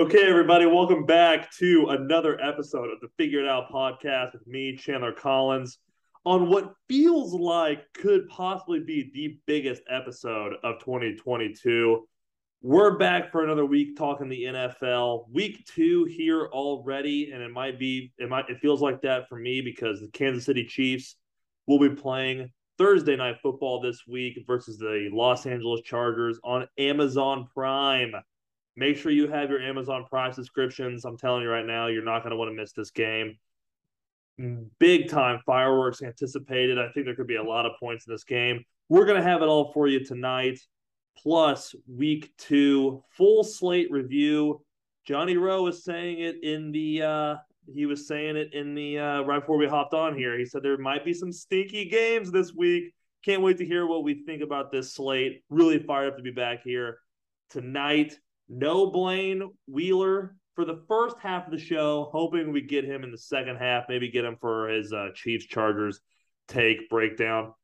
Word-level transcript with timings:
Okay, 0.00 0.26
everybody, 0.26 0.64
welcome 0.64 1.04
back 1.04 1.54
to 1.56 1.88
another 1.90 2.40
episode 2.40 2.90
of 2.90 3.00
the 3.00 3.10
Figure 3.18 3.40
It 3.40 3.46
Out 3.46 3.70
podcast 3.70 4.32
with 4.32 4.46
me, 4.46 4.74
Chandler 4.74 5.12
Collins, 5.12 5.76
on 6.24 6.48
what 6.48 6.72
feels 6.88 7.34
like 7.34 7.84
could 7.92 8.26
possibly 8.30 8.80
be 8.80 9.10
the 9.12 9.38
biggest 9.44 9.82
episode 9.90 10.54
of 10.64 10.78
2022. 10.78 12.08
We're 12.62 12.96
back 12.96 13.30
for 13.30 13.44
another 13.44 13.66
week 13.66 13.94
talking 13.94 14.30
the 14.30 14.44
NFL. 14.44 15.30
Week 15.30 15.66
two 15.66 16.06
here 16.06 16.46
already, 16.46 17.32
and 17.32 17.42
it 17.42 17.52
might 17.52 17.78
be 17.78 18.10
it 18.16 18.30
might 18.30 18.48
it 18.48 18.56
feels 18.62 18.80
like 18.80 19.02
that 19.02 19.28
for 19.28 19.36
me 19.36 19.60
because 19.60 20.00
the 20.00 20.08
Kansas 20.08 20.46
City 20.46 20.64
Chiefs 20.64 21.16
will 21.66 21.78
be 21.78 21.90
playing 21.90 22.50
Thursday 22.78 23.16
night 23.16 23.36
football 23.42 23.82
this 23.82 24.04
week 24.08 24.42
versus 24.46 24.78
the 24.78 25.10
Los 25.12 25.44
Angeles 25.44 25.82
Chargers 25.82 26.40
on 26.42 26.66
Amazon 26.78 27.48
Prime. 27.52 28.14
Make 28.76 28.96
sure 28.96 29.12
you 29.12 29.28
have 29.28 29.50
your 29.50 29.60
Amazon 29.60 30.06
Prime 30.08 30.32
subscriptions. 30.32 31.04
I'm 31.04 31.18
telling 31.18 31.42
you 31.42 31.50
right 31.50 31.66
now, 31.66 31.88
you're 31.88 32.04
not 32.04 32.22
going 32.22 32.30
to 32.30 32.36
want 32.36 32.50
to 32.50 32.56
miss 32.56 32.72
this 32.72 32.90
game. 32.90 33.36
Big 34.78 35.08
time 35.08 35.40
fireworks 35.44 36.02
anticipated. 36.02 36.78
I 36.78 36.88
think 36.92 37.04
there 37.04 37.14
could 37.14 37.26
be 37.26 37.36
a 37.36 37.42
lot 37.42 37.66
of 37.66 37.72
points 37.78 38.06
in 38.06 38.12
this 38.14 38.24
game. 38.24 38.64
We're 38.88 39.04
going 39.04 39.22
to 39.22 39.28
have 39.28 39.42
it 39.42 39.48
all 39.48 39.70
for 39.72 39.86
you 39.86 40.02
tonight, 40.04 40.58
plus 41.18 41.74
week 41.86 42.32
two 42.38 43.02
full 43.10 43.44
slate 43.44 43.90
review. 43.90 44.62
Johnny 45.06 45.36
Rowe 45.36 45.64
was 45.64 45.84
saying 45.84 46.20
it 46.20 46.42
in 46.42 46.72
the 46.72 47.02
uh, 47.02 47.36
he 47.74 47.86
was 47.86 48.06
saying 48.06 48.36
it 48.36 48.54
in 48.54 48.74
the 48.74 48.98
uh, 48.98 49.20
right 49.22 49.40
before 49.40 49.58
we 49.58 49.66
hopped 49.66 49.94
on 49.94 50.16
here. 50.16 50.38
He 50.38 50.46
said 50.46 50.62
there 50.62 50.78
might 50.78 51.04
be 51.04 51.12
some 51.12 51.32
stinky 51.32 51.84
games 51.84 52.30
this 52.30 52.54
week. 52.54 52.94
Can't 53.24 53.42
wait 53.42 53.58
to 53.58 53.66
hear 53.66 53.86
what 53.86 54.04
we 54.04 54.24
think 54.24 54.42
about 54.42 54.72
this 54.72 54.94
slate. 54.94 55.42
Really 55.50 55.78
fired 55.78 56.12
up 56.12 56.16
to 56.16 56.22
be 56.22 56.30
back 56.30 56.62
here 56.62 56.98
tonight. 57.50 58.18
No 58.50 58.90
Blaine 58.90 59.48
Wheeler 59.68 60.34
for 60.56 60.64
the 60.64 60.82
first 60.88 61.16
half 61.22 61.46
of 61.46 61.52
the 61.52 61.58
show, 61.58 62.10
hoping 62.12 62.50
we 62.50 62.60
get 62.60 62.84
him 62.84 63.04
in 63.04 63.12
the 63.12 63.18
second 63.18 63.56
half, 63.56 63.84
maybe 63.88 64.10
get 64.10 64.24
him 64.24 64.36
for 64.40 64.68
his 64.68 64.92
uh, 64.92 65.10
Chiefs 65.14 65.46
Chargers 65.46 66.00
take 66.48 66.90
breakdown. 66.90 67.54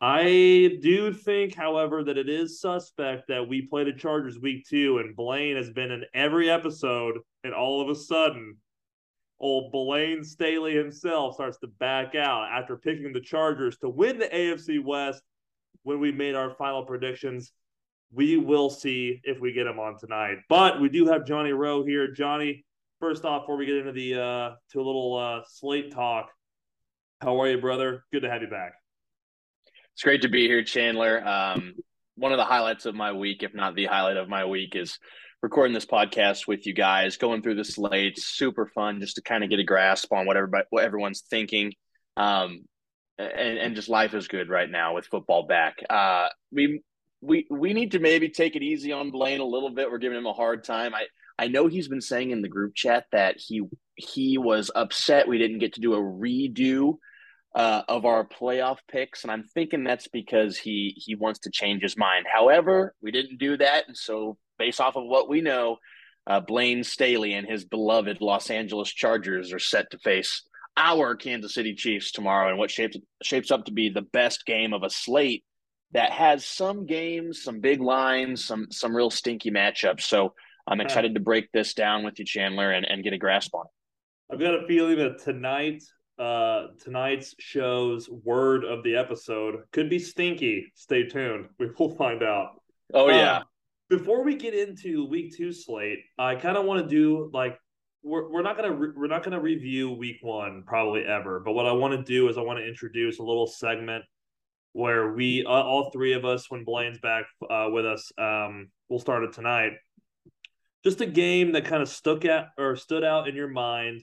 I 0.00 0.78
do 0.80 1.12
think, 1.12 1.56
however, 1.56 2.04
that 2.04 2.16
it 2.16 2.28
is 2.28 2.60
suspect 2.60 3.24
that 3.26 3.48
we 3.48 3.62
play 3.62 3.82
the 3.82 3.92
Chargers 3.92 4.38
week 4.38 4.64
two, 4.68 4.98
and 4.98 5.16
Blaine 5.16 5.56
has 5.56 5.70
been 5.70 5.90
in 5.90 6.04
every 6.14 6.48
episode, 6.48 7.18
and 7.42 7.52
all 7.52 7.82
of 7.82 7.88
a 7.88 7.96
sudden, 7.96 8.58
old 9.40 9.72
Blaine 9.72 10.22
Staley 10.22 10.76
himself 10.76 11.34
starts 11.34 11.58
to 11.58 11.66
back 11.66 12.14
out 12.14 12.48
after 12.52 12.76
picking 12.76 13.12
the 13.12 13.20
Chargers 13.20 13.76
to 13.78 13.88
win 13.88 14.18
the 14.18 14.28
AFC 14.28 14.82
West 14.84 15.20
when 15.82 15.98
we 15.98 16.12
made 16.12 16.36
our 16.36 16.54
final 16.54 16.84
predictions 16.84 17.52
we 18.12 18.36
will 18.36 18.70
see 18.70 19.20
if 19.24 19.40
we 19.40 19.52
get 19.52 19.66
him 19.66 19.78
on 19.78 19.98
tonight. 19.98 20.38
But 20.48 20.80
we 20.80 20.88
do 20.88 21.06
have 21.06 21.26
Johnny 21.26 21.52
Rowe 21.52 21.84
here. 21.84 22.12
Johnny, 22.12 22.64
first 23.00 23.24
off, 23.24 23.42
before 23.42 23.56
we 23.56 23.66
get 23.66 23.76
into 23.76 23.92
the 23.92 24.14
uh 24.14 24.50
to 24.72 24.80
a 24.80 24.84
little 24.84 25.16
uh 25.16 25.42
slate 25.48 25.92
talk, 25.92 26.30
how 27.20 27.40
are 27.40 27.48
you, 27.48 27.60
brother? 27.60 28.04
Good 28.12 28.22
to 28.22 28.30
have 28.30 28.42
you 28.42 28.48
back. 28.48 28.72
It's 29.94 30.02
great 30.02 30.22
to 30.22 30.28
be 30.28 30.46
here, 30.46 30.62
Chandler. 30.62 31.26
Um, 31.26 31.74
one 32.14 32.32
of 32.32 32.38
the 32.38 32.44
highlights 32.44 32.86
of 32.86 32.94
my 32.94 33.12
week, 33.12 33.42
if 33.42 33.54
not 33.54 33.74
the 33.74 33.86
highlight 33.86 34.16
of 34.16 34.28
my 34.28 34.44
week, 34.44 34.76
is 34.76 34.98
recording 35.42 35.74
this 35.74 35.86
podcast 35.86 36.46
with 36.46 36.66
you 36.66 36.72
guys, 36.72 37.16
going 37.16 37.42
through 37.42 37.56
the 37.56 37.64
slates. 37.64 38.24
Super 38.24 38.66
fun, 38.66 39.00
just 39.00 39.16
to 39.16 39.22
kind 39.22 39.42
of 39.42 39.50
get 39.50 39.58
a 39.58 39.64
grasp 39.64 40.12
on 40.12 40.26
what 40.26 40.36
everybody, 40.36 40.64
what 40.70 40.84
everyone's 40.84 41.22
thinking. 41.22 41.72
Um, 42.16 42.60
and, 43.18 43.58
and 43.58 43.76
just 43.76 43.88
life 43.88 44.14
is 44.14 44.28
good 44.28 44.48
right 44.48 44.70
now 44.70 44.94
with 44.94 45.06
football 45.06 45.46
back. 45.48 45.78
Uh, 45.90 46.28
we 46.52 46.82
we 47.20 47.46
we 47.50 47.72
need 47.72 47.92
to 47.92 47.98
maybe 47.98 48.28
take 48.28 48.56
it 48.56 48.62
easy 48.62 48.92
on 48.92 49.10
Blaine 49.10 49.40
a 49.40 49.44
little 49.44 49.70
bit. 49.70 49.90
We're 49.90 49.98
giving 49.98 50.18
him 50.18 50.26
a 50.26 50.32
hard 50.32 50.64
time. 50.64 50.94
I 50.94 51.06
I 51.38 51.48
know 51.48 51.66
he's 51.66 51.88
been 51.88 52.00
saying 52.00 52.30
in 52.30 52.42
the 52.42 52.48
group 52.48 52.74
chat 52.74 53.06
that 53.12 53.36
he 53.38 53.62
he 53.96 54.38
was 54.38 54.70
upset 54.74 55.28
we 55.28 55.38
didn't 55.38 55.58
get 55.58 55.74
to 55.74 55.80
do 55.80 55.94
a 55.94 56.00
redo 56.00 56.98
uh, 57.54 57.82
of 57.88 58.04
our 58.04 58.26
playoff 58.26 58.78
picks, 58.90 59.22
and 59.22 59.32
I'm 59.32 59.44
thinking 59.44 59.84
that's 59.84 60.08
because 60.08 60.56
he 60.58 60.94
he 60.96 61.14
wants 61.14 61.40
to 61.40 61.50
change 61.50 61.82
his 61.82 61.96
mind. 61.96 62.26
However, 62.32 62.94
we 63.02 63.10
didn't 63.10 63.38
do 63.38 63.56
that, 63.56 63.88
and 63.88 63.96
so 63.96 64.36
based 64.58 64.80
off 64.80 64.96
of 64.96 65.04
what 65.04 65.28
we 65.28 65.40
know, 65.40 65.78
uh, 66.26 66.40
Blaine 66.40 66.84
Staley 66.84 67.34
and 67.34 67.48
his 67.48 67.64
beloved 67.64 68.20
Los 68.20 68.50
Angeles 68.50 68.90
Chargers 68.90 69.52
are 69.52 69.58
set 69.58 69.90
to 69.90 69.98
face 69.98 70.42
our 70.76 71.16
Kansas 71.16 71.54
City 71.54 71.74
Chiefs 71.74 72.12
tomorrow 72.12 72.48
and 72.48 72.58
what 72.58 72.70
shapes 72.70 72.96
shapes 73.22 73.50
up 73.50 73.64
to 73.64 73.72
be 73.72 73.88
the 73.88 74.02
best 74.02 74.46
game 74.46 74.72
of 74.72 74.82
a 74.82 74.90
slate 74.90 75.44
that 75.92 76.10
has 76.12 76.44
some 76.44 76.86
games, 76.86 77.42
some 77.42 77.60
big 77.60 77.80
lines, 77.80 78.44
some 78.44 78.70
some 78.70 78.94
real 78.94 79.10
stinky 79.10 79.50
matchups. 79.50 80.02
So 80.02 80.34
I'm 80.66 80.80
excited 80.80 81.14
to 81.14 81.20
break 81.20 81.50
this 81.52 81.72
down 81.72 82.04
with 82.04 82.18
you, 82.18 82.26
Chandler, 82.26 82.72
and, 82.72 82.84
and 82.84 83.02
get 83.02 83.14
a 83.14 83.18
grasp 83.18 83.54
on 83.54 83.64
it. 83.64 84.34
I've 84.34 84.40
got 84.40 84.62
a 84.62 84.66
feeling 84.66 84.98
that 84.98 85.22
tonight, 85.22 85.82
uh, 86.18 86.66
tonight's 86.82 87.34
show's 87.38 88.08
word 88.10 88.64
of 88.64 88.82
the 88.84 88.96
episode 88.96 89.62
could 89.72 89.88
be 89.88 89.98
stinky. 89.98 90.70
Stay 90.74 91.04
tuned. 91.04 91.46
We 91.58 91.70
will 91.78 91.96
find 91.96 92.22
out. 92.22 92.60
Oh 92.92 93.08
yeah. 93.08 93.38
Um, 93.38 93.44
before 93.88 94.22
we 94.22 94.34
get 94.34 94.52
into 94.52 95.06
week 95.06 95.34
two 95.34 95.52
slate, 95.52 96.00
I 96.18 96.34
kind 96.34 96.58
of 96.58 96.66
want 96.66 96.82
to 96.82 96.88
do 96.88 97.30
like 97.32 97.58
we're, 98.02 98.30
we're 98.30 98.42
not 98.42 98.56
gonna 98.56 98.72
re- 98.72 98.92
we're 98.94 99.06
not 99.06 99.24
gonna 99.24 99.40
review 99.40 99.92
week 99.92 100.18
one 100.20 100.64
probably 100.66 101.04
ever, 101.04 101.40
but 101.40 101.52
what 101.52 101.64
I 101.64 101.72
want 101.72 101.94
to 101.94 102.02
do 102.02 102.28
is 102.28 102.36
I 102.36 102.42
want 102.42 102.58
to 102.58 102.66
introduce 102.66 103.18
a 103.18 103.22
little 103.22 103.46
segment 103.46 104.04
where 104.72 105.12
we 105.12 105.44
uh, 105.44 105.50
all 105.50 105.90
three 105.90 106.12
of 106.12 106.24
us 106.24 106.50
when 106.50 106.64
Blaine's 106.64 106.98
back 106.98 107.24
uh, 107.48 107.68
with 107.70 107.86
us, 107.86 108.12
um, 108.18 108.68
we'll 108.88 108.98
start 108.98 109.24
it 109.24 109.32
tonight. 109.32 109.72
Just 110.84 111.00
a 111.00 111.06
game 111.06 111.52
that 111.52 111.64
kind 111.64 111.82
of 111.82 111.88
stuck 111.88 112.24
at 112.24 112.48
or 112.56 112.76
stood 112.76 113.04
out 113.04 113.28
in 113.28 113.34
your 113.34 113.48
mind. 113.48 114.02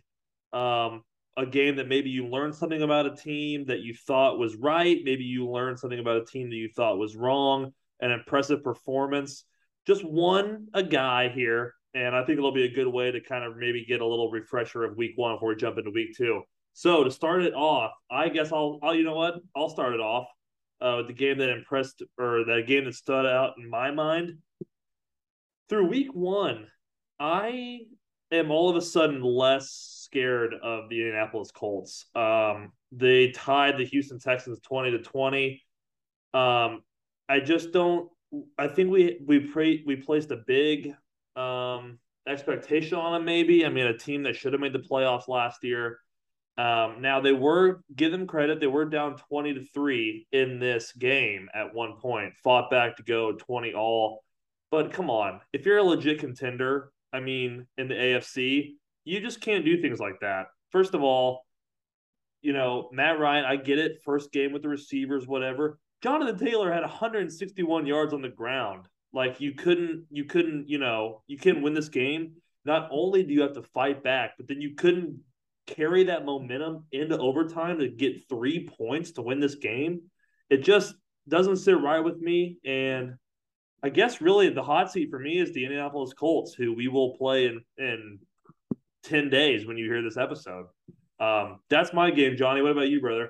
Um, 0.54 1.04
a 1.38 1.46
game 1.46 1.78
that 1.78 1.88
maybe 1.88 2.10
you 2.10 2.28
learned 2.28 2.56
something 2.56 2.82
about 2.82 3.06
a 3.06 3.16
team 3.16 3.66
that 3.66 3.80
you 3.80 3.94
thought 3.94 4.40
was 4.40 4.56
right. 4.56 5.00
Maybe 5.04 5.24
you 5.24 5.50
learned 5.50 5.80
something 5.80 6.00
about 6.00 6.22
a 6.22 6.26
team 6.26 6.50
that 6.50 6.56
you 6.56 6.70
thought 6.70 6.98
was 6.98 7.16
wrong. 7.16 7.74
An 8.00 8.12
impressive 8.12 8.64
performance. 8.64 9.44
Just 9.88 10.04
one 10.04 10.68
a 10.74 10.84
guy 10.84 11.30
here, 11.30 11.74
and 11.94 12.16
I 12.16 12.26
think 12.26 12.38
it'll 12.38 12.54
be 12.54 12.66
a 12.66 12.74
good 12.74 12.88
way 12.88 13.12
to 13.12 13.22
kind 13.22 13.44
of 13.44 13.56
maybe 13.58 13.86
get 13.86 14.02
a 14.02 14.06
little 14.06 14.32
refresher 14.32 14.84
of 14.84 14.98
week 14.98 15.12
one 15.16 15.36
before 15.36 15.50
we 15.50 15.56
jump 15.56 15.78
into 15.78 15.92
week 15.92 16.16
two. 16.18 16.42
So 16.74 17.04
to 17.04 17.12
start 17.12 17.44
it 17.44 17.54
off, 17.54 17.92
I 18.12 18.30
guess 18.30 18.52
I'll, 18.52 18.80
I'll 18.82 18.96
you 18.96 19.04
know 19.04 19.16
what? 19.16 19.36
I'll 19.56 19.70
start 19.70 19.94
it 19.94 20.02
off 20.02 20.28
uh, 20.86 21.02
the 21.02 21.14
game 21.14 21.40
that 21.40 21.50
impressed 21.50 22.04
or 22.20 22.44
the 22.46 22.62
game 22.66 22.86
that 22.86 22.94
stood 22.94 23.26
out 23.26 23.54
in 23.58 23.68
my 23.68 23.90
mind. 23.90 24.38
Through 25.68 25.88
week 25.88 26.14
one, 26.14 26.68
I 27.20 27.80
am 28.32 28.52
all 28.52 28.70
of 28.70 28.76
a 28.76 28.82
sudden 28.82 29.24
less 29.24 29.72
scared 30.04 30.54
of 30.54 30.88
the 30.90 31.02
Indianapolis 31.02 31.50
Colts. 31.50 32.06
Um, 32.14 32.72
they 32.92 33.32
tied 33.32 33.78
the 33.80 33.86
Houston 33.86 34.20
Texans 34.20 34.60
twenty 34.60 34.92
to 34.92 35.00
twenty. 35.00 35.64
Um, 36.36 36.84
I 37.28 37.40
just 37.44 37.72
don't. 37.72 38.08
I 38.60 38.68
think 38.68 38.92
we 38.92 39.18
we 39.26 39.40
pre, 39.40 39.84
we 39.88 39.96
placed 39.96 40.30
a 40.30 40.44
big 40.46 40.94
um, 41.36 41.98
expectation 42.28 43.00
on 43.00 43.14
them. 43.14 43.26
Maybe 43.26 43.66
I 43.66 43.70
mean 43.70 43.88
a 43.88 43.98
team 43.98 44.22
that 44.24 44.36
should 44.36 44.54
have 44.54 44.62
made 44.62 44.74
the 44.74 44.80
playoffs 44.80 45.28
last 45.28 45.64
year 45.64 45.98
um, 46.58 47.02
now 47.02 47.20
they 47.20 47.34
were 47.34 47.82
give 47.94 48.12
them 48.12 48.28
credit; 48.28 48.60
they 48.60 48.68
were 48.68 48.86
down 48.86 49.18
twenty 49.18 49.54
to 49.54 49.66
three 49.74 50.28
in 50.32 50.60
this 50.60 50.94
game 50.94 51.50
at 51.54 51.74
one 51.74 51.98
point, 51.98 52.34
fought 52.44 52.70
back 52.70 52.98
to 52.98 53.04
go 53.04 53.34
twenty 53.34 53.74
all. 53.74 54.24
But 54.72 54.94
come 54.94 55.10
on, 55.10 55.42
if 55.52 55.66
you're 55.66 55.78
a 55.78 55.84
legit 55.84 56.20
contender, 56.20 56.92
I 57.12 57.20
mean, 57.20 57.68
in 57.78 57.88
the 57.88 57.96
AFC, 57.96 58.76
you 59.04 59.20
just 59.20 59.42
can't 59.42 59.66
do 59.66 59.82
things 59.82 60.00
like 60.00 60.20
that. 60.22 60.48
First 60.72 60.94
of 60.94 61.04
all, 61.04 61.46
you 62.42 62.54
know 62.54 62.90
Matt 62.94 63.20
Ryan, 63.20 63.46
I 63.46 63.58
get 63.58 63.80
it, 63.80 64.00
first 64.06 64.32
game 64.32 64.54
with 64.54 64.62
the 64.62 64.70
receivers, 64.70 65.28
whatever. 65.28 65.78
Jonathan 66.02 66.38
Taylor 66.38 66.72
had 66.72 66.82
161 66.82 67.86
yards 67.86 68.14
on 68.14 68.22
the 68.22 68.30
ground. 68.30 68.86
Like 69.12 69.42
you 69.42 69.54
couldn't, 69.54 70.06
you 70.10 70.26
couldn't, 70.26 70.70
you 70.70 70.78
know, 70.78 71.24
you 71.28 71.38
couldn't 71.38 71.64
win 71.64 71.74
this 71.74 71.90
game. 71.90 72.34
Not 72.64 72.90
only 72.92 73.24
do 73.24 73.34
you 73.34 73.42
have 73.42 73.54
to 73.54 73.62
fight 73.62 74.04
back, 74.04 74.34
but 74.38 74.48
then 74.48 74.62
you 74.62 74.76
couldn't 74.76 75.20
carry 75.68 76.06
that 76.06 76.26
momentum 76.26 76.86
into 76.92 77.18
overtime 77.18 77.80
to 77.80 77.90
get 77.90 78.28
three 78.30 78.68
points 78.78 79.12
to 79.14 79.22
win 79.22 79.40
this 79.40 79.56
game. 79.56 80.02
It 80.50 80.58
just 80.58 80.96
doesn't 81.28 81.58
sit 81.58 81.80
right 81.80 82.00
with 82.00 82.20
me. 82.20 82.58
And 82.66 83.16
I 83.84 83.90
guess 83.90 84.22
really 84.22 84.50
the 84.50 84.64
hot 84.64 84.92
seat 84.92 85.10
for 85.10 85.20
me 85.20 85.40
is 85.40 85.54
the 85.54 85.64
Indianapolis 85.64 86.14
Colts, 86.14 86.54
who 86.54 86.74
we 86.74 86.88
will 86.88 87.18
play 87.18 87.46
in 87.46 87.62
in 87.78 88.20
ten 89.04 89.30
days 89.30 89.66
when 89.66 89.78
you 89.78 89.86
hear 89.86 90.02
this 90.02 90.18
episode. 90.18 90.68
Um, 91.20 91.60
that's 91.70 91.94
my 91.94 92.12
game, 92.12 92.36
Johnny. 92.36 92.62
What 92.62 92.72
about 92.72 92.90
you, 92.90 93.00
brother? 93.00 93.30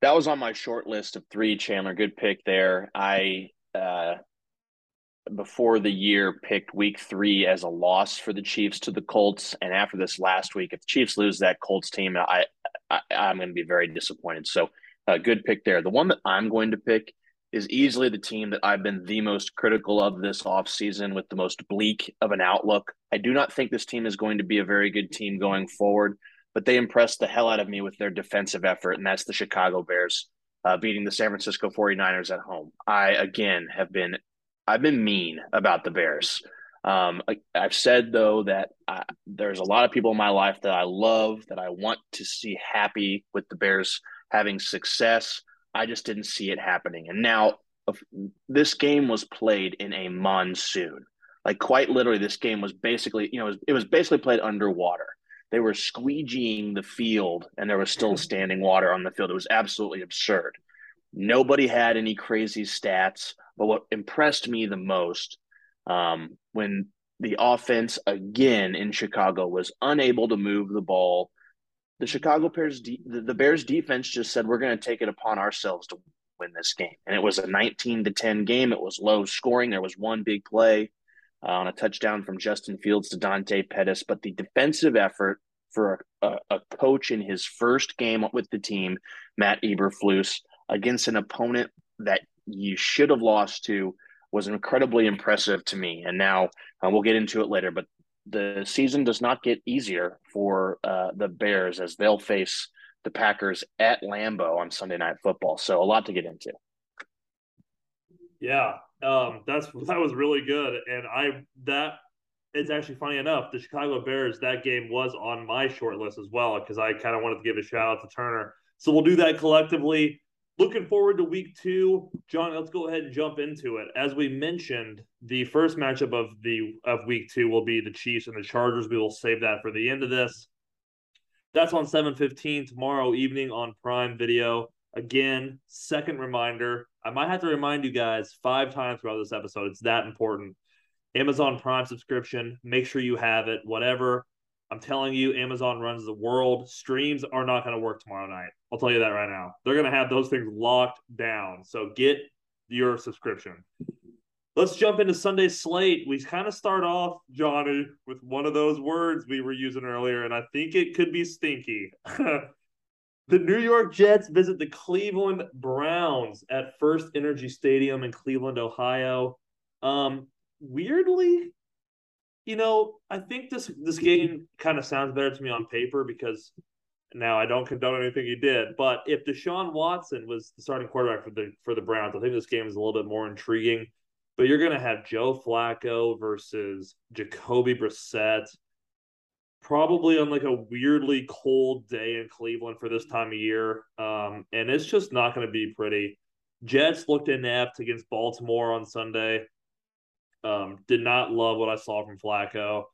That 0.00 0.14
was 0.14 0.26
on 0.26 0.38
my 0.38 0.52
short 0.52 0.86
list 0.86 1.16
of 1.16 1.24
three. 1.30 1.56
Chandler, 1.56 1.94
good 1.94 2.16
pick 2.16 2.44
there. 2.44 2.90
I 2.94 3.50
uh, 3.74 4.14
before 5.34 5.78
the 5.78 5.90
year 5.90 6.38
picked 6.42 6.74
week 6.74 6.98
three 6.98 7.46
as 7.46 7.62
a 7.62 7.68
loss 7.68 8.18
for 8.18 8.32
the 8.32 8.42
Chiefs 8.42 8.80
to 8.80 8.90
the 8.90 9.02
Colts. 9.02 9.54
And 9.60 9.72
after 9.72 9.96
this 9.96 10.18
last 10.18 10.54
week, 10.54 10.72
if 10.72 10.80
the 10.80 10.86
Chiefs 10.86 11.16
lose 11.16 11.38
that 11.38 11.60
Colts 11.60 11.90
team, 11.90 12.16
I, 12.16 12.46
I 12.90 13.00
am 13.10 13.36
going 13.36 13.48
to 13.48 13.54
be 13.54 13.62
very 13.62 13.88
disappointed. 13.88 14.46
So 14.46 14.70
a 15.06 15.12
uh, 15.12 15.18
good 15.18 15.44
pick 15.44 15.64
there. 15.64 15.82
The 15.82 15.90
one 15.90 16.08
that 16.08 16.18
I'm 16.24 16.48
going 16.48 16.72
to 16.72 16.76
pick 16.76 17.12
is 17.52 17.68
easily 17.68 18.08
the 18.08 18.18
team 18.18 18.50
that 18.50 18.60
I've 18.62 18.82
been 18.82 19.04
the 19.04 19.20
most 19.20 19.54
critical 19.54 20.02
of 20.02 20.20
this 20.20 20.42
offseason 20.42 21.14
with 21.14 21.28
the 21.28 21.36
most 21.36 21.66
bleak 21.68 22.14
of 22.20 22.32
an 22.32 22.40
outlook. 22.40 22.92
I 23.12 23.18
do 23.18 23.32
not 23.32 23.52
think 23.52 23.70
this 23.70 23.84
team 23.84 24.06
is 24.06 24.16
going 24.16 24.38
to 24.38 24.44
be 24.44 24.58
a 24.58 24.64
very 24.64 24.90
good 24.90 25.12
team 25.12 25.38
going 25.38 25.68
forward, 25.68 26.18
but 26.54 26.64
they 26.64 26.76
impressed 26.76 27.20
the 27.20 27.26
hell 27.26 27.50
out 27.50 27.60
of 27.60 27.68
me 27.68 27.80
with 27.82 27.96
their 27.98 28.10
defensive 28.10 28.64
effort, 28.64 28.92
and 28.92 29.04
that's 29.04 29.24
the 29.24 29.34
Chicago 29.34 29.82
Bears 29.82 30.28
uh, 30.64 30.76
beating 30.76 31.04
the 31.04 31.10
San 31.10 31.28
Francisco 31.28 31.68
49ers 31.68 32.30
at 32.30 32.40
home. 32.40 32.72
I, 32.86 33.10
again, 33.10 33.68
have 33.76 33.92
been 33.92 34.16
I've 34.66 34.82
been 34.82 35.02
mean 35.02 35.40
about 35.52 35.84
the 35.84 35.90
Bears. 35.90 36.42
Um, 36.84 37.22
I, 37.28 37.36
have 37.54 37.74
said 37.74 38.10
though 38.12 38.42
that 38.44 38.70
I, 38.88 39.04
there's 39.26 39.60
a 39.60 39.64
lot 39.64 39.84
of 39.84 39.92
people 39.92 40.10
in 40.10 40.16
my 40.16 40.30
life 40.30 40.58
that 40.62 40.72
I 40.72 40.82
love 40.82 41.46
that 41.48 41.58
I 41.58 41.68
want 41.68 42.00
to 42.12 42.24
see 42.24 42.58
happy 42.72 43.24
with 43.32 43.48
the 43.48 43.56
Bears 43.56 44.00
having 44.30 44.58
success. 44.58 45.42
I 45.74 45.86
just 45.86 46.04
didn't 46.04 46.26
see 46.26 46.50
it 46.50 46.58
happening. 46.58 47.08
And 47.08 47.22
now 47.22 47.58
this 48.48 48.74
game 48.74 49.08
was 49.08 49.24
played 49.24 49.76
in 49.78 49.92
a 49.92 50.08
monsoon. 50.08 51.04
Like 51.44 51.58
quite 51.58 51.90
literally, 51.90 52.18
this 52.18 52.36
game 52.36 52.60
was 52.60 52.72
basically, 52.72 53.28
you 53.32 53.38
know, 53.38 53.46
it 53.46 53.50
was, 53.50 53.58
it 53.68 53.72
was 53.72 53.84
basically 53.84 54.18
played 54.18 54.40
underwater. 54.40 55.06
They 55.50 55.60
were 55.60 55.72
squeegeeing 55.72 56.74
the 56.74 56.82
field, 56.82 57.46
and 57.58 57.68
there 57.68 57.78
was 57.78 57.90
still 57.90 58.16
standing 58.28 58.60
water 58.60 58.92
on 58.92 59.02
the 59.02 59.10
field. 59.10 59.30
It 59.30 59.34
was 59.34 59.48
absolutely 59.50 60.02
absurd. 60.02 60.56
Nobody 61.12 61.66
had 61.66 61.96
any 61.96 62.14
crazy 62.14 62.62
stats, 62.62 63.34
but 63.56 63.66
what 63.66 63.82
impressed 63.90 64.48
me 64.48 64.66
the 64.66 64.76
most 64.76 65.38
um, 65.86 66.36
when 66.52 66.88
the 67.20 67.36
offense 67.38 67.98
again 68.06 68.74
in 68.74 68.92
Chicago 68.92 69.46
was 69.46 69.72
unable 69.80 70.28
to 70.28 70.36
move 70.36 70.68
the 70.68 70.80
ball 70.80 71.30
the 72.02 72.06
Chicago 72.08 72.48
Bears, 72.48 72.80
de- 72.80 73.00
the 73.06 73.32
Bears 73.32 73.62
defense 73.62 74.08
just 74.08 74.32
said, 74.32 74.44
we're 74.44 74.58
going 74.58 74.76
to 74.76 74.84
take 74.84 75.02
it 75.02 75.08
upon 75.08 75.38
ourselves 75.38 75.86
to 75.86 75.98
win 76.40 76.50
this 76.52 76.74
game. 76.74 76.96
And 77.06 77.14
it 77.14 77.22
was 77.22 77.38
a 77.38 77.46
19 77.46 78.02
to 78.02 78.10
10 78.10 78.44
game. 78.44 78.72
It 78.72 78.80
was 78.80 78.98
low 79.00 79.24
scoring. 79.24 79.70
There 79.70 79.80
was 79.80 79.96
one 79.96 80.24
big 80.24 80.44
play 80.44 80.90
uh, 81.46 81.50
on 81.52 81.68
a 81.68 81.72
touchdown 81.72 82.24
from 82.24 82.38
Justin 82.38 82.76
Fields 82.76 83.10
to 83.10 83.18
Dante 83.18 83.62
Pettis. 83.62 84.02
But 84.02 84.20
the 84.20 84.32
defensive 84.32 84.96
effort 84.96 85.40
for 85.70 86.04
a, 86.20 86.38
a 86.50 86.58
coach 86.76 87.12
in 87.12 87.20
his 87.20 87.44
first 87.44 87.96
game 87.96 88.26
with 88.32 88.50
the 88.50 88.58
team, 88.58 88.98
Matt 89.38 89.62
Eberflus, 89.62 90.40
against 90.68 91.06
an 91.06 91.14
opponent 91.14 91.70
that 92.00 92.22
you 92.46 92.76
should 92.76 93.10
have 93.10 93.22
lost 93.22 93.64
to 93.64 93.94
was 94.30 94.48
incredibly 94.48 95.06
impressive 95.06 95.64
to 95.66 95.76
me. 95.76 96.04
And 96.06 96.16
now 96.16 96.44
uh, 96.82 96.90
we'll 96.90 97.02
get 97.02 97.16
into 97.16 97.42
it 97.42 97.48
later, 97.48 97.70
but 97.70 97.84
the 98.26 98.62
season 98.64 99.04
does 99.04 99.20
not 99.20 99.42
get 99.42 99.60
easier 99.66 100.18
for 100.32 100.78
uh, 100.84 101.08
the 101.14 101.28
Bears 101.28 101.80
as 101.80 101.96
they'll 101.96 102.18
face 102.18 102.68
the 103.04 103.10
Packers 103.10 103.64
at 103.78 104.02
Lambeau 104.02 104.58
on 104.58 104.70
Sunday 104.70 104.96
Night 104.96 105.16
Football. 105.22 105.58
So 105.58 105.82
a 105.82 105.84
lot 105.84 106.06
to 106.06 106.12
get 106.12 106.24
into. 106.24 106.52
Yeah, 108.40 108.74
um, 109.02 109.42
that's 109.46 109.66
that 109.86 109.98
was 109.98 110.14
really 110.14 110.44
good, 110.44 110.74
and 110.90 111.06
I 111.06 111.44
that 111.64 111.94
it's 112.54 112.70
actually 112.70 112.96
funny 112.96 113.18
enough. 113.18 113.50
The 113.52 113.60
Chicago 113.60 114.04
Bears 114.04 114.38
that 114.40 114.62
game 114.64 114.88
was 114.90 115.14
on 115.14 115.46
my 115.46 115.68
short 115.68 115.96
list 115.96 116.18
as 116.18 116.26
well 116.30 116.58
because 116.60 116.78
I 116.78 116.92
kind 116.92 117.16
of 117.16 117.22
wanted 117.22 117.36
to 117.36 117.42
give 117.42 117.56
a 117.56 117.62
shout 117.62 117.98
out 117.98 118.02
to 118.02 118.08
Turner. 118.14 118.54
So 118.78 118.92
we'll 118.92 119.02
do 119.02 119.16
that 119.16 119.38
collectively 119.38 120.21
looking 120.58 120.86
forward 120.86 121.18
to 121.18 121.24
week 121.24 121.56
two. 121.60 122.10
John, 122.28 122.54
let's 122.54 122.70
go 122.70 122.88
ahead 122.88 123.04
and 123.04 123.12
jump 123.12 123.38
into 123.38 123.78
it. 123.78 123.88
As 123.96 124.14
we 124.14 124.28
mentioned, 124.28 125.02
the 125.22 125.44
first 125.44 125.76
matchup 125.76 126.12
of 126.12 126.30
the 126.42 126.74
of 126.84 127.06
week 127.06 127.30
two 127.32 127.48
will 127.48 127.64
be 127.64 127.80
the 127.80 127.92
Chiefs 127.92 128.26
and 128.26 128.36
the 128.36 128.46
Chargers. 128.46 128.88
We 128.88 128.98
will 128.98 129.10
save 129.10 129.40
that 129.40 129.58
for 129.62 129.70
the 129.70 129.88
end 129.88 130.02
of 130.02 130.10
this. 130.10 130.48
That's 131.54 131.72
on 131.72 131.86
7:15 131.86 132.66
tomorrow 132.66 133.14
evening 133.14 133.50
on 133.50 133.74
Prime 133.82 134.16
Video. 134.16 134.68
Again, 134.94 135.58
second 135.66 136.18
reminder. 136.18 136.86
I 137.04 137.10
might 137.10 137.28
have 137.28 137.40
to 137.40 137.46
remind 137.46 137.84
you 137.84 137.92
guys 137.92 138.38
five 138.42 138.74
times 138.74 139.00
throughout 139.00 139.18
this 139.18 139.32
episode. 139.32 139.68
It's 139.68 139.80
that 139.80 140.06
important. 140.06 140.56
Amazon 141.14 141.58
Prime 141.58 141.86
subscription. 141.86 142.58
Make 142.62 142.86
sure 142.86 143.02
you 143.02 143.16
have 143.16 143.48
it. 143.48 143.60
Whatever 143.64 144.24
I'm 144.72 144.80
telling 144.80 145.12
you, 145.12 145.34
Amazon 145.34 145.80
runs 145.80 146.06
the 146.06 146.14
world. 146.14 146.66
Streams 146.66 147.24
are 147.24 147.44
not 147.44 147.62
going 147.62 147.76
to 147.76 147.78
work 147.78 148.00
tomorrow 148.00 148.26
night. 148.26 148.48
I'll 148.72 148.78
tell 148.78 148.90
you 148.90 149.00
that 149.00 149.08
right 149.08 149.28
now. 149.28 149.52
They're 149.66 149.74
going 149.74 149.84
to 149.84 149.90
have 149.90 150.08
those 150.08 150.30
things 150.30 150.48
locked 150.50 150.98
down. 151.14 151.62
So 151.62 151.90
get 151.94 152.16
your 152.68 152.96
subscription. 152.96 153.62
Let's 154.56 154.76
jump 154.76 154.98
into 154.98 155.12
Sunday 155.12 155.50
slate. 155.50 156.08
We 156.08 156.18
kind 156.20 156.48
of 156.48 156.54
start 156.54 156.84
off, 156.84 157.18
Johnny, 157.30 157.86
with 158.06 158.22
one 158.22 158.46
of 158.46 158.54
those 158.54 158.80
words 158.80 159.26
we 159.28 159.42
were 159.42 159.52
using 159.52 159.84
earlier, 159.84 160.24
and 160.24 160.32
I 160.32 160.44
think 160.54 160.74
it 160.74 160.96
could 160.96 161.12
be 161.12 161.26
stinky. 161.26 161.92
the 162.06 162.48
New 163.28 163.58
York 163.58 163.92
Jets 163.92 164.28
visit 164.28 164.58
the 164.58 164.68
Cleveland 164.68 165.42
Browns 165.52 166.44
at 166.50 166.78
First 166.78 167.08
Energy 167.14 167.50
Stadium 167.50 168.04
in 168.04 168.10
Cleveland, 168.10 168.58
Ohio. 168.58 169.36
Um, 169.82 170.28
weirdly, 170.60 171.52
you 172.44 172.56
know, 172.56 172.94
I 173.08 173.18
think 173.18 173.50
this 173.50 173.70
this 173.82 173.98
game 173.98 174.48
kind 174.58 174.78
of 174.78 174.84
sounds 174.84 175.14
better 175.14 175.34
to 175.34 175.42
me 175.42 175.50
on 175.50 175.66
paper 175.66 176.04
because 176.04 176.52
now 177.14 177.38
I 177.38 177.46
don't 177.46 177.66
condone 177.66 178.02
anything 178.02 178.26
he 178.26 178.36
did. 178.36 178.68
But 178.76 179.00
if 179.06 179.24
Deshaun 179.24 179.72
Watson 179.72 180.26
was 180.26 180.52
the 180.56 180.62
starting 180.62 180.88
quarterback 180.88 181.24
for 181.24 181.30
the 181.30 181.52
for 181.64 181.74
the 181.74 181.82
Browns, 181.82 182.14
I 182.16 182.20
think 182.20 182.32
this 182.32 182.46
game 182.46 182.66
is 182.66 182.74
a 182.74 182.80
little 182.80 183.00
bit 183.00 183.08
more 183.08 183.28
intriguing. 183.28 183.86
But 184.36 184.48
you're 184.48 184.58
going 184.58 184.72
to 184.72 184.80
have 184.80 185.04
Joe 185.04 185.40
Flacco 185.46 186.18
versus 186.18 186.94
Jacoby 187.12 187.74
Brissett, 187.74 188.46
probably 189.60 190.18
on 190.18 190.30
like 190.30 190.44
a 190.44 190.64
weirdly 190.70 191.26
cold 191.28 191.86
day 191.88 192.16
in 192.16 192.28
Cleveland 192.30 192.78
for 192.80 192.88
this 192.88 193.04
time 193.06 193.28
of 193.28 193.34
year, 193.34 193.84
um, 193.98 194.46
and 194.52 194.70
it's 194.70 194.86
just 194.86 195.12
not 195.12 195.34
going 195.34 195.46
to 195.46 195.52
be 195.52 195.74
pretty. 195.76 196.18
Jets 196.64 197.08
looked 197.08 197.28
inept 197.28 197.80
against 197.80 198.08
Baltimore 198.08 198.72
on 198.72 198.86
Sunday. 198.86 199.44
Um, 200.44 200.78
did 200.88 201.00
not 201.00 201.30
love 201.30 201.58
what 201.58 201.68
I 201.68 201.76
saw 201.76 202.04
from 202.04 202.18
Flacco. 202.18 202.84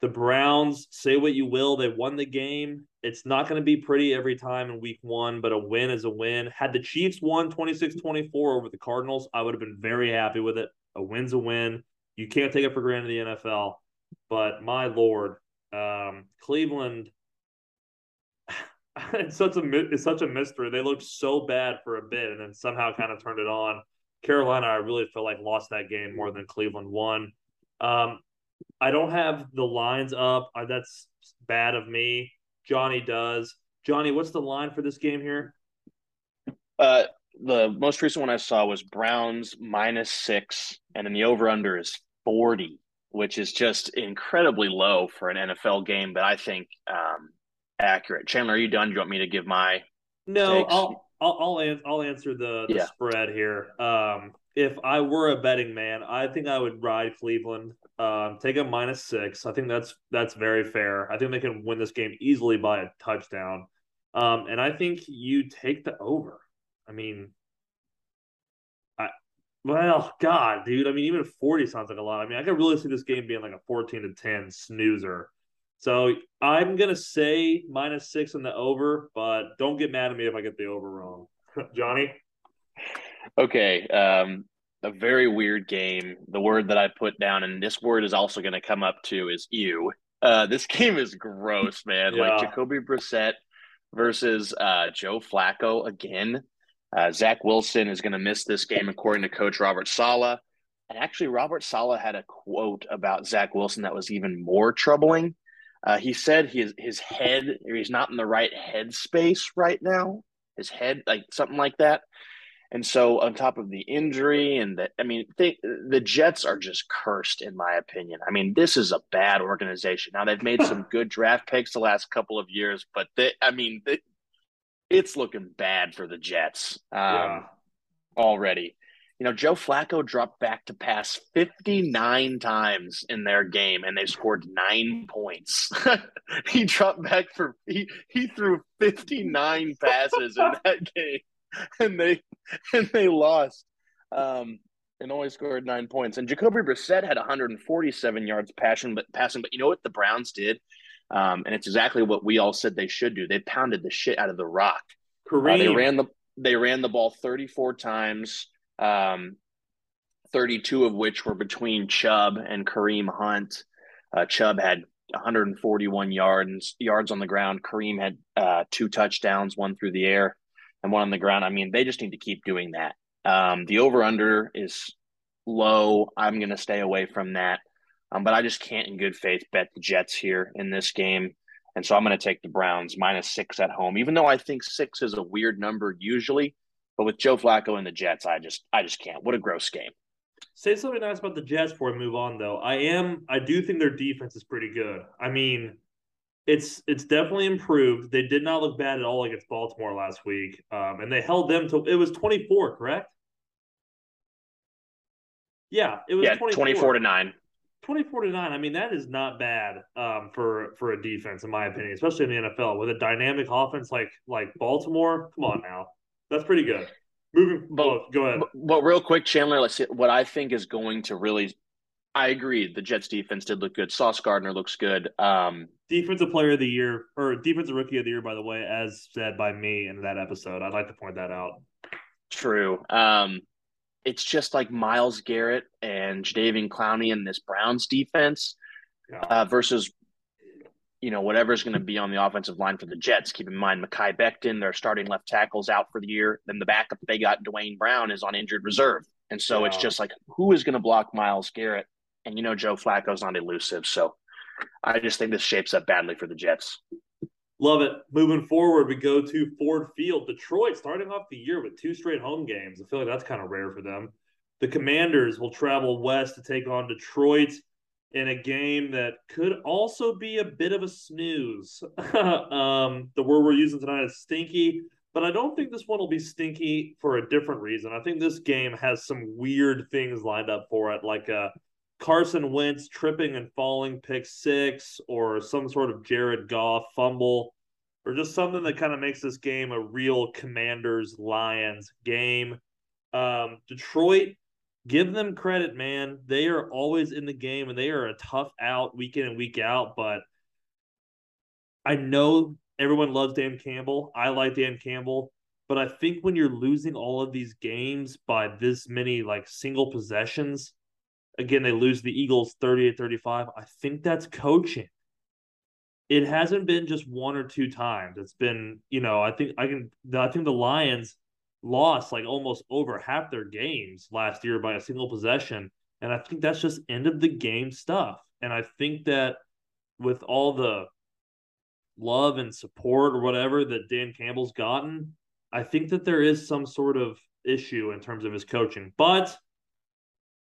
The 0.00 0.08
Browns, 0.08 0.86
say 0.90 1.16
what 1.16 1.34
you 1.34 1.44
will, 1.44 1.76
they 1.76 1.88
won 1.88 2.16
the 2.16 2.24
game. 2.24 2.84
It's 3.02 3.26
not 3.26 3.48
going 3.48 3.60
to 3.60 3.64
be 3.64 3.76
pretty 3.76 4.14
every 4.14 4.34
time 4.34 4.70
in 4.70 4.80
week 4.80 4.98
one, 5.02 5.40
but 5.40 5.52
a 5.52 5.58
win 5.58 5.90
is 5.90 6.04
a 6.04 6.10
win. 6.10 6.50
Had 6.54 6.72
the 6.72 6.80
Chiefs 6.80 7.20
won 7.20 7.50
26 7.50 7.96
24 7.96 8.56
over 8.56 8.68
the 8.70 8.78
Cardinals, 8.78 9.28
I 9.34 9.42
would 9.42 9.54
have 9.54 9.60
been 9.60 9.76
very 9.78 10.10
happy 10.10 10.40
with 10.40 10.56
it. 10.56 10.70
A 10.96 11.02
win's 11.02 11.34
a 11.34 11.38
win. 11.38 11.82
You 12.16 12.28
can't 12.28 12.52
take 12.52 12.64
it 12.64 12.72
for 12.72 12.80
granted 12.80 13.10
in 13.10 13.26
the 13.26 13.36
NFL. 13.36 13.74
But 14.28 14.62
my 14.62 14.86
Lord, 14.86 15.36
um, 15.72 16.24
Cleveland, 16.40 17.10
it's 19.12 19.36
such 19.36 19.56
a 19.56 19.62
it's 19.92 20.02
such 20.02 20.22
a 20.22 20.26
mystery. 20.26 20.70
They 20.70 20.82
looked 20.82 21.02
so 21.02 21.46
bad 21.46 21.80
for 21.84 21.96
a 21.96 22.02
bit, 22.02 22.30
and 22.30 22.40
then 22.40 22.54
somehow 22.54 22.94
kind 22.96 23.12
of 23.12 23.22
turned 23.22 23.38
it 23.38 23.46
on. 23.46 23.82
Carolina, 24.22 24.66
I 24.66 24.76
really 24.76 25.06
feel 25.12 25.24
like 25.24 25.38
lost 25.40 25.70
that 25.70 25.88
game 25.88 26.14
more 26.14 26.30
than 26.30 26.46
Cleveland 26.46 26.88
won. 26.88 27.32
Um, 27.80 28.20
I 28.80 28.90
don't 28.90 29.10
have 29.10 29.46
the 29.54 29.64
lines 29.64 30.12
up. 30.12 30.50
Uh, 30.54 30.66
that's 30.66 31.06
bad 31.46 31.74
of 31.74 31.88
me. 31.88 32.32
Johnny 32.64 33.00
does. 33.00 33.54
Johnny, 33.84 34.10
what's 34.10 34.30
the 34.30 34.40
line 34.40 34.70
for 34.70 34.82
this 34.82 34.98
game 34.98 35.20
here? 35.20 35.54
Uh, 36.78 37.04
the 37.42 37.74
most 37.78 38.02
recent 38.02 38.20
one 38.20 38.30
I 38.30 38.36
saw 38.36 38.64
was 38.66 38.82
Browns 38.82 39.56
minus 39.58 40.10
six, 40.10 40.78
and 40.94 41.06
then 41.06 41.14
the 41.14 41.24
over 41.24 41.48
under 41.48 41.78
is 41.78 41.98
40, 42.24 42.78
which 43.10 43.38
is 43.38 43.52
just 43.52 43.90
incredibly 43.90 44.68
low 44.68 45.08
for 45.08 45.30
an 45.30 45.36
NFL 45.36 45.86
game, 45.86 46.12
but 46.12 46.22
I 46.22 46.36
think 46.36 46.68
um, 46.86 47.30
accurate. 47.78 48.26
Chandler, 48.26 48.54
are 48.54 48.58
you 48.58 48.68
done? 48.68 48.88
Do 48.88 48.94
you 48.94 48.98
want 49.00 49.10
me 49.10 49.18
to 49.18 49.26
give 49.26 49.46
my. 49.46 49.82
No, 50.26 50.62
takes? 50.62 50.74
I'll, 50.74 51.09
I'll 51.20 51.36
I'll, 51.40 51.58
an- 51.58 51.82
I'll 51.86 52.02
answer 52.02 52.34
the, 52.34 52.66
the 52.68 52.74
yeah. 52.74 52.86
spread 52.86 53.30
here. 53.30 53.68
Um, 53.78 54.32
if 54.56 54.76
I 54.82 55.00
were 55.00 55.30
a 55.30 55.40
betting 55.40 55.74
man, 55.74 56.02
I 56.02 56.26
think 56.26 56.48
I 56.48 56.58
would 56.58 56.82
ride 56.82 57.16
Cleveland. 57.18 57.74
Um, 57.98 58.38
take 58.40 58.56
a 58.56 58.64
minus 58.64 59.04
six. 59.04 59.46
I 59.46 59.52
think 59.52 59.68
that's 59.68 59.94
that's 60.10 60.34
very 60.34 60.64
fair. 60.64 61.10
I 61.12 61.18
think 61.18 61.30
they 61.30 61.40
can 61.40 61.64
win 61.64 61.78
this 61.78 61.92
game 61.92 62.16
easily 62.20 62.56
by 62.56 62.82
a 62.82 62.88
touchdown. 63.02 63.66
Um, 64.14 64.46
and 64.48 64.60
I 64.60 64.72
think 64.72 65.02
you 65.06 65.48
take 65.48 65.84
the 65.84 65.96
over. 65.98 66.40
I 66.88 66.92
mean, 66.92 67.30
I 68.98 69.10
well, 69.64 70.12
God, 70.20 70.64
dude. 70.64 70.88
I 70.88 70.92
mean, 70.92 71.04
even 71.04 71.24
forty 71.24 71.66
sounds 71.66 71.90
like 71.90 71.98
a 71.98 72.02
lot. 72.02 72.20
I 72.20 72.28
mean, 72.28 72.38
I 72.38 72.42
could 72.42 72.56
really 72.56 72.76
see 72.78 72.88
this 72.88 73.04
game 73.04 73.26
being 73.26 73.42
like 73.42 73.52
a 73.52 73.60
fourteen 73.66 74.02
to 74.02 74.14
ten 74.14 74.50
snoozer. 74.50 75.28
So 75.80 76.14
I'm 76.40 76.76
gonna 76.76 76.96
say 76.96 77.64
minus 77.68 78.12
six 78.12 78.34
in 78.34 78.42
the 78.42 78.54
over, 78.54 79.10
but 79.14 79.58
don't 79.58 79.78
get 79.78 79.90
mad 79.90 80.10
at 80.10 80.16
me 80.16 80.26
if 80.26 80.34
I 80.34 80.42
get 80.42 80.56
the 80.56 80.66
over 80.66 80.90
wrong. 80.90 81.26
Johnny. 81.74 82.12
Okay. 83.38 83.86
Um, 83.88 84.44
a 84.82 84.90
very 84.90 85.28
weird 85.28 85.68
game. 85.68 86.16
The 86.28 86.40
word 86.40 86.68
that 86.68 86.78
I 86.78 86.88
put 86.88 87.18
down, 87.18 87.42
and 87.42 87.62
this 87.62 87.80
word 87.82 88.04
is 88.04 88.14
also 88.14 88.40
going 88.40 88.54
to 88.54 88.60
come 88.60 88.82
up 88.82 89.02
too, 89.02 89.28
is 89.28 89.46
you. 89.50 89.92
Uh, 90.22 90.46
this 90.46 90.66
game 90.68 90.96
is 90.96 91.14
gross, 91.14 91.84
man. 91.86 92.14
Yeah. 92.14 92.28
Like 92.28 92.40
Jacoby 92.40 92.78
Brissett 92.78 93.34
versus 93.94 94.54
uh, 94.58 94.86
Joe 94.94 95.20
Flacco 95.20 95.86
again. 95.86 96.42
Uh, 96.96 97.12
Zach 97.12 97.44
Wilson 97.44 97.88
is 97.88 98.00
going 98.00 98.12
to 98.12 98.18
miss 98.18 98.44
this 98.44 98.64
game, 98.64 98.88
according 98.88 99.22
to 99.22 99.28
Coach 99.28 99.60
Robert 99.60 99.86
Saleh. 99.86 100.38
And 100.88 100.98
actually, 100.98 101.28
Robert 101.28 101.62
Saleh 101.62 102.00
had 102.00 102.16
a 102.16 102.24
quote 102.24 102.84
about 102.90 103.26
Zach 103.26 103.54
Wilson 103.54 103.84
that 103.84 103.94
was 103.94 104.10
even 104.10 104.42
more 104.42 104.72
troubling. 104.72 105.36
Uh, 105.84 105.98
he 105.98 106.12
said 106.12 106.50
his 106.50 106.74
his 106.76 106.98
head, 106.98 107.58
he's 107.64 107.90
not 107.90 108.10
in 108.10 108.16
the 108.16 108.26
right 108.26 108.52
head 108.52 108.94
space 108.94 109.52
right 109.56 109.80
now. 109.82 110.22
His 110.56 110.68
head, 110.68 111.02
like 111.06 111.24
something 111.32 111.56
like 111.56 111.76
that. 111.78 112.02
And 112.72 112.86
so, 112.86 113.18
on 113.20 113.34
top 113.34 113.58
of 113.58 113.68
the 113.68 113.80
injury, 113.80 114.58
and 114.58 114.78
the, 114.78 114.90
I 114.96 115.02
mean, 115.02 115.24
they, 115.36 115.58
the 115.62 116.00
Jets 116.00 116.44
are 116.44 116.56
just 116.56 116.88
cursed, 116.88 117.42
in 117.42 117.56
my 117.56 117.72
opinion. 117.74 118.20
I 118.26 118.30
mean, 118.30 118.54
this 118.54 118.76
is 118.76 118.92
a 118.92 119.00
bad 119.10 119.40
organization. 119.40 120.12
Now, 120.14 120.24
they've 120.24 120.42
made 120.42 120.62
some 120.62 120.86
good 120.90 121.08
draft 121.08 121.48
picks 121.48 121.72
the 121.72 121.80
last 121.80 122.10
couple 122.10 122.38
of 122.38 122.46
years, 122.48 122.86
but 122.94 123.08
they, 123.16 123.32
I 123.42 123.50
mean, 123.50 123.82
they, 123.84 123.98
it's 124.88 125.16
looking 125.16 125.50
bad 125.56 125.96
for 125.96 126.06
the 126.06 126.16
Jets 126.16 126.78
um, 126.92 127.00
yeah. 127.00 127.42
already. 128.16 128.76
You 129.20 129.24
know, 129.24 129.34
Joe 129.34 129.54
Flacco 129.54 130.04
dropped 130.04 130.40
back 130.40 130.64
to 130.64 130.74
pass 130.74 131.20
59 131.34 132.38
times 132.38 133.04
in 133.06 133.22
their 133.22 133.44
game 133.44 133.84
and 133.84 133.94
they 133.94 134.06
scored 134.06 134.46
nine 134.48 135.06
points. 135.10 135.70
he 136.48 136.64
dropped 136.64 137.02
back 137.02 137.26
for, 137.36 137.54
he, 137.66 137.86
he 138.08 138.28
threw 138.28 138.62
59 138.80 139.74
passes 139.78 140.38
in 140.38 140.52
that 140.64 140.94
game 140.96 141.18
and 141.78 142.00
they, 142.00 142.22
and 142.72 142.88
they 142.94 143.08
lost. 143.08 143.66
Um, 144.10 144.58
and 145.00 145.12
only 145.12 145.28
scored 145.28 145.66
nine 145.66 145.86
points. 145.86 146.16
And 146.16 146.26
Jacoby 146.26 146.62
Brissett 146.62 147.06
had 147.06 147.18
147 147.18 148.26
yards 148.26 148.52
passing, 148.58 148.94
but 148.94 149.04
passing. 149.12 149.42
But 149.42 149.52
you 149.52 149.58
know 149.58 149.68
what 149.68 149.82
the 149.82 149.90
Browns 149.90 150.32
did? 150.32 150.58
Um, 151.10 151.42
and 151.44 151.54
it's 151.54 151.66
exactly 151.66 152.02
what 152.02 152.24
we 152.24 152.38
all 152.38 152.54
said 152.54 152.74
they 152.74 152.86
should 152.86 153.14
do. 153.14 153.26
They 153.26 153.40
pounded 153.40 153.82
the 153.82 153.90
shit 153.90 154.18
out 154.18 154.30
of 154.30 154.36
the 154.38 154.46
rock. 154.46 154.82
Uh, 155.64 155.68
they 155.68 155.74
ran 155.74 155.96
the 155.96 156.04
they 156.36 156.56
ran 156.56 156.80
the 156.80 156.88
ball 156.88 157.14
34 157.22 157.74
times 157.74 158.48
um, 158.80 159.36
32 160.32 160.84
of 160.84 160.94
which 160.94 161.24
were 161.24 161.34
between 161.34 161.88
Chubb 161.88 162.36
and 162.36 162.66
Kareem 162.66 163.08
Hunt. 163.08 163.62
Uh, 164.16 164.26
Chubb 164.26 164.60
had 164.60 164.84
141 165.10 166.12
yards 166.12 166.76
yards 166.78 167.10
on 167.10 167.18
the 167.18 167.26
ground. 167.26 167.62
Kareem 167.62 168.00
had 168.00 168.18
uh, 168.36 168.64
two 168.70 168.88
touchdowns, 168.88 169.56
one 169.56 169.76
through 169.76 169.92
the 169.92 170.06
air 170.06 170.36
and 170.82 170.92
one 170.92 171.02
on 171.02 171.10
the 171.10 171.18
ground. 171.18 171.44
I 171.44 171.50
mean, 171.50 171.70
they 171.72 171.84
just 171.84 172.00
need 172.00 172.12
to 172.12 172.16
keep 172.16 172.44
doing 172.44 172.72
that. 172.72 172.94
Um, 173.24 173.66
the 173.66 173.80
over 173.80 174.02
under 174.02 174.50
is 174.54 174.94
low. 175.46 176.08
I'm 176.16 176.38
going 176.38 176.50
to 176.50 176.56
stay 176.56 176.80
away 176.80 177.06
from 177.06 177.34
that. 177.34 177.60
Um, 178.12 178.24
but 178.24 178.34
I 178.34 178.42
just 178.42 178.60
can't, 178.60 178.88
in 178.88 178.96
good 178.96 179.14
faith, 179.14 179.42
bet 179.52 179.68
the 179.74 179.80
Jets 179.80 180.14
here 180.14 180.50
in 180.54 180.70
this 180.70 180.92
game. 180.92 181.34
And 181.76 181.86
so 181.86 181.94
I'm 181.94 182.04
going 182.04 182.18
to 182.18 182.22
take 182.22 182.42
the 182.42 182.48
Browns 182.48 182.96
minus 182.98 183.30
six 183.30 183.60
at 183.60 183.70
home, 183.70 183.98
even 183.98 184.14
though 184.14 184.26
I 184.26 184.36
think 184.36 184.64
six 184.64 185.02
is 185.02 185.14
a 185.14 185.22
weird 185.22 185.60
number 185.60 185.94
usually. 185.98 186.56
But 187.00 187.06
with 187.06 187.16
Joe 187.16 187.38
Flacco 187.38 187.78
and 187.78 187.86
the 187.86 187.92
Jets, 187.92 188.26
I 188.26 188.40
just 188.40 188.62
I 188.74 188.82
just 188.82 189.00
can't. 189.00 189.24
What 189.24 189.34
a 189.34 189.38
gross 189.38 189.70
game. 189.70 189.90
Say 190.54 190.76
something 190.76 191.00
nice 191.00 191.18
about 191.18 191.34
the 191.34 191.40
Jets 191.40 191.72
before 191.72 191.92
we 191.92 191.98
move 191.98 192.14
on, 192.14 192.36
though. 192.36 192.58
I 192.58 192.74
am 192.74 193.24
I 193.26 193.38
do 193.38 193.62
think 193.62 193.78
their 193.78 193.96
defense 193.96 194.36
is 194.36 194.44
pretty 194.44 194.70
good. 194.74 195.00
I 195.18 195.30
mean, 195.30 195.78
it's 196.46 196.82
it's 196.86 197.04
definitely 197.04 197.46
improved. 197.46 198.12
They 198.12 198.26
did 198.26 198.44
not 198.44 198.60
look 198.60 198.76
bad 198.76 198.98
at 198.98 199.06
all 199.06 199.24
against 199.24 199.48
Baltimore 199.48 199.94
last 199.94 200.26
week, 200.26 200.62
um, 200.72 201.00
and 201.00 201.10
they 201.10 201.22
held 201.22 201.48
them 201.48 201.70
to 201.70 201.86
it 201.86 201.94
was 201.94 202.10
twenty 202.10 202.46
four, 202.46 202.76
correct? 202.76 203.10
Yeah, 205.70 206.00
it 206.06 206.16
was 206.16 206.26
yeah, 206.26 206.34
24. 206.34 206.64
24 206.66 206.92
to 206.92 207.00
nine. 207.00 207.32
24 207.82 208.24
to 208.24 208.30
9 208.30 208.52
i 208.52 208.58
mean 208.58 208.74
that 208.74 208.92
is 208.92 209.08
not 209.08 209.38
bad 209.38 209.76
um, 209.96 210.30
for 210.34 210.74
for 210.78 210.92
a 210.92 211.02
defense 211.02 211.44
in 211.44 211.50
my 211.50 211.64
opinion 211.64 211.94
especially 211.94 212.26
in 212.26 212.42
the 212.42 212.50
nfl 212.50 212.78
with 212.78 212.90
a 212.90 212.98
dynamic 212.98 213.46
offense 213.50 213.90
like 213.90 214.10
like 214.28 214.52
baltimore 214.58 215.30
come 215.34 215.44
on 215.44 215.62
now 215.62 215.86
that's 216.30 216.44
pretty 216.44 216.64
good. 216.64 216.88
Moving, 217.34 217.68
but 217.70 217.86
oh, 217.86 218.06
go 218.12 218.26
ahead. 218.26 218.40
But, 218.40 218.48
but, 218.54 218.82
real 218.82 219.00
quick, 219.00 219.24
Chandler, 219.24 219.60
let's 219.60 219.76
see 219.76 219.86
what 219.88 220.10
I 220.10 220.24
think 220.24 220.52
is 220.52 220.66
going 220.66 221.02
to 221.02 221.16
really. 221.16 221.56
I 222.12 222.28
agree. 222.28 222.72
The 222.72 222.82
Jets 222.82 223.06
defense 223.06 223.44
did 223.44 223.60
look 223.60 223.74
good. 223.74 223.92
Sauce 223.92 224.18
Gardner 224.18 224.52
looks 224.52 224.74
good. 224.74 225.10
Um, 225.16 225.68
defensive 225.88 226.32
player 226.32 226.52
of 226.52 226.58
the 226.58 226.66
year 226.66 227.04
or 227.16 227.36
defensive 227.36 227.76
rookie 227.76 227.98
of 227.98 228.04
the 228.04 228.10
year, 228.10 228.22
by 228.22 228.34
the 228.34 228.42
way, 228.42 228.66
as 228.68 229.06
said 229.12 229.38
by 229.38 229.52
me 229.52 229.86
in 229.86 230.02
that 230.02 230.18
episode. 230.18 230.60
I'd 230.60 230.72
like 230.72 230.88
to 230.88 230.92
point 230.94 231.14
that 231.14 231.30
out. 231.30 231.62
True. 232.28 232.82
Um, 232.90 233.42
it's 234.04 234.24
just 234.24 234.54
like 234.54 234.72
Myles 234.72 235.20
Garrett 235.20 235.64
and 235.82 236.24
Jadeveon 236.24 236.68
Clowney 236.68 237.12
in 237.12 237.22
this 237.22 237.38
Browns 237.38 237.86
defense 237.86 238.56
yeah. 239.10 239.20
uh, 239.20 239.44
versus 239.44 239.92
you 241.00 241.10
know, 241.10 241.22
whatever's 241.22 241.62
going 241.62 241.74
to 241.74 241.80
be 241.80 241.98
on 241.98 242.10
the 242.10 242.22
offensive 242.22 242.58
line 242.58 242.76
for 242.76 242.86
the 242.86 242.96
Jets. 242.96 243.32
Keep 243.32 243.48
in 243.48 243.56
mind, 243.56 243.82
Mekhi 243.82 244.16
Becton, 244.16 244.60
their 244.60 244.72
starting 244.72 245.06
left 245.06 245.26
tackle's 245.26 245.68
out 245.68 245.86
for 245.90 246.00
the 246.00 246.08
year. 246.08 246.40
Then 246.46 246.58
the 246.58 246.66
backup 246.66 246.98
they 247.06 247.18
got, 247.18 247.42
Duane 247.42 247.78
Brown, 247.78 248.10
is 248.10 248.22
on 248.22 248.34
injured 248.34 248.64
reserve. 248.64 249.04
And 249.30 249.40
so 249.40 249.60
yeah. 249.60 249.66
it's 249.66 249.76
just 249.76 249.98
like, 249.98 250.10
who 250.28 250.52
is 250.52 250.64
going 250.64 250.74
to 250.74 250.80
block 250.80 251.14
Myles 251.14 251.50
Garrett? 251.50 251.86
And, 252.26 252.36
you 252.36 252.42
know, 252.42 252.54
Joe 252.54 252.76
Flacco's 252.76 253.22
not 253.22 253.36
elusive. 253.36 253.86
So 253.86 254.14
I 254.84 254.98
just 254.98 255.18
think 255.18 255.30
this 255.30 255.40
shapes 255.40 255.72
up 255.72 255.86
badly 255.86 256.14
for 256.16 256.26
the 256.26 256.34
Jets. 256.34 256.82
Love 257.58 257.80
it. 257.80 257.92
Moving 258.12 258.46
forward, 258.46 258.88
we 258.88 258.94
go 258.94 259.22
to 259.22 259.50
Ford 259.58 259.88
Field. 259.96 260.26
Detroit 260.26 260.76
starting 260.76 261.08
off 261.08 261.26
the 261.30 261.36
year 261.36 261.62
with 261.62 261.80
two 261.80 261.94
straight 261.94 262.20
home 262.20 262.44
games. 262.44 262.80
I 262.80 262.84
feel 262.88 262.98
like 263.00 263.08
that's 263.08 263.24
kind 263.24 263.42
of 263.42 263.50
rare 263.50 263.72
for 263.72 263.80
them. 263.82 264.10
The 264.60 264.68
Commanders 264.68 265.38
will 265.38 265.50
travel 265.50 266.02
west 266.02 266.34
to 266.34 266.42
take 266.42 266.66
on 266.66 266.88
Detroit 266.88 267.52
in 268.12 268.28
a 268.28 268.42
game 268.42 268.90
that 268.90 269.14
could 269.28 269.60
also 269.64 270.14
be 270.14 270.38
a 270.38 270.44
bit 270.44 270.72
of 270.72 270.82
a 270.82 270.88
snooze. 270.88 271.82
um, 271.98 273.10
the 273.14 273.22
word 273.22 273.44
we're 273.44 273.52
using 273.52 273.80
tonight 273.80 274.04
is 274.04 274.18
stinky, 274.18 274.82
but 275.14 275.24
I 275.24 275.30
don't 275.30 275.54
think 275.54 275.70
this 275.70 275.84
one 275.86 275.98
will 275.98 276.08
be 276.08 276.18
stinky 276.18 276.96
for 277.00 277.16
a 277.16 277.28
different 277.28 277.60
reason. 277.60 277.92
I 277.92 278.02
think 278.02 278.20
this 278.20 278.40
game 278.40 278.72
has 278.72 279.06
some 279.06 279.24
weird 279.36 279.86
things 279.90 280.22
lined 280.22 280.50
up 280.50 280.66
for 280.70 280.92
it, 280.92 281.04
like 281.04 281.28
a 281.28 281.50
Carson 282.00 282.52
Wentz 282.52 282.88
tripping 282.88 283.36
and 283.36 283.52
falling 283.52 284.00
pick 284.00 284.26
six, 284.26 285.00
or 285.06 285.40
some 285.40 285.68
sort 285.68 285.90
of 285.90 286.04
Jared 286.04 286.48
Goff 286.48 286.84
fumble, 286.96 287.54
or 288.04 288.14
just 288.14 288.34
something 288.34 288.62
that 288.64 288.76
kind 288.76 288.92
of 288.92 288.98
makes 288.98 289.20
this 289.20 289.36
game 289.36 289.70
a 289.70 289.80
real 289.80 290.32
Commanders 290.32 291.16
Lions 291.18 291.92
game. 292.04 292.58
Um, 293.12 293.58
Detroit 293.68 294.30
give 294.86 295.12
them 295.12 295.34
credit, 295.34 295.76
man. 295.76 296.18
They 296.26 296.46
are 296.46 296.70
always 296.70 297.12
in 297.12 297.26
the 297.26 297.32
game 297.32 297.68
and 297.68 297.78
they 297.78 297.90
are 297.90 298.06
a 298.06 298.14
tough 298.14 298.50
out 298.60 298.96
week 298.96 299.16
in 299.16 299.26
and 299.26 299.36
week 299.36 299.58
out. 299.58 299.94
But 299.96 300.20
I 301.84 301.96
know 301.96 302.56
everyone 302.78 303.12
loves 303.12 303.34
Dan 303.34 303.58
Campbell. 303.62 304.10
I 304.14 304.30
like 304.30 304.54
Dan 304.54 304.78
Campbell. 304.82 305.32
But 305.68 305.78
I 305.78 305.86
think 305.86 306.24
when 306.24 306.34
you're 306.34 306.48
losing 306.48 306.94
all 306.94 307.22
of 307.22 307.32
these 307.32 307.54
games 307.54 308.16
by 308.26 308.48
this 308.48 308.88
many 308.88 309.22
like 309.22 309.46
single 309.48 309.92
possessions, 309.92 310.72
again, 311.38 311.62
they 311.62 311.72
lose 311.72 312.02
the 312.02 312.10
Eagles 312.10 312.56
38 312.60 312.98
35. 312.98 313.46
I 313.56 313.62
think 313.80 314.02
that's 314.02 314.26
coaching. 314.26 314.88
It 316.08 316.26
hasn't 316.26 316.66
been 316.66 316.88
just 316.88 317.08
one 317.08 317.36
or 317.36 317.44
two 317.44 317.70
times. 317.70 318.16
It's 318.18 318.34
been, 318.34 318.80
you 318.90 319.00
know, 319.00 319.22
I 319.22 319.30
think 319.30 319.52
I 319.58 319.68
can, 319.68 319.92
I 320.12 320.26
think 320.26 320.44
the 320.44 320.52
Lions 320.52 321.16
lost 321.62 322.12
like 322.12 322.24
almost 322.24 322.64
over 322.70 322.98
half 322.98 323.30
their 323.30 323.44
games 323.44 324.08
last 324.10 324.44
year 324.44 324.58
by 324.58 324.74
a 324.74 324.80
single 324.80 325.10
possession. 325.10 325.70
And 326.00 326.12
I 326.12 326.18
think 326.18 326.40
that's 326.40 326.60
just 326.60 326.80
end 326.88 327.06
of 327.06 327.20
the 327.20 327.28
game 327.28 327.70
stuff. 327.70 328.20
And 328.40 328.52
I 328.52 328.62
think 328.78 329.04
that 329.04 329.36
with 329.98 330.22
all 330.22 330.54
the 330.54 330.86
love 331.98 332.38
and 332.38 332.54
support 332.54 333.14
or 333.14 333.20
whatever 333.20 333.64
that 333.64 333.88
Dan 333.90 334.14
Campbell's 334.16 334.52
gotten, 334.52 335.14
I 335.52 335.62
think 335.62 335.90
that 335.90 336.04
there 336.04 336.22
is 336.22 336.48
some 336.48 336.64
sort 336.64 336.96
of 336.96 337.18
issue 337.44 337.92
in 337.92 338.00
terms 338.00 338.24
of 338.24 338.32
his 338.32 338.44
coaching. 338.44 338.92
But 338.96 339.36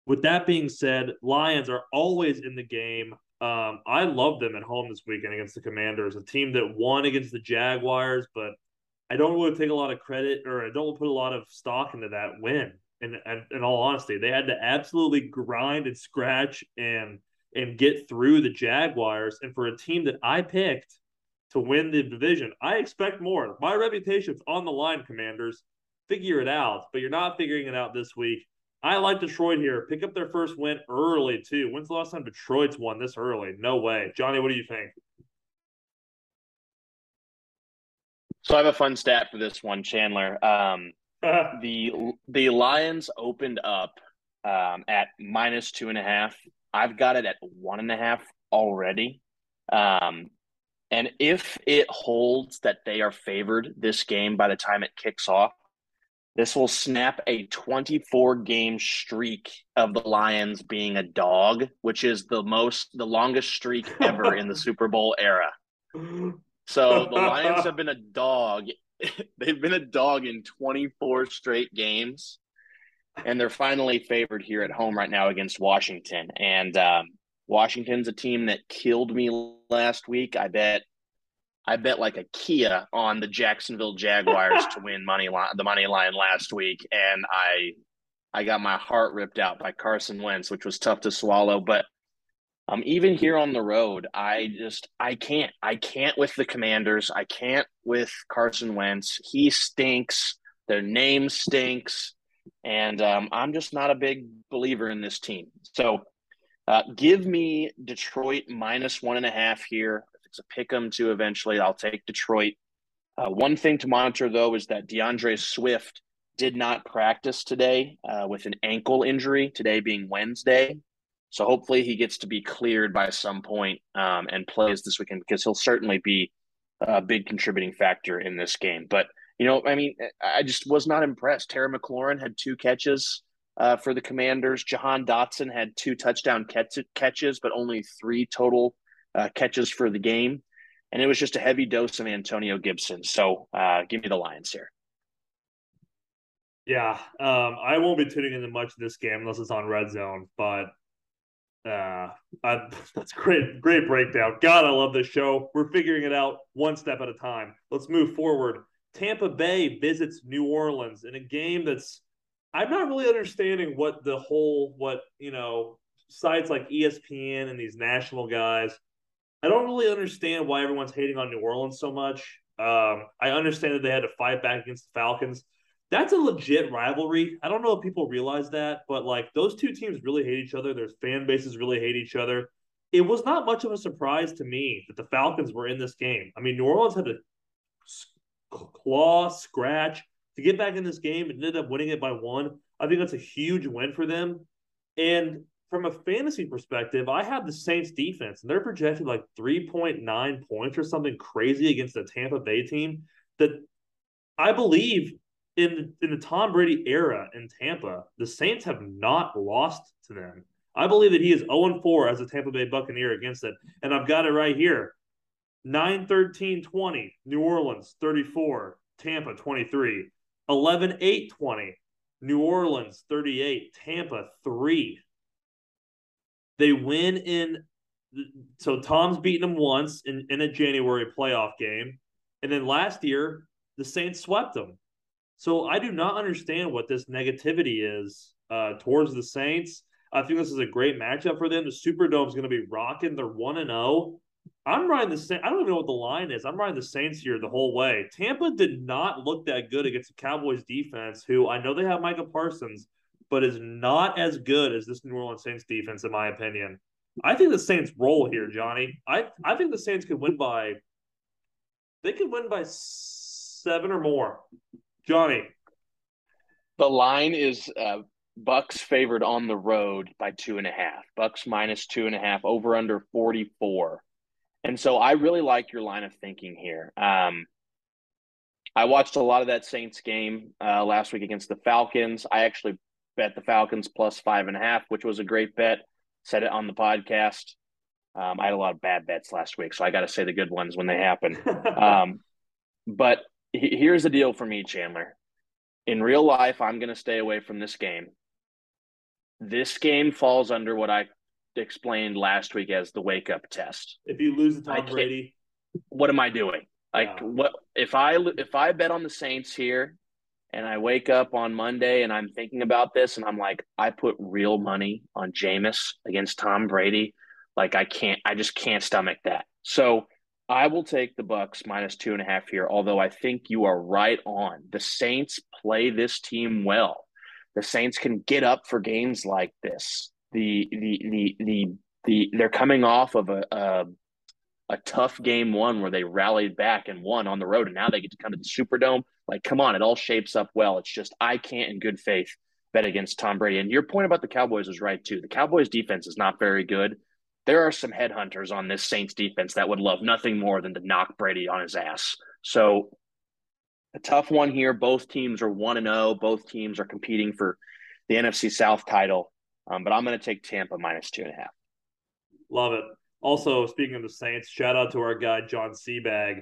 with 0.05 0.21
that 0.23 0.47
being 0.47 0.69
said, 0.69 1.11
Lions 1.21 1.69
are 1.69 1.83
always 1.91 2.39
in 2.39 2.55
the 2.55 2.63
game. 2.63 3.13
Um, 3.41 3.81
I 3.87 4.03
love 4.03 4.39
them 4.39 4.55
at 4.55 4.63
home 4.63 4.87
this 4.89 5.01
weekend 5.07 5.33
against 5.33 5.55
the 5.55 5.61
Commanders, 5.61 6.15
a 6.15 6.23
team 6.23 6.53
that 6.53 6.75
won 6.75 7.05
against 7.05 7.31
the 7.31 7.39
Jaguars, 7.39 8.27
but 8.33 8.51
I 9.11 9.17
don't 9.17 9.33
really 9.33 9.53
take 9.55 9.69
a 9.69 9.73
lot 9.73 9.91
of 9.91 9.99
credit 9.99 10.43
or 10.45 10.65
I 10.65 10.69
don't 10.73 10.97
put 10.97 11.09
a 11.09 11.11
lot 11.11 11.33
of 11.33 11.43
stock 11.49 11.93
into 11.93 12.07
that 12.09 12.39
win. 12.39 12.71
And, 13.01 13.15
and 13.25 13.41
in 13.51 13.61
all 13.61 13.81
honesty, 13.81 14.17
they 14.17 14.29
had 14.29 14.47
to 14.47 14.55
absolutely 14.61 15.27
grind 15.27 15.85
and 15.85 15.97
scratch 15.97 16.63
and 16.77 17.19
and 17.53 17.77
get 17.77 18.07
through 18.07 18.39
the 18.39 18.49
Jaguars. 18.49 19.37
And 19.41 19.53
for 19.53 19.67
a 19.67 19.77
team 19.77 20.05
that 20.05 20.15
I 20.23 20.41
picked 20.41 20.95
to 21.51 21.59
win 21.59 21.91
the 21.91 22.03
division, 22.03 22.53
I 22.61 22.75
expect 22.75 23.19
more. 23.19 23.57
My 23.59 23.75
reputation's 23.75 24.41
on 24.47 24.63
the 24.63 24.71
line, 24.71 25.03
Commanders. 25.03 25.61
Figure 26.07 26.39
it 26.39 26.47
out, 26.47 26.85
but 26.93 27.01
you're 27.01 27.09
not 27.09 27.35
figuring 27.35 27.67
it 27.67 27.75
out 27.75 27.93
this 27.93 28.15
week. 28.15 28.47
I 28.81 28.95
like 28.95 29.19
Detroit 29.19 29.59
here. 29.59 29.87
Pick 29.89 30.03
up 30.03 30.13
their 30.13 30.29
first 30.29 30.57
win 30.57 30.79
early 30.89 31.43
too. 31.45 31.69
When's 31.69 31.89
the 31.89 31.95
last 31.95 32.11
time 32.11 32.23
Detroit's 32.23 32.79
won 32.79 32.97
this 32.97 33.17
early? 33.17 33.55
No 33.59 33.75
way. 33.75 34.13
Johnny, 34.15 34.39
what 34.39 34.47
do 34.47 34.55
you 34.55 34.63
think? 34.69 34.91
So 38.51 38.57
I 38.57 38.63
have 38.63 38.65
a 38.65 38.73
fun 38.73 38.97
stat 38.97 39.27
for 39.31 39.37
this 39.37 39.63
one, 39.63 39.81
Chandler. 39.81 40.37
Um, 40.43 40.91
the 41.61 41.93
the 42.27 42.49
Lions 42.49 43.09
opened 43.15 43.61
up 43.63 43.93
um, 44.43 44.83
at 44.89 45.07
minus 45.17 45.71
two 45.71 45.87
and 45.87 45.97
a 45.97 46.03
half. 46.03 46.35
I've 46.73 46.97
got 46.97 47.15
it 47.15 47.23
at 47.23 47.37
one 47.39 47.79
and 47.79 47.89
a 47.89 47.95
half 47.95 48.21
already. 48.51 49.21
Um, 49.71 50.31
and 50.91 51.11
if 51.17 51.59
it 51.65 51.87
holds 51.89 52.59
that 52.63 52.79
they 52.85 52.99
are 52.99 53.13
favored 53.13 53.73
this 53.77 54.03
game 54.03 54.35
by 54.35 54.49
the 54.49 54.57
time 54.57 54.83
it 54.83 54.97
kicks 54.97 55.29
off, 55.29 55.53
this 56.35 56.53
will 56.53 56.67
snap 56.67 57.21
a 57.27 57.45
24 57.45 58.35
game 58.35 58.79
streak 58.79 59.49
of 59.77 59.93
the 59.93 60.01
Lions 60.01 60.61
being 60.61 60.97
a 60.97 61.03
dog, 61.03 61.69
which 61.83 62.03
is 62.03 62.25
the 62.25 62.43
most, 62.43 62.89
the 62.95 63.07
longest 63.07 63.47
streak 63.47 63.89
ever 64.01 64.35
in 64.35 64.49
the 64.49 64.55
Super 64.57 64.89
Bowl 64.89 65.15
era. 65.17 65.51
So 66.67 67.05
the 67.05 67.15
Lions 67.15 67.65
have 67.65 67.75
been 67.77 67.89
a 67.89 67.95
dog 67.95 68.67
they've 69.37 69.61
been 69.61 69.73
a 69.73 69.85
dog 69.85 70.25
in 70.25 70.43
24 70.43 71.27
straight 71.27 71.73
games, 71.73 72.39
and 73.25 73.39
they're 73.39 73.49
finally 73.49 73.99
favored 73.99 74.43
here 74.43 74.63
at 74.63 74.71
home 74.71 74.97
right 74.97 75.09
now 75.09 75.29
against 75.29 75.59
Washington. 75.59 76.29
And 76.35 76.75
um, 76.77 77.07
Washington's 77.47 78.07
a 78.07 78.13
team 78.13 78.47
that 78.47 78.67
killed 78.69 79.13
me 79.13 79.29
last 79.69 80.07
week. 80.07 80.35
I 80.35 80.47
bet 80.47 80.83
I 81.67 81.75
bet 81.75 81.99
like 81.99 82.17
a 82.17 82.25
Kia 82.33 82.87
on 82.91 83.19
the 83.19 83.27
Jacksonville 83.27 83.93
Jaguars 83.93 84.65
to 84.73 84.81
win 84.81 85.05
money 85.05 85.29
line 85.29 85.49
the 85.55 85.63
money 85.63 85.87
line 85.87 86.13
last 86.13 86.53
week, 86.53 86.87
and 86.91 87.25
I 87.31 87.71
I 88.33 88.43
got 88.43 88.61
my 88.61 88.77
heart 88.77 89.13
ripped 89.13 89.39
out 89.39 89.59
by 89.59 89.71
Carson 89.71 90.21
Wentz, 90.21 90.49
which 90.49 90.65
was 90.65 90.79
tough 90.79 91.01
to 91.01 91.11
swallow. 91.11 91.59
But 91.59 91.85
um, 92.71 92.83
even 92.85 93.15
here 93.15 93.37
on 93.37 93.51
the 93.51 93.61
road, 93.61 94.07
I 94.13 94.49
just 94.57 94.87
I 94.97 95.15
can't 95.15 95.51
I 95.61 95.75
can't 95.75 96.17
with 96.17 96.33
the 96.35 96.45
Commanders. 96.45 97.11
I 97.13 97.25
can't 97.25 97.67
with 97.83 98.11
Carson 98.31 98.75
Wentz. 98.75 99.19
He 99.29 99.49
stinks. 99.49 100.37
Their 100.69 100.81
name 100.81 101.27
stinks, 101.27 102.13
and 102.63 103.01
um, 103.01 103.27
I'm 103.33 103.51
just 103.51 103.73
not 103.73 103.91
a 103.91 103.95
big 103.95 104.25
believer 104.49 104.89
in 104.89 105.01
this 105.01 105.19
team. 105.19 105.47
So 105.73 106.03
uh, 106.65 106.83
give 106.95 107.25
me 107.25 107.71
Detroit 107.83 108.43
minus 108.47 109.01
one 109.01 109.17
and 109.17 109.25
a 109.25 109.31
half 109.31 109.63
here. 109.63 110.05
If 110.15 110.21
it's 110.27 110.39
a 110.39 110.43
pick 110.43 110.71
'em 110.71 110.91
to 110.91 111.11
eventually, 111.11 111.59
I'll 111.59 111.73
take 111.73 112.05
Detroit. 112.05 112.53
Uh, 113.17 113.29
one 113.29 113.57
thing 113.57 113.79
to 113.79 113.89
monitor 113.89 114.29
though 114.29 114.55
is 114.55 114.67
that 114.67 114.87
D'Andre 114.87 115.35
Swift 115.35 116.01
did 116.37 116.55
not 116.55 116.85
practice 116.85 117.43
today 117.43 117.97
uh, 118.07 118.27
with 118.29 118.45
an 118.45 118.55
ankle 118.63 119.03
injury. 119.03 119.51
Today 119.53 119.81
being 119.81 120.07
Wednesday, 120.07 120.77
so 121.31 121.45
hopefully 121.45 121.83
he 121.83 121.95
gets 121.95 122.19
to 122.19 122.27
be 122.27 122.41
cleared 122.41 122.93
by 122.93 123.09
some 123.09 123.41
point, 123.41 123.81
um, 123.95 124.27
and 124.29 124.45
plays 124.45 124.83
this 124.83 124.99
weekend 124.99 125.23
because 125.27 125.43
he'll 125.43 125.55
certainly 125.55 125.99
be 126.03 126.31
a 126.81 127.01
big 127.01 127.25
contributing 127.25 127.73
factor 127.73 128.19
in 128.19 128.37
this 128.37 128.57
game. 128.57 128.85
But 128.89 129.07
you 129.39 129.47
know, 129.47 129.63
I 129.65 129.73
mean, 129.73 129.95
I 130.21 130.43
just 130.43 130.69
was 130.69 130.85
not 130.85 131.01
impressed. 131.01 131.49
Terry 131.49 131.67
McLaurin 131.67 132.21
had 132.21 132.35
two 132.37 132.55
catches 132.55 133.23
uh, 133.57 133.77
for 133.77 133.93
the 133.93 134.01
Commanders. 134.01 134.63
Jahan 134.63 135.05
Dotson 135.05 135.51
had 135.51 135.75
two 135.75 135.95
touchdown 135.95 136.45
catch- 136.45 136.77
catches, 136.93 137.39
but 137.39 137.51
only 137.55 137.83
three 137.99 138.27
total 138.27 138.75
uh, 139.15 139.29
catches 139.33 139.69
for 139.71 139.89
the 139.89 139.99
game. 139.99 140.43
And 140.91 141.01
it 141.01 141.07
was 141.07 141.17
just 141.17 141.37
a 141.37 141.39
heavy 141.39 141.65
dose 141.65 141.99
of 141.99 142.07
Antonio 142.07 142.57
Gibson. 142.57 143.03
So 143.03 143.47
uh, 143.53 143.81
give 143.89 144.03
me 144.03 144.09
the 144.09 144.15
Lions 144.15 144.51
here. 144.51 144.69
Yeah, 146.65 146.99
um, 147.19 147.55
I 147.63 147.79
won't 147.79 147.97
be 147.97 148.05
tuning 148.05 148.33
into 148.33 148.47
much 148.47 148.67
of 148.67 148.77
this 148.77 148.97
game 148.97 149.21
unless 149.21 149.39
it's 149.39 149.51
on 149.51 149.65
Red 149.65 149.89
Zone. 149.89 150.27
But 150.37 150.65
uh, 151.65 152.09
that's 152.95 153.11
great, 153.13 153.61
great 153.61 153.87
breakdown. 153.87 154.37
God, 154.41 154.65
I 154.65 154.69
love 154.69 154.93
this 154.93 155.07
show. 155.07 155.49
We're 155.53 155.71
figuring 155.71 156.03
it 156.03 156.13
out 156.13 156.37
one 156.53 156.75
step 156.75 157.01
at 157.01 157.09
a 157.09 157.13
time. 157.13 157.55
Let's 157.69 157.89
move 157.89 158.15
forward. 158.15 158.63
Tampa 158.93 159.29
Bay 159.29 159.79
visits 159.79 160.21
New 160.25 160.45
Orleans 160.45 161.05
in 161.05 161.15
a 161.15 161.19
game 161.19 161.65
that's 161.65 162.01
I'm 162.53 162.69
not 162.69 162.87
really 162.87 163.07
understanding 163.07 163.77
what 163.77 164.03
the 164.03 164.19
whole 164.19 164.73
what 164.77 165.01
you 165.19 165.31
know 165.31 165.77
sites 166.09 166.49
like 166.49 166.69
ESPN 166.69 167.49
and 167.49 167.59
these 167.59 167.77
national 167.77 168.27
guys. 168.27 168.77
I 169.43 169.47
don't 169.47 169.65
really 169.65 169.89
understand 169.89 170.47
why 170.47 170.61
everyone's 170.61 170.93
hating 170.93 171.17
on 171.17 171.31
New 171.31 171.39
Orleans 171.39 171.79
so 171.79 171.91
much. 171.91 172.39
Um, 172.59 173.05
I 173.19 173.29
understand 173.31 173.75
that 173.75 173.81
they 173.81 173.89
had 173.89 174.01
to 174.01 174.09
fight 174.17 174.43
back 174.43 174.63
against 174.63 174.85
the 174.85 174.99
Falcons. 174.99 175.43
That's 175.91 176.13
a 176.13 176.17
legit 176.17 176.71
rivalry. 176.71 177.37
I 177.43 177.49
don't 177.49 177.61
know 177.61 177.73
if 177.73 177.83
people 177.83 178.07
realize 178.07 178.49
that, 178.51 178.81
but 178.87 179.05
like 179.05 179.31
those 179.35 179.55
two 179.55 179.73
teams 179.73 179.99
really 180.03 180.23
hate 180.23 180.39
each 180.39 180.55
other. 180.55 180.73
Their 180.73 180.87
fan 181.01 181.27
bases 181.27 181.57
really 181.57 181.79
hate 181.79 181.97
each 181.97 182.15
other. 182.15 182.49
It 182.93 183.01
was 183.01 183.25
not 183.25 183.45
much 183.45 183.65
of 183.65 183.73
a 183.73 183.77
surprise 183.77 184.33
to 184.33 184.45
me 184.45 184.85
that 184.87 184.95
the 184.95 185.09
Falcons 185.09 185.53
were 185.53 185.67
in 185.67 185.77
this 185.77 185.95
game. 185.95 186.31
I 186.37 186.41
mean, 186.41 186.57
New 186.57 186.65
Orleans 186.65 186.95
had 186.95 187.05
to 187.05 187.15
claw, 188.49 189.29
scratch, 189.29 190.01
to 190.37 190.41
get 190.41 190.57
back 190.57 190.75
in 190.75 190.83
this 190.83 190.99
game 190.99 191.29
and 191.29 191.43
ended 191.43 191.57
up 191.57 191.69
winning 191.69 191.89
it 191.89 192.01
by 192.01 192.11
one. 192.11 192.59
I 192.79 192.87
think 192.87 192.99
that's 192.99 193.13
a 193.13 193.17
huge 193.17 193.67
win 193.67 193.93
for 193.93 194.05
them. 194.05 194.45
And 194.97 195.43
from 195.69 195.85
a 195.85 195.91
fantasy 195.91 196.45
perspective, 196.45 197.07
I 197.07 197.23
have 197.23 197.45
the 197.45 197.53
Saints 197.53 197.91
defense, 197.91 198.41
and 198.41 198.49
they're 198.49 198.59
projected 198.59 199.07
like 199.07 199.23
3.9 199.39 200.47
points 200.47 200.77
or 200.77 200.83
something 200.83 201.17
crazy 201.17 201.71
against 201.71 201.93
the 201.93 202.03
Tampa 202.03 202.39
Bay 202.39 202.63
team 202.63 203.03
that 203.39 203.51
I 204.37 204.51
believe 204.51 205.13
in 205.57 205.93
in 206.01 206.11
the 206.11 206.17
Tom 206.17 206.53
Brady 206.53 206.83
era 206.87 207.29
in 207.33 207.47
Tampa, 207.59 208.03
the 208.17 208.25
Saints 208.27 208.65
have 208.65 208.81
not 208.81 209.37
lost 209.37 209.93
to 210.07 210.13
them. 210.13 210.45
I 210.75 210.87
believe 210.87 211.11
that 211.11 211.21
he 211.21 211.33
is 211.33 211.41
0 211.41 211.81
4 211.81 212.09
as 212.09 212.21
a 212.21 212.25
Tampa 212.25 212.51
Bay 212.51 212.65
Buccaneer 212.65 213.13
against 213.13 213.43
it. 213.43 213.53
And 213.83 213.93
I've 213.93 214.07
got 214.07 214.25
it 214.25 214.31
right 214.31 214.55
here 214.55 214.93
9 215.65 216.07
13 216.07 216.63
20, 216.63 217.15
New 217.25 217.41
Orleans 217.41 217.95
34, 218.01 218.77
Tampa 218.97 219.33
23. 219.35 220.09
11 220.49 220.97
8 220.99 221.31
20. 221.37 221.77
New 222.21 222.41
Orleans 222.41 223.03
38, 223.09 223.73
Tampa 223.73 224.27
3. 224.43 224.99
They 226.59 226.71
win 226.71 227.17
in 227.17 227.63
so 228.59 228.79
Tom's 228.79 229.17
beaten 229.17 229.49
them 229.49 229.57
once 229.57 230.03
in, 230.05 230.27
in 230.29 230.41
a 230.41 230.51
January 230.51 231.07
playoff 231.17 231.51
game. 231.57 231.97
And 232.43 232.51
then 232.51 232.67
last 232.67 233.03
year, 233.03 233.47
the 233.77 233.85
Saints 233.85 234.19
swept 234.19 234.53
them. 234.53 234.77
So 235.41 235.65
I 235.65 235.79
do 235.79 235.91
not 235.91 236.17
understand 236.17 236.71
what 236.71 236.87
this 236.87 237.05
negativity 237.05 237.79
is 237.99 238.35
uh, 238.51 238.73
towards 238.73 239.15
the 239.15 239.23
Saints. 239.23 239.81
I 240.13 240.21
think 240.21 240.37
this 240.37 240.51
is 240.51 240.59
a 240.59 240.67
great 240.67 240.99
matchup 240.99 241.39
for 241.39 241.49
them. 241.49 241.63
The 241.63 241.71
Superdome 241.71 242.27
is 242.27 242.35
going 242.35 242.43
to 242.43 242.47
be 242.47 242.67
rocking. 242.69 243.15
They're 243.15 243.25
1 243.25 243.57
and 243.57 243.69
0. 243.69 244.19
I'm 244.67 244.87
riding 244.87 245.09
the 245.09 245.17
Saints. 245.17 245.41
I 245.43 245.49
don't 245.49 245.61
even 245.61 245.71
know 245.71 245.77
what 245.77 245.87
the 245.87 245.93
line 245.93 246.29
is. 246.29 246.45
I'm 246.45 246.57
riding 246.57 246.75
the 246.75 246.83
Saints 246.83 247.21
here 247.21 247.39
the 247.39 247.49
whole 247.49 247.73
way. 247.73 248.07
Tampa 248.15 248.51
did 248.55 248.83
not 248.83 249.25
look 249.25 249.47
that 249.47 249.71
good 249.71 249.87
against 249.87 250.09
the 250.09 250.21
Cowboys 250.21 250.63
defense, 250.65 251.23
who 251.27 251.49
I 251.49 251.59
know 251.59 251.73
they 251.73 251.85
have 251.85 252.01
Micah 252.01 252.25
Parsons, 252.25 252.85
but 253.31 253.43
is 253.43 253.57
not 253.59 254.19
as 254.19 254.37
good 254.37 254.75
as 254.75 254.85
this 254.85 255.03
New 255.03 255.15
Orleans 255.15 255.41
Saints 255.41 255.65
defense, 255.67 256.03
in 256.03 256.11
my 256.11 256.27
opinion. 256.27 256.79
I 257.23 257.33
think 257.33 257.51
the 257.51 257.57
Saints 257.57 257.91
roll 257.97 258.29
here, 258.29 258.47
Johnny. 258.47 259.01
I 259.07 259.29
I 259.43 259.55
think 259.55 259.71
the 259.71 259.79
Saints 259.79 260.05
could 260.05 260.19
win 260.19 260.37
by 260.37 260.73
they 262.03 262.13
could 262.13 262.31
win 262.31 262.47
by 262.47 262.61
seven 262.63 263.91
or 263.91 264.01
more. 264.01 264.41
Johnny. 265.07 265.43
The 266.77 266.89
line 266.89 267.33
is 267.33 267.69
uh, 267.79 267.99
Bucks 268.37 268.77
favored 268.77 269.23
on 269.23 269.47
the 269.47 269.57
road 269.57 270.09
by 270.17 270.31
two 270.31 270.57
and 270.57 270.67
a 270.67 270.71
half. 270.71 271.03
Bucks 271.15 271.45
minus 271.45 271.85
two 271.85 272.07
and 272.07 272.15
a 272.15 272.19
half, 272.19 272.41
over 272.43 272.75
under 272.75 273.05
44. 273.11 274.01
And 274.63 274.79
so 274.79 274.97
I 274.97 275.13
really 275.13 275.41
like 275.41 275.73
your 275.73 275.81
line 275.81 276.03
of 276.03 276.13
thinking 276.15 276.55
here. 276.55 276.93
Um, 276.95 277.45
I 278.75 278.85
watched 278.85 279.15
a 279.15 279.21
lot 279.21 279.41
of 279.41 279.47
that 279.47 279.65
Saints 279.65 280.01
game 280.01 280.51
uh, 280.63 280.85
last 280.85 281.11
week 281.11 281.23
against 281.23 281.49
the 281.49 281.57
Falcons. 281.57 282.25
I 282.31 282.45
actually 282.45 282.77
bet 283.17 283.35
the 283.35 283.41
Falcons 283.41 283.87
plus 283.87 284.19
five 284.19 284.47
and 284.47 284.55
a 284.55 284.59
half, 284.59 284.83
which 284.87 285.03
was 285.03 285.19
a 285.19 285.23
great 285.23 285.55
bet. 285.55 285.79
Said 286.23 286.43
it 286.43 286.51
on 286.51 286.67
the 286.67 286.73
podcast. 286.73 287.53
Um, 288.15 288.39
I 288.39 288.45
had 288.45 288.53
a 288.53 288.57
lot 288.57 288.73
of 288.73 288.81
bad 288.81 289.07
bets 289.07 289.31
last 289.31 289.57
week, 289.57 289.73
so 289.73 289.83
I 289.83 289.91
got 289.91 290.01
to 290.01 290.07
say 290.07 290.23
the 290.23 290.33
good 290.33 290.49
ones 290.49 290.77
when 290.77 290.87
they 290.87 290.97
happen. 290.97 291.37
um, 291.77 292.19
but 292.87 293.19
here's 293.53 294.03
the 294.03 294.09
deal 294.09 294.33
for 294.33 294.45
me, 294.45 294.63
Chandler. 294.63 295.15
In 295.87 296.01
real 296.01 296.23
life, 296.23 296.61
I'm 296.61 296.79
going 296.79 296.89
to 296.89 296.95
stay 296.95 297.17
away 297.17 297.39
from 297.39 297.59
this 297.59 297.75
game. 297.75 298.07
This 299.39 299.77
game 299.77 300.11
falls 300.11 300.51
under 300.51 300.75
what 300.75 300.89
I 300.89 301.05
explained 301.55 302.15
last 302.15 302.53
week 302.53 302.69
as 302.69 302.91
the 302.91 303.01
wake 303.01 303.29
up 303.29 303.49
test. 303.49 303.97
If 304.05 304.21
you 304.21 304.35
lose 304.35 304.55
to 304.57 304.61
Tom 304.61 304.85
Brady, 304.85 305.35
what 305.89 306.09
am 306.09 306.19
I 306.19 306.29
doing? 306.29 306.61
Like 306.93 307.09
yeah. 307.17 307.23
what 307.23 307.53
if 307.75 307.95
I 307.95 308.17
if 308.37 308.53
I 308.53 308.71
bet 308.73 308.91
on 308.91 309.03
the 309.03 309.09
Saints 309.09 309.53
here 309.53 309.95
and 310.53 310.65
I 310.65 310.77
wake 310.77 311.09
up 311.09 311.33
on 311.33 311.53
Monday 311.53 312.03
and 312.03 312.11
I'm 312.11 312.29
thinking 312.29 312.61
about 312.61 312.93
this 312.93 313.17
and 313.17 313.25
I'm 313.25 313.37
like 313.37 313.65
I 313.77 313.89
put 313.91 314.15
real 314.19 314.57
money 314.57 315.03
on 315.15 315.31
Jameis 315.31 315.93
against 316.07 316.39
Tom 316.39 316.67
Brady, 316.67 317.15
like 317.55 317.75
I 317.75 317.85
can't 317.85 318.19
I 318.25 318.35
just 318.35 318.55
can't 318.55 318.83
stomach 318.83 319.17
that. 319.23 319.45
So 319.63 320.07
I 320.51 320.67
will 320.67 320.83
take 320.83 321.15
the 321.15 321.23
Bucks 321.23 321.63
minus 321.65 321.95
two 321.95 322.11
and 322.11 322.21
a 322.21 322.25
half 322.25 322.49
here, 322.49 322.67
although 322.69 322.99
I 322.99 323.09
think 323.09 323.43
you 323.47 323.65
are 323.65 323.81
right 323.81 324.19
on. 324.25 324.63
The 324.69 324.81
Saints 324.81 325.39
play 325.61 325.89
this 325.89 326.19
team 326.19 326.65
well. 326.65 327.05
The 327.55 327.63
Saints 327.63 327.97
can 327.97 328.19
get 328.19 328.43
up 328.43 328.67
for 328.67 328.79
games 328.79 329.25
like 329.25 329.53
this 329.63 330.11
the 330.31 330.67
the 330.71 331.01
the 331.09 331.35
the, 331.39 331.73
the 332.05 332.29
they're 332.37 332.49
coming 332.49 332.83
off 332.83 333.15
of 333.15 333.29
a, 333.29 333.43
a 333.51 333.85
a 334.69 334.77
tough 334.77 335.21
game 335.21 335.51
one 335.51 335.81
where 335.81 335.91
they 335.91 336.03
rallied 336.03 336.55
back 336.55 336.87
and 336.87 337.01
won 337.01 337.27
on 337.27 337.39
the 337.39 337.47
road, 337.47 337.67
and 337.67 337.75
now 337.75 337.89
they 337.89 338.01
get 338.01 338.11
to 338.11 338.17
come 338.17 338.31
to 338.31 338.37
the 338.37 338.43
Superdome. 338.43 339.03
Like, 339.27 339.43
come 339.43 339.59
on, 339.59 339.75
it 339.75 339.81
all 339.81 339.95
shapes 339.95 340.35
up 340.35 340.49
well. 340.53 340.77
It's 340.77 340.91
just 340.91 341.13
I 341.19 341.37
can't, 341.37 341.69
in 341.69 341.79
good 341.79 341.99
faith, 341.99 342.29
bet 342.73 342.85
against 342.85 343.19
Tom 343.19 343.37
Brady. 343.37 343.59
And 343.59 343.69
your 343.69 343.83
point 343.83 344.05
about 344.05 344.21
the 344.21 344.27
Cowboys 344.27 344.67
was 344.67 344.81
right 344.81 345.03
too. 345.03 345.21
The 345.21 345.27
Cowboys 345.27 345.69
defense 345.69 346.07
is 346.07 346.17
not 346.17 346.39
very 346.39 346.63
good. 346.63 346.95
There 347.45 347.65
are 347.65 347.71
some 347.71 347.91
headhunters 347.91 348.51
on 348.51 348.67
this 348.67 348.83
Saints 348.83 349.13
defense 349.13 349.55
that 349.55 349.67
would 349.67 349.79
love 349.79 350.01
nothing 350.01 350.37
more 350.37 350.61
than 350.61 350.73
to 350.75 350.85
knock 350.85 351.17
Brady 351.17 351.47
on 351.47 351.61
his 351.61 351.75
ass. 351.75 352.15
So, 352.43 352.89
a 353.95 353.99
tough 353.99 354.31
one 354.31 354.51
here. 354.51 354.73
Both 354.73 355.07
teams 355.07 355.41
are 355.41 355.49
one 355.49 355.77
and 355.77 355.85
zero. 355.85 356.09
Oh. 356.09 356.15
Both 356.15 356.47
teams 356.47 356.79
are 356.79 356.85
competing 356.85 357.33
for 357.33 357.57
the 358.07 358.15
NFC 358.15 358.51
South 358.51 358.85
title. 358.85 359.31
Um, 359.69 359.83
but 359.83 359.93
I'm 359.93 360.03
going 360.03 360.17
to 360.17 360.23
take 360.23 360.43
Tampa 360.43 360.77
minus 360.77 361.11
two 361.11 361.23
and 361.23 361.31
a 361.31 361.35
half. 361.35 361.51
Love 362.49 362.73
it. 362.73 362.83
Also, 363.21 363.67
speaking 363.67 363.95
of 363.95 364.01
the 364.01 364.09
Saints, 364.09 364.49
shout 364.49 364.75
out 364.75 364.91
to 364.91 364.99
our 364.99 365.15
guy 365.15 365.41
John 365.41 365.71
Seabag. 365.71 366.41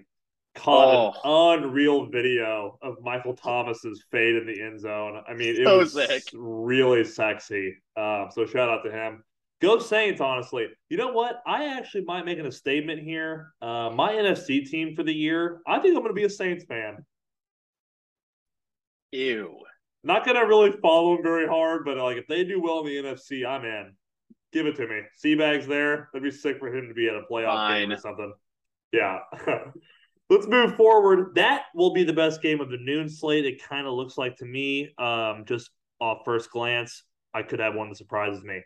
caught 0.56 1.14
oh. 1.24 1.54
an 1.54 1.64
unreal 1.64 2.06
video 2.08 2.78
of 2.82 2.96
Michael 3.02 3.36
Thomas's 3.36 4.04
fade 4.12 4.36
in 4.36 4.46
the 4.48 4.62
end 4.62 4.80
zone. 4.80 5.22
I 5.28 5.34
mean, 5.34 5.56
it 5.56 5.66
so 5.66 5.78
was 5.80 5.94
sick. 5.94 6.24
really 6.34 7.04
sexy. 7.04 7.76
Um, 7.98 8.30
so 8.32 8.46
shout 8.46 8.70
out 8.70 8.84
to 8.86 8.92
him. 8.92 9.24
Go 9.62 9.80
Saints, 9.80 10.22
honestly. 10.22 10.67
You 10.89 10.98
know 10.98 11.12
what? 11.12 11.41
I 11.45 11.78
actually 11.78 12.06
might 12.06 12.26
make 12.26 12.39
a 12.39 12.52
statement 12.52 13.02
here. 13.02 13.54
Uh, 13.62 13.89
my 13.89 14.13
NFC 14.13 14.65
team 14.65 14.95
for 14.95 15.04
the 15.04 15.13
year, 15.13 15.62
I 15.67 15.80
think 15.80 15.95
I'm 15.95 16.02
going 16.02 16.08
to 16.08 16.13
be 16.13 16.24
a 16.24 16.30
Saints 16.30 16.63
fan. 16.63 17.06
Ew. 19.12 19.58
Not 20.04 20.24
going 20.24 20.38
to 20.38 20.45
really 20.45 20.72
follow 20.82 21.15
them 21.15 21.24
very 21.24 21.45
hard, 21.45 21.84
but 21.84 21.98
like 21.98 22.17
if 22.17 22.28
they 22.28 22.45
do 22.45 22.62
well 22.62 22.80
in 22.80 22.86
the 22.86 23.10
NFC, 23.10 23.45
I'm 23.45 23.65
in. 23.65 23.93
Give 24.54 24.65
it 24.65 24.78
to 24.78 24.88
me. 24.88 25.02
Seabag's 25.24 25.67
there. 25.67 26.10
That'd 26.13 26.24
be 26.24 26.36
sick 26.36 26.58
for 26.60 26.74
him 26.74 26.88
to 26.88 26.93
be 26.93 27.10
at 27.10 27.15
a 27.15 27.22
playoff 27.30 27.54
Fine. 27.54 27.82
game 27.82 27.91
or 27.91 28.00
something. 28.00 28.34
Yeah. 28.93 29.19
Let's 30.30 30.48
move 30.48 30.76
forward. 30.76 31.36
That 31.36 31.63
will 31.76 31.91
be 31.91 32.04
the 32.04 32.13
best 32.13 32.41
game 32.41 32.62
of 32.62 32.69
the 32.69 32.78
noon 32.78 33.10
slate. 33.10 33.45
It 33.45 33.62
kind 33.62 33.88
of 33.88 33.93
looks 33.93 34.17
like 34.17 34.38
to 34.38 34.45
me, 34.45 34.93
um, 34.98 35.43
just 35.45 35.69
off 36.00 36.19
first 36.24 36.50
glance. 36.52 37.04
I 37.34 37.43
could 37.43 37.60
have 37.60 37.76
one 37.76 37.89
that 37.89 37.95
surprises 37.95 38.43
me. 38.43 38.62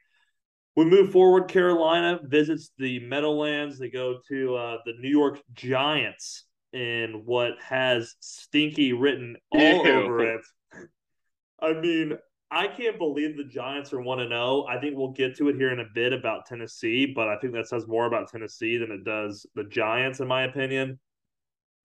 We 0.75 0.85
move 0.85 1.11
forward. 1.11 1.49
Carolina 1.49 2.19
visits 2.23 2.71
the 2.77 2.99
Meadowlands. 2.99 3.77
They 3.77 3.89
go 3.89 4.19
to 4.27 4.55
uh, 4.55 4.77
the 4.85 4.93
New 4.99 5.09
York 5.09 5.39
Giants 5.53 6.45
in 6.71 7.21
what 7.25 7.51
has 7.61 8.15
stinky 8.19 8.93
written 8.93 9.35
all 9.51 9.85
Ew. 9.85 9.91
over 9.91 10.35
it. 10.35 10.41
I 11.61 11.73
mean, 11.73 12.17
I 12.49 12.67
can't 12.67 12.97
believe 12.97 13.37
the 13.37 13.43
Giants 13.43 13.93
are 13.93 14.01
1 14.01 14.27
0. 14.27 14.65
I 14.67 14.79
think 14.79 14.97
we'll 14.97 15.11
get 15.11 15.37
to 15.37 15.49
it 15.49 15.55
here 15.55 15.71
in 15.71 15.79
a 15.79 15.85
bit 15.93 16.13
about 16.13 16.45
Tennessee, 16.45 17.05
but 17.05 17.27
I 17.27 17.37
think 17.37 17.53
that 17.53 17.67
says 17.67 17.87
more 17.87 18.05
about 18.05 18.29
Tennessee 18.29 18.77
than 18.77 18.91
it 18.91 19.03
does 19.03 19.45
the 19.55 19.63
Giants, 19.63 20.19
in 20.19 20.27
my 20.27 20.43
opinion. 20.43 20.99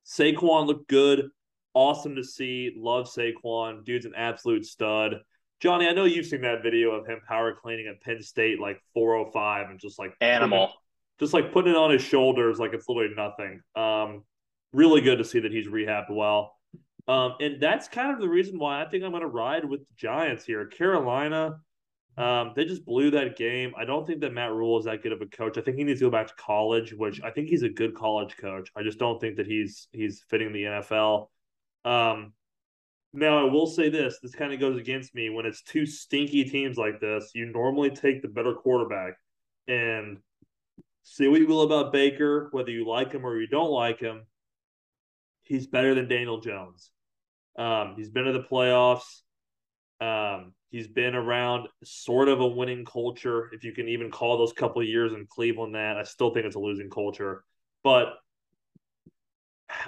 Saquon 0.07 0.67
looked 0.67 0.89
good. 0.89 1.29
Awesome 1.75 2.17
to 2.17 2.25
see. 2.25 2.75
Love 2.77 3.07
Saquon. 3.07 3.85
Dude's 3.85 4.07
an 4.07 4.15
absolute 4.17 4.65
stud. 4.65 5.17
Johnny, 5.61 5.89
I 5.89 5.93
know 5.93 6.05
you've 6.05 6.27
seen 6.27 6.43
that 6.43 6.63
video 6.63 6.93
of 6.93 7.07
him 7.07 7.21
power 7.27 7.53
cleaning 7.53 7.89
at 7.89 8.01
Penn 8.01 8.23
State 8.23 8.61
like 8.61 8.81
405 8.95 9.71
and 9.71 9.81
just 9.81 9.99
like 9.99 10.15
animal. 10.21 10.73
just 11.19 11.35
like 11.35 11.53
putting 11.53 11.73
it 11.73 11.77
on 11.77 11.91
his 11.91 12.03
shoulders 12.03 12.59
like 12.59 12.73
it's 12.73 12.89
literally 12.89 13.15
nothing. 13.17 13.61
Um, 13.75 14.25
really 14.73 15.01
good 15.01 15.19
to 15.19 15.25
see 15.25 15.41
that 15.41 15.53
he's 15.53 15.67
rehabbed 15.67 16.11
well. 16.11 16.55
Um, 17.09 17.35
and 17.41 17.61
that's 17.61 17.89
kind 17.89 18.13
of 18.13 18.21
the 18.21 18.29
reason 18.29 18.59
why 18.59 18.83
I 18.83 18.89
think 18.89 19.03
I'm 19.03 19.11
going 19.11 19.23
to 19.23 19.29
ride 19.29 19.65
with 19.65 19.81
the 19.81 19.95
Giants 19.97 20.45
here. 20.45 20.67
Carolina, 20.67 21.57
um, 22.19 22.53
they 22.55 22.65
just 22.65 22.85
blew 22.85 23.11
that 23.13 23.37
game. 23.37 23.73
I 23.79 23.85
don't 23.85 24.07
think 24.07 24.21
that 24.21 24.35
Matt 24.35 24.53
Rhule 24.53 24.79
is 24.79 24.85
that 24.85 25.03
good 25.03 25.13
of 25.13 25.23
a 25.23 25.27
coach. 25.27 25.57
I 25.57 25.63
think 25.63 25.79
he 25.79 25.85
needs 25.85 26.01
to 26.01 26.07
go 26.07 26.11
back 26.11 26.27
to 26.27 26.35
college, 26.35 26.93
which 26.93 27.23
I 27.23 27.31
think 27.31 27.49
he's 27.49 27.63
a 27.63 27.69
good 27.69 27.95
college 27.95 28.37
coach. 28.37 28.71
I 28.77 28.83
just 28.83 28.99
don't 28.99 29.21
think 29.21 29.37
that 29.37 29.47
he's 29.47 29.89
he's 29.93 30.23
fitting 30.29 30.53
the 30.53 30.65
NFL. 30.65 31.29
Um, 31.85 32.35
now, 33.13 33.47
I 33.47 33.51
will 33.51 33.67
say 33.67 33.89
this 33.89 34.19
this 34.23 34.35
kind 34.35 34.53
of 34.53 34.61
goes 34.61 34.79
against 34.79 35.15
me. 35.15 35.31
When 35.31 35.47
it's 35.47 35.63
two 35.63 35.87
stinky 35.87 36.45
teams 36.45 36.77
like 36.77 37.01
this, 37.01 37.31
you 37.35 37.47
normally 37.47 37.91
take 37.91 38.23
the 38.23 38.29
better 38.29 38.55
quarterback. 38.55 39.15
And 39.67 40.19
say 41.03 41.29
what 41.29 41.41
you 41.41 41.47
will 41.47 41.63
about 41.63 41.93
Baker, 41.93 42.49
whether 42.53 42.71
you 42.71 42.87
like 42.87 43.13
him 43.13 43.25
or 43.25 43.41
you 43.41 43.47
don't 43.47 43.71
like 43.71 43.99
him, 43.99 44.27
he's 45.43 45.67
better 45.67 45.95
than 45.95 46.09
Daniel 46.09 46.41
Jones. 46.41 46.91
Um, 47.59 47.95
he's 47.97 48.11
been 48.11 48.25
to 48.25 48.33
the 48.33 48.43
playoffs. 48.43 49.23
Um, 50.01 50.53
he's 50.71 50.87
been 50.87 51.15
around 51.15 51.69
sort 51.83 52.29
of 52.29 52.41
a 52.41 52.47
winning 52.47 52.85
culture, 52.85 53.51
if 53.53 53.65
you 53.65 53.73
can 53.73 53.89
even 53.89 54.11
call 54.11 54.39
those 54.39 54.53
couple 54.53 54.83
years 54.83 55.13
in 55.13 55.27
Cleveland 55.27 55.75
that. 55.75 55.97
I 55.97 56.05
still 56.05 56.33
think 56.33 56.47
it's 56.47 56.57
a 56.57 56.61
losing 56.61 56.91
culture. 56.91 57.43
But 57.83 58.15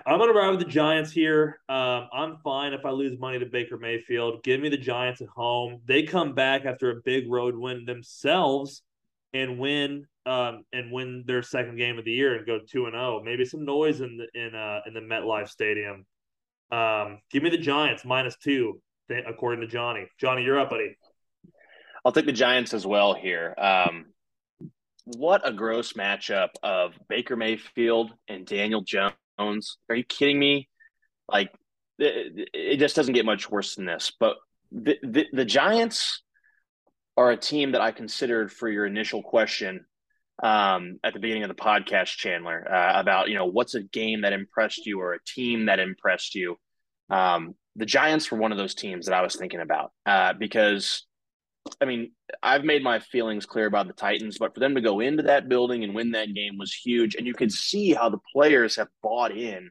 I'm 0.07 0.19
going 0.19 0.33
to 0.33 0.39
ride 0.39 0.51
with 0.51 0.59
the 0.59 0.67
Giants 0.67 1.11
here. 1.11 1.61
Um, 1.69 2.09
I'm 2.13 2.37
fine 2.45 2.73
if 2.73 2.85
I 2.85 2.91
lose 2.91 3.19
money 3.19 3.39
to 3.39 3.47
Baker 3.47 3.79
Mayfield. 3.79 4.43
Give 4.43 4.61
me 4.61 4.69
the 4.69 4.77
Giants 4.77 5.21
at 5.21 5.29
home. 5.29 5.81
They 5.87 6.03
come 6.03 6.35
back 6.35 6.65
after 6.65 6.91
a 6.91 7.01
big 7.03 7.31
road 7.31 7.57
win 7.57 7.85
themselves 7.85 8.83
and 9.33 9.59
win 9.59 10.07
um, 10.27 10.65
and 10.73 10.93
win 10.93 11.25
their 11.27 11.43
second 11.43 11.77
game 11.77 11.99
of 11.99 12.05
the 12.05 12.13
year 12.13 12.37
and 12.37 12.47
go 12.47 12.59
two 12.59 12.87
and 12.87 12.95
zero. 12.95 13.21
Oh. 13.21 13.23
Maybe 13.25 13.45
some 13.45 13.65
noise 13.65 14.01
in 14.01 14.19
the 14.19 14.41
in 14.41 14.55
uh, 14.55 14.81
in 14.87 14.95
the 14.95 15.01
MetLife 15.01 15.49
Stadium. 15.49 16.05
Um, 16.71 17.19
give 17.31 17.43
me 17.43 17.51
the 17.51 17.59
Giants 17.59 18.05
minus 18.05 18.37
two, 18.37 18.81
according 19.27 19.61
to 19.63 19.67
Johnny. 19.67 20.07
Johnny, 20.19 20.43
you're 20.43 20.61
up, 20.61 20.71
buddy. 20.71 20.97
I'll 22.05 22.13
take 22.13 22.27
the 22.27 22.33
Giants 22.33 22.75
as 22.75 22.87
well 22.87 23.15
here. 23.15 23.55
Um, 23.59 24.07
what 25.05 25.47
a 25.47 25.53
gross 25.53 25.95
matchup 25.95 26.51
of 26.63 26.95
Baker 27.09 27.37
Mayfield 27.37 28.13
and 28.29 28.47
Daniel 28.47 28.83
Jones 28.83 29.15
Jones. 29.41 29.79
Are 29.89 29.97
you 29.97 30.05
kidding 30.05 30.39
me? 30.39 30.69
Like 31.31 31.51
it, 31.99 32.49
it 32.53 32.77
just 32.79 32.97
doesn't 32.97 33.15
get 33.15 33.25
much 33.25 33.51
worse 33.51 33.75
than 33.75 33.87
this. 33.87 34.13
But 34.19 34.37
the, 34.73 34.97
the, 35.03 35.27
the 35.33 35.45
Giants 35.45 36.23
are 37.17 37.31
a 37.31 37.37
team 37.37 37.73
that 37.73 37.81
I 37.81 37.91
considered 37.93 38.53
for 38.53 38.69
your 38.69 38.87
initial 38.87 39.23
question 39.23 39.85
um, 40.43 40.99
at 41.05 41.13
the 41.13 41.21
beginning 41.21 41.43
of 41.43 41.49
the 41.49 41.55
podcast, 41.55 42.17
Chandler, 42.17 42.67
uh, 42.73 42.99
about 42.99 43.29
you 43.29 43.35
know 43.35 43.47
what's 43.47 43.75
a 43.75 43.83
game 43.83 44.23
that 44.23 44.33
impressed 44.33 44.87
you 44.87 45.01
or 45.01 45.15
a 45.15 45.25
team 45.27 45.67
that 45.67 45.79
impressed 45.79 46.35
you. 46.35 46.57
Um, 47.11 47.55
the 47.77 47.87
Giants 47.87 48.31
were 48.31 48.39
one 48.39 48.53
of 48.53 48.59
those 48.59 48.75
teams 48.75 49.07
that 49.07 49.15
I 49.15 49.23
was 49.23 49.37
thinking 49.37 49.61
about 49.61 49.93
uh, 50.07 50.33
because 50.33 51.07
I 51.81 51.85
mean, 51.85 52.13
I've 52.43 52.65
made 52.65 52.83
my 52.83 52.99
feelings 52.99 53.47
clear 53.47 53.67
about 53.67 53.87
the 53.87 53.93
Titans, 53.93 54.39
but 54.39 54.55
for 54.55 54.61
them 54.61 54.75
to 54.75 54.81
go 54.81 55.01
into 55.01 55.25
that 55.25 55.49
building 55.49 55.85
and 55.85 55.95
win 55.95 56.13
that 56.13 56.35
game 56.35 56.59
was 56.59 56.73
huge. 56.73 57.15
And 57.15 57.27
you 57.27 57.35
can 57.35 57.51
see 57.51 57.93
how 57.93 58.09
the 58.09 58.21
players 58.33 58.77
have 58.77 58.89
bought 59.03 59.37
in 59.37 59.71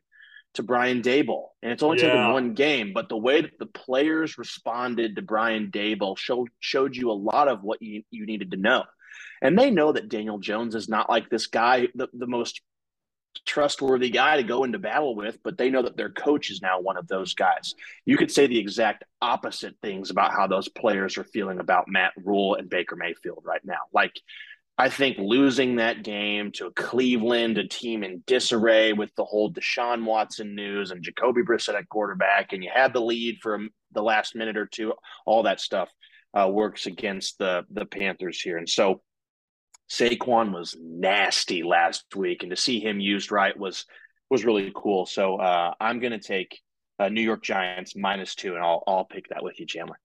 to 0.56 0.64
Brian 0.64 1.02
Daboll. 1.02 1.48
And 1.62 1.72
it's 1.72 1.84
only 1.84 2.00
yeah. 2.00 2.10
taken 2.10 2.34
one 2.34 2.54
game, 2.54 2.92
but 2.94 3.10
the 3.10 3.18
way 3.18 3.42
that 3.42 3.58
the 3.60 3.68
players 3.68 4.38
responded 4.38 5.16
to 5.16 5.22
Brian 5.22 5.72
Daboll 5.72 6.18
showed 6.18 6.50
showed 6.60 6.96
you 6.96 7.12
a 7.12 7.14
lot 7.14 7.48
of 7.48 7.64
what 7.64 7.82
you, 7.82 8.04
you 8.12 8.26
needed 8.26 8.52
to 8.52 8.58
know. 8.58 8.84
And 9.42 9.58
they 9.58 9.72
know 9.72 9.92
that 9.92 10.10
Daniel 10.10 10.40
Jones 10.40 10.76
is 10.76 10.90
not 10.90 11.10
like 11.10 11.30
this 11.30 11.48
guy, 11.48 11.88
the, 11.96 12.08
the 12.14 12.28
most 12.28 12.62
trustworthy 13.46 14.10
guy 14.10 14.38
to 14.38 14.44
go 14.44 14.64
into 14.64 14.80
battle 14.80 15.16
with, 15.16 15.38
but 15.44 15.58
they 15.58 15.70
know 15.70 15.82
that 15.84 15.98
their 15.98 16.10
coach 16.10 16.50
is 16.50 16.62
now 16.62 16.80
one 16.80 16.98
of 16.98 17.08
those 17.08 17.34
guys. 17.34 17.76
You 18.06 18.18
could 18.18 18.32
say 18.32 18.48
the 18.48 18.60
exact 18.60 19.04
opposite 19.22 19.76
things 19.82 20.10
about 20.10 20.32
how 20.32 20.48
those 20.48 20.68
players 20.70 21.18
are 21.18 21.24
feeling 21.24 21.60
about 21.60 21.88
Matt 21.88 22.14
Rhule 22.18 22.56
and 22.56 22.70
Baker 22.70 22.96
Mayfield 22.96 23.44
right 23.46 23.64
now. 23.64 23.80
Like, 23.94 24.14
I 24.78 24.88
think 24.88 25.18
losing 25.18 25.76
that 25.76 26.04
game 26.04 26.54
to 26.54 26.72
Cleveland, 26.72 27.58
a 27.58 27.68
team 27.68 28.04
in 28.04 28.24
disarray 28.26 28.94
with 28.94 29.14
the 29.16 29.26
whole 29.26 29.52
Deshaun 29.52 30.06
Watson 30.06 30.56
news 30.56 30.92
and 30.92 31.04
Jacoby 31.04 31.42
Brissett 31.42 31.76
at 31.76 31.90
quarterback, 31.90 32.54
and 32.54 32.64
you 32.64 32.70
had 32.74 32.94
the 32.94 33.02
lead 33.02 33.40
for 33.42 33.60
the 33.92 34.02
last 34.02 34.36
minute 34.36 34.56
or 34.56 34.68
two, 34.68 34.94
all 35.26 35.44
that 35.44 35.60
stuff 35.60 35.90
uh, 36.34 36.48
works 36.48 36.86
against 36.86 37.38
the 37.40 37.66
the 37.72 37.86
Panthers 37.86 38.40
here. 38.40 38.58
And 38.58 38.70
so 38.70 39.02
Saquon 39.90 40.54
was 40.54 40.78
nasty 40.80 41.64
last 41.64 42.16
week, 42.16 42.44
and 42.44 42.52
to 42.52 42.56
see 42.56 42.80
him 42.80 43.00
used 43.00 43.32
right 43.32 43.58
was 43.58 43.86
was 44.30 44.46
really 44.46 44.72
cool. 44.76 45.06
So 45.08 45.38
uh, 45.38 45.74
I'm 45.82 46.00
going 46.00 46.12
to 46.12 46.20
take 46.20 46.60
uh, 47.00 47.10
New 47.10 47.22
York 47.22 47.44
Giants 47.44 47.96
minus 47.96 48.36
two, 48.36 48.56
and 48.56 48.64
I'll 48.64 48.84
I'll 48.88 49.06
pick 49.06 49.30
that 49.30 49.44
with 49.44 49.60
you, 49.60 49.66
Chandler. 49.66 50.00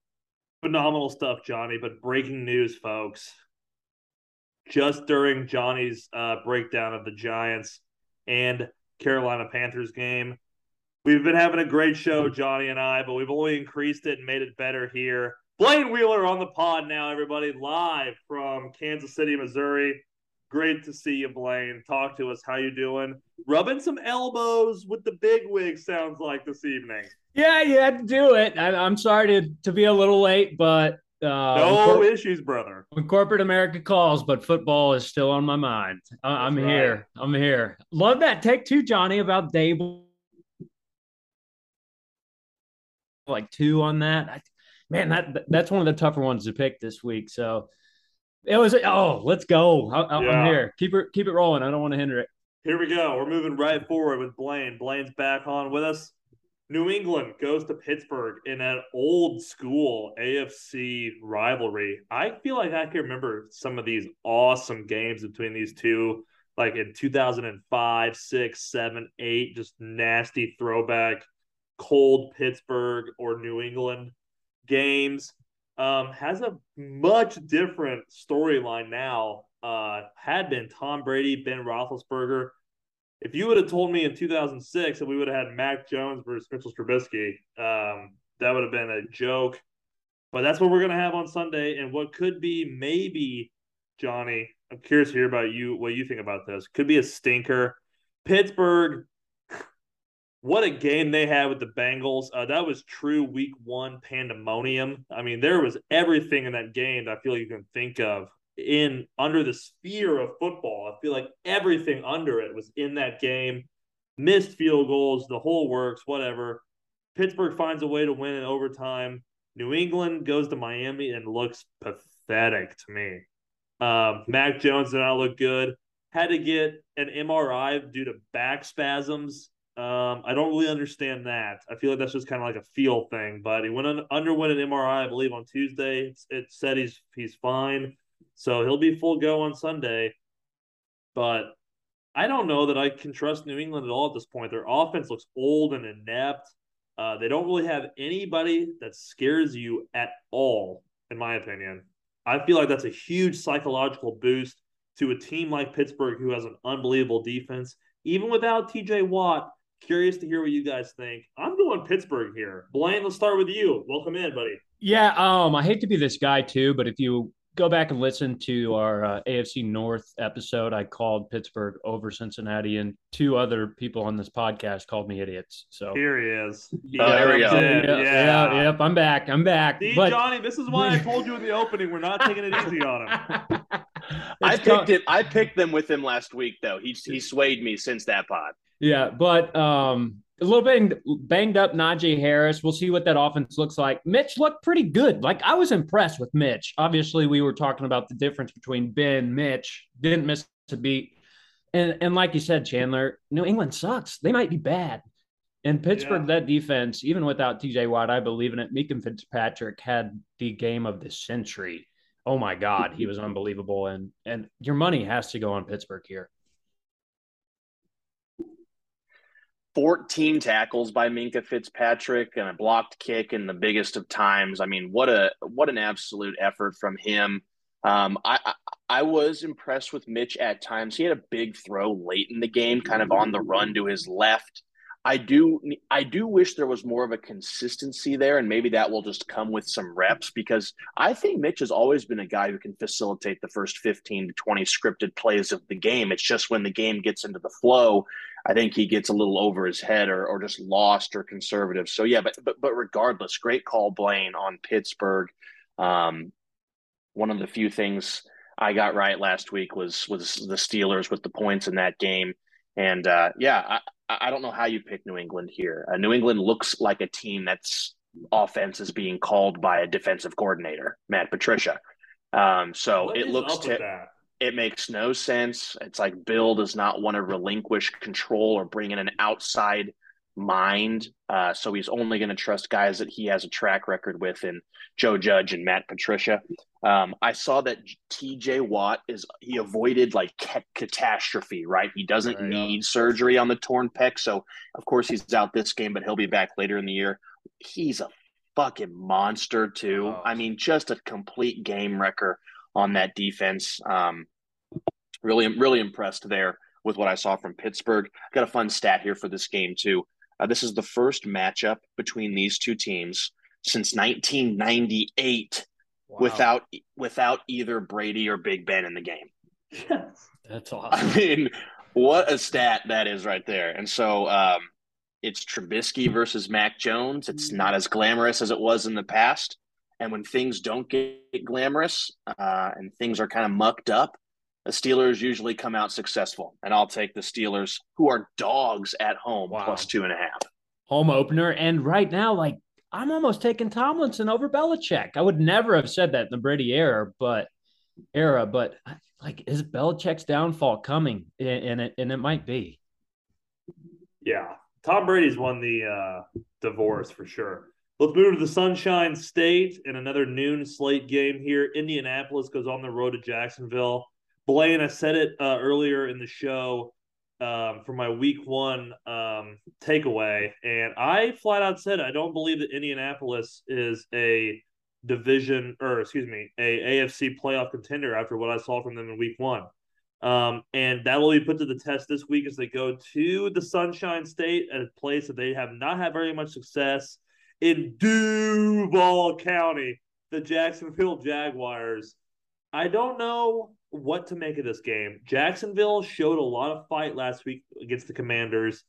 Phenomenal 0.63 1.09
stuff, 1.09 1.39
Johnny. 1.45 1.77
But 1.79 2.01
breaking 2.01 2.45
news, 2.45 2.77
folks. 2.77 3.31
Just 4.67 5.05
during 5.05 5.47
Johnny's 5.47 6.09
uh, 6.11 6.37
breakdown 6.43 6.95
of 6.95 7.05
the 7.05 7.11
Giants 7.11 7.79
and 8.25 8.67
Carolina 8.99 9.45
Panthers 9.51 9.91
game, 9.91 10.39
we've 11.03 11.23
been 11.23 11.35
having 11.35 11.59
a 11.59 11.65
great 11.65 11.95
show, 11.95 12.29
Johnny 12.29 12.69
and 12.69 12.79
I, 12.79 13.03
but 13.05 13.13
we've 13.13 13.29
only 13.29 13.59
increased 13.59 14.07
it 14.07 14.17
and 14.17 14.25
made 14.25 14.41
it 14.41 14.57
better 14.57 14.89
here 14.91 15.35
Blaine 15.57 15.89
Wheeler 15.89 16.25
on 16.25 16.39
the 16.39 16.47
pod 16.47 16.89
now, 16.89 17.09
everybody, 17.09 17.53
live 17.53 18.15
from 18.27 18.73
Kansas 18.77 19.15
City, 19.15 19.37
Missouri. 19.37 20.03
Great 20.51 20.83
to 20.83 20.91
see 20.91 21.13
you, 21.13 21.29
Blaine. 21.29 21.81
Talk 21.87 22.17
to 22.17 22.29
us. 22.29 22.41
How 22.45 22.57
you 22.57 22.75
doing? 22.75 23.15
Rubbing 23.47 23.79
some 23.79 23.97
elbows 23.97 24.85
with 24.85 25.05
the 25.05 25.13
big 25.21 25.43
wig 25.45 25.77
sounds 25.77 26.19
like 26.19 26.45
this 26.45 26.65
evening. 26.65 27.05
Yeah, 27.35 27.61
you 27.61 27.79
had 27.79 27.99
to 27.99 28.03
do 28.03 28.35
it. 28.35 28.57
I, 28.57 28.85
am 28.85 28.97
sorry 28.97 29.27
to, 29.27 29.49
to 29.63 29.71
be 29.71 29.85
a 29.85 29.93
little 29.93 30.21
late, 30.21 30.57
but 30.57 30.99
uh, 31.23 31.55
no 31.55 31.93
cor- 31.93 32.03
issues, 32.03 32.41
brother. 32.41 32.85
When 32.89 33.07
corporate 33.07 33.39
America 33.39 33.79
calls, 33.79 34.23
but 34.23 34.43
football 34.43 34.93
is 34.93 35.07
still 35.07 35.31
on 35.31 35.45
my 35.45 35.55
mind. 35.55 36.01
I, 36.21 36.47
am 36.47 36.57
right. 36.57 36.67
here. 36.67 37.07
I'm 37.15 37.33
here. 37.33 37.77
Love 37.93 38.19
that 38.19 38.41
take 38.41 38.65
two, 38.65 38.83
Johnny, 38.83 39.19
about 39.19 39.53
Daboll. 39.53 40.03
Like 43.25 43.49
two 43.51 43.81
on 43.81 43.99
that. 43.99 44.29
I, 44.29 44.41
man, 44.89 45.09
that 45.09 45.45
that's 45.47 45.71
one 45.71 45.79
of 45.81 45.85
the 45.85 45.99
tougher 45.99 46.21
ones 46.21 46.45
to 46.45 46.53
pick 46.53 46.79
this 46.79 47.03
week. 47.03 47.29
So 47.29 47.69
it 48.43 48.57
was 48.57 48.73
oh, 48.73 49.21
let's 49.23 49.45
go. 49.45 49.91
I, 49.91 50.17
am 50.17 50.23
yeah. 50.23 50.45
here. 50.45 50.73
Keep 50.77 50.93
it 50.93 51.07
keep 51.13 51.27
it 51.27 51.33
rolling. 51.33 51.63
I 51.63 51.71
don't 51.71 51.81
want 51.81 51.93
to 51.93 51.99
hinder 51.99 52.19
it. 52.19 52.27
Here 52.63 52.79
we 52.79 52.87
go. 52.87 53.15
We're 53.17 53.29
moving 53.29 53.57
right 53.57 53.85
forward 53.87 54.19
with 54.19 54.35
Blaine. 54.35 54.77
Blaine's 54.79 55.11
back 55.17 55.47
on 55.47 55.71
with 55.71 55.83
us. 55.83 56.11
New 56.67 56.89
England 56.89 57.33
goes 57.39 57.63
to 57.65 57.75
Pittsburgh 57.75 58.37
in 58.47 58.59
an 58.59 58.81
old 58.91 59.43
school 59.43 60.13
AFC 60.19 61.11
rivalry. 61.21 61.99
I 62.09 62.31
feel 62.41 62.55
like 62.55 62.73
I 62.73 62.87
can 62.87 63.01
remember 63.01 63.47
some 63.51 63.77
of 63.77 63.85
these 63.85 64.07
awesome 64.23 64.87
games 64.87 65.21
between 65.21 65.53
these 65.53 65.75
two 65.75 66.23
like 66.57 66.75
in 66.75 66.93
2005, 66.95 68.15
6, 68.15 68.71
7, 68.71 69.09
8, 69.19 69.55
just 69.55 69.73
nasty 69.79 70.55
throwback, 70.57 71.23
cold 71.77 72.33
Pittsburgh 72.37 73.05
or 73.19 73.39
New 73.39 73.61
England 73.61 74.11
games. 74.67 75.33
Um, 75.77 76.13
has 76.13 76.41
a 76.41 76.57
much 76.77 77.35
different 77.47 78.05
storyline 78.09 78.89
now. 78.89 79.43
Uh, 79.61 80.03
had 80.15 80.49
been 80.49 80.69
Tom 80.69 81.03
Brady, 81.03 81.43
Ben 81.43 81.59
Roethlisberger. 81.59 82.49
If 83.21 83.33
you 83.33 83.47
would 83.47 83.57
have 83.57 83.69
told 83.69 83.91
me 83.91 84.05
in 84.05 84.15
2006 84.15 84.99
that 84.99 85.05
we 85.05 85.17
would 85.17 85.27
have 85.27 85.47
had 85.47 85.55
Mac 85.55 85.89
Jones 85.89 86.23
versus 86.25 86.47
Mitchell 86.51 86.71
Trubisky, 86.77 87.29
um, 87.57 88.11
that 88.39 88.51
would 88.51 88.63
have 88.63 88.71
been 88.71 88.89
a 88.89 89.01
joke. 89.11 89.59
But 90.31 90.41
that's 90.41 90.59
what 90.59 90.69
we're 90.69 90.79
going 90.79 90.91
to 90.91 90.97
have 90.97 91.13
on 91.13 91.27
Sunday. 91.27 91.77
And 91.77 91.91
what 91.91 92.13
could 92.13 92.41
be 92.41 92.75
maybe, 92.77 93.51
Johnny, 93.99 94.49
I'm 94.71 94.79
curious 94.79 95.09
to 95.09 95.15
hear 95.15 95.27
about 95.27 95.51
you, 95.51 95.75
what 95.75 95.93
you 95.93 96.05
think 96.05 96.19
about 96.19 96.45
this. 96.45 96.67
Could 96.67 96.87
be 96.87 96.97
a 96.97 97.03
stinker. 97.03 97.77
Pittsburgh, 98.25 99.05
what 100.45 100.63
a 100.63 100.69
game 100.69 101.09
they 101.09 101.25
had 101.25 101.47
with 101.47 101.59
the 101.59 101.71
Bengals. 101.75 102.27
Uh, 102.31 102.45
that 102.45 102.67
was 102.67 102.83
true 102.83 103.23
week 103.23 103.53
one 103.63 103.99
pandemonium. 103.99 105.03
I 105.09 105.23
mean, 105.23 105.39
there 105.39 105.59
was 105.59 105.75
everything 105.89 106.45
in 106.45 106.53
that 106.53 106.75
game 106.75 107.05
that 107.05 107.17
I 107.17 107.21
feel 107.21 107.35
you 107.35 107.47
can 107.47 107.65
think 107.73 107.99
of 107.99 108.27
in 108.55 109.07
under 109.17 109.43
the 109.43 109.55
sphere 109.55 110.19
of 110.19 110.37
football. 110.39 110.93
I 110.93 111.01
feel 111.01 111.13
like 111.13 111.29
everything 111.45 112.03
under 112.03 112.41
it 112.41 112.53
was 112.53 112.71
in 112.75 112.93
that 112.93 113.19
game. 113.19 113.63
Missed 114.19 114.51
field 114.51 114.87
goals, 114.87 115.25
the 115.27 115.39
whole 115.39 115.67
works, 115.67 116.03
whatever. 116.05 116.61
Pittsburgh 117.15 117.57
finds 117.57 117.81
a 117.81 117.87
way 117.87 118.05
to 118.05 118.13
win 118.13 118.33
in 118.33 118.43
overtime. 118.43 119.23
New 119.55 119.73
England 119.73 120.27
goes 120.27 120.47
to 120.49 120.55
Miami 120.55 121.09
and 121.09 121.27
looks 121.27 121.65
pathetic 121.81 122.77
to 122.77 122.93
me. 122.93 123.21
Um, 123.81 124.25
Mac 124.27 124.59
Jones 124.59 124.91
did 124.91 124.99
not 124.99 125.17
look 125.17 125.37
good. 125.37 125.73
Had 126.11 126.27
to 126.27 126.37
get 126.37 126.75
an 126.97 127.07
MRI 127.07 127.91
due 127.91 128.05
to 128.05 128.13
back 128.31 128.63
spasms. 128.63 129.49
Um, 129.77 130.23
I 130.25 130.33
don't 130.33 130.49
really 130.49 130.69
understand 130.69 131.25
that. 131.25 131.59
I 131.69 131.75
feel 131.75 131.89
like 131.89 131.99
that's 131.99 132.13
just 132.13 132.27
kind 132.27 132.41
of 132.41 132.47
like 132.47 132.55
a 132.55 132.65
feel 132.73 133.07
thing. 133.09 133.41
But 133.43 133.63
he 133.65 133.69
went 133.69 133.87
on, 133.87 134.05
underwent 134.09 134.53
an 134.53 134.69
MRI, 134.69 135.05
I 135.05 135.07
believe, 135.07 135.33
on 135.33 135.43
Tuesday. 135.45 136.07
It's, 136.07 136.25
it 136.29 136.45
said 136.49 136.77
he's 136.77 137.01
he's 137.15 137.35
fine, 137.35 137.97
so 138.35 138.63
he'll 138.63 138.77
be 138.77 138.95
full 138.95 139.19
go 139.19 139.41
on 139.41 139.53
Sunday. 139.53 140.13
But 141.13 141.55
I 142.15 142.27
don't 142.27 142.47
know 142.47 142.67
that 142.67 142.77
I 142.77 142.89
can 142.89 143.11
trust 143.11 143.45
New 143.45 143.59
England 143.59 143.85
at 143.85 143.91
all 143.91 144.07
at 144.07 144.13
this 144.13 144.25
point. 144.25 144.51
Their 144.51 144.63
offense 144.65 145.09
looks 145.09 145.25
old 145.35 145.73
and 145.73 145.85
inept. 145.85 146.49
Uh, 146.97 147.17
they 147.17 147.27
don't 147.27 147.45
really 147.45 147.65
have 147.65 147.87
anybody 147.97 148.73
that 148.79 148.95
scares 148.95 149.53
you 149.53 149.89
at 149.93 150.11
all, 150.31 150.83
in 151.11 151.17
my 151.17 151.35
opinion. 151.35 151.83
I 152.25 152.45
feel 152.45 152.55
like 152.55 152.69
that's 152.69 152.85
a 152.85 152.89
huge 152.89 153.37
psychological 153.37 154.17
boost 154.21 154.61
to 154.99 155.11
a 155.11 155.17
team 155.17 155.51
like 155.51 155.75
Pittsburgh, 155.75 156.17
who 156.17 156.31
has 156.31 156.45
an 156.45 156.55
unbelievable 156.63 157.21
defense. 157.21 157.75
Even 158.05 158.31
without 158.31 158.71
TJ 158.71 159.07
Watt, 159.07 159.51
curious 159.81 160.17
to 160.17 160.27
hear 160.27 160.41
what 160.41 160.51
you 160.51 160.63
guys 160.63 160.93
think. 160.97 161.23
I'm 161.37 161.57
going 161.57 161.81
Pittsburgh 161.81 162.33
here. 162.35 162.65
Blaine, 162.71 163.03
let's 163.03 163.15
start 163.15 163.37
with 163.37 163.49
you. 163.49 163.83
Welcome 163.87 164.15
in, 164.15 164.33
buddy. 164.33 164.59
Yeah, 164.79 165.13
um, 165.15 165.55
I 165.55 165.63
hate 165.63 165.81
to 165.81 165.87
be 165.87 165.97
this 165.97 166.17
guy 166.17 166.41
too, 166.41 166.73
but 166.73 166.87
if 166.87 166.99
you 166.99 167.31
go 167.55 167.69
back 167.69 167.89
and 167.91 167.99
listen 167.99 168.37
to 168.37 168.75
our 168.75 169.05
uh, 169.05 169.21
AFC 169.27 169.63
North 169.63 170.13
episode, 170.19 170.73
I 170.73 170.83
called 170.83 171.29
Pittsburgh 171.29 171.75
over 171.83 172.11
Cincinnati, 172.11 172.77
and 172.77 172.93
two 173.11 173.37
other 173.37 173.67
people 173.67 174.03
on 174.03 174.15
this 174.15 174.29
podcast 174.29 174.87
called 174.87 175.07
me 175.07 175.21
idiots. 175.21 175.65
So 175.69 175.93
here 175.93 176.19
he 176.21 176.49
is. 176.49 176.69
He 176.89 176.99
oh, 176.99 177.09
there 177.09 177.33
we 177.33 177.39
go. 177.39 177.53
Yeah, 177.53 177.81
yeah. 177.83 178.01
yeah, 178.01 178.63
yep. 178.63 178.81
I'm 178.81 178.93
back. 178.93 179.29
I'm 179.29 179.43
back. 179.43 179.79
See, 179.79 179.95
but... 179.95 180.09
Johnny, 180.09 180.39
this 180.41 180.57
is 180.57 180.69
why 180.69 180.93
I 180.93 180.99
told 181.03 181.25
you 181.25 181.35
in 181.35 181.41
the 181.41 181.51
opening 181.51 181.91
we're 181.91 181.99
not 181.99 182.21
taking 182.21 182.43
it 182.43 182.53
easy 182.53 182.81
on 182.81 183.07
him. 183.07 183.61
I 184.43 184.57
picked 184.57 184.89
it. 184.89 185.01
I 185.07 185.23
picked 185.23 185.55
them 185.55 185.71
with 185.71 185.89
him 185.89 186.03
last 186.03 186.33
week, 186.33 186.55
though. 186.61 186.79
He 186.81 186.95
he 187.05 187.19
swayed 187.19 187.63
me 187.63 187.77
since 187.77 188.05
that 188.05 188.27
pod. 188.27 188.53
Yeah, 188.79 189.09
but 189.09 189.55
um, 189.55 190.23
a 190.41 190.45
little 190.45 190.61
bit 190.61 191.01
banged 191.27 191.57
up 191.57 191.73
Najee 191.73 192.19
Harris. 192.19 192.61
We'll 192.61 192.73
see 192.73 192.89
what 192.89 193.05
that 193.05 193.19
offense 193.19 193.57
looks 193.57 193.77
like. 193.77 194.05
Mitch 194.05 194.37
looked 194.37 194.63
pretty 194.63 194.83
good. 194.83 195.23
Like 195.23 195.41
I 195.43 195.55
was 195.55 195.71
impressed 195.71 196.19
with 196.19 196.33
Mitch. 196.33 196.73
Obviously, 196.77 197.25
we 197.25 197.41
were 197.41 197.53
talking 197.53 197.85
about 197.85 198.09
the 198.09 198.15
difference 198.15 198.51
between 198.51 198.91
Ben, 198.91 199.33
Mitch, 199.33 199.87
didn't 199.99 200.25
miss 200.25 200.45
a 200.71 200.77
beat. 200.77 201.13
And 201.73 201.97
and 202.01 202.15
like 202.15 202.33
you 202.33 202.39
said, 202.39 202.65
Chandler, 202.65 203.19
New 203.31 203.45
England 203.45 203.73
sucks. 203.73 204.19
They 204.19 204.31
might 204.31 204.49
be 204.49 204.57
bad. 204.57 205.01
And 205.63 205.81
Pittsburgh, 205.81 206.27
yeah. 206.27 206.39
that 206.39 206.45
defense, 206.45 207.03
even 207.03 207.25
without 207.25 207.59
TJ 207.59 207.89
Watt, 207.89 208.11
I 208.11 208.19
believe 208.19 208.53
in 208.53 208.59
it. 208.59 208.73
Minkah 208.73 209.03
Fitzpatrick 209.03 209.79
had 209.79 210.21
the 210.37 210.51
game 210.51 210.85
of 210.85 210.99
the 210.99 211.09
century. 211.09 211.87
Oh 212.23 212.37
my 212.37 212.53
God, 212.53 212.93
he 212.95 213.05
was 213.07 213.19
unbelievable. 213.19 213.87
And 213.87 214.11
and 214.25 214.47
your 214.59 214.75
money 214.75 215.05
has 215.05 215.31
to 215.31 215.39
go 215.39 215.53
on 215.53 215.63
Pittsburgh 215.63 216.03
here. 216.05 216.29
14 219.75 220.39
tackles 220.39 220.91
by 220.91 221.09
Minkah 221.09 221.45
Fitzpatrick 221.45 222.37
and 222.37 222.47
a 222.47 222.53
blocked 222.53 222.97
kick 222.97 223.33
in 223.33 223.45
the 223.45 223.53
biggest 223.53 223.97
of 223.97 224.07
times. 224.07 224.61
I 224.61 224.65
mean, 224.65 224.89
what 224.91 225.09
a 225.09 225.31
what 225.41 225.69
an 225.69 225.77
absolute 225.77 226.37
effort 226.39 226.75
from 226.79 226.95
him. 226.97 227.41
Um, 227.83 228.17
I, 228.25 228.39
I, 228.43 228.53
I 228.89 229.01
was 229.03 229.43
impressed 229.43 229.93
with 229.93 230.07
Mitch 230.07 230.37
at 230.37 230.61
times. 230.61 230.95
He 230.95 231.03
had 231.03 231.15
a 231.15 231.21
big 231.29 231.55
throw 231.57 231.91
late 231.91 232.29
in 232.31 232.39
the 232.39 232.47
game, 232.47 232.81
kind 232.81 233.01
of 233.01 233.11
on 233.11 233.31
the 233.31 233.41
run 233.41 233.73
to 233.75 233.85
his 233.85 234.07
left. 234.07 234.63
I 235.07 235.17
do 235.17 235.61
I 235.91 236.01
do 236.01 236.25
wish 236.25 236.55
there 236.55 236.65
was 236.65 236.83
more 236.83 237.05
of 237.05 237.11
a 237.11 237.17
consistency 237.17 238.15
there, 238.15 238.39
and 238.39 238.49
maybe 238.49 238.69
that 238.69 238.89
will 238.89 239.03
just 239.03 239.27
come 239.27 239.51
with 239.51 239.67
some 239.67 239.93
reps 239.93 240.31
because 240.31 240.73
I 240.97 241.13
think 241.13 241.39
Mitch 241.39 241.59
has 241.59 241.69
always 241.69 242.05
been 242.05 242.19
a 242.19 242.25
guy 242.25 242.49
who 242.49 242.57
can 242.57 242.75
facilitate 242.75 243.39
the 243.39 243.47
first 243.49 243.77
15 243.77 244.29
to 244.29 244.33
20 244.33 244.63
scripted 244.63 245.15
plays 245.15 245.51
of 245.51 245.61
the 245.67 245.75
game. 245.75 246.11
It's 246.11 246.23
just 246.23 246.49
when 246.49 246.63
the 246.63 246.71
game 246.71 247.01
gets 247.01 247.23
into 247.23 247.37
the 247.37 247.51
flow, 247.61 248.07
I 248.47 248.55
think 248.55 248.73
he 248.73 248.87
gets 248.87 249.09
a 249.09 249.13
little 249.13 249.37
over 249.37 249.67
his 249.67 249.79
head 249.79 250.09
or, 250.09 250.25
or 250.25 250.41
just 250.41 250.59
lost 250.59 251.15
or 251.15 251.23
conservative. 251.23 251.87
So 251.87 252.03
yeah, 252.03 252.21
but 252.21 252.35
but 252.43 252.59
but 252.59 252.73
regardless, 252.73 253.37
great 253.37 253.63
call 253.63 253.91
Blaine 253.91 254.33
on 254.33 254.57
Pittsburgh. 254.63 255.29
Um, 255.77 256.31
one 257.13 257.29
of 257.29 257.37
the 257.37 257.47
few 257.47 257.69
things 257.69 258.23
I 258.57 258.73
got 258.73 258.95
right 258.95 259.19
last 259.19 259.51
week 259.51 259.75
was 259.75 260.09
was 260.09 260.33
the 260.33 260.55
Steelers 260.55 261.11
with 261.11 261.21
the 261.21 261.29
points 261.29 261.67
in 261.67 261.75
that 261.75 261.99
game. 261.99 262.33
And 262.75 263.05
uh, 263.05 263.29
yeah, 263.37 263.79
I 264.07 264.29
don't 264.29 264.41
know 264.41 264.51
how 264.51 264.65
you 264.65 264.81
pick 264.81 265.05
New 265.05 265.17
England 265.17 265.49
here. 265.51 265.87
Uh, 265.91 265.97
New 265.97 266.13
England 266.13 266.39
looks 266.39 266.79
like 266.79 267.01
a 267.01 267.07
team 267.07 267.45
that's 267.45 267.95
offense 268.31 268.79
is 268.79 268.91
being 268.91 269.19
called 269.19 269.61
by 269.61 269.79
a 269.79 269.87
defensive 269.87 270.35
coordinator, 270.35 270.97
Matt 271.09 271.31
Patricia. 271.31 271.79
Um, 272.31 272.73
so 272.73 273.05
what 273.05 273.17
it 273.17 273.27
looks 273.27 273.57
to 273.59 274.07
it 274.39 274.53
makes 274.53 274.89
no 274.89 275.13
sense. 275.13 275.77
It's 275.81 275.97
like 275.97 276.25
Bill 276.25 276.55
does 276.55 276.75
not 276.75 277.01
want 277.01 277.15
to 277.15 277.21
relinquish 277.21 277.91
control 278.01 278.53
or 278.53 278.65
bring 278.65 278.91
in 278.91 278.99
an 278.99 279.11
outside 279.17 279.93
mind. 280.35 281.07
Uh, 281.29 281.53
so 281.53 281.73
he's 281.73 281.89
only 281.89 282.19
going 282.19 282.29
to 282.29 282.35
trust 282.35 282.69
guys 282.69 282.99
that 282.99 283.09
he 283.09 283.25
has 283.27 283.43
a 283.43 283.49
track 283.49 283.87
record 283.87 284.19
with 284.19 284.43
in 284.43 284.61
Joe 284.97 285.17
Judge 285.17 285.53
and 285.53 285.65
Matt 285.65 285.87
Patricia. 285.87 286.41
Um, 286.83 287.15
I 287.21 287.31
saw 287.31 287.61
that 287.61 287.79
TJ 288.11 288.61
Watt 288.61 288.99
is 289.07 289.25
he 289.41 289.57
avoided 289.57 290.13
like 290.13 290.33
catastrophe, 290.75 291.65
right? 291.65 291.91
He 291.95 292.05
doesn't 292.05 292.41
need 292.41 292.83
surgery 292.83 293.37
on 293.37 293.47
the 293.47 293.55
torn 293.55 293.89
pec. 293.89 294.19
So 294.19 294.45
of 294.75 294.85
course 294.85 295.07
he's 295.07 295.33
out 295.33 295.53
this 295.53 295.73
game, 295.73 295.93
but 295.93 296.03
he'll 296.03 296.15
be 296.15 296.27
back 296.27 296.49
later 296.57 296.77
in 296.77 296.85
the 296.85 296.93
year. 296.93 297.19
He's 297.57 298.01
a 298.01 298.09
fucking 298.55 298.93
monster 298.95 299.69
too. 299.69 300.13
Oh. 300.15 300.21
I 300.23 300.35
mean, 300.35 300.57
just 300.57 300.91
a 300.91 300.97
complete 301.05 301.63
game 301.63 301.99
wrecker 301.99 302.39
on 302.75 302.93
that 302.93 303.15
defense. 303.15 303.79
Um, 303.85 304.27
really, 305.23 305.47
really 305.57 305.79
impressed 305.79 306.27
there 306.29 306.59
with 306.83 306.97
what 306.97 307.07
I 307.07 307.15
saw 307.15 307.35
from 307.35 307.53
Pittsburgh. 307.53 308.09
Got 308.33 308.43
a 308.43 308.47
fun 308.47 308.69
stat 308.69 309.01
here 309.01 309.15
for 309.15 309.27
this 309.27 309.47
game 309.47 309.75
too. 309.77 310.05
Uh, 310.39 310.45
this 310.47 310.63
is 310.63 310.73
the 310.73 310.81
first 310.81 311.25
matchup 311.25 311.77
between 311.97 312.35
these 312.35 312.59
two 312.59 312.75
teams 312.75 313.31
since 313.63 313.95
1998 313.95 315.65
wow. 316.07 316.17
without 316.19 316.63
without 316.97 317.39
either 317.47 317.79
Brady 317.79 318.29
or 318.29 318.37
Big 318.37 318.65
Ben 318.65 318.85
in 318.85 318.93
the 318.93 319.01
game. 319.01 319.29
Yes. 319.71 320.29
That's 320.49 320.73
awesome. 320.73 321.09
I 321.09 321.15
mean, 321.15 321.49
what 321.93 322.31
a 322.31 322.37
stat 322.37 322.81
that 322.87 323.07
is 323.07 323.25
right 323.25 323.45
there. 323.45 323.71
And 323.71 323.89
so 323.89 324.27
um, 324.27 324.61
it's 325.21 325.43
Trubisky 325.43 326.11
versus 326.11 326.49
Mac 326.49 326.77
Jones. 326.77 327.29
It's 327.29 327.51
not 327.51 327.73
as 327.73 327.87
glamorous 327.87 328.41
as 328.41 328.51
it 328.51 328.59
was 328.59 328.85
in 328.85 328.95
the 328.95 329.03
past. 329.03 329.57
And 329.99 330.11
when 330.11 330.23
things 330.23 330.59
don't 330.59 330.89
get 330.89 331.45
glamorous 331.45 332.11
uh, 332.27 332.71
and 332.75 332.93
things 332.95 333.19
are 333.19 333.27
kind 333.27 333.45
of 333.45 333.51
mucked 333.51 333.89
up, 333.89 334.17
the 334.65 334.71
Steelers 334.71 335.21
usually 335.21 335.53
come 335.53 335.75
out 335.75 335.91
successful, 335.91 336.55
and 336.63 336.73
I'll 336.73 336.87
take 336.87 337.13
the 337.13 337.21
Steelers, 337.21 337.79
who 337.97 338.09
are 338.09 338.27
dogs 338.35 338.95
at 338.99 339.15
home, 339.17 339.51
wow. 339.51 339.63
plus 339.63 339.85
two 339.85 340.03
and 340.03 340.11
a 340.11 340.15
half. 340.15 340.41
Home 340.87 341.09
opener, 341.09 341.51
and 341.51 341.85
right 341.85 342.11
now, 342.11 342.33
like 342.33 342.57
I'm 342.91 343.11
almost 343.11 343.41
taking 343.41 343.69
Tomlinson 343.69 344.29
over 344.29 344.49
Belichick. 344.49 345.11
I 345.15 345.21
would 345.21 345.39
never 345.39 345.75
have 345.75 345.89
said 345.89 346.13
that 346.13 346.23
in 346.23 346.27
the 346.31 346.37
Brady 346.37 346.73
era, 346.73 347.11
but 347.19 347.47
era, 348.13 348.45
but 348.45 348.75
like, 349.21 349.43
is 349.47 349.63
Belichick's 349.63 350.23
downfall 350.23 350.77
coming? 350.77 351.25
And 351.39 351.81
it 351.81 351.93
and 351.97 352.11
it 352.11 352.17
might 352.17 352.45
be. 352.45 352.79
Yeah, 354.21 354.53
Tom 354.83 355.05
Brady's 355.05 355.37
won 355.37 355.61
the 355.61 355.85
uh, 355.85 356.39
divorce 356.61 357.11
for 357.11 357.25
sure. 357.25 357.67
Let's 357.99 358.15
move 358.15 358.33
to 358.33 358.39
the 358.39 358.47
Sunshine 358.47 359.15
State 359.15 359.79
in 359.85 359.95
another 359.95 360.25
noon 360.25 360.65
slate 360.65 361.07
game 361.07 361.39
here. 361.39 361.71
Indianapolis 361.75 362.49
goes 362.49 362.67
on 362.67 362.81
the 362.81 362.89
road 362.89 363.11
to 363.11 363.19
Jacksonville. 363.19 364.05
Blaine, 364.47 364.81
I 364.81 364.87
said 364.87 365.15
it 365.15 365.31
uh, 365.39 365.57
earlier 365.59 366.07
in 366.07 366.19
the 366.19 366.27
show 366.27 366.93
um, 367.41 367.81
for 367.85 367.93
my 367.93 368.09
week 368.09 368.37
one 368.45 368.93
um, 369.07 369.57
takeaway, 369.83 370.51
and 370.63 370.93
I 370.97 371.33
flat 371.41 371.63
out 371.63 371.79
said 371.79 371.99
I 371.99 372.11
don't 372.11 372.33
believe 372.33 372.59
that 372.59 372.71
Indianapolis 372.71 373.63
is 373.67 374.05
a 374.13 374.61
division 375.05 375.75
or 375.81 376.01
excuse 376.01 376.27
me, 376.27 376.51
a 376.57 376.79
AFC 376.79 377.35
playoff 377.43 377.71
contender 377.71 378.15
after 378.15 378.37
what 378.37 378.49
I 378.49 378.57
saw 378.57 378.81
from 378.83 378.95
them 378.95 379.09
in 379.09 379.17
week 379.17 379.35
one. 379.37 379.63
Um, 380.21 380.63
and 380.73 381.05
that 381.05 381.19
will 381.19 381.31
be 381.31 381.39
put 381.39 381.57
to 381.59 381.65
the 381.65 381.79
test 381.79 382.07
this 382.07 382.25
week 382.27 382.47
as 382.47 382.55
they 382.55 382.67
go 382.67 382.97
to 383.13 383.49
the 383.49 383.61
Sunshine 383.61 384.25
State, 384.25 384.67
a 384.73 384.85
place 384.99 385.27
that 385.27 385.35
they 385.35 385.53
have 385.53 385.71
not 385.71 385.97
had 385.97 386.13
very 386.13 386.33
much 386.33 386.49
success 386.51 387.17
in 387.61 387.95
Duval 387.97 389.37
County, 389.37 390.01
the 390.31 390.41
Jacksonville 390.41 391.17
Jaguars. 391.17 392.15
I 392.73 392.87
don't 392.87 393.19
know 393.19 393.71
what 393.95 394.27
to 394.27 394.35
make 394.35 394.57
of 394.57 394.65
this 394.65 394.81
game. 394.81 395.19
Jacksonville 395.25 396.01
showed 396.01 396.37
a 396.37 396.41
lot 396.41 396.71
of 396.71 396.87
fight 396.87 397.15
last 397.15 397.45
week 397.45 397.63
against 397.81 398.07
the 398.07 398.13
Commanders. 398.13 398.83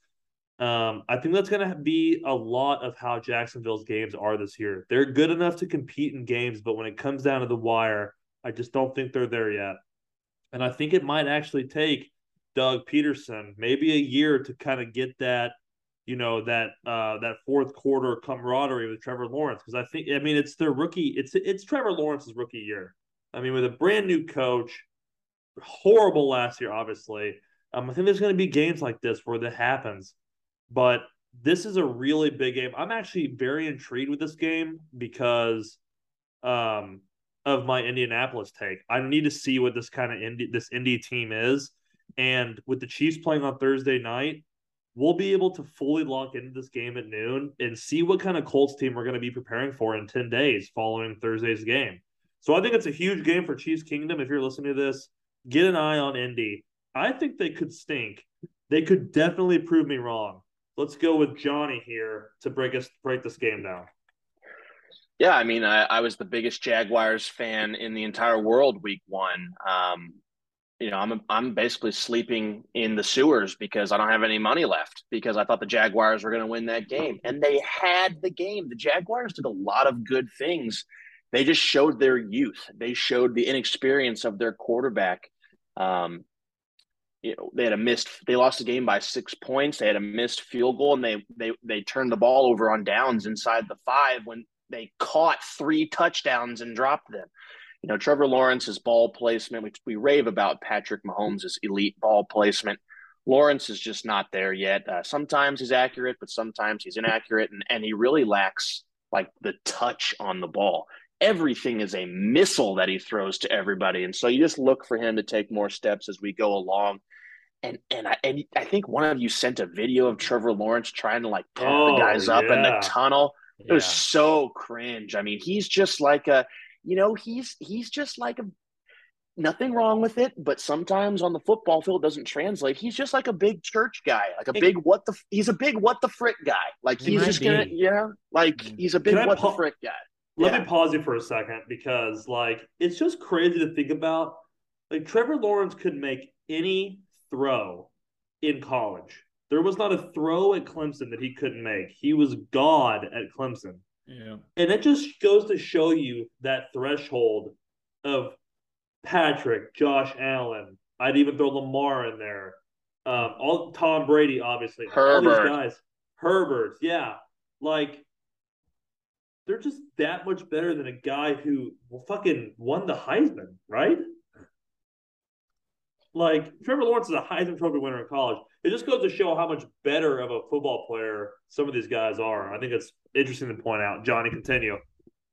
Um, 0.58 1.02
I 1.08 1.18
think 1.18 1.34
that's 1.34 1.50
going 1.50 1.68
to 1.68 1.74
be 1.74 2.22
a 2.24 2.34
lot 2.34 2.82
of 2.82 2.96
how 2.96 3.20
Jacksonville's 3.20 3.84
games 3.84 4.14
are 4.14 4.38
this 4.38 4.58
year. 4.58 4.86
They're 4.88 5.04
good 5.04 5.30
enough 5.30 5.56
to 5.56 5.66
compete 5.66 6.14
in 6.14 6.24
games, 6.24 6.60
but 6.62 6.76
when 6.76 6.86
it 6.86 6.96
comes 6.96 7.22
down 7.22 7.42
to 7.42 7.46
the 7.46 7.56
wire, 7.56 8.14
I 8.42 8.52
just 8.52 8.72
don't 8.72 8.94
think 8.94 9.12
they're 9.12 9.26
there 9.26 9.50
yet. 9.50 9.76
And 10.52 10.64
I 10.64 10.70
think 10.70 10.94
it 10.94 11.04
might 11.04 11.26
actually 11.26 11.68
take 11.68 12.10
Doug 12.54 12.86
Pederson 12.86 13.52
maybe 13.58 13.92
a 13.92 13.96
year 13.96 14.38
to 14.38 14.54
kind 14.54 14.80
of 14.80 14.94
get 14.94 15.18
that, 15.18 15.52
you 16.06 16.16
know, 16.16 16.42
that 16.44 16.68
uh 16.86 17.18
that 17.18 17.36
fourth 17.44 17.74
quarter 17.74 18.16
camaraderie 18.24 18.88
with 18.88 19.02
Trevor 19.02 19.26
Lawrence. 19.26 19.60
Because 19.62 19.74
I 19.74 19.84
think 19.90 20.08
I 20.10 20.20
mean 20.20 20.36
it's 20.36 20.56
their 20.56 20.72
rookie, 20.72 21.14
it's 21.16 21.34
it's 21.34 21.64
Trevor 21.64 21.92
Lawrence's 21.92 22.34
rookie 22.34 22.58
year. 22.58 22.94
I 23.34 23.40
mean, 23.40 23.52
with 23.52 23.66
a 23.66 23.70
brand 23.70 24.06
new 24.06 24.24
coach, 24.24 24.82
horrible 25.62 26.28
last 26.28 26.60
year, 26.60 26.72
obviously. 26.72 27.36
Um, 27.72 27.90
I 27.90 27.94
think 27.94 28.04
there's 28.04 28.20
going 28.20 28.32
to 28.32 28.36
be 28.36 28.46
games 28.46 28.80
like 28.80 29.00
this 29.00 29.20
where 29.24 29.38
that 29.38 29.54
happens, 29.54 30.14
but 30.70 31.00
this 31.42 31.66
is 31.66 31.76
a 31.76 31.84
really 31.84 32.30
big 32.30 32.54
game. 32.54 32.70
I'm 32.76 32.90
actually 32.90 33.34
very 33.36 33.66
intrigued 33.66 34.10
with 34.10 34.20
this 34.20 34.34
game 34.34 34.80
because 34.96 35.78
um, 36.42 37.00
of 37.44 37.64
my 37.64 37.82
Indianapolis 37.82 38.52
take. 38.52 38.78
I 38.88 39.00
need 39.00 39.24
to 39.24 39.30
see 39.30 39.58
what 39.58 39.74
this 39.74 39.90
kind 39.90 40.12
of 40.12 40.22
Indy 40.22 40.48
this 40.50 40.68
Indy 40.72 40.98
team 40.98 41.32
is, 41.32 41.70
and 42.16 42.60
with 42.66 42.80
the 42.80 42.86
Chiefs 42.86 43.18
playing 43.18 43.42
on 43.42 43.58
Thursday 43.58 43.98
night, 43.98 44.44
we'll 44.94 45.14
be 45.14 45.32
able 45.32 45.50
to 45.52 45.62
fully 45.62 46.04
lock 46.04 46.34
into 46.34 46.50
this 46.50 46.70
game 46.70 46.96
at 46.96 47.06
noon 47.06 47.52
and 47.60 47.78
see 47.78 48.02
what 48.02 48.20
kind 48.20 48.36
of 48.36 48.44
Colts 48.44 48.76
team 48.76 48.94
we're 48.94 49.04
going 49.04 49.14
to 49.14 49.20
be 49.20 49.30
preparing 49.30 49.72
for 49.72 49.96
in 49.96 50.06
10 50.06 50.30
days 50.30 50.70
following 50.74 51.16
Thursday's 51.20 51.64
game. 51.64 52.00
So 52.40 52.54
I 52.54 52.62
think 52.62 52.74
it's 52.74 52.86
a 52.86 52.92
huge 52.92 53.24
game 53.24 53.44
for 53.44 53.54
Chiefs 53.54 53.82
Kingdom. 53.82 54.20
If 54.20 54.28
you're 54.28 54.40
listening 54.40 54.74
to 54.74 54.82
this, 54.82 55.08
get 55.48 55.66
an 55.66 55.76
eye 55.76 55.98
on 55.98 56.16
Indy. 56.16 56.64
I 56.94 57.12
think 57.12 57.38
they 57.38 57.50
could 57.50 57.72
stink. 57.72 58.24
They 58.70 58.82
could 58.82 59.12
definitely 59.12 59.58
prove 59.58 59.86
me 59.86 59.96
wrong. 59.96 60.40
Let's 60.76 60.96
go 60.96 61.16
with 61.16 61.38
Johnny 61.38 61.82
here 61.84 62.30
to 62.42 62.50
break 62.50 62.74
us 62.74 62.88
break 63.02 63.22
this 63.22 63.36
game 63.36 63.62
down. 63.62 63.86
Yeah, 65.18 65.34
I 65.34 65.44
mean, 65.44 65.64
I, 65.64 65.84
I 65.84 66.00
was 66.00 66.16
the 66.16 66.26
biggest 66.26 66.62
Jaguars 66.62 67.26
fan 67.26 67.74
in 67.74 67.94
the 67.94 68.04
entire 68.04 68.38
world 68.38 68.82
week 68.82 69.02
one. 69.08 69.54
Um, 69.66 70.12
you 70.78 70.90
know, 70.90 70.98
I'm 70.98 71.22
I'm 71.30 71.54
basically 71.54 71.92
sleeping 71.92 72.64
in 72.74 72.96
the 72.96 73.04
sewers 73.04 73.56
because 73.56 73.92
I 73.92 73.96
don't 73.96 74.10
have 74.10 74.22
any 74.22 74.38
money 74.38 74.66
left 74.66 75.04
because 75.10 75.38
I 75.38 75.44
thought 75.44 75.60
the 75.60 75.66
Jaguars 75.66 76.22
were 76.22 76.30
going 76.30 76.42
to 76.42 76.46
win 76.46 76.66
that 76.66 76.88
game, 76.88 77.18
and 77.24 77.40
they 77.40 77.62
had 77.64 78.20
the 78.20 78.30
game. 78.30 78.68
The 78.68 78.76
Jaguars 78.76 79.32
did 79.32 79.46
a 79.46 79.50
lot 79.50 79.86
of 79.86 80.04
good 80.04 80.28
things. 80.36 80.84
They 81.32 81.44
just 81.44 81.62
showed 81.62 81.98
their 81.98 82.18
youth. 82.18 82.70
They 82.76 82.92
showed 82.92 83.34
the 83.34 83.46
inexperience 83.46 84.24
of 84.24 84.38
their 84.38 84.52
quarterback. 84.52 85.30
Um, 85.76 86.24
you 87.22 87.34
know, 87.36 87.50
they 87.54 87.64
had 87.64 87.72
a 87.72 87.78
missed. 87.78 88.08
They 88.26 88.36
lost 88.36 88.58
the 88.58 88.64
game 88.64 88.86
by 88.86 89.00
six 89.00 89.34
points. 89.34 89.78
They 89.78 89.86
had 89.86 89.96
a 89.96 90.00
missed 90.00 90.42
field 90.42 90.78
goal, 90.78 90.94
and 90.94 91.04
they 91.04 91.24
they 91.36 91.52
they 91.62 91.82
turned 91.82 92.12
the 92.12 92.16
ball 92.16 92.50
over 92.50 92.70
on 92.70 92.84
downs 92.84 93.26
inside 93.26 93.64
the 93.68 93.78
five 93.84 94.20
when 94.24 94.44
they 94.70 94.92
caught 94.98 95.38
three 95.58 95.88
touchdowns 95.88 96.60
and 96.60 96.76
dropped 96.76 97.10
them. 97.10 97.26
You 97.82 97.88
know, 97.88 97.98
Trevor 97.98 98.26
Lawrence's 98.26 98.78
ball 98.78 99.10
placement, 99.10 99.64
we, 99.64 99.72
we 99.84 99.96
rave 99.96 100.26
about 100.26 100.60
Patrick 100.60 101.02
Mahomes' 101.04 101.58
elite 101.62 101.98
ball 102.00 102.24
placement. 102.24 102.80
Lawrence 103.26 103.70
is 103.70 103.78
just 103.80 104.04
not 104.04 104.26
there 104.32 104.52
yet. 104.52 104.88
Uh, 104.88 105.02
sometimes 105.02 105.60
he's 105.60 105.72
accurate, 105.72 106.16
but 106.20 106.30
sometimes 106.30 106.84
he's 106.84 106.96
inaccurate, 106.96 107.50
and, 107.50 107.64
and 107.68 107.84
he 107.84 107.92
really 107.92 108.24
lacks 108.24 108.84
like 109.12 109.28
the 109.40 109.54
touch 109.64 110.14
on 110.20 110.40
the 110.40 110.46
ball. 110.46 110.86
Everything 111.20 111.80
is 111.80 111.94
a 111.94 112.04
missile 112.06 112.76
that 112.76 112.88
he 112.88 112.98
throws 112.98 113.38
to 113.38 113.50
everybody, 113.50 114.04
and 114.04 114.14
so 114.14 114.28
you 114.28 114.38
just 114.38 114.58
look 114.58 114.86
for 114.86 114.96
him 114.96 115.16
to 115.16 115.22
take 115.22 115.50
more 115.50 115.70
steps 115.70 116.08
as 116.08 116.18
we 116.20 116.32
go 116.32 116.54
along. 116.54 116.98
And 117.62 117.78
and 117.90 118.06
I 118.06 118.16
and 118.22 118.44
I 118.54 118.64
think 118.64 118.86
one 118.86 119.04
of 119.04 119.18
you 119.18 119.28
sent 119.28 119.60
a 119.60 119.66
video 119.66 120.08
of 120.08 120.18
Trevor 120.18 120.52
Lawrence 120.52 120.90
trying 120.90 121.22
to 121.22 121.28
like 121.28 121.46
pump 121.54 121.70
oh, 121.70 121.92
the 121.94 122.00
guys 122.00 122.28
up 122.28 122.44
in 122.44 122.62
the 122.62 122.78
tunnel. 122.82 123.32
It 123.58 123.72
was 123.72 123.86
so 123.86 124.50
cringe. 124.50 125.14
I 125.14 125.22
mean, 125.22 125.40
he's 125.42 125.66
just 125.66 126.00
like 126.00 126.28
a, 126.28 126.46
you 126.84 126.96
know, 126.96 127.14
he's 127.14 127.56
he's 127.58 127.88
just 127.88 128.18
like 128.18 128.38
a 128.38 128.44
nothing 129.36 129.72
wrong 129.72 130.00
with 130.00 130.18
it, 130.18 130.32
but 130.36 130.60
sometimes 130.60 131.22
on 131.22 131.32
the 131.32 131.40
football 131.40 131.82
field 131.82 132.02
doesn't 132.02 132.24
translate. 132.24 132.76
He's 132.76 132.96
just 132.96 133.12
like 133.12 133.26
a 133.26 133.32
big 133.32 133.62
church 133.62 134.02
guy, 134.06 134.24
like 134.36 134.48
a 134.48 134.52
big 134.52 134.76
what 134.78 135.04
the 135.06 135.14
he's 135.30 135.48
a 135.48 135.52
big 135.52 135.76
what 135.76 136.00
the 136.00 136.08
frick 136.08 136.36
guy. 136.44 136.54
Like 136.82 137.00
he's 137.00 137.24
just 137.24 137.40
be. 137.40 137.46
gonna 137.46 137.66
yeah, 137.70 138.08
like 138.32 138.60
he's 138.60 138.94
a 138.94 139.00
big 139.00 139.14
what 139.14 139.38
pa- 139.38 139.50
the 139.50 139.56
frick 139.56 139.74
guy. 139.82 139.90
Let 140.36 140.52
yeah. 140.52 140.60
me 140.60 140.64
pause 140.66 140.92
you 140.92 141.02
for 141.02 141.16
a 141.16 141.20
second 141.20 141.62
because 141.68 142.28
like 142.28 142.60
it's 142.78 142.98
just 142.98 143.20
crazy 143.20 143.58
to 143.58 143.74
think 143.74 143.90
about. 143.90 144.34
Like 144.90 145.06
Trevor 145.06 145.36
Lawrence 145.36 145.74
could 145.74 145.94
make 145.94 146.32
any 146.48 147.00
throw 147.30 147.90
in 148.42 148.60
college. 148.60 149.24
There 149.50 149.62
was 149.62 149.78
not 149.78 149.92
a 149.92 150.10
throw 150.12 150.54
at 150.54 150.64
Clemson 150.64 151.10
that 151.10 151.22
he 151.22 151.34
couldn't 151.34 151.62
make. 151.62 151.88
He 151.98 152.12
was 152.12 152.36
God 152.52 153.04
at 153.04 153.32
Clemson. 153.38 153.78
Yeah. 154.06 154.36
And 154.56 154.70
it 154.70 154.82
just 154.82 155.20
goes 155.20 155.46
to 155.46 155.58
show 155.58 155.90
you 155.90 156.30
that 156.42 156.68
threshold 156.72 157.54
of 158.04 158.32
Patrick, 159.04 159.74
Josh 159.74 160.14
Allen. 160.18 160.78
I'd 160.98 161.16
even 161.16 161.36
throw 161.36 161.48
Lamar 161.48 162.12
in 162.12 162.18
there. 162.18 162.54
Um, 163.04 163.34
all 163.38 163.72
Tom 163.72 164.06
Brady, 164.06 164.40
obviously. 164.40 164.86
Herbert. 164.92 165.28
All 165.28 165.42
these 165.42 165.48
guys. 165.48 165.80
Herbert, 166.16 166.78
yeah. 166.80 167.14
Like 167.60 168.04
they're 169.46 169.58
just 169.58 169.80
that 169.98 170.26
much 170.26 170.48
better 170.50 170.74
than 170.74 170.86
a 170.86 170.92
guy 170.92 171.34
who 171.34 171.72
fucking 172.08 172.54
won 172.58 172.86
the 172.86 172.94
Heisman, 172.94 173.54
right? 173.68 173.98
Like 176.14 176.52
Trevor 176.64 176.82
Lawrence 176.82 177.08
is 177.08 177.14
a 177.14 177.20
Heisman 177.20 177.58
Trophy 177.58 177.78
winner 177.78 178.00
in 178.00 178.08
college. 178.08 178.38
It 178.64 178.70
just 178.70 178.86
goes 178.86 179.02
to 179.02 179.08
show 179.08 179.36
how 179.36 179.46
much 179.46 179.64
better 179.84 180.18
of 180.18 180.30
a 180.30 180.40
football 180.50 180.86
player 180.88 181.30
some 181.48 181.68
of 181.68 181.74
these 181.74 181.86
guys 181.86 182.18
are. 182.18 182.54
I 182.54 182.58
think 182.58 182.72
it's 182.72 182.90
interesting 183.14 183.48
to 183.48 183.62
point 183.62 183.82
out. 183.82 184.04
Johnny, 184.04 184.30
continue. 184.30 184.78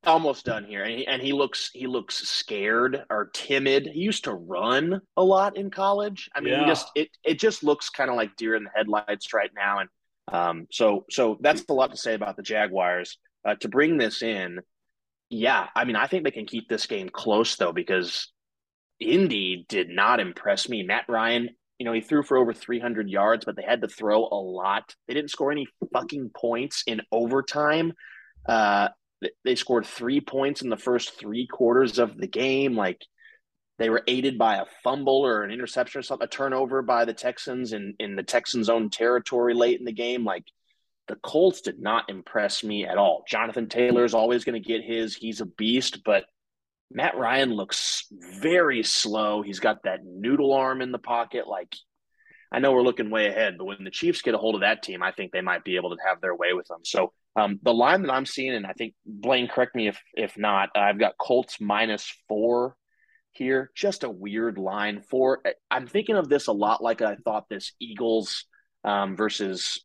Almost 0.05 0.45
done 0.45 0.65
here, 0.65 0.83
and 0.83 0.99
he, 0.99 1.07
and 1.07 1.21
he 1.21 1.31
looks 1.31 1.71
he 1.73 1.87
looks 1.87 2.15
scared 2.27 3.05
or 3.09 3.29
timid. 3.33 3.87
He 3.87 4.01
used 4.01 4.25
to 4.25 4.33
run 4.33 4.99
a 5.15 5.23
lot 5.23 5.55
in 5.55 5.71
college. 5.71 6.29
I 6.35 6.41
mean, 6.41 6.51
yeah. 6.51 6.59
he 6.59 6.65
just 6.65 6.91
it 6.93 7.09
it 7.23 7.39
just 7.39 7.63
looks 7.63 7.89
kind 7.89 8.09
of 8.09 8.17
like 8.17 8.35
deer 8.35 8.55
in 8.55 8.65
the 8.65 8.69
headlights 8.75 9.33
right 9.33 9.51
now, 9.55 9.79
and 9.79 9.89
um, 10.27 10.67
so 10.69 11.05
so 11.09 11.37
that's 11.39 11.63
a 11.69 11.73
lot 11.73 11.91
to 11.91 11.97
say 11.97 12.15
about 12.15 12.35
the 12.35 12.43
Jaguars. 12.43 13.17
Uh, 13.45 13.55
to 13.55 13.67
bring 13.67 13.97
this 13.97 14.21
in, 14.21 14.59
yeah, 15.29 15.67
I 15.75 15.85
mean, 15.85 15.95
I 15.95 16.07
think 16.07 16.23
they 16.23 16.31
can 16.31 16.45
keep 16.45 16.69
this 16.69 16.85
game 16.85 17.09
close 17.09 17.55
though 17.55 17.73
because 17.73 18.31
Indy 18.99 19.65
did 19.67 19.89
not 19.89 20.19
impress 20.19 20.69
me. 20.69 20.83
Matt 20.83 21.05
Ryan, 21.09 21.49
you 21.79 21.85
know, 21.85 21.93
he 21.93 22.01
threw 22.01 22.23
for 22.23 22.37
over 22.37 22.53
300 22.53 23.09
yards, 23.09 23.45
but 23.45 23.55
they 23.55 23.63
had 23.63 23.81
to 23.81 23.87
throw 23.87 24.23
a 24.23 24.39
lot. 24.39 24.95
They 25.07 25.13
didn't 25.13 25.31
score 25.31 25.51
any 25.51 25.67
fucking 25.91 26.31
points 26.35 26.83
in 26.87 27.01
overtime. 27.11 27.93
Uh, 28.47 28.89
they 29.43 29.55
scored 29.55 29.85
three 29.85 30.21
points 30.21 30.61
in 30.61 30.69
the 30.69 30.77
first 30.77 31.19
three 31.19 31.47
quarters 31.47 31.99
of 31.99 32.17
the 32.17 32.27
game. 32.27 32.75
Like 32.75 33.01
they 33.79 33.89
were 33.89 34.03
aided 34.07 34.37
by 34.37 34.57
a 34.57 34.65
fumble 34.83 35.25
or 35.25 35.43
an 35.43 35.51
interception 35.51 35.99
or 35.99 36.03
something, 36.03 36.25
a 36.25 36.29
turnover 36.29 36.81
by 36.81 37.05
the 37.05 37.13
Texans 37.13 37.73
in, 37.73 37.95
in 37.99 38.15
the 38.15 38.23
Texans' 38.23 38.69
own 38.69 38.89
territory 38.89 39.53
late 39.53 39.79
in 39.79 39.85
the 39.85 39.93
game. 39.93 40.23
Like 40.23 40.43
the 41.07 41.15
Colts 41.17 41.61
did 41.61 41.79
not 41.79 42.09
impress 42.09 42.63
me 42.63 42.85
at 42.85 42.97
all. 42.97 43.23
Jonathan 43.27 43.67
Taylor 43.67 44.05
is 44.05 44.13
always 44.13 44.45
going 44.45 44.61
to 44.61 44.67
get 44.67 44.83
his. 44.83 45.15
He's 45.15 45.41
a 45.41 45.45
beast, 45.45 46.03
but 46.05 46.25
Matt 46.91 47.17
Ryan 47.17 47.51
looks 47.53 48.05
very 48.39 48.83
slow. 48.83 49.41
He's 49.41 49.59
got 49.59 49.83
that 49.83 50.05
noodle 50.05 50.53
arm 50.53 50.81
in 50.81 50.91
the 50.91 50.99
pocket. 50.99 51.47
Like, 51.47 51.75
I 52.51 52.59
know 52.59 52.71
we're 52.71 52.83
looking 52.83 53.09
way 53.09 53.27
ahead, 53.27 53.55
but 53.57 53.65
when 53.65 53.83
the 53.83 53.91
Chiefs 53.91 54.21
get 54.21 54.35
a 54.35 54.37
hold 54.37 54.55
of 54.55 54.61
that 54.61 54.83
team, 54.83 55.01
I 55.03 55.11
think 55.11 55.31
they 55.31 55.41
might 55.41 55.63
be 55.63 55.75
able 55.75 55.89
to 55.89 56.01
have 56.07 56.21
their 56.21 56.35
way 56.35 56.53
with 56.53 56.67
them. 56.67 56.81
So, 56.83 57.11
um, 57.35 57.59
the 57.63 57.73
line 57.73 58.03
that 58.03 58.13
I'm 58.13 58.27
seeing, 58.27 58.53
and 58.53 58.65
I 58.65 58.73
think 58.73 58.93
Blaine, 59.05 59.47
correct 59.47 59.75
me 59.75 59.87
if 59.87 59.99
if 60.13 60.37
not, 60.37 60.69
I've 60.75 60.99
got 60.99 61.17
Colts 61.17 61.59
minus 61.59 62.13
four 62.29 62.77
here. 63.31 63.71
Just 63.75 64.03
a 64.03 64.09
weird 64.09 64.59
line. 64.59 65.01
for. 65.09 65.41
I'm 65.71 65.87
thinking 65.87 66.15
of 66.15 66.29
this 66.29 66.45
a 66.45 66.51
lot 66.53 66.83
like 66.83 67.01
I 67.01 67.15
thought 67.15 67.49
this 67.49 67.73
Eagles 67.79 68.45
um, 68.83 69.15
versus 69.15 69.83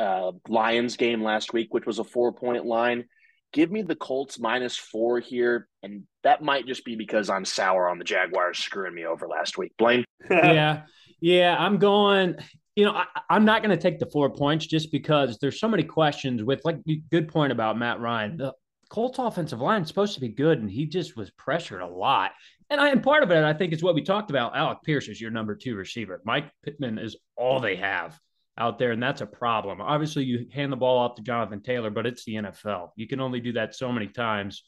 uh, 0.00 0.32
Lions 0.48 0.96
game 0.96 1.22
last 1.22 1.52
week, 1.52 1.68
which 1.72 1.86
was 1.86 1.98
a 1.98 2.04
four 2.04 2.32
point 2.32 2.64
line 2.64 3.04
give 3.52 3.70
me 3.70 3.82
the 3.82 3.96
Colts 3.96 4.38
minus 4.38 4.76
four 4.76 5.20
here, 5.20 5.68
and 5.82 6.04
that 6.22 6.42
might 6.42 6.66
just 6.66 6.84
be 6.84 6.96
because 6.96 7.30
I'm 7.30 7.44
sour 7.44 7.88
on 7.88 7.98
the 7.98 8.04
Jaguars 8.04 8.58
screwing 8.58 8.94
me 8.94 9.04
over 9.04 9.26
last 9.26 9.58
week. 9.58 9.72
Blaine, 9.78 10.04
yeah, 10.30 10.82
yeah, 11.20 11.56
I'm 11.58 11.78
going. 11.78 12.36
You 12.76 12.86
know, 12.86 12.92
I, 12.92 13.36
am 13.36 13.44
not 13.44 13.62
going 13.62 13.76
to 13.76 13.82
take 13.82 13.98
the 13.98 14.06
four 14.06 14.30
points 14.30 14.66
just 14.66 14.92
because 14.92 15.38
there's 15.38 15.60
so 15.60 15.68
many 15.68 15.82
questions 15.82 16.42
with 16.42 16.60
like 16.64 16.78
good 17.10 17.28
point 17.28 17.52
about 17.52 17.76
Matt 17.76 18.00
Ryan. 18.00 18.36
The 18.36 18.54
Colts 18.88 19.18
offensive 19.18 19.60
line 19.60 19.82
is 19.82 19.88
supposed 19.88 20.14
to 20.14 20.20
be 20.20 20.28
good, 20.28 20.60
and 20.60 20.70
he 20.70 20.86
just 20.86 21.16
was 21.16 21.30
pressured 21.32 21.82
a 21.82 21.86
lot. 21.86 22.30
And 22.70 22.80
I 22.80 22.90
and 22.90 23.02
part 23.02 23.22
of 23.22 23.32
it, 23.32 23.44
I 23.44 23.52
think, 23.52 23.72
is 23.72 23.82
what 23.82 23.94
we 23.94 24.02
talked 24.02 24.30
about. 24.30 24.56
Alec 24.56 24.78
Pierce 24.84 25.08
is 25.08 25.20
your 25.20 25.30
number 25.30 25.56
two 25.56 25.74
receiver. 25.74 26.22
Mike 26.24 26.50
Pittman 26.64 26.98
is 26.98 27.16
all 27.36 27.60
they 27.60 27.76
have 27.76 28.18
out 28.58 28.78
there, 28.78 28.92
and 28.92 29.02
that's 29.02 29.20
a 29.20 29.26
problem. 29.26 29.80
Obviously, 29.80 30.24
you 30.24 30.46
hand 30.52 30.72
the 30.72 30.76
ball 30.76 30.98
off 30.98 31.14
to 31.16 31.22
Jonathan 31.22 31.62
Taylor, 31.62 31.90
but 31.90 32.06
it's 32.06 32.24
the 32.24 32.34
NFL. 32.34 32.90
You 32.96 33.06
can 33.06 33.20
only 33.20 33.40
do 33.40 33.52
that 33.52 33.74
so 33.74 33.92
many 33.92 34.08
times. 34.08 34.62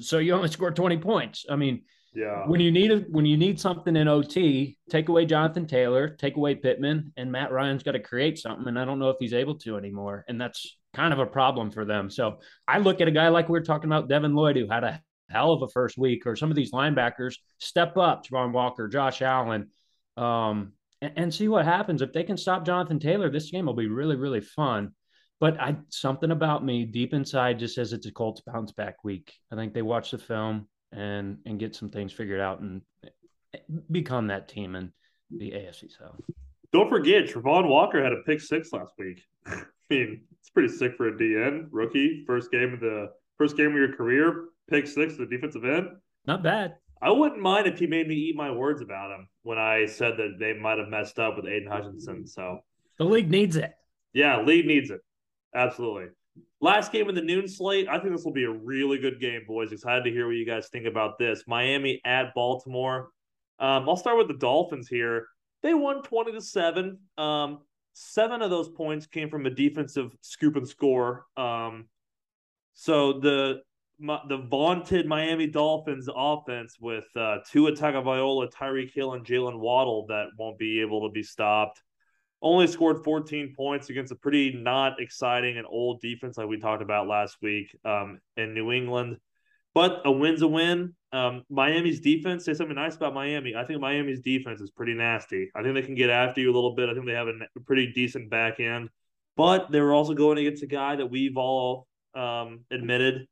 So 0.00 0.18
you 0.18 0.34
only 0.34 0.48
score 0.48 0.70
20 0.70 0.98
points. 0.98 1.44
I 1.50 1.56
mean, 1.56 1.82
yeah. 2.14 2.46
When 2.46 2.60
you 2.60 2.70
need 2.70 2.92
a, 2.92 2.98
when 3.10 3.26
you 3.26 3.36
need 3.36 3.58
something 3.58 3.96
in 3.96 4.06
OT, 4.06 4.78
take 4.88 5.08
away 5.08 5.26
Jonathan 5.26 5.66
Taylor, 5.66 6.08
take 6.08 6.36
away 6.36 6.54
Pittman, 6.54 7.12
and 7.16 7.32
Matt 7.32 7.50
Ryan's 7.50 7.82
got 7.82 7.92
to 7.92 7.98
create 7.98 8.38
something. 8.38 8.68
And 8.68 8.78
I 8.78 8.84
don't 8.84 9.00
know 9.00 9.10
if 9.10 9.16
he's 9.18 9.34
able 9.34 9.56
to 9.58 9.76
anymore. 9.76 10.24
And 10.28 10.40
that's 10.40 10.76
kind 10.94 11.12
of 11.12 11.18
a 11.18 11.26
problem 11.26 11.72
for 11.72 11.84
them. 11.84 12.08
So 12.08 12.38
I 12.68 12.78
look 12.78 13.00
at 13.00 13.08
a 13.08 13.12
guy 13.12 13.28
like 13.28 13.48
we 13.48 13.58
are 13.58 13.64
talking 13.64 13.90
about, 13.90 14.08
Devin 14.08 14.34
Lloyd, 14.34 14.56
who 14.56 14.68
had 14.68 14.84
a 14.84 15.02
hell 15.28 15.52
of 15.52 15.62
a 15.62 15.68
first 15.68 15.98
week, 15.98 16.24
or 16.24 16.36
some 16.36 16.50
of 16.50 16.56
these 16.56 16.70
linebackers 16.72 17.36
step 17.58 17.96
up, 17.96 18.24
Travon 18.24 18.52
Walker, 18.52 18.86
Josh 18.86 19.20
Allen, 19.20 19.70
um, 20.16 20.72
and, 21.04 21.12
and, 21.16 21.34
see 21.34 21.48
what 21.48 21.64
happens. 21.64 22.02
If 22.02 22.12
they 22.12 22.24
can 22.24 22.36
stop 22.36 22.64
Jonathan 22.64 22.98
Taylor, 22.98 23.30
this 23.30 23.50
game 23.50 23.66
will 23.66 23.74
be 23.74 23.88
really, 23.88 24.16
really 24.16 24.40
fun. 24.40 24.92
But 25.40 25.60
I 25.60 25.76
something 25.90 26.30
about 26.30 26.64
me 26.64 26.84
deep 26.84 27.12
inside 27.12 27.58
just 27.58 27.74
says 27.74 27.92
it's 27.92 28.06
a 28.06 28.12
Colts 28.12 28.40
bounce 28.40 28.72
back 28.72 29.04
week. 29.04 29.34
I 29.52 29.56
think 29.56 29.74
they 29.74 29.82
watch 29.82 30.12
the 30.12 30.18
film 30.18 30.68
and 30.92 31.38
and 31.44 31.58
get 31.58 31.74
some 31.74 31.90
things 31.90 32.12
figured 32.12 32.40
out 32.40 32.60
and 32.60 32.82
eh, 33.04 33.58
become 33.90 34.28
that 34.28 34.48
team 34.48 34.76
in 34.76 34.92
the 35.30 35.50
AFC 35.50 35.90
South. 35.90 36.20
Don't 36.72 36.88
forget, 36.88 37.26
Travon 37.26 37.68
Walker 37.68 38.02
had 38.02 38.12
a 38.12 38.22
pick 38.26 38.40
six 38.40 38.72
last 38.72 38.94
week. 38.98 39.22
I 39.46 39.64
mean, 39.90 40.22
it's 40.40 40.50
pretty 40.50 40.72
sick 40.72 40.96
for 40.96 41.08
a 41.08 41.12
DN 41.12 41.66
rookie. 41.70 42.24
First 42.26 42.50
game 42.50 42.72
of 42.72 42.80
the 42.80 43.10
first 43.36 43.56
game 43.56 43.72
of 43.72 43.76
your 43.76 43.92
career, 43.92 44.46
pick 44.70 44.86
six, 44.86 45.16
the 45.16 45.26
defensive 45.26 45.64
end. 45.64 45.88
Not 46.26 46.42
bad. 46.42 46.76
I 47.02 47.10
wouldn't 47.10 47.42
mind 47.42 47.66
if 47.66 47.78
he 47.78 47.86
made 47.86 48.08
me 48.08 48.14
eat 48.14 48.36
my 48.36 48.50
words 48.50 48.80
about 48.80 49.10
him 49.10 49.28
when 49.44 49.58
I 49.58 49.86
said 49.86 50.16
that 50.16 50.38
they 50.40 50.54
might 50.54 50.78
have 50.78 50.88
messed 50.88 51.18
up 51.18 51.36
with 51.36 51.46
Aidan 51.46 51.70
Hutchinson. 51.70 52.26
So 52.26 52.58
the 52.98 53.04
league 53.04 53.30
needs 53.30 53.56
it. 53.56 53.72
Yeah, 54.12 54.42
league 54.42 54.66
needs 54.66 54.90
it. 54.90 55.00
Absolutely. 55.54 56.06
Last 56.60 56.90
game 56.90 57.08
in 57.08 57.14
the 57.14 57.22
noon 57.22 57.46
slate. 57.46 57.86
I 57.88 57.98
think 57.98 58.14
this 58.14 58.24
will 58.24 58.32
be 58.32 58.44
a 58.44 58.50
really 58.50 58.98
good 58.98 59.20
game, 59.20 59.42
boys. 59.46 59.70
Excited 59.70 60.04
to 60.04 60.10
hear 60.10 60.26
what 60.26 60.36
you 60.36 60.46
guys 60.46 60.68
think 60.68 60.86
about 60.86 61.18
this. 61.18 61.44
Miami 61.46 62.00
at 62.04 62.34
Baltimore. 62.34 63.10
Um, 63.60 63.88
I'll 63.88 63.96
start 63.96 64.16
with 64.16 64.28
the 64.28 64.38
Dolphins 64.38 64.88
here. 64.88 65.26
They 65.62 65.74
won 65.74 66.02
20 66.02 66.32
to 66.32 66.40
7. 66.40 66.98
Um, 67.18 67.58
seven 67.92 68.42
of 68.42 68.50
those 68.50 68.68
points 68.68 69.06
came 69.06 69.28
from 69.28 69.46
a 69.46 69.50
defensive 69.50 70.16
scoop 70.22 70.56
and 70.56 70.66
score. 70.66 71.26
Um, 71.36 71.86
so 72.74 73.20
the 73.20 73.60
the 74.00 74.46
vaunted 74.50 75.06
Miami 75.06 75.46
Dolphins 75.46 76.08
offense 76.14 76.76
with 76.80 77.06
uh, 77.16 77.38
Tua 77.50 77.72
Tagovailoa, 77.72 78.52
Tyreek 78.52 78.92
Hill, 78.92 79.14
and 79.14 79.24
Jaylen 79.24 79.58
Waddle 79.58 80.06
that 80.08 80.26
won't 80.38 80.58
be 80.58 80.80
able 80.80 81.08
to 81.08 81.12
be 81.12 81.22
stopped. 81.22 81.82
Only 82.42 82.66
scored 82.66 83.04
14 83.04 83.54
points 83.56 83.88
against 83.88 84.12
a 84.12 84.16
pretty 84.16 84.52
not 84.52 85.00
exciting 85.00 85.56
and 85.56 85.66
old 85.66 86.00
defense 86.00 86.36
like 86.36 86.48
we 86.48 86.58
talked 86.58 86.82
about 86.82 87.06
last 87.06 87.36
week 87.40 87.74
um, 87.84 88.18
in 88.36 88.52
New 88.52 88.70
England. 88.70 89.16
But 89.74 90.02
a 90.04 90.12
win's 90.12 90.42
a 90.42 90.48
win. 90.48 90.94
Um, 91.12 91.42
Miami's 91.48 92.00
defense, 92.00 92.44
say 92.44 92.54
something 92.54 92.76
nice 92.76 92.96
about 92.96 93.14
Miami. 93.14 93.54
I 93.56 93.64
think 93.64 93.80
Miami's 93.80 94.20
defense 94.20 94.60
is 94.60 94.70
pretty 94.70 94.94
nasty. 94.94 95.50
I 95.54 95.62
think 95.62 95.74
they 95.74 95.82
can 95.82 95.94
get 95.94 96.10
after 96.10 96.40
you 96.40 96.52
a 96.52 96.54
little 96.54 96.74
bit. 96.74 96.88
I 96.88 96.94
think 96.94 97.06
they 97.06 97.12
have 97.12 97.28
a 97.28 97.60
pretty 97.60 97.92
decent 97.92 98.30
back 98.30 98.60
end. 98.60 98.88
But 99.36 99.70
they 99.70 99.80
were 99.80 99.94
also 99.94 100.14
going 100.14 100.38
against 100.38 100.62
a 100.62 100.66
guy 100.66 100.96
that 100.96 101.06
we've 101.06 101.36
all 101.36 101.88
um, 102.14 102.64
admitted 102.70 103.26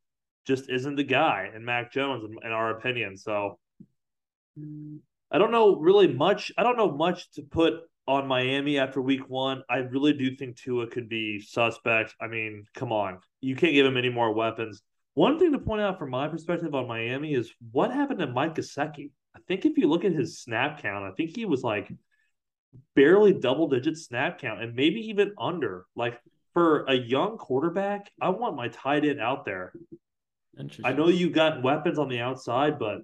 just 0.46 0.68
isn't 0.68 0.96
the 0.96 1.04
guy 1.04 1.50
in 1.54 1.64
Mac 1.64 1.92
Jones, 1.92 2.24
in, 2.24 2.36
in, 2.44 2.52
our 2.52 2.70
opinion. 2.70 3.16
So 3.16 3.58
mm. 4.58 4.98
I 5.30 5.38
don't 5.38 5.50
know 5.50 5.76
really 5.76 6.08
much. 6.08 6.52
I 6.56 6.62
don't 6.62 6.76
know 6.76 6.90
much 6.90 7.30
to 7.32 7.42
put 7.42 7.74
on 8.06 8.26
Miami 8.26 8.78
after 8.78 9.00
week 9.00 9.28
one. 9.28 9.62
I 9.70 9.78
really 9.78 10.12
do 10.12 10.34
think 10.36 10.56
Tua 10.56 10.88
could 10.88 11.08
be 11.08 11.40
suspect. 11.40 12.14
I 12.20 12.26
mean, 12.26 12.64
come 12.74 12.92
on. 12.92 13.18
You 13.40 13.54
can't 13.54 13.72
give 13.72 13.86
him 13.86 13.96
any 13.96 14.10
more 14.10 14.32
weapons. 14.32 14.82
One 15.14 15.38
thing 15.38 15.52
to 15.52 15.58
point 15.58 15.82
out 15.82 15.98
from 15.98 16.10
my 16.10 16.28
perspective 16.28 16.74
on 16.74 16.88
Miami 16.88 17.34
is 17.34 17.52
what 17.70 17.92
happened 17.92 18.20
to 18.20 18.26
Mike 18.26 18.54
Gesicki. 18.54 19.10
I 19.36 19.40
think 19.46 19.64
if 19.64 19.76
you 19.76 19.88
look 19.88 20.04
at 20.04 20.12
his 20.12 20.40
snap 20.40 20.80
count, 20.82 21.04
I 21.04 21.12
think 21.14 21.36
he 21.36 21.44
was 21.44 21.62
like 21.62 21.92
barely 22.94 23.32
double 23.32 23.68
digit 23.68 23.98
snap 23.98 24.38
count 24.38 24.62
and 24.62 24.74
maybe 24.74 25.00
even 25.08 25.34
under. 25.38 25.86
Like 25.94 26.18
for 26.54 26.84
a 26.84 26.94
young 26.94 27.38
quarterback, 27.38 28.10
I 28.20 28.30
want 28.30 28.56
my 28.56 28.68
tight 28.68 29.04
end 29.04 29.20
out 29.20 29.44
there. 29.44 29.72
I 30.84 30.92
know 30.92 31.08
you 31.08 31.30
got 31.30 31.62
weapons 31.62 31.98
on 31.98 32.08
the 32.08 32.20
outside, 32.20 32.78
but 32.78 33.02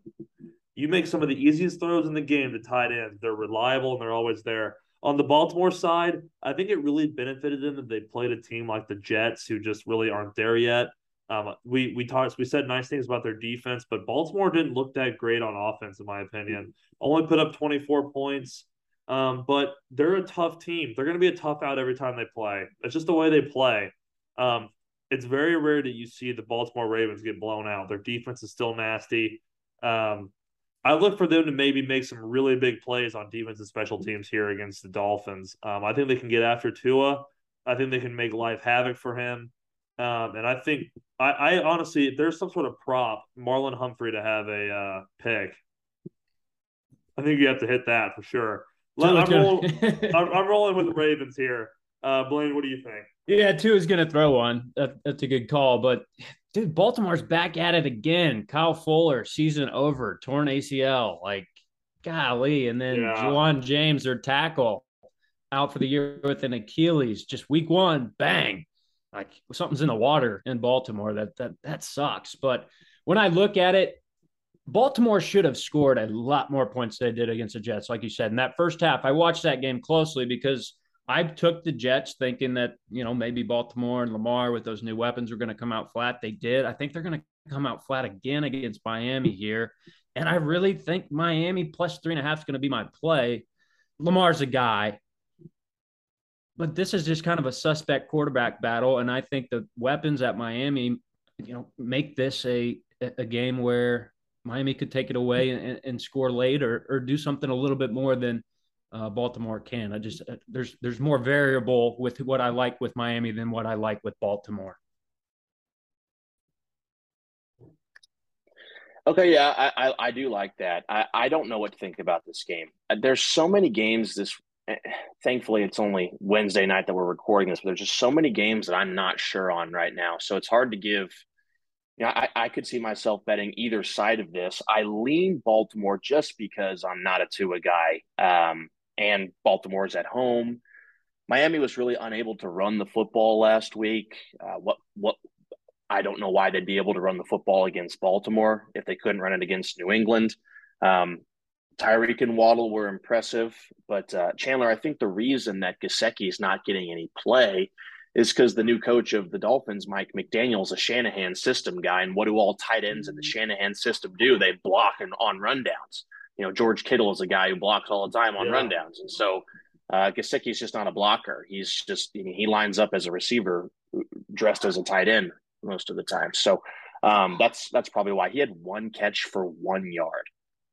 you 0.75 0.89
make 0.89 1.07
some 1.07 1.23
of 1.23 1.29
the 1.29 1.35
easiest 1.35 1.81
throws 1.81 2.07
in 2.07 2.15
the 2.15 2.21
game 2.21 2.53
to 2.53 2.61
tight 2.61 2.93
ends. 2.93 3.19
They're 3.21 3.33
reliable 3.33 3.93
and 3.93 4.03
they're 4.03 4.13
always 4.13 4.43
there. 4.43 4.77
On 5.03 5.17
the 5.17 5.25
Baltimore 5.25 5.71
side, 5.71 6.23
I 6.43 6.53
think 6.53 6.71
it 6.71 6.83
really 6.83 7.07
benefited 7.07 7.63
them 7.63 7.77
that 7.77 7.89
they 7.89 8.01
played 8.01 8.33
a 8.33 8.41
team 8.41 8.67
like 8.69 8.89
the 8.89 8.97
Jets, 8.97 9.47
who 9.47 9.61
just 9.61 9.87
really 9.87 10.11
aren't 10.11 10.35
there 10.35 10.57
yet. 10.57 10.89
Um, 11.31 11.55
we 11.65 11.93
we 11.95 12.07
talked, 12.07 12.39
we 12.39 12.45
said 12.45 12.67
nice 12.67 12.89
things 12.89 13.07
about 13.07 13.23
their 13.23 13.39
defense, 13.39 13.85
but 13.89 14.07
Baltimore 14.07 14.51
didn't 14.51 14.75
look 14.75 14.95
that 14.95 15.19
great 15.19 15.43
on 15.43 15.55
offense, 15.55 16.01
in 16.01 16.07
my 16.07 16.23
opinion. 16.23 16.75
Only 17.01 17.27
put 17.27 17.39
up 17.39 17.55
24 17.55 18.13
points. 18.13 18.65
Um, 19.09 19.45
but 19.47 19.75
they're 19.91 20.17
a 20.17 20.23
tough 20.23 20.59
team. 20.59 20.93
They're 20.95 21.07
going 21.07 21.17
to 21.17 21.21
be 21.21 21.29
a 21.29 21.37
tough 21.37 21.63
out 21.63 21.79
every 21.79 21.95
time 21.95 22.17
they 22.17 22.27
play. 22.35 22.67
It's 22.83 22.93
just 22.93 23.07
the 23.07 23.15
way 23.15 23.31
they 23.31 23.43
play. 23.43 23.93
Um, 24.37 24.69
it's 25.11 25.25
very 25.25 25.57
rare 25.57 25.83
that 25.83 25.95
you 25.95 26.07
see 26.07 26.33
the 26.33 26.43
Baltimore 26.43 26.89
Ravens 26.89 27.23
get 27.23 27.41
blown 27.41 27.67
out. 27.67 27.89
Their 27.89 27.99
defense 27.99 28.43
is 28.43 28.51
still 28.51 28.75
nasty. 28.75 29.43
Um, 29.83 30.31
I 30.85 30.95
look 30.95 31.19
for 31.19 31.27
them 31.27 31.47
to 31.47 31.53
maybe 31.53 31.87
make 31.87 32.05
some 32.05 32.19
really 32.19 32.57
big 32.57 32.81
plays 32.81 33.15
on 33.15 33.31
defense 33.31 33.59
and 33.59 33.69
special 33.69 34.03
teams 34.03 34.29
here 34.29 34.51
against 34.51 34.83
the 34.83 34.89
Dolphins. 34.89 35.57
Um, 35.63 35.85
I 35.85 35.93
think 35.93 36.09
they 36.09 36.17
can 36.17 36.29
get 36.29 36.43
after 36.43 36.71
Tua. 36.71 37.25
I 37.67 37.75
think 37.75 37.91
they 37.91 38.01
can 38.01 38.15
make 38.15 38.33
life 38.33 38.63
havoc 38.63 38.97
for 38.97 39.17
him. 39.17 39.51
Um, 39.99 40.37
and 40.37 40.47
I 40.47 40.61
think 40.61 40.85
I, 41.19 41.31
I, 41.31 41.63
honestly, 41.63 42.07
if 42.07 42.17
there's 42.17 42.39
some 42.39 42.51
sort 42.51 42.67
of 42.67 42.79
prop, 42.79 43.25
Marlon 43.37 43.77
Humphrey 43.77 44.13
to 44.13 44.23
have 44.23 44.47
a 44.49 44.71
uh, 44.71 45.05
pick, 45.19 45.55
I 47.17 47.23
think 47.23 47.41
you 47.41 47.49
have 47.49 47.61
to 47.61 47.67
hit 47.67 47.87
that 47.87 48.15
for 48.15 48.23
sure. 48.23 48.65
I'm, 49.01 49.31
rolling, 49.31 49.79
I'm, 50.15 50.33
I'm, 50.33 50.49
rolling 50.49 50.77
with 50.77 50.87
the 50.87 50.93
Ravens 50.93 51.37
here. 51.37 51.71
Uh, 52.03 52.25
Blaine, 52.29 52.55
what 52.55 52.63
do 52.63 52.69
you 52.69 52.83
think? 52.83 53.05
Yeah, 53.27 53.53
Tua 53.53 53.77
is 53.77 53.87
going 53.87 54.05
to 54.05 54.11
throw 54.11 54.31
one. 54.31 54.73
That, 54.77 54.97
that's 55.05 55.23
a 55.23 55.27
good 55.27 55.51
call. 55.51 55.79
But 55.81 56.05
dude, 56.55 56.75
Baltimore's 56.75 57.23
back 57.23 57.57
at 57.57 57.75
it 57.75 57.87
again. 57.87 58.47
Kyle 58.47 58.75
Fuller, 58.75 59.25
season 59.25 59.69
over, 59.69 60.19
torn 60.23 60.49
ACL. 60.49 61.23
Like, 61.23 61.47
golly. 62.03 62.69
And 62.69 62.81
then 62.81 63.03
yeah. 63.03 63.15
Ja'Wuan 63.17 63.63
James, 63.63 64.05
their 64.05 64.19
tackle, 64.19 64.85
out 65.53 65.73
for 65.73 65.79
the 65.79 65.89
year 65.89 66.21
with 66.23 66.45
an 66.45 66.53
Achilles. 66.53 67.25
Just 67.25 67.49
week 67.51 67.71
one, 67.71 68.13
bang. 68.19 68.67
Like 69.13 69.31
something's 69.53 69.81
in 69.81 69.89
the 69.89 69.95
water 69.95 70.43
in 70.45 70.59
Baltimore. 70.59 71.15
That 71.15 71.37
that 71.37 71.53
that 71.65 71.83
sucks. 71.83 72.35
But 72.35 72.69
when 73.05 73.17
I 73.17 73.29
look 73.29 73.57
at 73.57 73.75
it, 73.75 74.03
Baltimore 74.67 75.21
should 75.21 75.47
have 75.47 75.57
scored 75.57 75.99
a 75.99 76.07
lot 76.07 76.51
more 76.51 76.67
points 76.67 76.99
than 76.99 77.09
they 77.09 77.21
did 77.21 77.31
against 77.31 77.55
the 77.55 77.61
Jets, 77.61 77.89
like 77.89 78.03
you 78.03 78.11
said. 78.11 78.31
In 78.31 78.37
that 78.37 78.57
first 78.57 78.81
half, 78.81 79.05
I 79.05 79.13
watched 79.13 79.45
that 79.45 79.63
game 79.63 79.81
closely 79.81 80.27
because 80.27 80.75
I 81.09 81.23
took 81.23 81.65
the 81.65 81.73
Jets 81.73 82.17
thinking 82.19 82.55
that, 82.55 82.75
you 82.91 83.03
know, 83.03 83.15
maybe 83.15 83.43
Baltimore 83.43 84.03
and 84.03 84.13
Lamar 84.13 84.53
with 84.53 84.65
those 84.65 84.83
new 84.83 84.95
weapons 84.95 85.31
were 85.31 85.39
going 85.39 85.49
to 85.49 85.55
come 85.55 85.73
out 85.73 85.93
flat. 85.93 86.19
They 86.21 86.33
did. 86.33 86.67
I 86.67 86.75
think 86.75 86.93
they're 86.93 87.03
going 87.03 87.21
to 87.21 87.25
come 87.51 87.67
out 87.67 87.87
flat 87.87 88.05
again 88.05 88.45
against 88.45 88.81
Miami 88.85 89.31
here. 89.31 89.73
And 90.15 90.29
I 90.29 90.35
really 90.35 90.75
think 90.75 91.11
Miami 91.11 91.65
plus 91.65 92.01
three 92.03 92.13
and 92.13 92.21
a 92.21 92.23
half 92.23 92.41
is 92.41 92.45
going 92.45 92.55
to 92.55 92.59
be 92.59 92.69
my 92.69 92.87
play. 93.01 93.47
Lamar's 93.99 94.43
a 94.43 94.47
guy. 94.47 94.99
But 96.59 96.75
this 96.75 96.93
is 96.93 97.07
just 97.07 97.25
kind 97.25 97.39
of 97.39 97.47
a 97.47 97.53
suspect 97.53 98.11
quarterback 98.11 98.61
battle. 98.61 98.99
And 98.99 99.11
I 99.11 99.23
think 99.23 99.49
the 99.49 99.67
weapons 99.79 100.21
at 100.23 100.37
Miami, 100.37 100.99
you 101.39 101.55
know, 101.55 101.73
make 101.79 102.17
this 102.17 102.45
a 102.45 102.81
a 103.01 103.25
game 103.25 103.59
where 103.59 104.13
Miami 104.45 104.75
could 104.75 104.91
take 104.91 105.09
it 105.09 105.15
away 105.15 105.51
and, 105.51 105.81
and 105.85 106.03
score 106.03 106.33
late 106.33 106.65
or, 106.65 106.85
or 106.89 106.99
do 106.99 107.17
something 107.17 107.49
a 107.49 107.55
little 107.55 107.77
bit 107.77 107.93
more 107.93 108.17
than 108.17 108.43
uh, 108.93 109.11
Baltimore 109.11 109.61
can. 109.61 109.93
I 109.93 109.99
just 109.99 110.23
uh, 110.29 110.37
there's 110.49 110.77
there's 110.81 111.01
more 111.01 111.19
variable 111.19 111.97
with 111.99 112.21
what 112.21 112.41
I 112.41 112.49
like 112.51 112.81
with 112.81 112.97
Miami 112.97 113.33
than 113.33 113.51
what 113.51 113.67
I 113.67 113.75
like 113.75 114.01
with 114.05 114.15
Baltimore. 114.21 114.79
Okay, 119.07 119.33
yeah, 119.33 119.49
I, 119.57 119.89
I, 119.89 119.95
I 119.99 120.11
do 120.11 120.29
like 120.29 120.55
that. 120.59 120.85
I, 120.89 121.07
I 121.15 121.29
don't 121.31 121.49
know 121.49 121.59
what 121.59 121.73
to 121.73 121.79
think 121.79 121.99
about 121.99 122.27
this 122.27 122.45
game. 122.47 122.69
Uh, 122.91 122.97
there's 123.01 123.23
so 123.23 123.49
many 123.49 123.71
games 123.71 124.15
this. 124.15 124.37
Eh, 124.69 124.77
thankfully, 125.25 125.63
it's 125.63 125.79
only 125.79 126.13
Wednesday 126.21 126.67
night 126.67 126.87
that 126.87 126.95
we're 126.95 127.07
recording 127.07 127.49
this, 127.49 127.61
but 127.61 127.69
there's 127.71 127.81
just 127.81 127.99
so 127.99 128.11
many 128.11 128.31
games 128.31 128.67
that 128.67 128.75
I'm 128.75 128.95
not 128.95 129.19
sure 129.19 129.51
on 129.51 129.73
right 129.73 129.95
now. 129.95 130.17
So 130.21 130.37
it's 130.37 130.49
hard 130.49 130.73
to 130.73 130.77
give 130.79 131.11
Yeah, 131.97 132.11
I, 132.15 132.29
I 132.45 132.49
could 132.49 132.67
see 132.67 132.79
myself 132.79 133.25
betting 133.25 133.55
either 133.57 133.83
side 133.83 134.21
of 134.21 134.33
this. 134.33 134.63
I 134.69 134.83
lean 134.83 135.43
Baltimore 135.45 135.99
just 136.03 136.39
because 136.39 136.85
I'm 136.85 137.03
not 137.03 137.23
a 137.23 137.27
Tua 137.27 137.59
guy, 137.61 138.03
um, 138.19 138.69
and 138.99 139.31
Baltimore's 139.45 139.95
at 139.95 140.07
home. 140.07 140.61
Miami 141.29 141.59
was 141.59 141.79
really 141.79 141.97
unable 141.99 142.37
to 142.39 142.49
run 142.49 142.79
the 142.79 142.87
football 142.87 143.39
last 143.39 143.77
week. 143.77 144.15
Uh, 144.41 144.55
what 144.59 144.79
what 144.97 145.17
I 145.89 146.03
don't 146.03 146.21
know 146.21 146.31
why 146.31 146.51
they'd 146.51 146.67
be 146.67 146.77
able 146.77 146.95
to 146.95 147.01
run 147.01 147.17
the 147.17 147.25
football 147.25 147.65
against 147.65 148.01
Baltimore 148.01 148.67
if 148.75 148.85
they 148.85 148.97
couldn't 148.97 149.23
run 149.23 149.33
it 149.33 149.43
against 149.43 149.79
New 149.79 149.91
England. 149.93 150.35
Um, 150.83 151.21
Tyreek 151.79 152.21
and 152.21 152.37
Waddle 152.37 152.71
were 152.71 152.89
impressive, 152.89 153.57
but 153.87 154.13
uh, 154.13 154.33
Chandler, 154.37 154.69
I 154.69 154.77
think 154.77 154.99
the 154.99 155.07
reason 155.07 155.61
that 155.61 155.81
Gesicki 155.81 156.29
is 156.29 156.41
not 156.41 156.65
getting 156.65 156.91
any 156.91 157.09
play 157.17 157.71
is 158.15 158.31
because 158.31 158.55
the 158.55 158.65
new 158.65 158.81
coach 158.81 159.13
of 159.13 159.31
the 159.31 159.39
Dolphins, 159.39 159.87
Mike 159.87 160.11
McDaniel, 160.17 160.63
is 160.63 160.73
a 160.73 160.77
Shanahan 160.77 161.37
system 161.37 161.81
guy. 161.81 162.03
And 162.03 162.17
what 162.17 162.25
do 162.25 162.37
all 162.37 162.57
tight 162.57 162.85
ends 162.85 163.07
in 163.07 163.15
the 163.15 163.23
Shanahan 163.23 163.75
system 163.75 164.13
do? 164.19 164.39
They 164.39 164.53
block 164.63 164.95
and 164.99 165.13
on 165.21 165.39
rundowns. 165.39 166.03
You 166.39 166.47
know, 166.47 166.53
George 166.53 166.85
Kittle 166.85 167.13
is 167.13 167.21
a 167.21 167.27
guy 167.27 167.51
who 167.51 167.57
blocks 167.57 167.91
all 167.91 168.09
the 168.09 168.17
time 168.19 168.37
on 168.37 168.47
yeah. 168.47 168.53
rundowns. 168.53 169.01
And 169.01 169.11
so 169.11 169.43
uh, 169.93 170.13
Gesicki 170.17 170.51
is 170.51 170.59
just 170.59 170.75
not 170.75 170.87
a 170.87 170.93
blocker. 170.93 171.45
He's 171.49 171.83
just, 171.87 172.11
he 172.15 172.47
lines 172.47 172.79
up 172.79 172.91
as 172.93 173.07
a 173.07 173.13
receiver 173.13 173.71
dressed 174.33 174.65
as 174.65 174.77
a 174.77 174.83
tight 174.83 175.09
end 175.09 175.33
most 175.63 175.91
of 175.91 175.97
the 175.97 176.03
time. 176.03 176.31
So 176.35 176.63
um, 177.03 177.37
that's 177.39 177.71
that's 177.71 177.89
probably 177.89 178.13
why 178.13 178.29
he 178.31 178.39
had 178.39 178.51
one 178.51 178.91
catch 178.91 179.23
for 179.23 179.45
one 179.45 179.91
yard, 179.93 180.27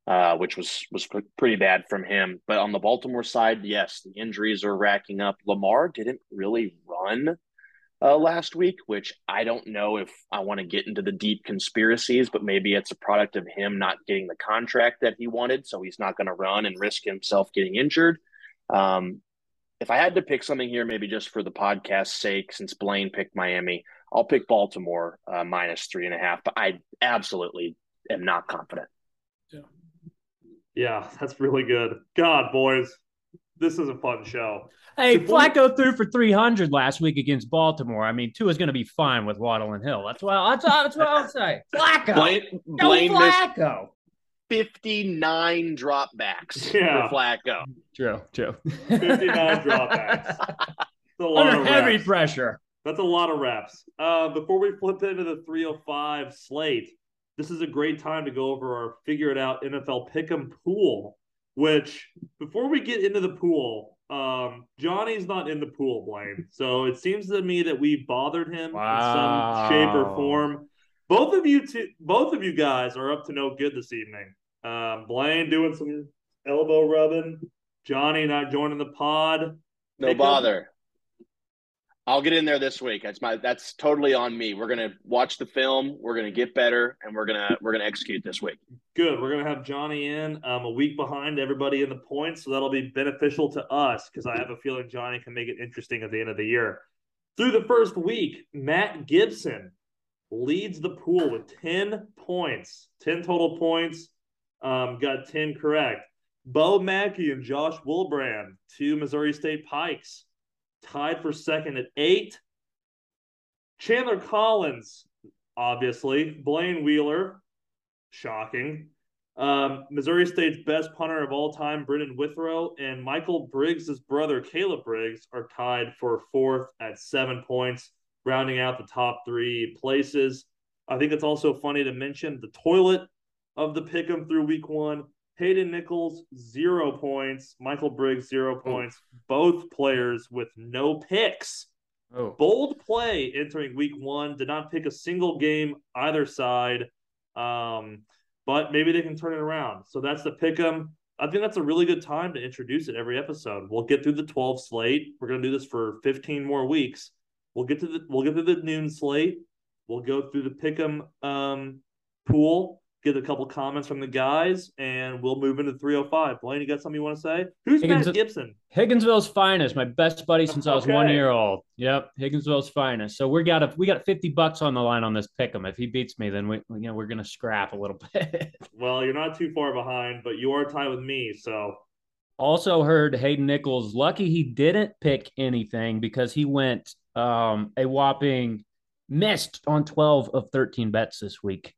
uh, 0.07 0.37
which 0.37 0.57
was 0.57 0.85
was 0.91 1.07
pretty 1.37 1.55
bad 1.55 1.85
from 1.89 2.03
him. 2.03 2.41
But 2.47 2.57
on 2.57 2.71
the 2.71 2.79
Baltimore 2.79 3.23
side, 3.23 3.63
yes, 3.63 4.01
the 4.03 4.19
injuries 4.19 4.63
are 4.63 4.75
racking 4.75 5.21
up. 5.21 5.37
Lamar 5.45 5.89
didn't 5.89 6.21
really 6.31 6.75
run 6.87 7.37
uh, 8.01 8.17
last 8.17 8.55
week, 8.55 8.77
which 8.87 9.13
I 9.27 9.43
don't 9.43 9.67
know 9.67 9.97
if 9.97 10.11
I 10.31 10.41
want 10.41 10.59
to 10.59 10.65
get 10.65 10.87
into 10.87 11.01
the 11.01 11.11
deep 11.11 11.43
conspiracies, 11.43 12.29
but 12.29 12.43
maybe 12.43 12.73
it's 12.73 12.91
a 12.91 12.95
product 12.95 13.35
of 13.35 13.47
him 13.47 13.79
not 13.79 13.97
getting 14.07 14.27
the 14.27 14.35
contract 14.35 14.97
that 15.01 15.15
he 15.17 15.27
wanted, 15.27 15.65
so 15.65 15.81
he's 15.81 15.99
not 15.99 16.17
going 16.17 16.27
to 16.27 16.33
run 16.33 16.65
and 16.65 16.79
risk 16.79 17.03
himself 17.03 17.49
getting 17.53 17.75
injured. 17.75 18.17
Um, 18.69 19.21
if 19.79 19.91
I 19.91 19.97
had 19.97 20.15
to 20.15 20.21
pick 20.21 20.43
something 20.43 20.69
here, 20.69 20.85
maybe 20.85 21.07
just 21.07 21.29
for 21.29 21.43
the 21.43 21.51
podcast's 21.51 22.13
sake, 22.13 22.53
since 22.53 22.73
Blaine 22.73 23.09
picked 23.09 23.35
Miami, 23.35 23.83
I'll 24.11 24.23
pick 24.23 24.47
Baltimore 24.47 25.19
uh, 25.27 25.43
minus 25.43 25.87
three 25.87 26.05
and 26.05 26.15
a 26.15 26.17
half, 26.17 26.43
but 26.43 26.53
I 26.57 26.79
absolutely 27.01 27.75
am 28.09 28.23
not 28.23 28.47
confident. 28.47 28.87
Yeah. 29.51 29.61
Yeah, 30.75 31.09
that's 31.19 31.39
really 31.39 31.63
good. 31.63 31.99
God, 32.17 32.51
boys, 32.51 32.93
this 33.57 33.79
is 33.79 33.89
a 33.89 33.95
fun 33.95 34.23
show. 34.23 34.69
Hey, 34.97 35.19
Flacco 35.19 35.75
threw 35.75 35.91
for 35.91 36.05
300 36.05 36.71
last 36.71 37.01
week 37.01 37.17
against 37.17 37.49
Baltimore. 37.49 38.05
I 38.05 38.13
mean, 38.13 38.31
Tua 38.33 38.49
is 38.49 38.57
going 38.57 38.67
to 38.67 38.73
be 38.73 38.85
fine 38.85 39.25
with 39.25 39.37
Waddle 39.37 39.73
and 39.73 39.83
Hill. 39.83 40.05
That's 40.05 40.23
what, 40.23 40.49
that's, 40.49 40.63
that's 40.63 40.95
what 40.95 41.07
I'll 41.07 41.27
say. 41.27 41.61
Flacco. 41.75 42.15
Blaine, 42.15 42.61
Blaine 42.65 43.11
Flacco. 43.11 43.89
59 44.49 45.75
dropbacks 45.75 46.73
yeah. 46.73 47.09
for 47.09 47.15
Flacco. 47.15 47.63
True, 47.95 48.21
true. 48.31 48.55
59 48.87 49.27
dropbacks. 49.63 50.37
Under 51.19 51.65
heavy 51.65 51.97
pressure. 51.97 52.61
That's 52.85 52.99
a 52.99 53.03
lot 53.03 53.31
of 53.31 53.39
reps. 53.39 53.83
Uh, 53.97 54.29
before 54.29 54.59
we 54.59 54.77
flip 54.77 55.01
into 55.01 55.23
the 55.23 55.43
305 55.45 56.33
slate, 56.35 56.91
this 57.37 57.49
is 57.49 57.61
a 57.61 57.67
great 57.67 57.99
time 57.99 58.25
to 58.25 58.31
go 58.31 58.51
over 58.51 58.75
our 58.75 58.95
figure 59.05 59.31
it 59.31 59.37
out 59.37 59.63
NFL 59.63 60.11
pick'em 60.11 60.51
pool. 60.63 61.17
Which 61.55 62.07
before 62.39 62.69
we 62.69 62.81
get 62.81 63.03
into 63.03 63.21
the 63.21 63.29
pool, 63.29 63.97
um, 64.09 64.65
Johnny's 64.77 65.25
not 65.25 65.49
in 65.49 65.59
the 65.59 65.67
pool, 65.67 66.05
Blaine. 66.05 66.47
So 66.51 66.85
it 66.85 66.97
seems 66.97 67.27
to 67.27 67.41
me 67.41 67.63
that 67.63 67.79
we 67.79 68.05
bothered 68.07 68.53
him 68.53 68.73
wow. 68.73 68.97
in 68.97 69.13
some 69.13 69.69
shape 69.71 69.95
or 69.95 70.15
form. 70.15 70.69
Both 71.07 71.33
of 71.33 71.45
you, 71.45 71.65
two, 71.65 71.87
both 71.99 72.33
of 72.33 72.43
you 72.43 72.53
guys 72.53 72.97
are 72.97 73.11
up 73.11 73.25
to 73.25 73.33
no 73.33 73.55
good 73.55 73.73
this 73.75 73.93
evening. 73.93 74.33
Um, 74.63 75.05
Blaine 75.07 75.49
doing 75.49 75.75
some 75.75 76.07
elbow 76.47 76.87
rubbing. 76.87 77.39
Johnny 77.85 78.25
not 78.25 78.51
joining 78.51 78.77
the 78.77 78.85
pod. 78.85 79.57
No 79.99 80.13
bother. 80.13 80.71
I'll 82.07 82.21
get 82.21 82.33
in 82.33 82.45
there 82.45 82.59
this 82.59 82.81
week. 82.81 83.01
That's 83.01 83.19
my 83.19 83.37
that's 83.37 83.73
totally 83.73 84.13
on 84.13 84.37
me. 84.37 84.53
We're 84.53 84.67
gonna 84.67 84.93
watch 85.03 85.39
the 85.39 85.45
film. 85.47 85.97
We're 85.99 86.15
gonna 86.15 86.29
get 86.29 86.53
better, 86.53 86.97
and 87.01 87.15
we're 87.15 87.25
gonna 87.25 87.57
we're 87.61 87.71
gonna 87.71 87.85
execute 87.85 88.23
this 88.23 88.43
week. 88.43 88.59
Good. 88.95 89.19
We're 89.19 89.31
gonna 89.31 89.49
have 89.49 89.65
Johnny 89.65 90.07
in 90.07 90.35
um, 90.43 90.65
a 90.65 90.69
week 90.69 90.97
behind 90.97 91.39
everybody 91.39 91.81
in 91.81 91.89
the 91.89 91.95
points, 91.95 92.43
so 92.43 92.51
that'll 92.51 92.69
be 92.69 92.91
beneficial 92.93 93.51
to 93.53 93.65
us 93.67 94.07
because 94.11 94.27
I 94.27 94.37
have 94.37 94.51
a 94.51 94.57
feeling 94.57 94.87
Johnny 94.87 95.19
can 95.19 95.33
make 95.33 95.47
it 95.47 95.57
interesting 95.59 96.03
at 96.03 96.11
the 96.11 96.19
end 96.19 96.29
of 96.29 96.37
the 96.37 96.45
year. 96.45 96.81
Through 97.37 97.51
the 97.51 97.65
first 97.67 97.97
week, 97.97 98.45
Matt 98.53 99.07
Gibson 99.07 99.71
leads 100.29 100.79
the 100.79 100.91
pool 100.91 101.31
with 101.31 101.59
ten 101.59 102.09
points, 102.17 102.87
ten 103.01 103.23
total 103.23 103.57
points. 103.57 104.09
Um, 104.61 104.99
got 104.99 105.27
ten 105.29 105.55
correct. 105.55 106.01
Bo 106.45 106.77
Mackey 106.77 107.31
and 107.31 107.43
Josh 107.43 107.77
Wilbrand, 107.83 108.57
two 108.77 108.95
Missouri 108.95 109.33
State 109.33 109.65
Pikes 109.65 110.25
tied 110.85 111.21
for 111.21 111.33
second 111.33 111.77
at 111.77 111.87
eight. 111.97 112.39
Chandler 113.79 114.19
Collins, 114.19 115.05
obviously. 115.57 116.31
Blaine 116.31 116.83
Wheeler, 116.83 117.41
shocking. 118.09 118.89
Um, 119.37 119.85
Missouri 119.91 120.25
State's 120.25 120.63
best 120.65 120.89
punter 120.97 121.21
of 121.21 121.33
all 121.33 121.51
time, 121.51 121.83
Brendan 121.83 122.15
Withrow, 122.15 122.73
and 122.79 123.03
Michael 123.03 123.47
Briggs' 123.51 123.99
brother, 123.99 124.39
Caleb 124.39 124.85
Briggs, 124.85 125.27
are 125.33 125.49
tied 125.55 125.93
for 125.99 126.21
fourth 126.31 126.69
at 126.79 126.99
seven 126.99 127.43
points, 127.45 127.91
rounding 128.23 128.59
out 128.59 128.77
the 128.77 128.87
top 128.87 129.23
three 129.25 129.75
places. 129.81 130.45
I 130.87 130.97
think 130.97 131.11
it's 131.11 131.23
also 131.23 131.53
funny 131.53 131.83
to 131.83 131.91
mention 131.91 132.39
the 132.39 132.47
toilet 132.63 133.01
of 133.57 133.75
the 133.75 133.81
pick'em 133.81 134.27
through 134.27 134.45
week 134.45 134.69
one. 134.69 135.03
Hayden 135.37 135.71
Nichols, 135.71 136.23
zero 136.37 136.97
points. 136.97 137.55
Michael 137.59 137.89
Briggs, 137.89 138.27
zero 138.27 138.59
points. 138.59 138.97
Oh. 138.99 139.17
Both 139.27 139.69
players 139.69 140.27
with 140.31 140.47
no 140.55 140.95
picks. 140.99 141.67
Oh. 142.15 142.35
Bold 142.37 142.79
play 142.79 143.33
entering 143.35 143.75
week 143.75 143.91
one. 143.97 144.37
Did 144.37 144.47
not 144.47 144.71
pick 144.71 144.85
a 144.85 144.91
single 144.91 145.37
game 145.37 145.75
either 145.95 146.25
side. 146.25 146.85
Um, 147.35 148.03
but 148.45 148.71
maybe 148.71 148.91
they 148.91 149.01
can 149.01 149.17
turn 149.17 149.33
it 149.33 149.39
around. 149.39 149.85
So 149.87 149.99
that's 149.99 150.23
the 150.23 150.31
pick 150.31 150.59
'em. 150.59 150.95
I 151.19 151.27
think 151.27 151.41
that's 151.41 151.57
a 151.57 151.63
really 151.63 151.85
good 151.85 152.01
time 152.01 152.33
to 152.33 152.41
introduce 152.41 152.87
it 152.87 152.95
every 152.95 153.17
episode. 153.17 153.69
We'll 153.69 153.83
get 153.83 154.03
through 154.03 154.13
the 154.13 154.25
12 154.25 154.61
slate. 154.61 155.15
We're 155.19 155.27
gonna 155.27 155.41
do 155.41 155.51
this 155.51 155.65
for 155.65 155.99
15 156.03 156.43
more 156.45 156.65
weeks. 156.67 157.11
We'll 157.53 157.65
get 157.65 157.79
to 157.81 157.87
the 157.87 158.05
we'll 158.09 158.23
get 158.23 158.33
through 158.33 158.55
the 158.55 158.61
noon 158.61 158.89
slate. 158.89 159.39
We'll 159.87 160.01
go 160.01 160.29
through 160.29 160.43
the 160.43 160.51
pick 160.51 160.79
'em 160.79 161.03
um, 161.21 161.81
pool 162.25 162.81
get 163.05 163.15
a 163.15 163.21
couple 163.21 163.45
comments 163.45 163.87
from 163.87 163.99
the 163.99 164.07
guys, 164.07 164.71
and 164.79 165.21
we'll 165.21 165.39
move 165.39 165.59
into 165.59 165.77
305. 165.77 166.41
Blaine, 166.41 166.59
you 166.59 166.67
got 166.67 166.81
something 166.81 166.95
you 166.95 167.03
want 167.03 167.15
to 167.17 167.21
say? 167.21 167.45
Who's 167.65 167.81
Higgins, 167.81 168.07
Matt 168.07 168.15
Gibson? 168.15 168.55
Higginsville's 168.75 169.27
finest, 169.27 169.75
my 169.75 169.85
best 169.85 170.25
buddy 170.25 170.47
since 170.47 170.65
okay. 170.65 170.73
I 170.73 170.75
was 170.75 170.87
one 170.87 171.09
year 171.09 171.29
old. 171.29 171.61
Yep, 171.77 172.09
Higginsville's 172.19 172.69
finest. 172.69 173.15
So 173.15 173.27
we 173.27 173.43
got 173.43 173.61
a 173.61 173.71
we 173.77 173.85
got 173.85 174.03
50 174.05 174.29
bucks 174.29 174.63
on 174.63 174.73
the 174.73 174.81
line 174.81 175.03
on 175.03 175.13
this 175.13 175.27
pick 175.37 175.53
'em. 175.53 175.65
If 175.65 175.77
he 175.77 175.85
beats 175.85 176.17
me, 176.17 176.31
then 176.31 176.47
we 176.47 176.61
you 176.69 176.79
know 176.79 176.95
we're 176.95 177.05
gonna 177.05 177.23
scrap 177.23 177.73
a 177.73 177.77
little 177.77 177.99
bit. 178.13 178.55
well, 178.73 179.05
you're 179.05 179.13
not 179.13 179.37
too 179.37 179.53
far 179.53 179.73
behind, 179.73 180.23
but 180.23 180.37
you 180.39 180.51
are 180.53 180.65
tied 180.65 180.89
with 180.89 180.99
me, 180.99 181.31
so 181.31 181.77
also 182.37 182.83
heard 182.83 183.15
Hayden 183.15 183.45
Nichols 183.45 183.93
lucky 183.93 184.29
he 184.29 184.43
didn't 184.43 184.93
pick 184.99 185.31
anything 185.37 185.99
because 185.99 186.33
he 186.33 186.43
went 186.43 186.93
um, 187.15 187.71
a 187.77 187.85
whopping 187.85 188.65
missed 189.07 189.61
on 189.67 189.85
12 189.85 190.31
of 190.33 190.49
13 190.51 190.91
bets 190.91 191.19
this 191.19 191.41
week. 191.41 191.73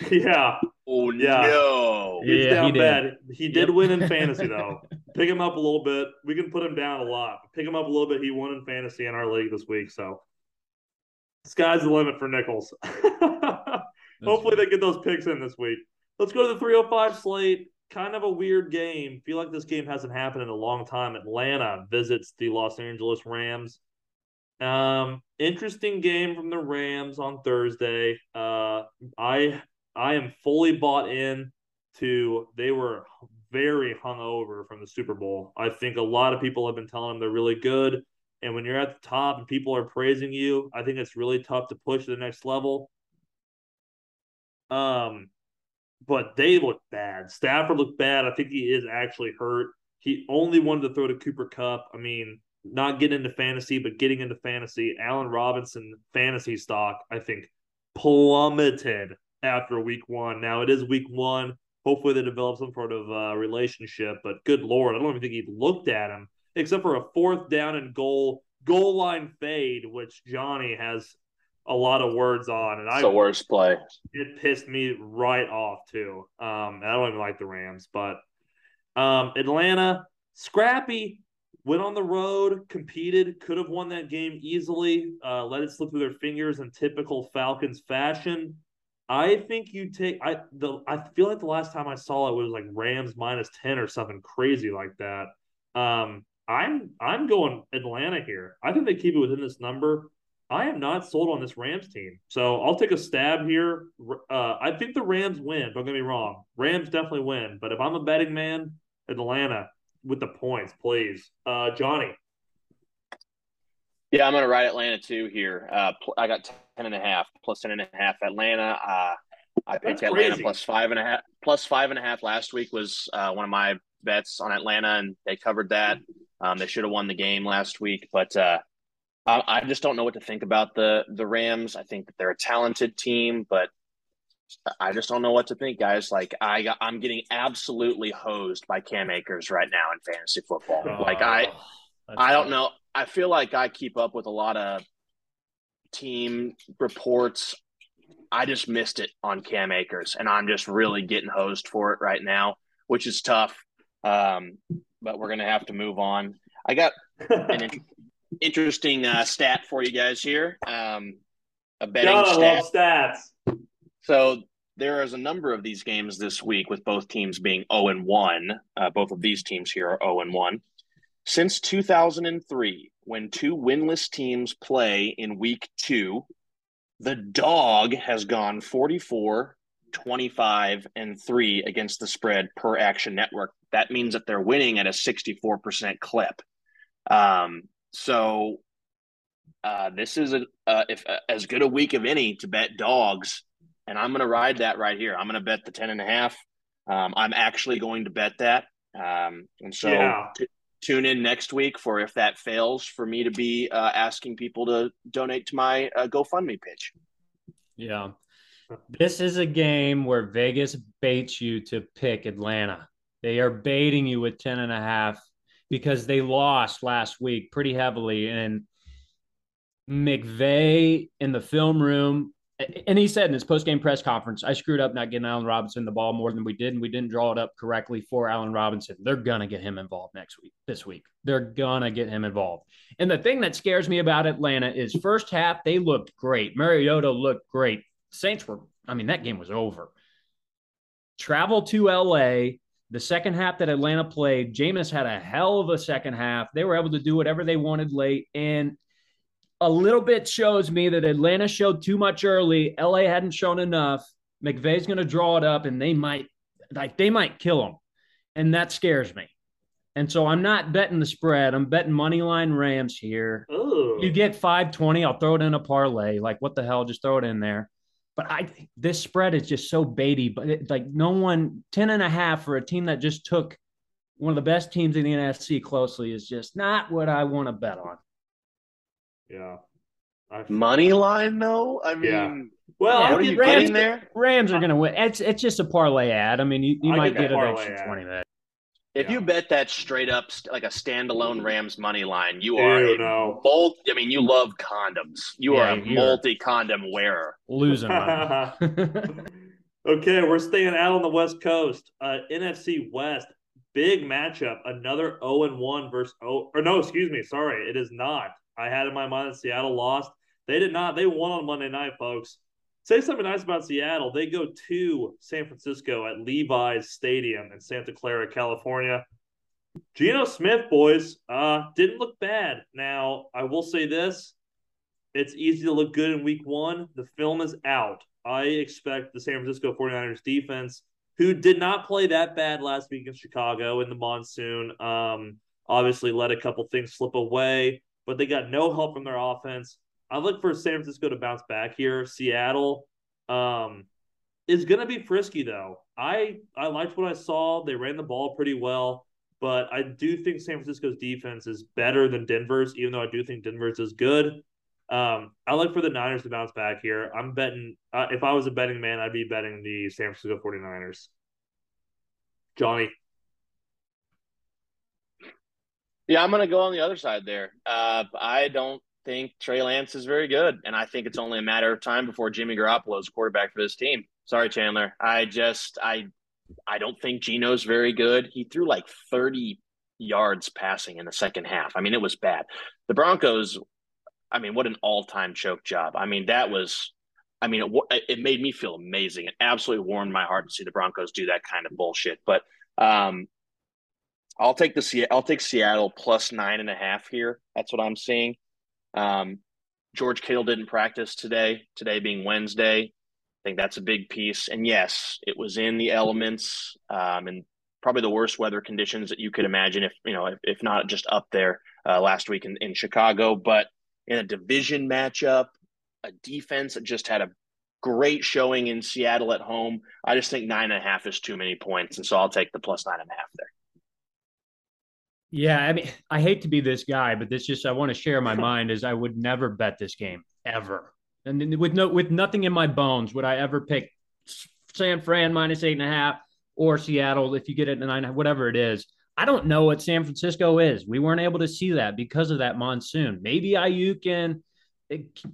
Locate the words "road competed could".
82.02-83.58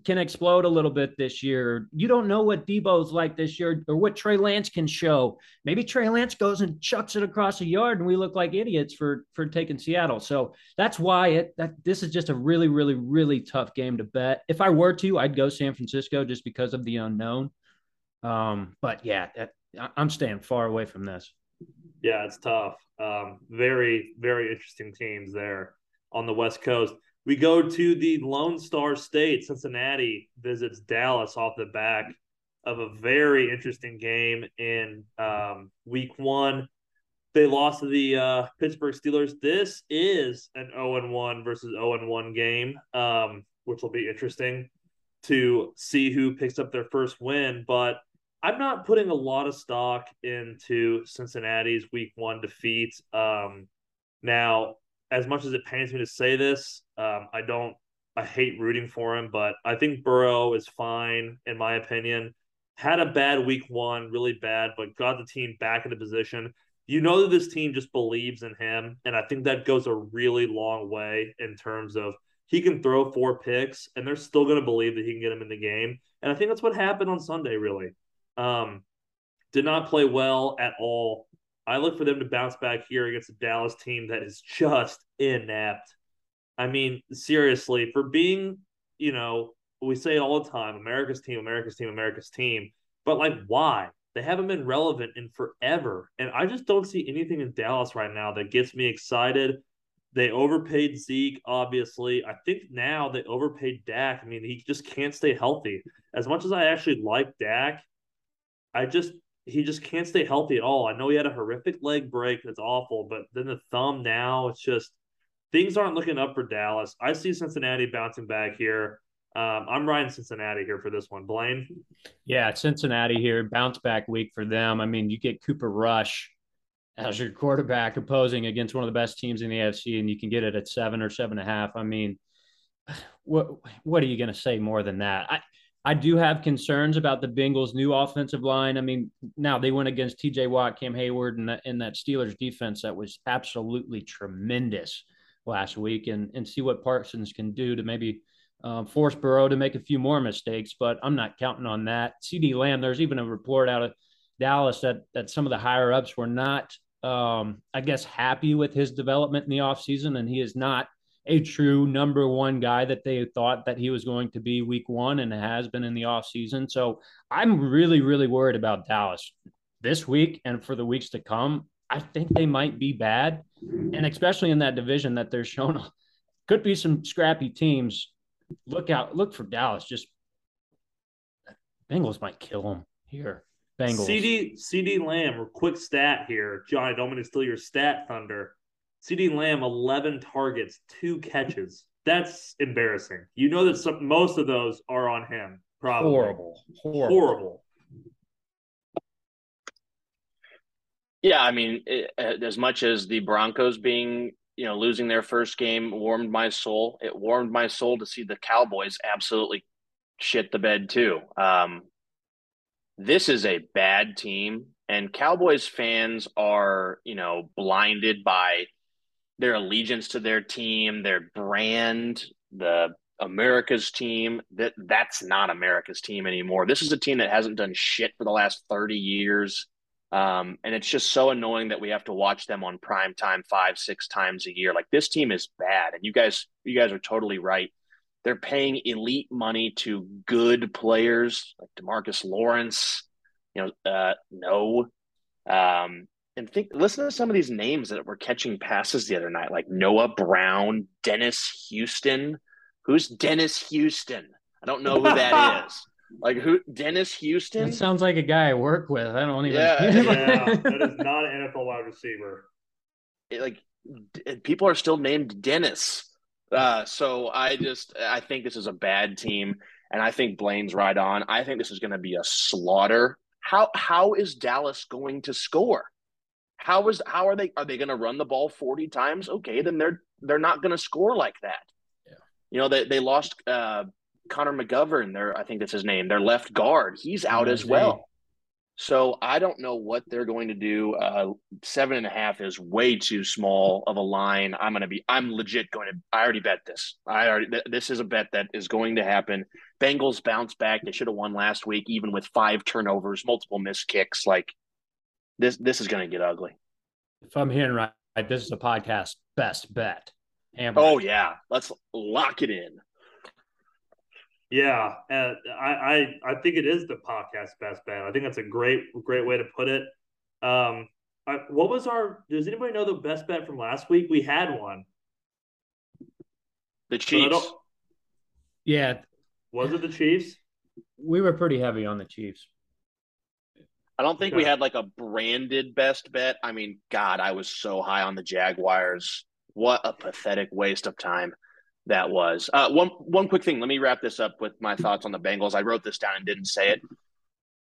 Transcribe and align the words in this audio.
can 0.05 0.19
explode 0.19 0.65
a 0.65 0.69
little 0.69 0.91
bit 0.91 1.17
this 1.17 1.43
year. 1.43 1.89
You 1.93 2.09
don't 2.09 2.27
know 2.27 2.43
what 2.43 2.67
Deebo's 2.67 3.13
like 3.13 3.37
this 3.37 3.61
year 3.61 3.85
or 3.87 3.97
what 3.97 4.17
Trey 4.17 4.37
Lance 4.37 4.69
can 4.69 4.87
show. 4.87 5.39
Maybe 5.65 5.85
Trey 5.85 6.09
Lance 6.09 6.35
goes 6.35 6.61
and 6.61 6.81
chucks 6.81 7.15
it 7.15 7.23
across 7.23 7.61
the 7.61 7.67
yard 7.67 7.99
and 7.99 8.07
we 8.07 8.17
look 8.17 8.35
like 8.35 8.55
idiots 8.55 8.95
for 8.95 9.25
for 9.35 9.47
taking 9.47 9.79
Seattle. 9.79 10.19
So 10.19 10.55
that's 10.77 10.99
why 10.99 11.29
it 11.29 11.55
that 11.57 11.75
this 11.85 12.03
is 12.03 12.11
just 12.11 12.31
a 12.31 12.35
really 12.35 12.69
really 12.69 12.95
really 12.95 13.41
tough 13.41 13.75
game 13.75 13.97
to 13.99 14.05
bet. 14.05 14.43
If 14.49 14.61
I 14.61 14.71
were 14.71 14.93
to, 14.95 15.19
I'd 15.19 15.37
go 15.37 15.49
San 15.49 15.75
Francisco 15.75 16.25
just 16.25 16.45
because 16.45 16.75
of 16.75 16.85
the 16.85 16.97
unknown. 16.97 17.51
Um, 18.25 18.77
but 18.83 19.05
yeah, 19.05 19.29
that, 19.37 19.51
I'm 19.97 20.11
staying 20.11 20.41
far 20.41 20.67
away 20.67 20.87
from 20.87 21.05
this. 21.05 21.33
Yeah, 22.03 22.25
it's 22.25 22.39
tough. 22.39 22.75
Um, 23.01 23.39
very 23.49 24.15
very 24.19 24.51
interesting 24.51 24.93
teams 24.93 25.33
there 25.33 25.75
on 26.11 26.27
the 26.27 26.35
West 26.35 26.61
Coast. 26.63 26.95
We 27.27 27.37
go 27.37 27.63
to 27.63 27.95
the 27.95 28.19
Lone 28.19 28.59
Star 28.59 28.95
State. 28.97 29.45
Cincinnati 29.45 30.29
visits 30.43 30.81
Dallas 30.81 31.37
off 31.37 31.55
the 31.57 31.67
back 31.67 32.15
of 32.65 32.79
a 32.79 32.95
very 32.95 33.51
interesting 33.51 33.99
game 33.99 34.45
in 34.59 35.05
um, 35.19 35.71
week 35.87 36.13
one. 36.19 36.69
They 37.33 37.47
lost 37.47 37.81
to 37.81 37.89
the 37.89 38.17
uh, 38.17 38.47
Pittsburgh 38.61 38.95
Steelers. 38.95 39.33
This 39.41 39.83
is 39.89 40.51
an 40.55 40.71
0 40.73 41.11
1 41.11 41.45
versus 41.45 41.71
0 41.73 42.07
1 42.07 42.35
game, 42.35 42.79
um, 42.93 43.45
which 43.65 43.83
will 43.83 43.91
be 43.91 44.09
interesting 44.09 44.69
to 45.25 45.73
see 45.77 46.13
who 46.13 46.37
picks 46.37 46.59
up 46.59 46.71
their 46.71 46.85
first 46.85 47.21
win. 47.21 47.65
But 47.67 47.97
I'm 48.43 48.59
not 48.59 48.87
putting 48.87 49.09
a 49.09 49.15
lot 49.15 49.47
of 49.47 49.55
stock 49.55 50.09
into 50.23 51.05
Cincinnati's 51.07 51.87
week 51.91 52.13
one 52.15 52.43
defeat. 52.43 52.95
Um, 53.15 53.67
now, 54.23 54.77
as 55.11 55.27
much 55.27 55.45
as 55.45 55.53
it 55.53 55.65
pains 55.65 55.93
me 55.93 55.99
to 55.99 56.07
say 56.07 56.37
this, 56.37 56.83
um, 56.99 57.29
I 57.33 57.43
don't. 57.47 57.75
I 58.17 58.25
hate 58.25 58.61
rooting 58.61 58.87
for 58.87 59.17
him, 59.17 59.29
but 59.33 59.55
I 59.65 59.75
think 59.75 60.05
Burrow 60.05 60.55
is 60.55 60.69
fine 60.69 61.39
in 61.47 61.59
my 61.59 61.75
opinion. 61.75 62.33
Had 62.77 63.01
a 63.01 63.13
bad 63.13 63.45
week 63.45 63.65
one, 63.69 64.11
really 64.13 64.35
bad, 64.41 64.71
but 64.77 64.95
got 64.95 65.19
the 65.19 65.27
team 65.27 65.57
back 65.59 65.85
into 65.85 65.97
position. 65.97 66.55
You 66.87 67.01
know 67.01 67.23
that 67.23 67.31
this 67.31 67.53
team 67.53 67.75
just 67.75 67.93
believes 67.93 68.43
in 68.43 68.55
him, 68.55 68.99
and 69.05 69.17
I 69.17 69.23
think 69.23 69.45
that 69.45 69.65
goes 69.65 69.87
a 69.87 69.95
really 69.95 70.47
long 70.47 70.91
way 70.91 71.35
in 71.39 71.57
terms 71.57 71.97
of 71.97 72.15
he 72.47 72.61
can 72.61 72.83
throw 72.83 73.11
four 73.11 73.39
picks, 73.39 73.89
and 73.97 74.07
they're 74.07 74.17
still 74.17 74.45
going 74.45 74.61
to 74.61 74.65
believe 74.65 74.95
that 74.95 75.05
he 75.05 75.13
can 75.13 75.21
get 75.21 75.33
him 75.33 75.43
in 75.43 75.49
the 75.49 75.59
game. 75.59 75.99
And 76.23 76.31
I 76.31 76.35
think 76.35 76.51
that's 76.51 76.63
what 76.63 76.75
happened 76.75 77.11
on 77.11 77.19
Sunday. 77.19 77.57
Really, 77.57 77.95
um, 78.37 78.83
did 79.53 79.65
not 79.65 79.89
play 79.89 80.05
well 80.05 80.57
at 80.61 80.75
all 80.79 81.27
I 81.67 81.79
look 81.79 81.97
for 81.97 82.05
them 82.05 82.19
to 82.19 82.25
bounce 82.27 82.57
back 82.57 82.81
here 82.89 83.07
against 83.07 83.31
a 83.31 83.35
Dallas 83.35 83.75
team 83.77 84.09
that 84.09 84.23
is 84.23 84.41
just 84.41 85.05
inept. 85.19 85.95
I 86.59 86.67
mean, 86.67 87.01
seriously, 87.13 87.91
for 87.93 88.05
being, 88.05 88.59
you 88.99 89.13
know, 89.13 89.51
we 89.81 89.97
say 89.97 90.17
it 90.17 90.21
all 90.21 90.43
the 90.43 90.51
time 90.51 90.77
America's 90.77 91.21
team, 91.21 91.39
America's 91.39 91.77
team, 91.77 91.89
America's 91.89 92.31
team. 92.31 92.71
But 93.05 93.19
like, 93.19 93.35
why? 93.47 93.89
They 94.15 94.23
haven't 94.23 94.47
been 94.47 94.67
relevant 94.67 95.13
in 95.17 95.29
forever. 95.31 96.11
And 96.19 96.31
I 96.31 96.47
just 96.47 96.67
don't 96.67 96.87
see 96.87 97.09
anything 97.09 97.41
in 97.41 97.53
Dallas 97.53 97.95
right 97.95 98.13
now 98.13 98.33
that 98.33 98.51
gets 98.51 98.75
me 98.75 98.87
excited. 98.87 99.57
They 100.13 100.31
overpaid 100.31 100.97
Zeke, 100.97 101.43
obviously. 101.45 102.25
I 102.25 102.35
think 102.47 102.65
now 102.71 103.09
they 103.09 103.25
overpaid 103.25 103.85
Dak. 103.85 104.21
I 104.23 104.27
mean, 104.27 104.45
he 104.45 104.63
just 104.65 104.87
can't 104.87 105.15
stay 105.15 105.35
healthy. 105.35 105.83
As 106.15 106.29
much 106.29 106.45
as 106.45 106.53
I 106.53 106.67
actually 106.67 107.03
like 107.03 107.37
Dak, 107.41 107.83
I 108.73 108.87
just 108.87 109.13
he 109.47 109.63
just 109.63 109.83
can't 109.83 110.07
stay 110.07 110.25
healthy 110.25 110.57
at 110.57 110.63
all. 110.63 110.87
I 110.87 110.97
know 110.97 111.09
he 111.09 111.17
had 111.17 111.27
a 111.27 111.33
horrific 111.33 111.77
leg 111.83 112.11
break. 112.11 112.41
That's 112.45 112.59
awful. 112.59 113.07
But 113.09 113.23
then 113.35 113.47
the 113.47 113.61
thumb 113.71 114.03
now, 114.03 114.49
it's 114.49 114.61
just 114.61 114.91
things 115.53 115.77
aren't 115.77 115.95
looking 115.95 116.19
up 116.19 116.35
for 116.35 116.43
Dallas. 116.43 116.97
I 117.01 117.13
see 117.13 117.33
Cincinnati 117.33 117.87
bouncing 117.87 118.27
back 118.27 118.57
here. 118.57 119.01
Um, 119.37 119.67
I'm 119.69 119.89
riding 119.89 120.11
Cincinnati 120.11 120.65
here 120.65 120.79
for 120.81 120.91
this 120.91 121.07
one. 121.11 121.25
Blaine? 121.25 121.67
Yeah, 122.25 122.55
Cincinnati 122.55 123.17
here. 123.21 123.49
Bounce 123.51 123.79
back 123.79 124.07
week 124.09 124.31
for 124.35 124.45
them. 124.45 124.81
I 124.81 124.87
mean, 124.87 125.11
you 125.11 125.19
get 125.19 125.43
Cooper 125.45 125.71
Rush 125.71 126.31
as 126.97 127.19
your 127.19 127.31
quarterback 127.31 127.97
opposing 127.97 128.47
against 128.47 128.75
one 128.75 128.85
of 128.85 128.89
the 128.89 128.99
best 128.99 129.19
teams 129.19 129.43
in 129.43 129.51
the 129.51 129.57
AFC, 129.57 129.99
and 129.99 130.09
you 130.09 130.19
can 130.19 130.29
get 130.29 130.45
it 130.45 130.55
at 130.55 130.69
seven 130.69 131.03
or 131.03 131.11
seven 131.11 131.39
and 131.39 131.49
a 131.49 131.53
half. 131.53 131.73
I 131.75 131.83
mean, 131.83 132.19
what 133.25 133.49
what 133.83 134.03
are 134.03 134.07
you 134.07 134.17
going 134.17 134.33
to 134.33 134.39
say 134.41 134.59
more 134.59 134.83
than 134.83 134.99
that? 134.99 135.31
I, 135.31 135.41
I 135.87 135.93
do 135.93 136.17
have 136.17 136.41
concerns 136.43 136.97
about 136.97 137.21
the 137.21 137.29
Bengals' 137.29 137.75
new 137.75 137.93
offensive 137.93 138.43
line. 138.43 138.79
I 138.79 138.81
mean, 138.81 139.11
now 139.37 139.59
they 139.59 139.71
went 139.71 139.89
against 139.89 140.19
T.J. 140.19 140.47
Watt, 140.47 140.81
Cam 140.81 140.95
Heyward, 140.95 141.37
and 141.37 141.49
that, 141.51 141.61
and 141.67 141.81
that 141.83 141.95
Steelers 141.95 142.37
defense 142.39 142.83
that 142.83 142.97
was 142.97 143.19
absolutely 143.27 144.01
tremendous 144.01 145.05
last 145.45 145.77
week, 145.77 146.07
and 146.07 146.31
and 146.35 146.49
see 146.49 146.63
what 146.63 146.83
Parsons 146.83 147.35
can 147.35 147.53
do 147.53 147.77
to 147.77 147.83
maybe 147.83 148.23
uh, 148.63 148.87
force 148.87 149.15
Burrow 149.15 149.47
to 149.47 149.57
make 149.57 149.75
a 149.75 149.81
few 149.81 149.99
more 149.99 150.23
mistakes. 150.23 150.75
But 150.79 150.99
I'm 151.03 151.17
not 151.17 151.39
counting 151.39 151.67
on 151.67 151.85
that. 151.85 152.15
CeeDee 152.23 152.55
Lamb. 152.55 152.81
There's 152.81 153.03
even 153.03 153.19
a 153.19 153.25
report 153.25 153.69
out 153.69 153.83
of 153.83 153.93
Dallas 154.41 154.81
that 154.81 155.03
that 155.13 155.29
some 155.29 155.45
of 155.45 155.51
the 155.51 155.59
higher 155.59 155.93
ups 155.93 156.17
were 156.17 156.27
not, 156.27 156.75
um, 157.03 157.61
I 157.75 157.83
guess, 157.83 158.05
happy 158.05 158.55
with 158.55 158.73
his 158.73 158.93
development 158.93 159.45
in 159.45 159.51
the 159.51 159.59
offseason, 159.59 160.19
and 160.19 160.31
he 160.31 160.41
is 160.41 160.57
not 160.57 160.89
a 161.27 161.41
true 161.41 161.87
number 161.87 162.29
one 162.29 162.61
guy 162.61 162.85
that 162.85 163.05
they 163.05 163.25
thought 163.25 163.67
that 163.67 163.79
he 163.79 163.91
was 163.91 164.05
going 164.05 164.31
to 164.31 164.41
be 164.41 164.63
week 164.63 164.89
one 164.89 165.21
and 165.21 165.33
has 165.33 165.69
been 165.69 165.85
in 165.85 165.95
the 165.95 166.03
offseason. 166.03 166.71
So 166.71 167.01
I'm 167.31 167.59
really, 167.61 168.01
really 168.01 168.27
worried 168.27 168.57
about 168.57 168.87
Dallas 168.87 169.33
this 169.81 170.07
week 170.07 170.41
and 170.45 170.63
for 170.63 170.75
the 170.75 170.85
weeks 170.85 171.11
to 171.11 171.21
come. 171.21 171.67
I 171.89 172.01
think 172.01 172.29
they 172.29 172.47
might 172.47 172.79
be 172.79 172.93
bad. 172.93 173.43
And 173.61 174.05
especially 174.07 174.51
in 174.51 174.59
that 174.59 174.75
division 174.75 175.15
that 175.15 175.31
they're 175.31 175.45
shown, 175.45 175.83
could 176.49 176.63
be 176.63 176.75
some 176.75 177.05
scrappy 177.05 177.49
teams. 177.49 178.13
Look 178.67 178.91
out, 178.91 179.17
look 179.17 179.35
for 179.35 179.45
Dallas. 179.45 179.85
Just 179.85 180.09
Bengals 181.91 182.21
might 182.21 182.41
kill 182.41 182.63
them 182.63 182.85
here. 183.07 183.45
Bengals. 183.81 184.07
CeeDee 184.07 184.55
CeeDee 184.59 185.05
Lamb, 185.05 185.49
quick 185.53 185.77
stat 185.77 186.27
here. 186.29 186.65
John, 186.69 186.85
I 186.85 186.95
don't 186.95 187.09
mean 187.09 187.19
to 187.19 187.25
steal 187.25 187.43
your 187.43 187.57
stat 187.57 188.07
thunder. 188.09 188.55
CeeDee 189.05 189.35
Lamb, 189.35 189.63
11 189.63 190.21
targets, 190.21 190.81
two 191.01 191.19
catches. 191.21 191.85
That's 192.07 192.55
embarrassing. 192.59 193.27
You 193.35 193.51
know 193.51 193.67
that 193.67 193.77
some, 193.77 194.07
most 194.07 194.39
of 194.39 194.47
those 194.47 194.83
are 194.89 195.09
on 195.09 195.27
him. 195.27 195.61
Probably. 195.81 196.11
Horrible. 196.11 196.61
Horrible. 196.83 197.09
Horrible. 197.09 197.65
Yeah, 201.23 201.43
I 201.43 201.53
mean, 201.53 201.83
it, 201.87 202.11
as 202.19 202.59
much 202.59 202.83
as 202.83 203.07
the 203.07 203.21
Broncos 203.21 203.79
being 203.79 204.33
you 204.57 204.67
know, 204.67 204.79
losing 204.79 205.09
their 205.09 205.23
first 205.23 205.59
game 205.59 205.91
warmed 205.91 206.31
my 206.31 206.49
soul. 206.49 206.99
It 207.01 207.15
warmed 207.15 207.51
my 207.51 207.67
soul 207.67 207.99
to 207.99 208.07
see 208.07 208.23
the 208.23 208.37
Cowboys 208.37 208.99
absolutely 209.05 209.65
shit 210.21 210.53
the 210.53 210.59
bed 210.59 210.89
too. 210.89 211.21
Um, 211.37 211.83
this 212.97 213.29
is 213.29 213.45
a 213.45 213.67
bad 213.75 214.17
team, 214.17 214.67
and 214.89 215.13
Cowboys 215.13 215.67
fans 215.67 216.29
are, 216.37 216.99
you 217.05 217.17
know, 217.17 217.51
blinded 217.57 218.23
by 218.23 218.67
their 219.39 219.55
allegiance 219.55 220.09
to 220.09 220.21
their 220.21 220.41
team, 220.41 221.03
their 221.03 221.31
brand, 221.35 222.25
the 222.53 222.95
America's 223.19 223.91
team. 223.91 224.43
That 224.53 224.75
that's 224.77 225.23
not 225.23 225.51
America's 225.51 226.01
team 226.01 226.27
anymore. 226.27 226.67
This 226.67 226.83
is 226.83 226.93
a 226.93 226.99
team 226.99 227.19
that 227.19 227.31
hasn't 227.31 227.57
done 227.57 227.73
shit 227.75 228.13
for 228.17 228.25
the 228.25 228.31
last 228.31 228.65
30 228.69 228.97
years. 228.97 229.67
Um, 230.13 230.59
and 230.63 230.75
it's 230.75 230.89
just 230.89 231.11
so 231.11 231.31
annoying 231.31 231.69
that 231.69 231.81
we 231.81 231.89
have 231.89 232.05
to 232.05 232.13
watch 232.13 232.47
them 232.47 232.63
on 232.63 232.79
prime 232.79 233.15
time 233.15 233.43
five, 233.51 233.79
six 233.79 234.07
times 234.07 234.47
a 234.47 234.57
year. 234.57 234.73
Like 234.73 234.87
this 234.93 235.09
team 235.09 235.33
is 235.33 235.49
bad. 235.59 235.95
And 235.95 236.05
you 236.05 236.13
guys, 236.13 236.47
you 236.63 236.79
guys 236.79 236.93
are 236.93 237.01
totally 237.01 237.39
right. 237.39 237.71
They're 238.23 238.37
paying 238.37 238.81
elite 238.85 239.27
money 239.31 239.73
to 239.79 240.07
good 240.25 240.73
players 240.73 241.55
like 241.61 241.71
Demarcus 241.77 242.25
Lawrence. 242.25 243.03
You 243.55 243.73
know, 243.85 243.91
uh, 243.91 244.15
no. 244.31 244.87
Um, 245.49 246.07
and 246.37 246.51
think 246.51 246.69
listen 246.73 247.05
to 247.05 247.11
some 247.11 247.31
of 247.31 247.35
these 247.35 247.51
names 247.51 247.91
that 247.91 248.07
were 248.07 248.17
catching 248.17 248.59
passes 248.59 249.07
the 249.07 249.17
other 249.17 249.31
night, 249.31 249.53
like 249.53 249.69
Noah 249.69 250.09
Brown, 250.09 250.89
Dennis 251.03 251.67
Houston. 251.71 252.39
Who's 252.85 253.09
Dennis 253.09 253.69
Houston? 253.69 254.27
I 254.63 254.67
don't 254.67 254.83
know 254.83 254.97
who 254.97 255.15
that 255.15 255.67
is. 255.67 255.87
Like 256.21 256.39
who? 256.39 256.61
Dennis 256.73 257.15
Houston. 257.15 257.71
That 257.71 257.77
sounds 257.77 258.03
like 258.03 258.17
a 258.17 258.23
guy 258.23 258.51
I 258.51 258.55
work 258.55 258.89
with. 258.89 259.07
I 259.07 259.21
don't 259.21 259.47
even. 259.47 259.61
Yeah, 259.61 259.85
yeah, 259.91 260.55
that 260.55 260.83
is 260.83 260.99
not 260.99 261.25
an 261.25 261.49
NFL 261.49 261.67
wide 261.67 261.87
receiver. 261.87 262.47
It, 263.31 263.41
like 263.41 263.63
d- 264.13 264.37
people 264.37 264.69
are 264.69 264.75
still 264.75 264.97
named 264.97 265.41
Dennis. 265.41 266.05
Uh, 266.53 266.85
so 266.85 267.29
I 267.29 267.57
just 267.57 267.95
I 267.99 268.21
think 268.21 268.45
this 268.45 268.57
is 268.57 268.67
a 268.67 268.73
bad 268.73 269.19
team, 269.19 269.57
and 269.91 270.03
I 270.03 270.11
think 270.11 270.39
Blaine's 270.39 270.75
right 270.75 270.97
on. 270.97 271.25
I 271.29 271.45
think 271.45 271.59
this 271.59 271.71
is 271.71 271.79
going 271.79 271.91
to 271.93 271.99
be 271.99 272.15
a 272.15 272.25
slaughter. 272.25 273.19
How 273.41 273.71
how 273.75 274.15
is 274.15 274.35
Dallas 274.35 274.85
going 274.85 275.23
to 275.23 275.35
score? 275.35 275.85
How 276.57 276.89
is 276.89 277.03
how 277.07 277.29
are 277.29 277.37
they 277.37 277.53
are 277.57 277.65
they 277.65 277.77
going 277.77 277.89
to 277.89 277.97
run 277.97 278.19
the 278.19 278.25
ball 278.25 278.49
forty 278.49 278.89
times? 278.89 279.29
Okay, 279.29 279.63
then 279.63 279.79
they're 279.79 280.03
they're 280.21 280.39
not 280.39 280.63
going 280.63 280.71
to 280.71 280.79
score 280.79 281.17
like 281.17 281.35
that. 281.43 281.63
Yeah. 282.07 282.15
You 282.51 282.59
know 282.61 282.69
they 282.69 282.85
they 282.85 283.01
lost 283.01 283.35
uh, 283.47 283.85
Connor 284.29 284.53
McGovern. 284.53 285.13
Their 285.13 285.37
I 285.37 285.45
think 285.45 285.61
that's 285.61 285.73
his 285.73 285.85
name. 285.85 286.09
Their 286.09 286.21
left 286.21 286.53
guard. 286.53 286.97
He's 287.01 287.25
out 287.25 287.49
as 287.49 287.65
well. 287.65 288.07
So 288.77 289.19
I 289.23 289.39
don't 289.39 289.61
know 289.61 289.77
what 289.77 290.03
they're 290.07 290.25
going 290.25 290.49
to 290.49 290.55
do. 290.55 290.95
Uh, 290.95 291.35
seven 291.63 291.97
and 291.97 292.07
a 292.07 292.11
half 292.11 292.41
is 292.41 292.59
way 292.59 292.97
too 292.97 293.23
small 293.23 293.85
of 293.87 293.97
a 293.97 294.01
line. 294.01 294.55
I'm 294.59 294.73
going 294.73 294.83
to 294.83 294.89
be. 294.89 295.05
I'm 295.09 295.31
legit 295.31 295.71
going 295.71 295.89
to. 295.93 295.99
I 296.13 296.25
already 296.25 296.41
bet 296.41 296.59
this. 296.67 296.97
I 297.07 297.29
already. 297.29 297.47
Th- 297.47 297.63
this 297.71 297.91
is 297.91 298.01
a 298.01 298.05
bet 298.05 298.29
that 298.33 298.49
is 298.53 298.67
going 298.67 298.97
to 298.97 299.05
happen. 299.05 299.45
Bengals 299.81 300.23
bounce 300.23 300.55
back. 300.55 300.81
They 300.85 300.91
should 300.91 301.07
have 301.07 301.15
won 301.15 301.35
last 301.35 301.67
week, 301.67 301.85
even 301.87 302.11
with 302.11 302.27
five 302.35 302.65
turnovers, 302.65 303.23
multiple 303.25 303.61
missed 303.61 303.87
kicks. 303.87 304.27
Like 304.27 304.53
this. 305.39 305.57
This 305.57 305.81
is 305.81 305.89
going 305.89 306.09
to 306.09 306.11
get 306.11 306.23
ugly. 306.25 306.57
If 307.23 307.37
I'm 307.37 307.51
hearing 307.51 307.73
right, 307.73 307.93
this 308.29 308.45
is 308.45 308.53
a 308.53 308.57
podcast 308.57 309.17
best 309.37 309.73
bet. 309.73 310.11
Amber. 310.57 310.81
Oh 310.81 310.99
yeah, 310.99 311.35
let's 311.51 311.73
lock 311.93 312.43
it 312.43 312.51
in. 312.51 312.79
Yeah, 314.51 314.95
uh, 315.11 315.33
I, 315.61 315.73
I 315.73 316.07
I 316.25 316.35
think 316.43 316.57
it 316.57 316.67
is 316.67 316.87
the 316.87 316.95
podcast 316.95 317.51
best 317.61 317.83
bet. 317.87 318.03
I 318.03 318.13
think 318.13 318.25
that's 318.25 318.39
a 318.39 318.43
great 318.43 318.85
great 319.05 319.27
way 319.27 319.37
to 319.37 319.45
put 319.57 319.69
it. 319.69 319.83
Um, 320.43 320.89
I, 321.27 321.39
what 321.49 321.71
was 321.71 321.87
our? 321.87 322.25
Does 322.31 322.47
anybody 322.47 322.73
know 322.73 322.85
the 322.85 323.01
best 323.01 323.27
bet 323.27 323.47
from 323.47 323.59
last 323.59 323.91
week? 323.91 324.07
We 324.11 324.23
had 324.23 324.51
one. 324.61 324.85
The 326.91 326.99
Chiefs. 326.99 327.49
yeah, 328.65 328.99
Was 329.51 329.73
it 329.73 329.81
the 329.81 329.89
Chiefs? 329.89 330.37
we 330.97 331.21
were 331.21 331.33
pretty 331.33 331.59
heavy 331.59 331.87
on 331.87 331.99
the 331.99 332.05
Chiefs. 332.05 332.47
I 333.99 334.03
don't 334.03 334.19
think 334.19 334.35
we 334.35 334.45
had 334.45 334.61
like 334.61 334.75
a 334.75 334.83
branded 334.83 335.75
best 335.75 336.11
bet. 336.11 336.37
I 336.43 336.53
mean, 336.53 336.79
God, 336.91 337.21
I 337.21 337.33
was 337.33 337.49
so 337.49 337.81
high 337.81 338.03
on 338.03 338.17
the 338.17 338.23
Jaguars. 338.23 339.25
What 339.53 339.83
a 339.85 339.93
pathetic 339.93 340.49
waste 340.51 340.87
of 340.87 340.99
time 340.99 341.33
that 341.87 342.11
was. 342.11 342.51
Uh, 342.53 342.71
one 342.71 342.89
one 342.89 343.29
quick 343.29 343.45
thing. 343.45 343.61
Let 343.61 343.69
me 343.69 343.79
wrap 343.79 344.03
this 344.03 344.19
up 344.19 344.41
with 344.41 344.53
my 344.61 344.75
thoughts 344.75 345.07
on 345.07 345.13
the 345.13 345.21
Bengals. 345.21 345.55
I 345.55 345.63
wrote 345.63 345.85
this 345.85 345.99
down 345.99 346.17
and 346.17 346.27
didn't 346.27 346.47
say 346.47 346.71
it. 346.71 346.81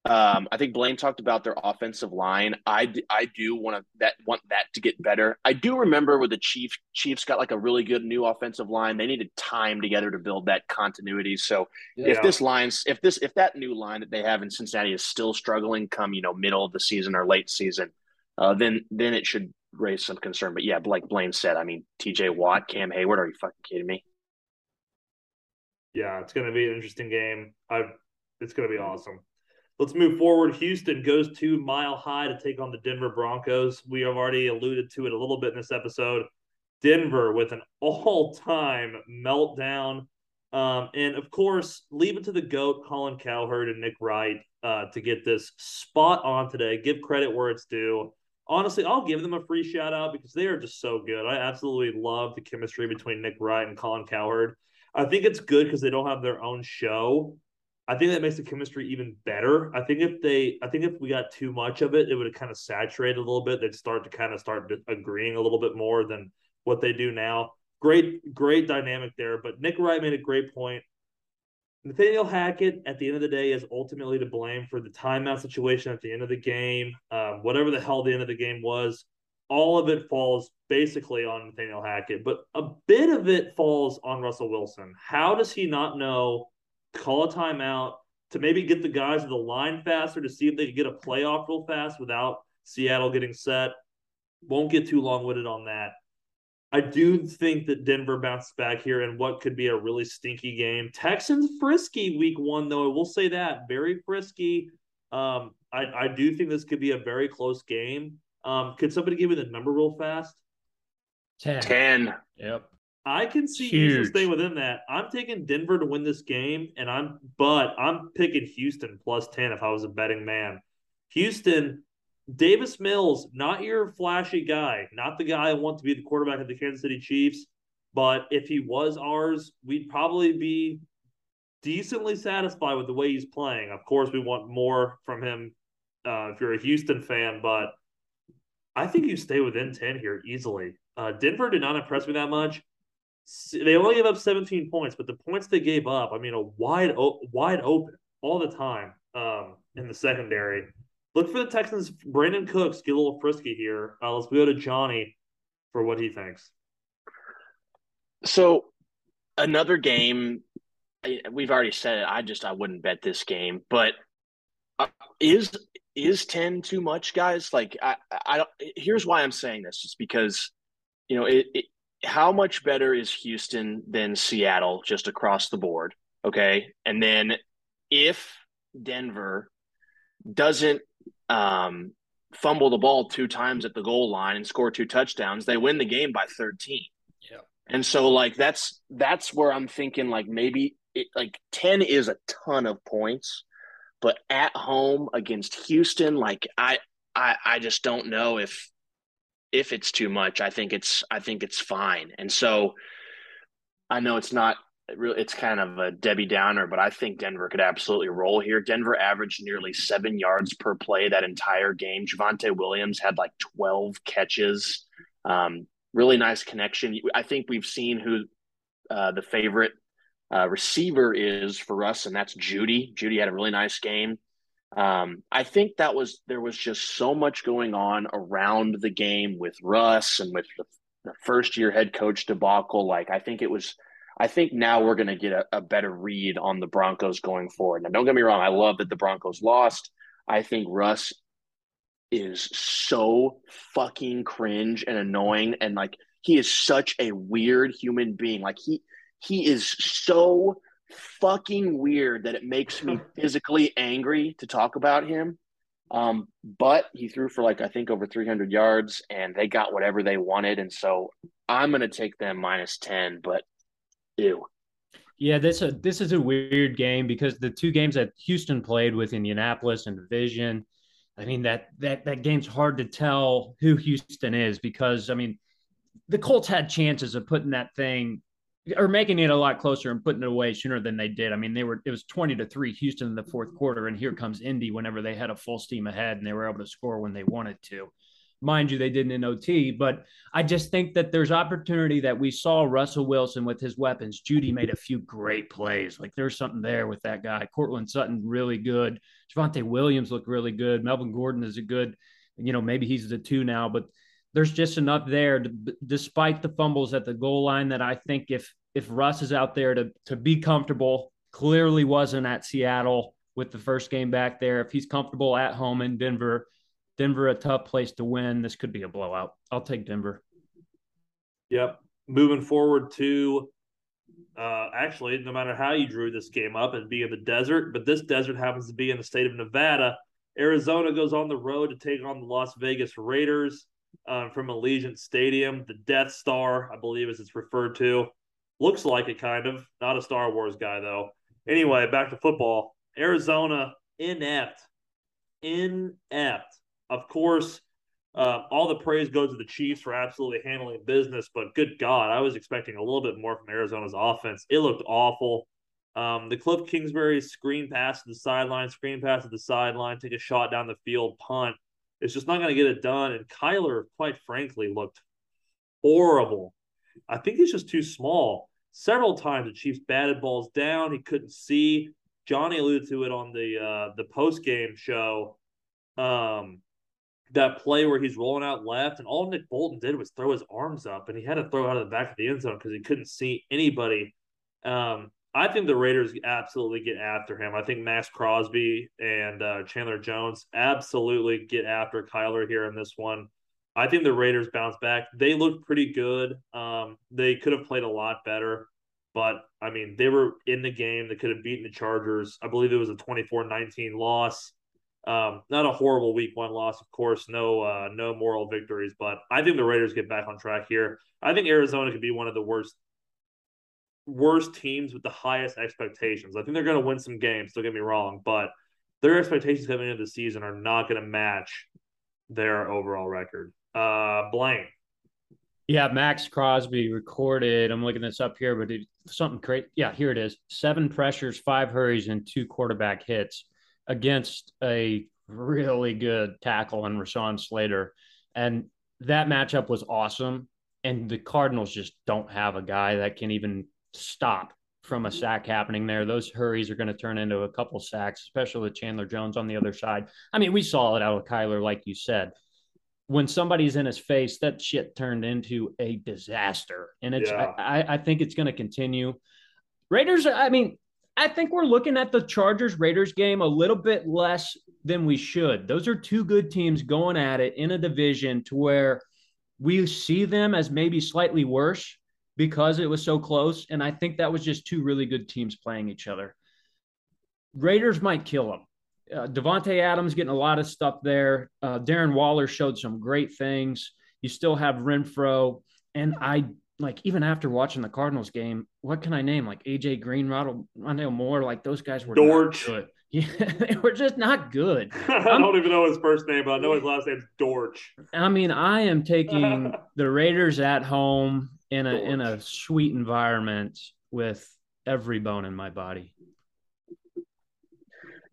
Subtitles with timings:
[0.06, 2.56] Um, I think Blaine talked about their offensive line.
[2.66, 5.38] I, d- I do want to that want that to get better.
[5.45, 8.97] I do remember with the Chiefs Chiefs got like a really good new offensive line.
[8.97, 11.38] They needed time together to build that continuity.
[11.38, 14.93] So if this line's if this if that new line that they have in Cincinnati
[14.93, 17.91] is still struggling come you know middle of the season or late season,
[18.38, 20.54] uh, then then it should raise some concern.
[20.54, 22.30] But yeah, like Blaine said, I mean T.J.
[22.30, 24.04] Watt, Cam Heyward, are you fucking kidding me?
[25.93, 27.54] Yeah, it's going to be an interesting game.
[27.70, 27.84] I,
[28.41, 29.20] it's going to be awesome.
[29.84, 30.55] Let's move forward.
[30.55, 33.84] Houston goes to Mile High to take on the Denver Broncos.
[33.86, 36.25] We have already alluded to it a little bit in this episode.
[36.81, 40.07] Denver with an all-time meltdown,
[40.53, 44.86] um, and of course, leave it to the goat Colin Cowherd and Nick Wright uh,
[44.86, 46.81] to get this spot on today.
[46.81, 48.13] Give credit where it's due.
[48.47, 51.25] Honestly, I'll give them a free shout out because they are just so good.
[51.25, 54.55] I absolutely love the chemistry between Nick Wright and Colin Cowherd.
[54.95, 57.36] I think it's good because they don't have their own show.
[57.88, 59.75] I think that makes the chemistry even better.
[59.75, 62.27] I think if they, I think if we got too much of it, it would
[62.27, 63.59] have kind of saturate a little bit.
[63.59, 66.31] They'd start to kind of start agreeing a little bit more than
[66.63, 67.51] what they do now.
[67.81, 69.41] Great, great dynamic there.
[69.41, 70.84] But Nick Wright made a great point.
[71.84, 75.41] Nathaniel Hackett, at the end of the day, is ultimately to blame for the timeout
[75.41, 76.93] situation at the end of the game.
[77.11, 79.03] Um, whatever the hell the end of the game was,
[79.49, 84.21] all of it falls basically on Nathaniel Hackett, but a bit of it falls on
[84.21, 84.93] Russell Wilson.
[84.97, 86.47] How does he not know
[86.94, 87.96] call a timeout
[88.32, 90.86] to maybe get the guys to the line faster to see if they could get
[90.86, 93.72] a playoff real fast without Seattle getting set?
[94.48, 95.94] Won't get too long winded on that.
[96.72, 100.56] I do think that Denver bounces back here in what could be a really stinky
[100.56, 100.89] game.
[100.91, 102.89] Texans frisky week one, though.
[102.89, 104.72] I will say that very frisky.
[105.12, 108.18] Um, I, I do think this could be a very close game.
[108.44, 110.36] Um, could somebody give me the number real fast?
[111.41, 111.62] 10.
[111.62, 112.16] Ten.
[112.38, 112.68] Yep.
[113.06, 113.70] I can see.
[113.70, 114.82] Houston staying within that.
[114.88, 119.51] I'm taking Denver to win this game, and I'm but I'm picking Houston plus ten
[119.51, 120.62] if I was a betting man.
[121.10, 121.84] Houston,
[122.34, 126.39] Davis Mills, not your flashy guy, not the guy I want to be the quarterback
[126.39, 127.45] of the Kansas City Chiefs.
[127.93, 130.80] But if he was ours, we'd probably be
[131.62, 133.72] decently satisfied with the way he's playing.
[133.72, 135.54] Of course, we want more from him
[136.06, 137.74] uh, if you're a Houston fan, but
[138.76, 140.74] I think you stay within 10 here easily.
[140.97, 142.62] Uh, Denver did not impress me that much.
[143.53, 146.41] They only gave up 17 points, but the points they gave up, I mean, a
[146.41, 146.93] wide,
[147.32, 150.65] wide open all the time um, in the secondary.
[151.15, 151.91] Look for the Texans.
[151.91, 153.95] Brandin Cooks get a little frisky here.
[154.01, 155.15] Uh, let's go to Johnny
[155.71, 156.49] for what he thinks.
[158.26, 158.65] So
[159.38, 160.41] another game,
[161.32, 162.05] we've already said it.
[162.07, 163.93] I just I wouldn't bet this game, but
[164.80, 164.88] uh,
[165.19, 165.51] is
[165.95, 167.53] is ten too much, guys?
[167.53, 168.49] Like I I don't.
[168.76, 170.51] Here's why I'm saying this: is because
[171.09, 171.65] you know it, it
[172.04, 175.95] how much better is Houston than Seattle just across the board?
[176.26, 177.34] Okay, and then
[177.89, 178.36] if
[178.82, 179.49] Denver
[180.32, 180.82] doesn't
[181.30, 181.91] um,
[182.34, 185.78] fumble the ball two times at the goal line and score two touchdowns, they win
[185.78, 186.82] the game by 13.
[187.30, 187.38] Yeah.
[187.68, 192.18] And so like that's that's where I'm thinking like maybe it, like 10 is a
[192.45, 193.43] ton of points,
[194.01, 196.80] but at home against Houston like I
[197.16, 198.70] I I just don't know if
[199.54, 200.41] if it's too much.
[200.41, 202.12] I think it's I think it's fine.
[202.18, 202.74] And so
[203.89, 204.58] I know it's not
[204.89, 208.60] it's kind of a Debbie Downer, but I think Denver could absolutely roll here.
[208.60, 212.06] Denver averaged nearly seven yards per play that entire game.
[212.06, 214.86] Javonte Williams had like 12 catches.
[215.24, 216.99] Um, really nice connection.
[217.16, 218.26] I think we've seen who
[218.93, 219.72] uh, the favorite
[220.34, 222.93] uh, receiver is for us, and that's Jeudy.
[222.93, 224.18] Jeudy had a really nice game.
[224.76, 229.38] Um, I think that was there was just so much going on around the game
[229.38, 230.63] with Russ and with the,
[231.05, 232.88] the first year head coach debacle.
[232.88, 233.76] Like I think it was
[234.17, 237.49] I think now we're going to get a, a, better read on the Broncos going
[237.49, 237.84] forward.
[237.84, 238.41] Now, don't get me wrong.
[238.41, 239.89] I love that the Broncos lost.
[240.28, 241.13] I think Russ
[242.11, 243.39] is so
[243.74, 245.55] fucking cringe and annoying.
[245.61, 248.41] And like, he is such a weird human being.
[248.41, 248.84] Like, he,
[249.19, 250.61] he is so
[250.96, 255.38] fucking weird that it makes me physically angry to talk about him.
[255.91, 256.28] Um,
[256.58, 260.18] but he threw for like I think over 300 yards, and they got whatever they
[260.18, 261.12] wanted, and so
[261.48, 263.20] I'm going to take them minus 10.
[263.24, 263.44] But
[264.18, 264.46] Ew.
[265.18, 268.96] Yeah, this a this is a weird game because the two games that Houston played
[268.96, 270.66] with Indianapolis and Division,
[271.18, 275.38] I mean that that that game's hard to tell who Houston is because I mean
[276.10, 278.22] the Colts had chances of putting that thing
[278.78, 281.34] or making it a lot closer and putting it away sooner than they did.
[281.34, 283.57] I mean, they were it was 20 to 3 Houston in the fourth mm-hmm.
[283.57, 286.47] quarter and here comes Indy whenever they had a full steam ahead and they were
[286.47, 287.91] able to score when they wanted to.
[288.41, 290.03] Mind you, they didn't in OT, but
[290.34, 294.22] I just think that there's opportunity that we saw Russell Wilson with his weapons.
[294.22, 295.97] Jeudy made a few great plays.
[295.97, 297.47] Like there's something there with that guy.
[297.55, 298.99] Courtland Sutton, really good.
[299.34, 300.84] Javonte Williams looked really good.
[300.84, 301.95] Melvin Gordon is a good,
[302.36, 303.86] you know, maybe he's the two now, but
[304.34, 305.51] there's just enough there to,
[305.86, 309.55] despite the fumbles at the goal line that I think if if Russ is out
[309.55, 314.61] there to to be comfortable, clearly wasn't at Seattle with the first game back there.
[314.61, 316.47] If he's comfortable at home in Denver,
[316.97, 318.41] Denver a tough place to win.
[318.41, 319.34] This could be a blowout.
[319.51, 320.23] I'll take Denver.
[321.49, 321.79] Yep.
[322.07, 323.49] Moving forward to
[324.38, 327.71] uh, actually, no matter how you drew this game up and be in the desert,
[327.71, 329.97] but this desert happens to be in the state of Nevada.
[330.38, 333.67] Arizona goes on the road to take on the Las Vegas Raiders
[334.08, 335.66] uh, from Allegiant Stadium.
[335.68, 338.08] The Death Star, I believe, as it's referred to.
[338.60, 339.66] Looks like it, kind of.
[339.82, 341.10] Not a Star Wars guy, though.
[341.48, 342.76] Anyway, back to football.
[342.98, 344.62] Arizona inept.
[345.41, 346.54] Inept
[346.94, 347.60] of course,
[348.16, 352.12] uh, all the praise goes to the Chiefs for absolutely handling business, but good God,
[352.12, 354.46] I was expecting a little bit more from Arizona's offense.
[354.50, 355.48] It looked awful.
[355.96, 360.14] Um, the Cliff Kingsbury screen pass to the sideline, screen pass to the sideline, take
[360.14, 361.56] a shot down the field, punt.
[362.04, 363.14] It's just not going to get it done.
[363.14, 364.99] And Kyler, quite frankly, looked
[365.82, 366.54] horrible.
[367.08, 368.49] I think he's just too small.
[368.74, 370.91] Several times the Chiefs batted balls down.
[370.91, 371.89] He couldn't see.
[372.26, 375.38] Johnny alluded to it on the uh, the post game show.
[375.97, 376.60] Um,
[377.32, 380.43] that play where he's rolling out left, and all Nick Bolton did was throw his
[380.51, 382.58] arms up, and he had to throw out of the back of the end zone
[382.58, 384.14] because he couldn't see anybody.
[384.64, 387.55] Um, I think the Raiders absolutely get after him.
[387.55, 392.93] I think Maxx Crosby and uh, Chandler Jones absolutely get after Kyler here in this
[392.95, 393.27] one.
[393.75, 395.07] I think the Raiders bounce back.
[395.15, 396.36] They look pretty good.
[396.53, 398.67] Um, they could have played a lot better,
[399.15, 401.07] but I mean, they were in the game.
[401.07, 402.38] They could have beaten the Chargers.
[402.43, 404.53] I believe it was a 24 19 loss.
[405.05, 407.27] Um, not a horrible week one loss, of course.
[407.27, 410.99] No, uh, no moral victories, but I think the Raiders get back on track here.
[411.21, 412.75] I think Arizona could be one of the worst,
[414.06, 416.36] worst teams with the highest expectations.
[416.36, 417.54] I think they're going to win some games.
[417.54, 418.49] Don't get me wrong, but
[419.01, 421.68] their expectations coming into the season are not going to match
[422.30, 423.54] their overall record.
[423.76, 424.68] Uh, Blaine.
[425.68, 427.72] Yeah, Maxx Crosby recorded.
[427.72, 429.68] I'm looking this up here, but it, something great.
[429.76, 433.45] Yeah, here it is: seven pressures, five hurries, and two quarterback hits
[433.88, 437.93] against a really good tackle in Rashawn Slater.
[438.36, 438.66] And
[439.01, 440.47] that matchup was awesome.
[440.84, 445.20] And the Cardinals just don't have a guy that can even stop from a mm-hmm.
[445.20, 446.06] sack happening there.
[446.06, 449.48] Those hurries are going to turn into a couple sacks, especially with Chandler Jones on
[449.48, 450.08] the other side.
[450.34, 452.32] I mean, we saw it out of Kyler, like you said.
[453.08, 456.89] when somebody's in his face, that shit turned into a disaster.
[457.02, 457.52] And it's yeah.
[457.58, 459.14] I, I think it's going to continue.
[459.89, 460.78] Raiders, I mean,
[461.16, 465.18] I think we're looking at the Chargers Raiders game a little bit less than we
[465.18, 465.68] should.
[465.68, 469.02] Those are two good teams going at it in a division to where
[469.60, 471.98] we see them as maybe slightly worse
[472.38, 473.65] because it was so close.
[473.69, 476.36] And I think that was just two really good teams playing each other.
[477.55, 478.67] Raiders might kill them.
[479.13, 481.51] Uh, Davante Adams getting a lot of stuff there.
[481.61, 483.91] Uh, Darren Waller showed some great things.
[484.21, 485.61] You still have Renfrow,
[485.93, 486.45] and I
[486.79, 489.45] like even after watching the Cardinals game, what can I name?
[489.45, 492.65] Like AJ Green, Rondale Moore, like those guys were Dortch.
[492.65, 492.88] good.
[493.13, 493.27] Yeah,
[493.59, 494.91] they were just not good.
[495.07, 497.93] I don't even know his first name, but I know his last name's Dortch.
[498.11, 502.09] I mean, I am taking the Raiders at home in a Dortch.
[502.09, 503.80] in a sweet environment
[504.11, 504.47] with
[504.86, 506.13] every bone in my body.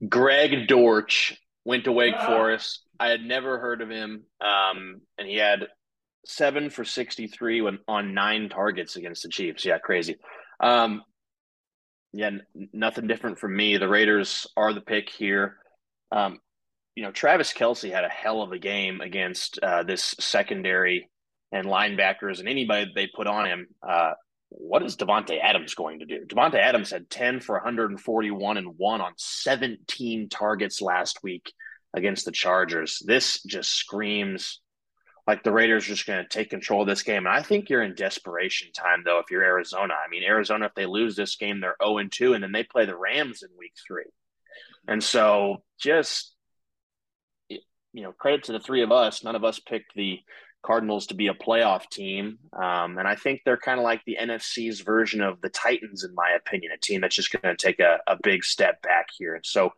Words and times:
Greg 0.07 0.67
Dortch 0.67 1.41
went 1.65 1.85
to 1.85 1.93
Wake 1.93 2.19
Forest. 2.21 2.85
I 2.99 3.09
had 3.09 3.23
never 3.23 3.59
heard 3.59 3.83
of 3.83 3.91
him, 3.91 4.25
um, 4.41 5.01
and 5.19 5.27
he 5.27 5.37
had 5.37 5.69
seven 6.27 6.71
for 6.71 6.85
sixty-three 6.85 7.61
when, 7.63 7.79
on 7.89 8.15
nine 8.15 8.49
targets 8.49 8.97
against 8.97 9.23
the 9.23 9.29
Chiefs. 9.29 9.65
Yeah, 9.65 9.79
crazy. 9.79 10.17
Um, 10.59 11.03
yeah, 12.13 12.27
n- 12.27 12.43
nothing 12.73 13.07
different 13.07 13.39
from 13.39 13.57
me. 13.57 13.77
The 13.79 13.89
Raiders 13.89 14.47
are 14.57 14.73
the 14.75 14.81
pick 14.81 15.09
here. 15.09 15.57
Um, 16.13 16.41
you 16.95 17.03
know, 17.05 17.13
Travis 17.13 17.53
Kelce 17.53 17.91
had 17.91 18.05
a 18.05 18.09
hell 18.09 18.43
of 18.43 18.53
a 18.53 18.59
game 18.59 19.01
against 19.01 19.59
uh, 19.63 19.83
this 19.83 20.15
secondary 20.19 21.09
and 21.53 21.67
linebackers 21.67 22.39
and 22.39 22.49
anybody 22.49 22.91
they 22.95 23.07
put 23.07 23.27
on 23.27 23.47
him. 23.47 23.67
Uh, 23.87 24.13
what 24.51 24.83
is 24.83 24.97
Davante 24.97 25.39
Adams 25.41 25.75
going 25.75 26.01
to 26.01 26.07
do? 26.07 26.25
Davante 26.27 26.57
Adams 26.57 26.91
had 26.91 27.09
10 27.09 27.41
for 27.41 27.55
141 27.55 28.57
and 28.57 28.79
one 28.79 29.01
on 29.01 29.13
17 29.17 30.29
targets 30.29 30.83
last 30.83 31.23
week 31.23 31.53
against 31.95 32.25
the 32.25 32.33
Chargers. 32.33 33.01
This 33.05 33.43
just 33.45 33.73
screams 33.73 34.61
like 35.27 35.45
the 35.45 35.53
Raiders 35.53 35.85
are 35.85 35.91
just 35.91 36.07
going 36.07 36.23
to 36.23 36.29
take 36.29 36.51
control 36.51 36.83
of 36.83 36.89
this 36.89 37.05
game. 37.05 37.27
And 37.27 37.35
I 37.35 37.43
think 37.43 37.71
you're 37.71 37.83
in 37.83 37.95
desperation 37.95 38.73
time, 38.73 39.03
though, 39.05 39.21
if 39.21 39.31
you're 39.31 39.45
Arizona. 39.45 39.95
I 39.95 40.09
mean, 40.09 40.25
Arizona, 40.25 40.67
if 40.67 40.75
they 40.75 40.87
lose 40.87 41.15
this 41.15 41.37
game, 41.37 41.61
they're 41.61 41.77
0 41.83 41.99
and 41.99 42.11
2, 42.11 42.35
and 42.35 42.43
then 42.43 42.53
they 42.53 42.65
play 42.65 42.87
the 42.87 42.97
Rams 42.97 43.43
in 43.43 43.51
week 43.57 43.75
three. 43.87 44.11
And 44.89 45.03
so 45.03 45.63
just, 45.79 46.35
you 47.49 47.61
know, 48.03 48.13
credit 48.13 48.45
to 48.45 48.53
the 48.53 48.61
three 48.61 48.83
of 48.83 48.91
us. 48.91 49.23
None 49.23 49.37
of 49.37 49.45
us 49.45 49.61
picked 49.61 49.95
the 49.95 50.19
Cardinals 50.63 51.07
to 51.07 51.15
be 51.15 51.29
a 51.29 51.35
playoff 51.35 51.89
team. 51.91 52.39
Um, 52.53 52.99
and 52.99 53.09
I 53.09 53.15
think 53.15 53.43
they're 53.45 53.57
kind 53.57 53.79
of 53.79 53.85
like 53.85 54.05
the 54.05 54.19
NFC's 54.21 54.81
version 54.81 55.23
of 55.23 55.41
the 55.41 55.49
Titans, 55.49 56.05
in 56.05 56.15
my 56.15 56.31
opinion, 56.37 56.73
a 56.73 56.79
team 56.79 57.01
that's 57.01 57.17
just 57.17 57.33
going 57.33 57.57
to 57.57 57.63
take 57.63 57.81
a, 57.81 57.99
a 58.07 58.17
big 58.23 58.45
step 58.45 58.83
back 58.83 59.07
here. 59.17 59.35
And 59.35 59.47
so, 59.47 59.73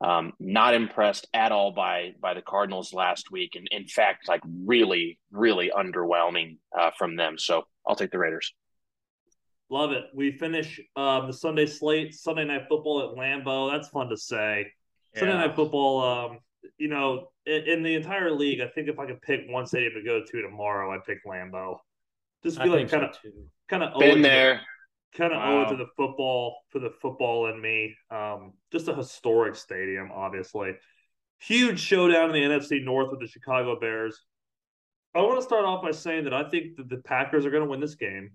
um, 0.00 0.32
not 0.38 0.74
impressed 0.74 1.28
at 1.32 1.52
all 1.52 1.72
by 1.72 2.14
by 2.20 2.34
the 2.34 2.42
Cardinals 2.42 2.92
last 2.92 3.30
week, 3.30 3.54
and 3.54 3.66
in 3.70 3.86
fact, 3.86 4.28
like 4.28 4.42
really, 4.44 5.18
really 5.30 5.70
underwhelming 5.74 6.58
uh, 6.76 6.90
from 6.98 7.16
them. 7.16 7.38
So 7.38 7.66
I'll 7.86 7.96
take 7.96 8.10
the 8.10 8.18
Raiders. 8.18 8.52
Love 9.70 9.92
it. 9.92 10.04
We 10.12 10.32
finish 10.32 10.80
uh, 10.94 11.26
the 11.26 11.32
Sunday 11.32 11.66
slate, 11.66 12.14
Sunday 12.14 12.44
night 12.44 12.66
football 12.68 13.08
at 13.08 13.16
Lambeau. 13.16 13.70
That's 13.70 13.88
fun 13.88 14.08
to 14.10 14.16
say. 14.16 14.66
Yeah. 15.14 15.20
Sunday 15.20 15.34
night 15.34 15.56
football. 15.56 16.02
Um, 16.02 16.38
you 16.78 16.88
know, 16.88 17.28
in, 17.46 17.62
in, 17.64 17.82
the 17.82 17.94
entire 17.94 18.30
league, 18.30 18.60
I 18.60 18.68
think 18.68 18.88
if 18.88 18.98
I 18.98 19.06
could 19.06 19.20
pick 19.22 19.40
one 19.48 19.66
stadium 19.66 19.92
to 19.94 20.02
go 20.02 20.22
to 20.24 20.42
tomorrow, 20.42 20.92
I'd 20.92 21.04
pick 21.04 21.24
Lambeau. 21.24 21.78
Just 22.42 22.60
feel 22.60 22.72
like 22.72 22.90
kind 22.90 23.04
of 23.04 23.16
kind 23.68 23.82
of 23.82 23.98
been 23.98 24.22
there. 24.22 24.60
Kind 25.16 25.32
of 25.32 25.38
wow. 25.38 25.58
owe 25.58 25.62
it 25.62 25.68
to 25.70 25.76
the 25.76 25.86
football 25.96 26.56
for 26.70 26.80
the 26.80 26.90
football 27.00 27.46
in 27.46 27.60
me. 27.60 27.94
Um, 28.10 28.54
just 28.72 28.88
a 28.88 28.94
historic 28.94 29.54
stadium, 29.54 30.10
obviously. 30.12 30.72
Huge 31.38 31.80
showdown 31.80 32.34
in 32.34 32.50
the 32.50 32.56
NFC 32.56 32.84
North 32.84 33.10
with 33.10 33.20
the 33.20 33.28
Chicago 33.28 33.78
Bears. 33.78 34.20
I 35.14 35.20
want 35.20 35.38
to 35.38 35.44
start 35.44 35.64
off 35.64 35.82
by 35.82 35.92
saying 35.92 36.24
that 36.24 36.34
I 36.34 36.48
think 36.48 36.76
that 36.76 36.88
the 36.88 36.96
Packers 36.96 37.46
are 37.46 37.50
going 37.50 37.62
to 37.62 37.68
win 37.68 37.80
this 37.80 37.94
game. 37.94 38.32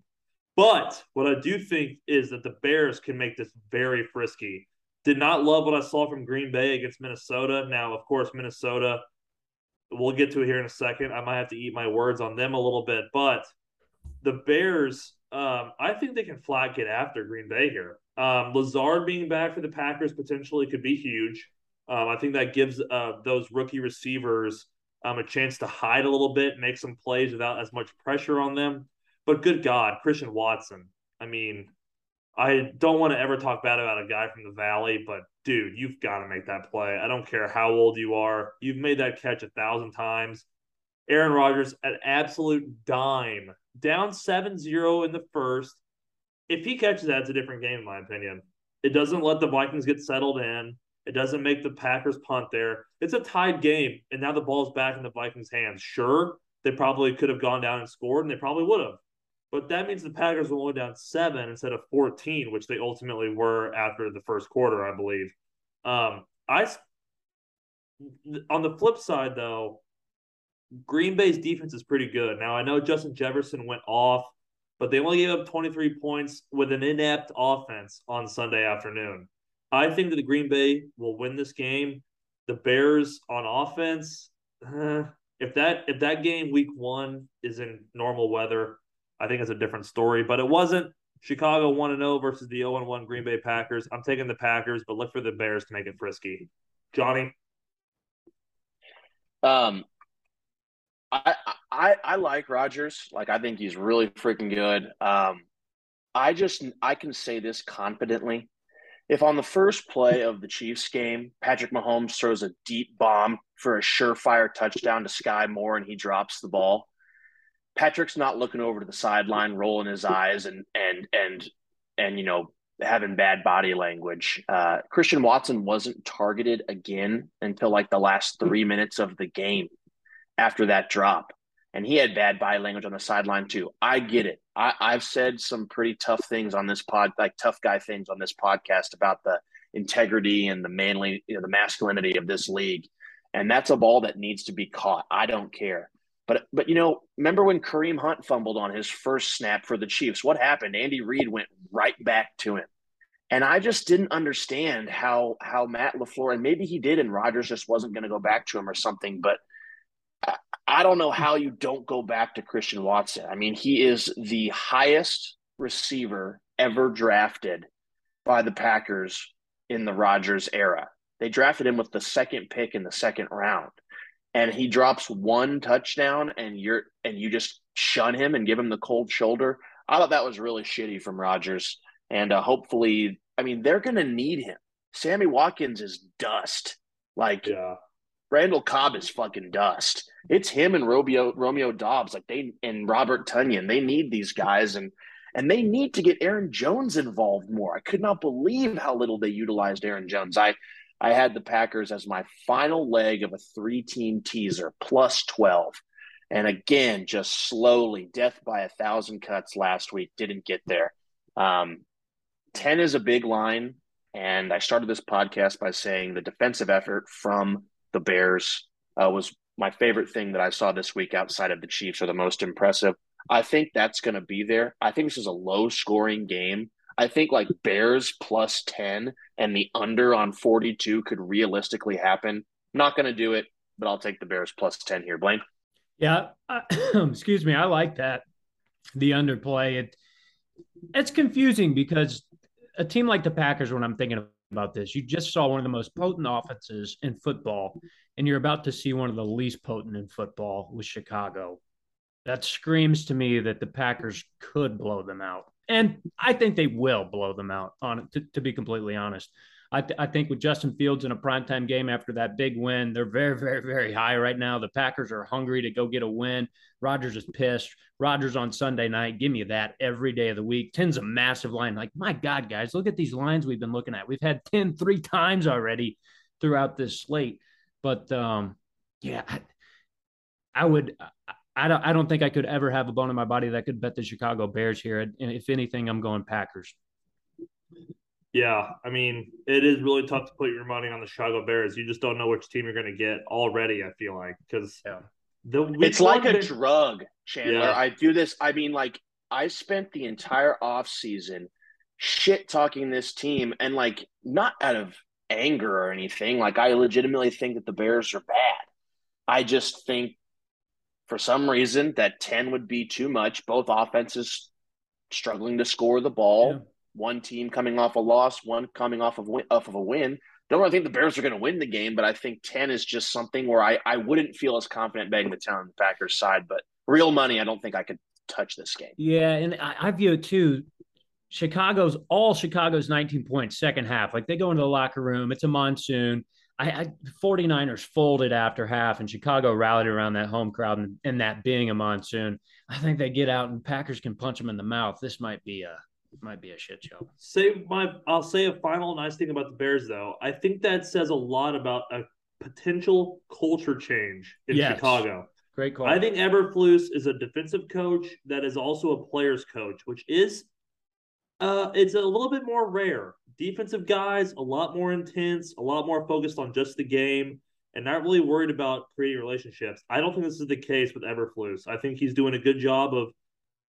But 0.55 1.03
what 1.13 1.27
I 1.27 1.39
do 1.39 1.59
think 1.59 1.99
is 2.07 2.29
that 2.29 2.43
the 2.43 2.55
Bears 2.63 2.99
can 2.99 3.17
make 3.17 3.37
this 3.37 3.51
very 3.71 4.03
frisky. 4.03 4.67
Did 5.09 5.17
not 5.17 5.43
love 5.43 5.65
what 5.65 5.73
I 5.73 5.81
saw 5.81 6.07
from 6.07 6.23
Green 6.23 6.51
Bay 6.51 6.75
against 6.75 7.01
Minnesota. 7.01 7.65
Now, 7.67 7.95
of 7.95 8.05
course, 8.05 8.29
Minnesota, 8.31 8.99
we'll 9.89 10.15
get 10.15 10.29
to 10.33 10.43
it 10.43 10.45
here 10.45 10.59
in 10.59 10.67
a 10.67 10.69
second. 10.69 11.11
I 11.11 11.25
might 11.25 11.39
have 11.39 11.47
to 11.47 11.57
eat 11.57 11.73
my 11.73 11.87
words 11.87 12.21
on 12.21 12.35
them 12.35 12.53
a 12.53 12.59
little 12.59 12.85
bit, 12.85 13.05
but 13.11 13.43
the 14.21 14.33
Bears, 14.45 15.13
um, 15.31 15.71
I 15.79 15.95
think 15.99 16.13
they 16.13 16.21
can 16.21 16.37
flat 16.37 16.75
get 16.75 16.85
after 16.85 17.23
Green 17.23 17.49
Bay 17.49 17.71
here. 17.71 17.97
Um, 18.17 18.53
Lazard 18.53 19.07
being 19.07 19.27
back 19.27 19.55
for 19.55 19.61
the 19.61 19.69
Packers 19.69 20.13
potentially 20.13 20.67
could 20.67 20.83
be 20.83 20.95
huge. 20.95 21.43
Um, 21.87 22.07
I 22.07 22.15
think 22.15 22.33
that 22.33 22.53
gives 22.53 22.79
uh, 22.79 23.13
those 23.25 23.49
rookie 23.49 23.79
receivers 23.79 24.67
um, 25.03 25.17
a 25.17 25.23
chance 25.23 25.57
to 25.57 25.65
hide 25.65 26.05
a 26.05 26.11
little 26.11 26.35
bit, 26.35 26.59
make 26.59 26.77
some 26.77 26.95
plays 27.03 27.31
without 27.31 27.59
as 27.59 27.73
much 27.73 27.89
pressure 28.03 28.39
on 28.39 28.53
them. 28.53 28.87
But 29.25 29.41
good 29.41 29.63
God, 29.63 29.97
Christian 30.03 30.35
Watson. 30.35 30.89
I 31.19 31.25
mean, 31.25 31.69
I 32.37 32.71
don't 32.77 32.99
want 32.99 33.11
to 33.11 33.19
ever 33.19 33.37
talk 33.37 33.63
bad 33.63 33.79
about 33.79 34.01
a 34.01 34.07
guy 34.07 34.27
from 34.33 34.43
the 34.43 34.51
Valley, 34.51 35.03
but 35.05 35.21
dude, 35.43 35.77
you've 35.77 35.99
got 36.01 36.19
to 36.19 36.27
make 36.27 36.45
that 36.47 36.71
play. 36.71 36.97
I 36.97 37.07
don't 37.07 37.27
care 37.27 37.47
how 37.47 37.71
old 37.71 37.97
you 37.97 38.13
are. 38.13 38.53
You've 38.61 38.77
made 38.77 38.99
that 38.99 39.21
catch 39.21 39.43
a 39.43 39.49
thousand 39.49 39.91
times. 39.91 40.45
Aaron 41.09 41.31
Rodgers, 41.31 41.73
an 41.83 41.97
absolute 42.03 42.85
dime, 42.85 43.51
down 43.79 44.13
7 44.13 44.57
0 44.57 45.03
in 45.03 45.11
the 45.11 45.23
first. 45.33 45.75
If 46.47 46.65
he 46.65 46.77
catches 46.77 47.07
that, 47.07 47.21
it's 47.21 47.29
a 47.29 47.33
different 47.33 47.61
game, 47.61 47.79
in 47.79 47.85
my 47.85 47.99
opinion. 47.99 48.41
It 48.83 48.89
doesn't 48.89 49.23
let 49.23 49.39
the 49.39 49.47
Vikings 49.47 49.85
get 49.85 50.01
settled 50.01 50.39
in. 50.39 50.77
It 51.05 51.13
doesn't 51.13 51.43
make 51.43 51.63
the 51.63 51.71
Packers 51.71 52.17
punt 52.19 52.47
there. 52.51 52.85
It's 53.01 53.13
a 53.13 53.19
tied 53.19 53.61
game, 53.61 53.99
and 54.11 54.21
now 54.21 54.31
the 54.31 54.41
ball's 54.41 54.71
back 54.73 54.95
in 54.95 55.03
the 55.03 55.11
Vikings' 55.11 55.49
hands. 55.51 55.81
Sure, 55.81 56.35
they 56.63 56.71
probably 56.71 57.15
could 57.15 57.29
have 57.29 57.41
gone 57.41 57.61
down 57.61 57.79
and 57.79 57.89
scored, 57.89 58.25
and 58.25 58.31
they 58.31 58.39
probably 58.39 58.63
would 58.63 58.79
have. 58.79 58.95
But 59.51 59.69
that 59.69 59.87
means 59.87 60.03
the 60.03 60.11
Packers 60.11 60.49
were 60.49 60.57
only 60.57 60.73
down 60.73 60.95
seven 60.95 61.49
instead 61.49 61.73
of 61.73 61.81
14, 61.89 62.51
which 62.51 62.67
they 62.67 62.77
ultimately 62.77 63.29
were 63.29 63.73
after 63.73 64.11
the 64.11 64.21
first 64.21 64.49
quarter, 64.49 64.85
I 64.85 64.95
believe. 64.95 65.33
Um, 65.85 66.25
I 66.47 66.67
on 68.49 68.61
the 68.61 68.77
flip 68.77 68.97
side, 68.97 69.35
though, 69.35 69.81
Green 70.85 71.15
Bay's 71.15 71.37
defense 71.37 71.73
is 71.73 71.83
pretty 71.83 72.07
good. 72.07 72.39
Now 72.39 72.55
I 72.55 72.61
know 72.61 72.79
Justin 72.79 73.15
Jefferson 73.15 73.65
went 73.65 73.81
off, 73.87 74.25
but 74.79 74.91
they 74.91 74.99
only 74.99 75.17
gave 75.17 75.31
up 75.31 75.47
23 75.47 75.99
points 75.99 76.43
with 76.51 76.71
an 76.71 76.83
inept 76.83 77.31
offense 77.35 78.03
on 78.07 78.27
Sunday 78.27 78.65
afternoon. 78.65 79.27
I 79.71 79.89
think 79.89 80.09
that 80.09 80.15
the 80.15 80.23
Green 80.23 80.49
Bay 80.49 80.83
will 80.97 81.17
win 81.17 81.35
this 81.35 81.53
game. 81.53 82.01
The 82.47 82.55
Bears 82.55 83.19
on 83.29 83.45
offense, 83.45 84.31
uh, 84.65 85.03
if 85.39 85.53
that 85.55 85.83
if 85.87 85.99
that 85.99 86.23
game 86.23 86.51
week 86.51 86.69
one 86.75 87.27
is 87.43 87.59
in 87.59 87.81
normal 87.93 88.31
weather, 88.31 88.77
I 89.19 89.27
think 89.27 89.41
it's 89.41 89.49
a 89.49 89.55
different 89.55 89.85
story, 89.85 90.23
but 90.23 90.39
it 90.39 90.47
wasn't. 90.47 90.91
Chicago 91.21 91.69
1 91.69 91.97
0 91.97 92.19
versus 92.19 92.47
the 92.47 92.59
0 92.59 92.83
1 92.83 93.05
Green 93.05 93.23
Bay 93.23 93.37
Packers. 93.37 93.87
I'm 93.91 94.03
taking 94.03 94.27
the 94.27 94.35
Packers, 94.35 94.83
but 94.87 94.97
look 94.97 95.11
for 95.11 95.21
the 95.21 95.31
Bears 95.31 95.65
to 95.65 95.73
make 95.73 95.85
it 95.85 95.95
frisky. 95.99 96.49
Johnny? 96.93 97.33
Um, 99.43 99.85
I, 101.11 101.35
I 101.71 101.95
I 102.03 102.15
like 102.15 102.49
Rodgers. 102.49 103.07
Like 103.11 103.29
I 103.29 103.39
think 103.39 103.59
he's 103.59 103.75
really 103.75 104.07
freaking 104.07 104.53
good. 104.53 104.91
Um, 105.01 105.41
I 106.13 106.33
just 106.33 106.63
I 106.81 106.95
can 106.95 107.13
say 107.13 107.39
this 107.39 107.61
confidently. 107.61 108.49
If 109.07 109.23
on 109.23 109.35
the 109.35 109.43
first 109.43 109.89
play 109.89 110.21
of 110.21 110.39
the 110.39 110.47
Chiefs 110.47 110.87
game, 110.89 111.31
Patrick 111.41 111.71
Mahomes 111.71 112.15
throws 112.15 112.43
a 112.43 112.51
deep 112.65 112.97
bomb 112.97 113.39
for 113.55 113.77
a 113.77 113.81
surefire 113.81 114.53
touchdown 114.53 115.03
to 115.03 115.09
Sky 115.09 115.47
Moore 115.47 115.77
and 115.77 115.85
he 115.85 115.95
drops 115.95 116.41
the 116.41 116.47
ball, 116.47 116.87
Patrick's 117.79 118.17
not 118.17 118.37
looking 118.37 118.59
over 118.59 118.81
to 118.81 118.85
the 118.85 118.91
sideline, 118.91 119.53
rolling 119.53 119.87
his 119.87 120.03
eyes 120.03 120.45
and 120.45 120.65
and 120.75 121.07
and 121.13 121.49
and 121.97 122.19
you 122.19 122.25
know 122.25 122.51
having 122.81 123.15
bad 123.15 123.41
body 123.41 123.73
language. 123.73 124.43
Uh, 124.49 124.79
Christian 124.91 125.21
Watson 125.21 125.63
wasn't 125.63 126.03
targeted 126.03 126.61
again 126.67 127.29
until 127.41 127.69
like 127.69 127.89
the 127.89 127.97
last 127.97 128.37
three 128.37 128.65
minutes 128.65 128.99
of 128.99 129.15
the 129.15 129.27
game 129.27 129.69
after 130.37 130.65
that 130.65 130.89
drop, 130.89 131.31
and 131.73 131.87
he 131.87 131.95
had 131.95 132.13
bad 132.13 132.37
body 132.37 132.59
language 132.59 132.83
on 132.83 132.91
the 132.91 132.99
sideline 132.99 133.47
too. 133.47 133.69
I 133.81 134.01
get 134.01 134.25
it. 134.25 134.41
I, 134.57 134.73
I've 134.81 135.03
said 135.03 135.39
some 135.39 135.69
pretty 135.69 135.95
tough 135.95 136.25
things 136.25 136.53
on 136.53 136.67
this 136.67 136.81
pod, 136.81 137.11
like 137.17 137.37
tough 137.37 137.61
guy 137.61 137.79
things 137.79 138.09
on 138.09 138.19
this 138.19 138.33
podcast 138.33 138.93
about 138.93 139.23
the 139.23 139.39
integrity 139.73 140.49
and 140.49 140.65
the 140.65 140.69
manly, 140.69 141.23
you 141.27 141.35
know, 141.35 141.41
the 141.41 141.47
masculinity 141.47 142.17
of 142.17 142.27
this 142.27 142.49
league, 142.49 142.89
and 143.33 143.49
that's 143.49 143.69
a 143.69 143.77
ball 143.77 144.01
that 144.01 144.19
needs 144.19 144.43
to 144.43 144.51
be 144.51 144.65
caught. 144.65 145.05
I 145.09 145.27
don't 145.27 145.53
care 145.53 145.89
But 146.29 146.43
but 146.53 146.69
you 146.69 146.75
know, 146.75 147.01
remember 147.17 147.43
when 147.43 147.59
Kareem 147.59 147.97
Hunt 147.97 148.23
fumbled 148.23 148.55
on 148.55 148.71
his 148.71 148.87
first 148.87 149.35
snap 149.35 149.65
for 149.65 149.77
the 149.77 149.87
Chiefs? 149.87 150.23
What 150.23 150.37
happened? 150.37 150.75
Andy 150.75 151.01
Reid 151.01 151.27
went 151.27 151.47
right 151.71 151.95
back 152.05 152.37
to 152.39 152.57
him. 152.57 152.65
And 153.31 153.43
I 153.43 153.57
just 153.57 153.87
didn't 153.87 154.11
understand 154.11 154.91
how 154.91 155.37
how 155.41 155.65
Matt 155.65 155.95
LaFleur, 155.95 156.35
and 156.35 156.43
maybe 156.43 156.65
he 156.65 156.77
did, 156.77 156.99
and 156.99 157.11
Rodgers 157.11 157.49
just 157.49 157.67
wasn't 157.67 157.95
going 157.95 158.03
to 158.03 158.09
go 158.09 158.19
back 158.19 158.45
to 158.47 158.59
him 158.59 158.69
or 158.69 158.75
something. 158.75 159.21
But 159.21 159.37
I, 160.67 160.83
don't 160.83 160.99
know 160.99 161.09
how 161.09 161.33
you 161.33 161.49
don't 161.49 161.87
go 161.87 162.03
back 162.03 162.35
to 162.35 162.43
Christian 162.43 162.83
Watson. 162.83 163.25
I 163.27 163.33
mean, 163.33 163.55
he 163.55 163.81
is 163.81 164.13
the 164.15 164.49
highest 164.49 165.35
receiver 165.57 166.39
ever 166.59 166.89
drafted 166.89 167.65
by 168.23 168.43
the 168.43 168.51
Packers 168.51 169.33
in 169.67 169.83
the 169.83 169.93
Rodgers 169.93 170.47
era. 170.53 170.89
They 171.19 171.29
drafted 171.29 171.65
him 171.65 171.77
with 171.77 171.89
the 171.91 172.01
second 172.01 172.51
pick 172.51 172.75
in 172.75 172.83
the 172.83 172.91
second 172.91 173.29
round 173.31 173.71
and 174.33 174.53
he 174.53 174.67
drops 174.67 175.09
one 175.09 175.59
touchdown 175.59 176.33
and 176.37 176.59
you're 176.59 176.83
and 177.03 177.17
you 177.17 177.29
just 177.29 177.61
shun 177.73 178.13
him 178.13 178.35
and 178.35 178.45
give 178.45 178.59
him 178.59 178.69
the 178.69 178.77
cold 178.77 179.11
shoulder. 179.11 179.57
I 179.87 179.97
thought 179.97 180.11
that 180.11 180.25
was 180.25 180.39
really 180.39 180.63
shitty 180.63 181.01
from 181.01 181.19
Rodgers. 181.19 181.79
And 182.09 182.31
uh, 182.31 182.41
hopefully, 182.41 183.19
I 183.37 183.43
mean, 183.43 183.61
they're 183.61 183.79
going 183.79 183.95
to 183.95 184.03
need 184.03 184.43
him. 184.43 184.57
Sammy 184.93 185.25
Watkins 185.25 185.81
is 185.81 186.05
dust. 186.17 186.77
Like, 187.15 187.47
yeah. 187.47 187.75
Randall 188.31 188.61
Cobb 188.61 188.95
is 188.95 189.09
fucking 189.09 189.49
dust. 189.51 190.09
It's 190.29 190.49
him 190.49 190.75
and 190.75 190.87
Romeo 190.87 191.33
Romeo 191.35 191.71
Doubs, 191.71 192.13
like 192.13 192.25
they 192.27 192.53
and 192.61 192.87
Robert 192.87 193.27
Tonyan. 193.27 193.67
They 193.67 193.79
need 193.79 194.11
these 194.11 194.33
guys, 194.33 194.75
and 194.75 194.91
and 195.33 195.49
they 195.49 195.63
need 195.63 195.95
to 195.95 196.03
get 196.03 196.19
Aaron 196.21 196.51
Jones 196.51 196.97
involved 196.97 197.49
more. 197.49 197.75
I 197.75 197.79
could 197.79 198.01
not 198.01 198.21
believe 198.21 198.77
how 198.77 198.95
little 198.95 199.17
they 199.17 199.29
utilized 199.29 199.83
Aaron 199.83 200.07
Jones. 200.07 200.37
I 200.37 200.53
I 201.01 201.13
had 201.13 201.33
the 201.33 201.41
Packers 201.41 201.91
as 201.91 202.07
my 202.07 202.23
final 202.45 202.89
leg 202.89 203.23
of 203.23 203.33
a 203.33 203.37
three 203.37 203.81
team 203.81 204.21
teaser, 204.21 204.73
plus 204.81 205.23
12. 205.25 205.73
And 206.31 206.45
again, 206.45 207.05
just 207.07 207.47
slowly, 207.47 208.09
death 208.11 208.39
by 208.45 208.61
a 208.61 208.69
thousand 208.69 209.21
cuts 209.21 209.55
last 209.55 209.91
week, 209.93 210.11
didn't 210.17 210.45
get 210.45 210.61
there. 210.67 210.93
Um, 211.35 211.79
10 212.53 212.79
is 212.79 212.95
a 212.95 212.99
big 212.99 213.25
line. 213.25 213.75
And 214.13 214.51
I 214.51 214.59
started 214.59 214.89
this 214.89 215.01
podcast 215.01 215.59
by 215.59 215.71
saying 215.71 216.13
the 216.13 216.21
defensive 216.21 216.69
effort 216.69 217.07
from 217.09 217.65
the 217.93 217.99
Bears 217.99 218.67
uh, 219.01 219.09
was 219.09 219.35
my 219.57 219.71
favorite 219.71 220.09
thing 220.09 220.33
that 220.33 220.41
I 220.41 220.49
saw 220.49 220.71
this 220.71 220.95
week 220.95 221.13
outside 221.13 221.51
of 221.51 221.61
the 221.61 221.67
Chiefs, 221.67 222.01
or 222.01 222.07
the 222.07 222.13
most 222.13 222.41
impressive. 222.41 222.95
I 223.29 223.41
think 223.41 223.69
that's 223.73 224.01
going 224.01 224.15
to 224.15 224.21
be 224.21 224.43
there. 224.43 224.75
I 224.81 224.91
think 224.91 225.09
this 225.09 225.17
is 225.17 225.25
a 225.25 225.31
low 225.31 225.69
scoring 225.69 226.27
game. 226.27 226.71
I 226.99 227.07
think 227.07 227.31
like 227.31 227.47
Bears 227.63 228.13
plus 228.21 228.61
10 228.67 229.13
and 229.37 229.55
the 229.55 229.69
under 229.73 230.13
on 230.13 230.33
42 230.33 231.01
could 231.03 231.21
realistically 231.21 231.95
happen. 231.95 232.43
Not 232.73 232.97
going 232.97 233.05
to 233.05 233.13
do 233.13 233.35
it, 233.35 233.45
but 233.77 233.87
I'll 233.87 233.99
take 233.99 234.19
the 234.19 234.25
Bears 234.25 234.51
plus 234.59 234.77
10 234.79 235.03
here. 235.03 235.17
Blaine? 235.17 235.39
Yeah. 235.97 236.31
Uh, 236.49 236.59
excuse 237.09 237.45
me. 237.45 237.55
I 237.55 237.63
like 237.63 237.95
that. 237.95 238.23
The 238.95 239.11
underplay. 239.11 239.75
It, 239.75 239.95
it's 240.93 241.09
confusing 241.09 241.73
because 241.73 242.21
a 242.77 242.83
team 242.83 243.07
like 243.07 243.23
the 243.23 243.31
Packers, 243.31 243.71
when 243.71 243.85
I'm 243.85 243.95
thinking 243.95 244.25
about 244.51 244.73
this, 244.73 244.93
you 244.93 245.01
just 245.01 245.31
saw 245.31 245.47
one 245.47 245.61
of 245.61 245.63
the 245.63 245.69
most 245.69 245.95
potent 245.95 246.27
offenses 246.29 246.97
in 247.01 247.15
football, 247.15 247.79
and 248.17 248.27
you're 248.27 248.35
about 248.35 248.65
to 248.65 248.73
see 248.73 248.91
one 248.91 249.09
of 249.09 249.15
the 249.15 249.23
least 249.23 249.63
potent 249.63 249.95
in 249.95 250.09
football 250.09 250.69
with 250.73 250.85
Chicago. 250.85 251.61
That 252.25 252.43
screams 252.43 253.05
to 253.05 253.13
me 253.13 253.39
that 253.39 253.61
the 253.61 253.67
Packers 253.67 254.25
could 254.41 254.77
blow 254.77 255.01
them 255.01 255.21
out 255.21 255.45
and 255.69 255.97
I 256.19 256.33
think 256.33 256.55
they 256.55 256.67
will 256.67 257.05
blow 257.05 257.33
them 257.33 257.51
out. 257.51 257.73
On 257.81 258.09
to, 258.13 258.21
to 258.33 258.41
be 258.41 258.51
completely 258.51 258.95
honest, 258.95 259.29
I, 259.71 259.81
th- 259.81 259.99
I 259.99 260.07
think 260.07 260.29
with 260.29 260.39
Justin 260.39 260.73
Fields 260.73 261.05
in 261.05 261.11
a 261.11 261.15
primetime 261.15 261.67
game 261.67 261.89
after 261.89 262.13
that 262.13 262.37
big 262.37 262.57
win, 262.57 262.91
they're 262.91 263.05
very, 263.05 263.37
very, 263.37 263.61
very 263.61 263.93
high 263.93 264.17
right 264.17 264.37
now. 264.37 264.57
The 264.57 264.69
Packers 264.69 265.11
are 265.11 265.23
hungry 265.23 265.61
to 265.61 265.69
go 265.69 265.87
get 265.87 266.01
a 266.01 266.07
win. 266.07 266.47
Rodgers 266.81 267.15
is 267.15 267.25
pissed. 267.25 267.75
Rodgers 267.99 268.35
on 268.35 268.51
Sunday 268.51 268.87
night, 268.87 269.19
give 269.19 269.31
me 269.31 269.43
that 269.43 269.75
every 269.79 270.11
day 270.11 270.29
of 270.29 270.37
the 270.37 270.43
week. 270.43 270.73
10's 270.73 270.97
a 270.97 271.03
massive 271.03 271.51
line. 271.51 271.75
Like, 271.75 271.91
my 271.95 272.13
God, 272.13 272.49
guys, 272.49 272.73
look 272.73 272.87
at 272.87 272.97
these 272.97 273.13
lines 273.13 273.45
we've 273.45 273.59
been 273.59 273.71
looking 273.71 273.93
at. 273.93 274.07
We've 274.07 274.21
had 274.21 274.41
10 274.45 274.75
three 274.75 275.01
times 275.01 275.45
already 275.45 275.99
throughout 276.41 276.75
this 276.75 277.01
slate. 277.01 277.39
But 277.83 278.11
um, 278.11 278.55
yeah, 279.01 279.21
I, 279.27 279.41
I 280.55 280.65
would 280.65 280.95
I 280.99 281.33
don't, 281.67 281.81
I 281.83 281.93
don't 281.93 282.07
think 282.07 282.23
I 282.23 282.29
could 282.29 282.45
ever 282.45 282.71
have 282.71 282.87
a 282.87 282.91
bone 282.91 283.09
in 283.09 283.15
my 283.15 283.25
body 283.25 283.49
that 283.49 283.65
could 283.65 283.81
bet 283.81 283.95
the 283.95 284.03
Chicago 284.03 284.47
Bears 284.47 284.81
here. 284.81 284.99
And 285.01 285.13
if 285.19 285.49
anything, 285.49 285.89
I'm 285.89 286.01
going 286.01 286.23
Packers. 286.23 286.73
Yeah, 288.31 288.73
I 288.85 288.89
mean, 288.89 289.31
it 289.47 289.65
is 289.65 289.81
really 289.81 290.05
tough 290.05 290.27
to 290.27 290.31
put 290.37 290.51
your 290.51 290.65
money 290.65 290.87
on 290.87 291.01
the 291.01 291.07
Chicago 291.07 291.45
Bears. 291.45 291.75
You 291.75 291.87
just 291.87 292.01
don't 292.01 292.17
know 292.17 292.27
which 292.27 292.47
team 292.49 292.65
you're 292.65 292.73
going 292.73 292.85
to 292.85 292.95
get 292.95 293.25
already. 293.27 293.83
I 293.83 293.91
feel 293.97 294.15
like 294.15 294.35
because 294.47 294.79
yeah. 294.85 294.99
the 295.45 295.73
it's 295.79 295.99
like 295.99 296.25
a 296.25 296.39
drug, 296.39 297.05
Chandler. 297.25 297.53
Yeah. 297.53 297.75
I 297.75 297.89
do 297.89 298.13
this. 298.13 298.35
I 298.39 298.51
mean, 298.51 298.71
like 298.71 298.99
I 299.31 299.47
spent 299.47 299.91
the 299.91 300.05
entire 300.05 300.63
off 300.63 300.87
season 300.87 301.47
shit 301.97 302.47
talking 302.47 302.91
this 302.91 303.13
team, 303.13 303.55
and 303.59 303.73
like 303.73 304.07
not 304.23 304.53
out 304.61 304.75
of 304.75 304.95
anger 305.31 305.85
or 305.85 305.91
anything. 305.91 306.37
Like 306.37 306.59
I 306.59 306.73
legitimately 306.73 307.31
think 307.31 307.55
that 307.55 307.65
the 307.65 307.73
Bears 307.73 308.13
are 308.13 308.21
bad. 308.21 308.65
I 309.27 309.41
just 309.41 309.87
think 309.87 310.11
for 311.09 311.17
some 311.17 311.49
reason 311.49 311.93
that 311.97 312.19
10 312.19 312.51
would 312.51 312.67
be 312.67 312.85
too 312.85 313.09
much. 313.09 313.45
Both 313.45 313.65
offenses 313.67 314.49
struggling 315.11 315.57
to 315.57 315.65
score 315.65 315.99
the 315.99 316.09
ball. 316.09 316.53
Yeah. 316.53 316.59
One 316.93 317.21
team 317.21 317.49
coming 317.49 317.79
off 317.79 317.95
a 317.95 317.99
loss, 317.99 318.45
one 318.45 318.67
coming 318.73 319.01
off 319.01 319.17
of 319.17 319.29
off 319.49 319.67
of 319.67 319.75
a 319.75 319.81
win. 319.81 320.19
Don't 320.49 320.59
really 320.59 320.71
think 320.71 320.83
the 320.83 320.89
Bears 320.89 321.17
are 321.17 321.21
going 321.21 321.33
to 321.33 321.39
win 321.39 321.59
the 321.59 321.67
game, 321.67 321.95
but 321.95 322.05
I 322.05 322.13
think 322.13 322.39
10 322.43 322.71
is 322.71 322.83
just 322.83 323.11
something 323.11 323.47
where 323.47 323.61
I, 323.61 323.77
I 323.85 323.97
wouldn't 323.97 324.35
feel 324.35 324.57
as 324.57 324.67
confident 324.67 325.11
betting 325.11 325.29
the 325.29 325.37
10 325.37 325.53
on 325.53 325.67
the 325.67 325.73
Packers 325.73 326.17
side. 326.17 326.47
But 326.47 326.61
real 326.87 327.11
money, 327.11 327.39
I 327.39 327.43
don't 327.43 327.61
think 327.61 327.75
I 327.75 327.83
could 327.83 327.99
touch 328.27 328.55
this 328.55 328.75
game. 328.75 328.93
Yeah, 328.97 329.33
and 329.33 329.55
I, 329.61 329.75
I 329.79 329.91
view 329.91 330.13
it 330.13 330.23
too. 330.23 330.63
Chicago's 331.29 331.95
all 332.09 332.33
Chicago's 332.33 332.89
19 332.89 333.25
points 333.25 333.59
second 333.59 333.85
half. 333.85 334.13
Like 334.13 334.25
they 334.25 334.37
go 334.37 334.49
into 334.49 334.61
the 334.61 334.67
locker 334.67 335.01
room, 335.01 335.31
it's 335.31 335.43
a 335.43 335.47
monsoon. 335.47 336.25
I, 336.59 336.69
I 336.69 336.85
49ers 337.23 337.85
folded 337.85 338.33
after 338.33 338.67
half 338.67 338.99
and 338.99 339.09
Chicago 339.09 339.53
rallied 339.53 339.87
around 339.87 340.13
that 340.13 340.27
home 340.27 340.51
crowd 340.51 340.77
and, 340.77 340.97
and 341.05 341.21
that 341.21 341.43
being 341.43 341.69
a 341.69 341.73
monsoon. 341.73 342.39
I 342.67 342.77
think 342.77 342.99
they 342.99 343.09
get 343.09 343.29
out 343.29 343.49
and 343.49 343.63
Packers 343.63 344.01
can 344.01 344.15
punch 344.15 344.37
them 344.37 344.49
in 344.49 344.57
the 344.57 344.63
mouth. 344.63 344.99
This 345.01 345.19
might 345.19 345.43
be 345.43 345.63
a 345.63 345.75
might 346.21 346.41
be 346.41 346.51
a 346.51 346.57
shit 346.57 346.83
show. 346.83 347.07
Say 347.17 347.63
my 347.69 347.93
I'll 348.07 348.23
say 348.23 348.45
a 348.45 348.53
final 348.53 348.95
nice 348.95 349.15
thing 349.15 349.29
about 349.29 349.45
the 349.45 349.55
Bears 349.55 349.87
though. 349.87 350.15
I 350.21 350.31
think 350.31 350.61
that 350.63 350.85
says 350.85 351.09
a 351.09 351.15
lot 351.15 351.55
about 351.55 351.83
a 351.91 352.01
potential 352.41 353.21
culture 353.37 353.75
change 353.75 354.35
in 354.47 354.57
yes. 354.57 354.75
Chicago. 354.75 355.27
Great 355.55 355.75
call. 355.75 355.87
I 355.87 355.99
think 355.99 356.15
Eberflus 356.15 356.87
is 356.91 357.05
a 357.05 357.13
defensive 357.13 357.67
coach 357.69 358.07
that 358.25 358.43
is 358.43 358.57
also 358.57 358.91
a 358.91 359.05
player's 359.05 359.45
coach, 359.45 359.81
which 359.85 360.03
is 360.07 360.45
uh, 361.39 361.69
it's 361.73 361.93
a 361.93 362.01
little 362.01 362.29
bit 362.29 362.43
more 362.45 362.69
rare. 362.69 363.15
Defensive 363.39 363.87
guys, 363.87 364.33
a 364.33 364.41
lot 364.41 364.75
more 364.75 364.91
intense, 364.91 365.53
a 365.57 365.61
lot 365.61 365.85
more 365.85 366.07
focused 366.07 366.39
on 366.39 366.53
just 366.53 366.77
the 366.77 366.83
game, 366.83 367.39
and 367.73 367.85
not 367.85 368.03
really 368.03 368.19
worried 368.19 368.49
about 368.49 368.87
creating 368.95 369.21
relationships. 369.21 369.83
I 369.89 370.01
don't 370.01 370.13
think 370.13 370.25
this 370.25 370.39
is 370.39 370.47
the 370.47 370.57
case 370.57 370.93
with 370.93 371.03
Eberflus. 371.03 371.67
I 371.67 371.77
think 371.77 371.97
he's 371.97 372.13
doing 372.13 372.33
a 372.33 372.39
good 372.39 372.59
job 372.59 372.93
of 372.93 373.09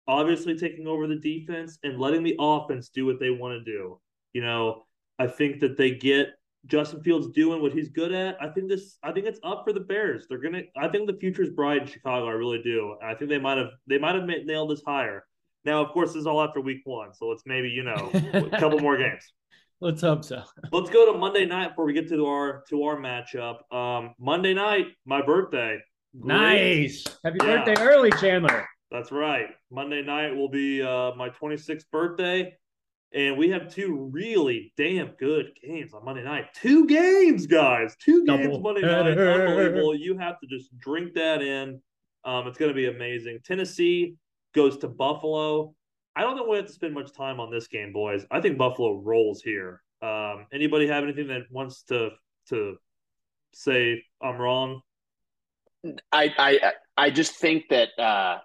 obviously 0.07 0.57
taking 0.57 0.87
over 0.87 1.07
the 1.07 1.15
defense 1.15 1.77
and 1.83 1.99
letting 1.99 2.23
the 2.23 2.35
offense 2.39 2.89
do 2.89 3.05
what 3.05 3.19
they 3.19 3.29
want 3.29 3.53
to 3.53 3.71
do. 3.71 3.99
You 4.33 4.41
know, 4.41 4.83
I 5.19 5.27
think 5.27 5.59
that 5.61 5.77
they 5.77 5.91
get 5.91 6.29
Justin 6.65 7.01
Fields 7.03 7.27
doing 7.29 7.61
what 7.61 7.73
he's 7.73 7.89
good 7.89 8.11
at. 8.11 8.35
I 8.41 8.49
think 8.49 8.69
this. 8.69 8.97
I 9.03 9.11
think 9.11 9.27
it's 9.27 9.39
up 9.43 9.63
for 9.65 9.73
the 9.73 9.79
Bears. 9.79 10.25
They're 10.27 10.39
gonna. 10.39 10.61
I 10.77 10.87
think 10.87 11.07
the 11.07 11.17
future 11.17 11.43
is 11.43 11.49
bright 11.49 11.81
in 11.81 11.87
Chicago. 11.87 12.27
I 12.27 12.31
really 12.31 12.61
do. 12.63 12.95
I 13.03 13.13
think 13.15 13.29
they 13.29 13.39
might 13.39 13.57
have. 13.57 13.69
They 13.87 13.97
might 13.97 14.15
have 14.15 14.25
nailed 14.25 14.71
this 14.71 14.81
higher. 14.85 15.25
Now, 15.65 15.83
of 15.83 15.91
course, 15.91 16.09
this 16.09 16.21
is 16.21 16.27
all 16.27 16.41
after 16.41 16.59
week 16.59 16.81
one, 16.83 17.13
so 17.13 17.27
let's 17.27 17.43
maybe 17.45 17.69
you 17.69 17.83
know 17.83 18.11
a 18.33 18.59
couple 18.59 18.79
more 18.79 18.97
games. 18.97 19.31
Let's 19.83 19.99
hope 19.99 20.23
so. 20.23 20.41
let's 20.71 20.89
go 20.89 21.11
to 21.11 21.19
Monday 21.19 21.45
night 21.45 21.71
before 21.71 21.83
we 21.83 21.91
get 21.91 22.07
to 22.07 22.25
our 22.25 22.63
to 22.69 22.83
our 22.83 22.95
matchup. 22.95 23.69
Um, 23.69 24.15
Monday 24.17 24.53
night, 24.53 24.85
my 25.05 25.21
birthday. 25.21 25.77
Great. 26.17 26.25
Nice. 26.25 27.03
Happy 27.21 27.37
yeah. 27.43 27.65
birthday 27.65 27.81
early, 27.81 28.09
Chandler. 28.11 28.65
That's 28.91 29.11
right. 29.11 29.47
Monday 29.69 30.01
night 30.01 30.33
will 30.33 30.47
be 30.47 30.81
uh, 30.81 31.11
my 31.15 31.27
26th 31.31 31.83
birthday. 31.91 32.53
And 33.13 33.37
we 33.37 33.49
have 33.49 33.69
two 33.69 34.09
really 34.09 34.71
damn 34.77 35.15
good 35.19 35.51
games 35.61 35.93
on 35.93 36.05
Monday 36.05 36.23
night. 36.23 36.45
Two 36.53 36.87
games, 36.87 37.45
guys. 37.45 37.97
Two 37.99 38.23
Double. 38.23 38.41
games 38.41 38.59
Monday 38.63 38.81
night. 38.83 39.17
Unbelievable. 39.17 39.95
You 39.95 40.17
have 40.17 40.39
to 40.39 40.47
just 40.47 40.79
drink 40.79 41.13
that 41.15 41.41
in. 41.41 41.81
Um, 42.23 42.47
it's 42.47 42.57
going 42.57 42.69
to 42.69 42.75
be 42.75 42.87
amazing. 42.87 43.39
Tennessee 43.43 44.15
goes 44.55 44.77
to 44.77 44.87
Buffalo. 44.87 45.75
I 46.15 46.21
don't 46.21 46.35
think 46.35 46.47
we 46.47 46.57
have 46.57 46.67
to 46.67 46.71
spend 46.71 46.93
much 46.93 47.11
time 47.13 47.39
on 47.39 47.51
this 47.51 47.67
game, 47.67 47.91
boys. 47.91 48.25
I 48.29 48.39
think 48.41 48.57
Buffalo 48.57 48.99
rolls 49.01 49.41
here. 49.41 49.81
Um, 50.01 50.45
anybody 50.53 50.87
have 50.87 51.03
anything 51.03 51.27
that 51.27 51.43
wants 51.49 51.83
to 51.83 52.09
to 52.49 52.77
say 53.53 54.03
I'm 54.21 54.37
wrong? 54.37 54.81
I 56.11 56.31
I 56.37 56.73
I 56.97 57.09
just 57.09 57.37
think 57.37 57.65
that 57.69 57.89
uh, 57.97 58.39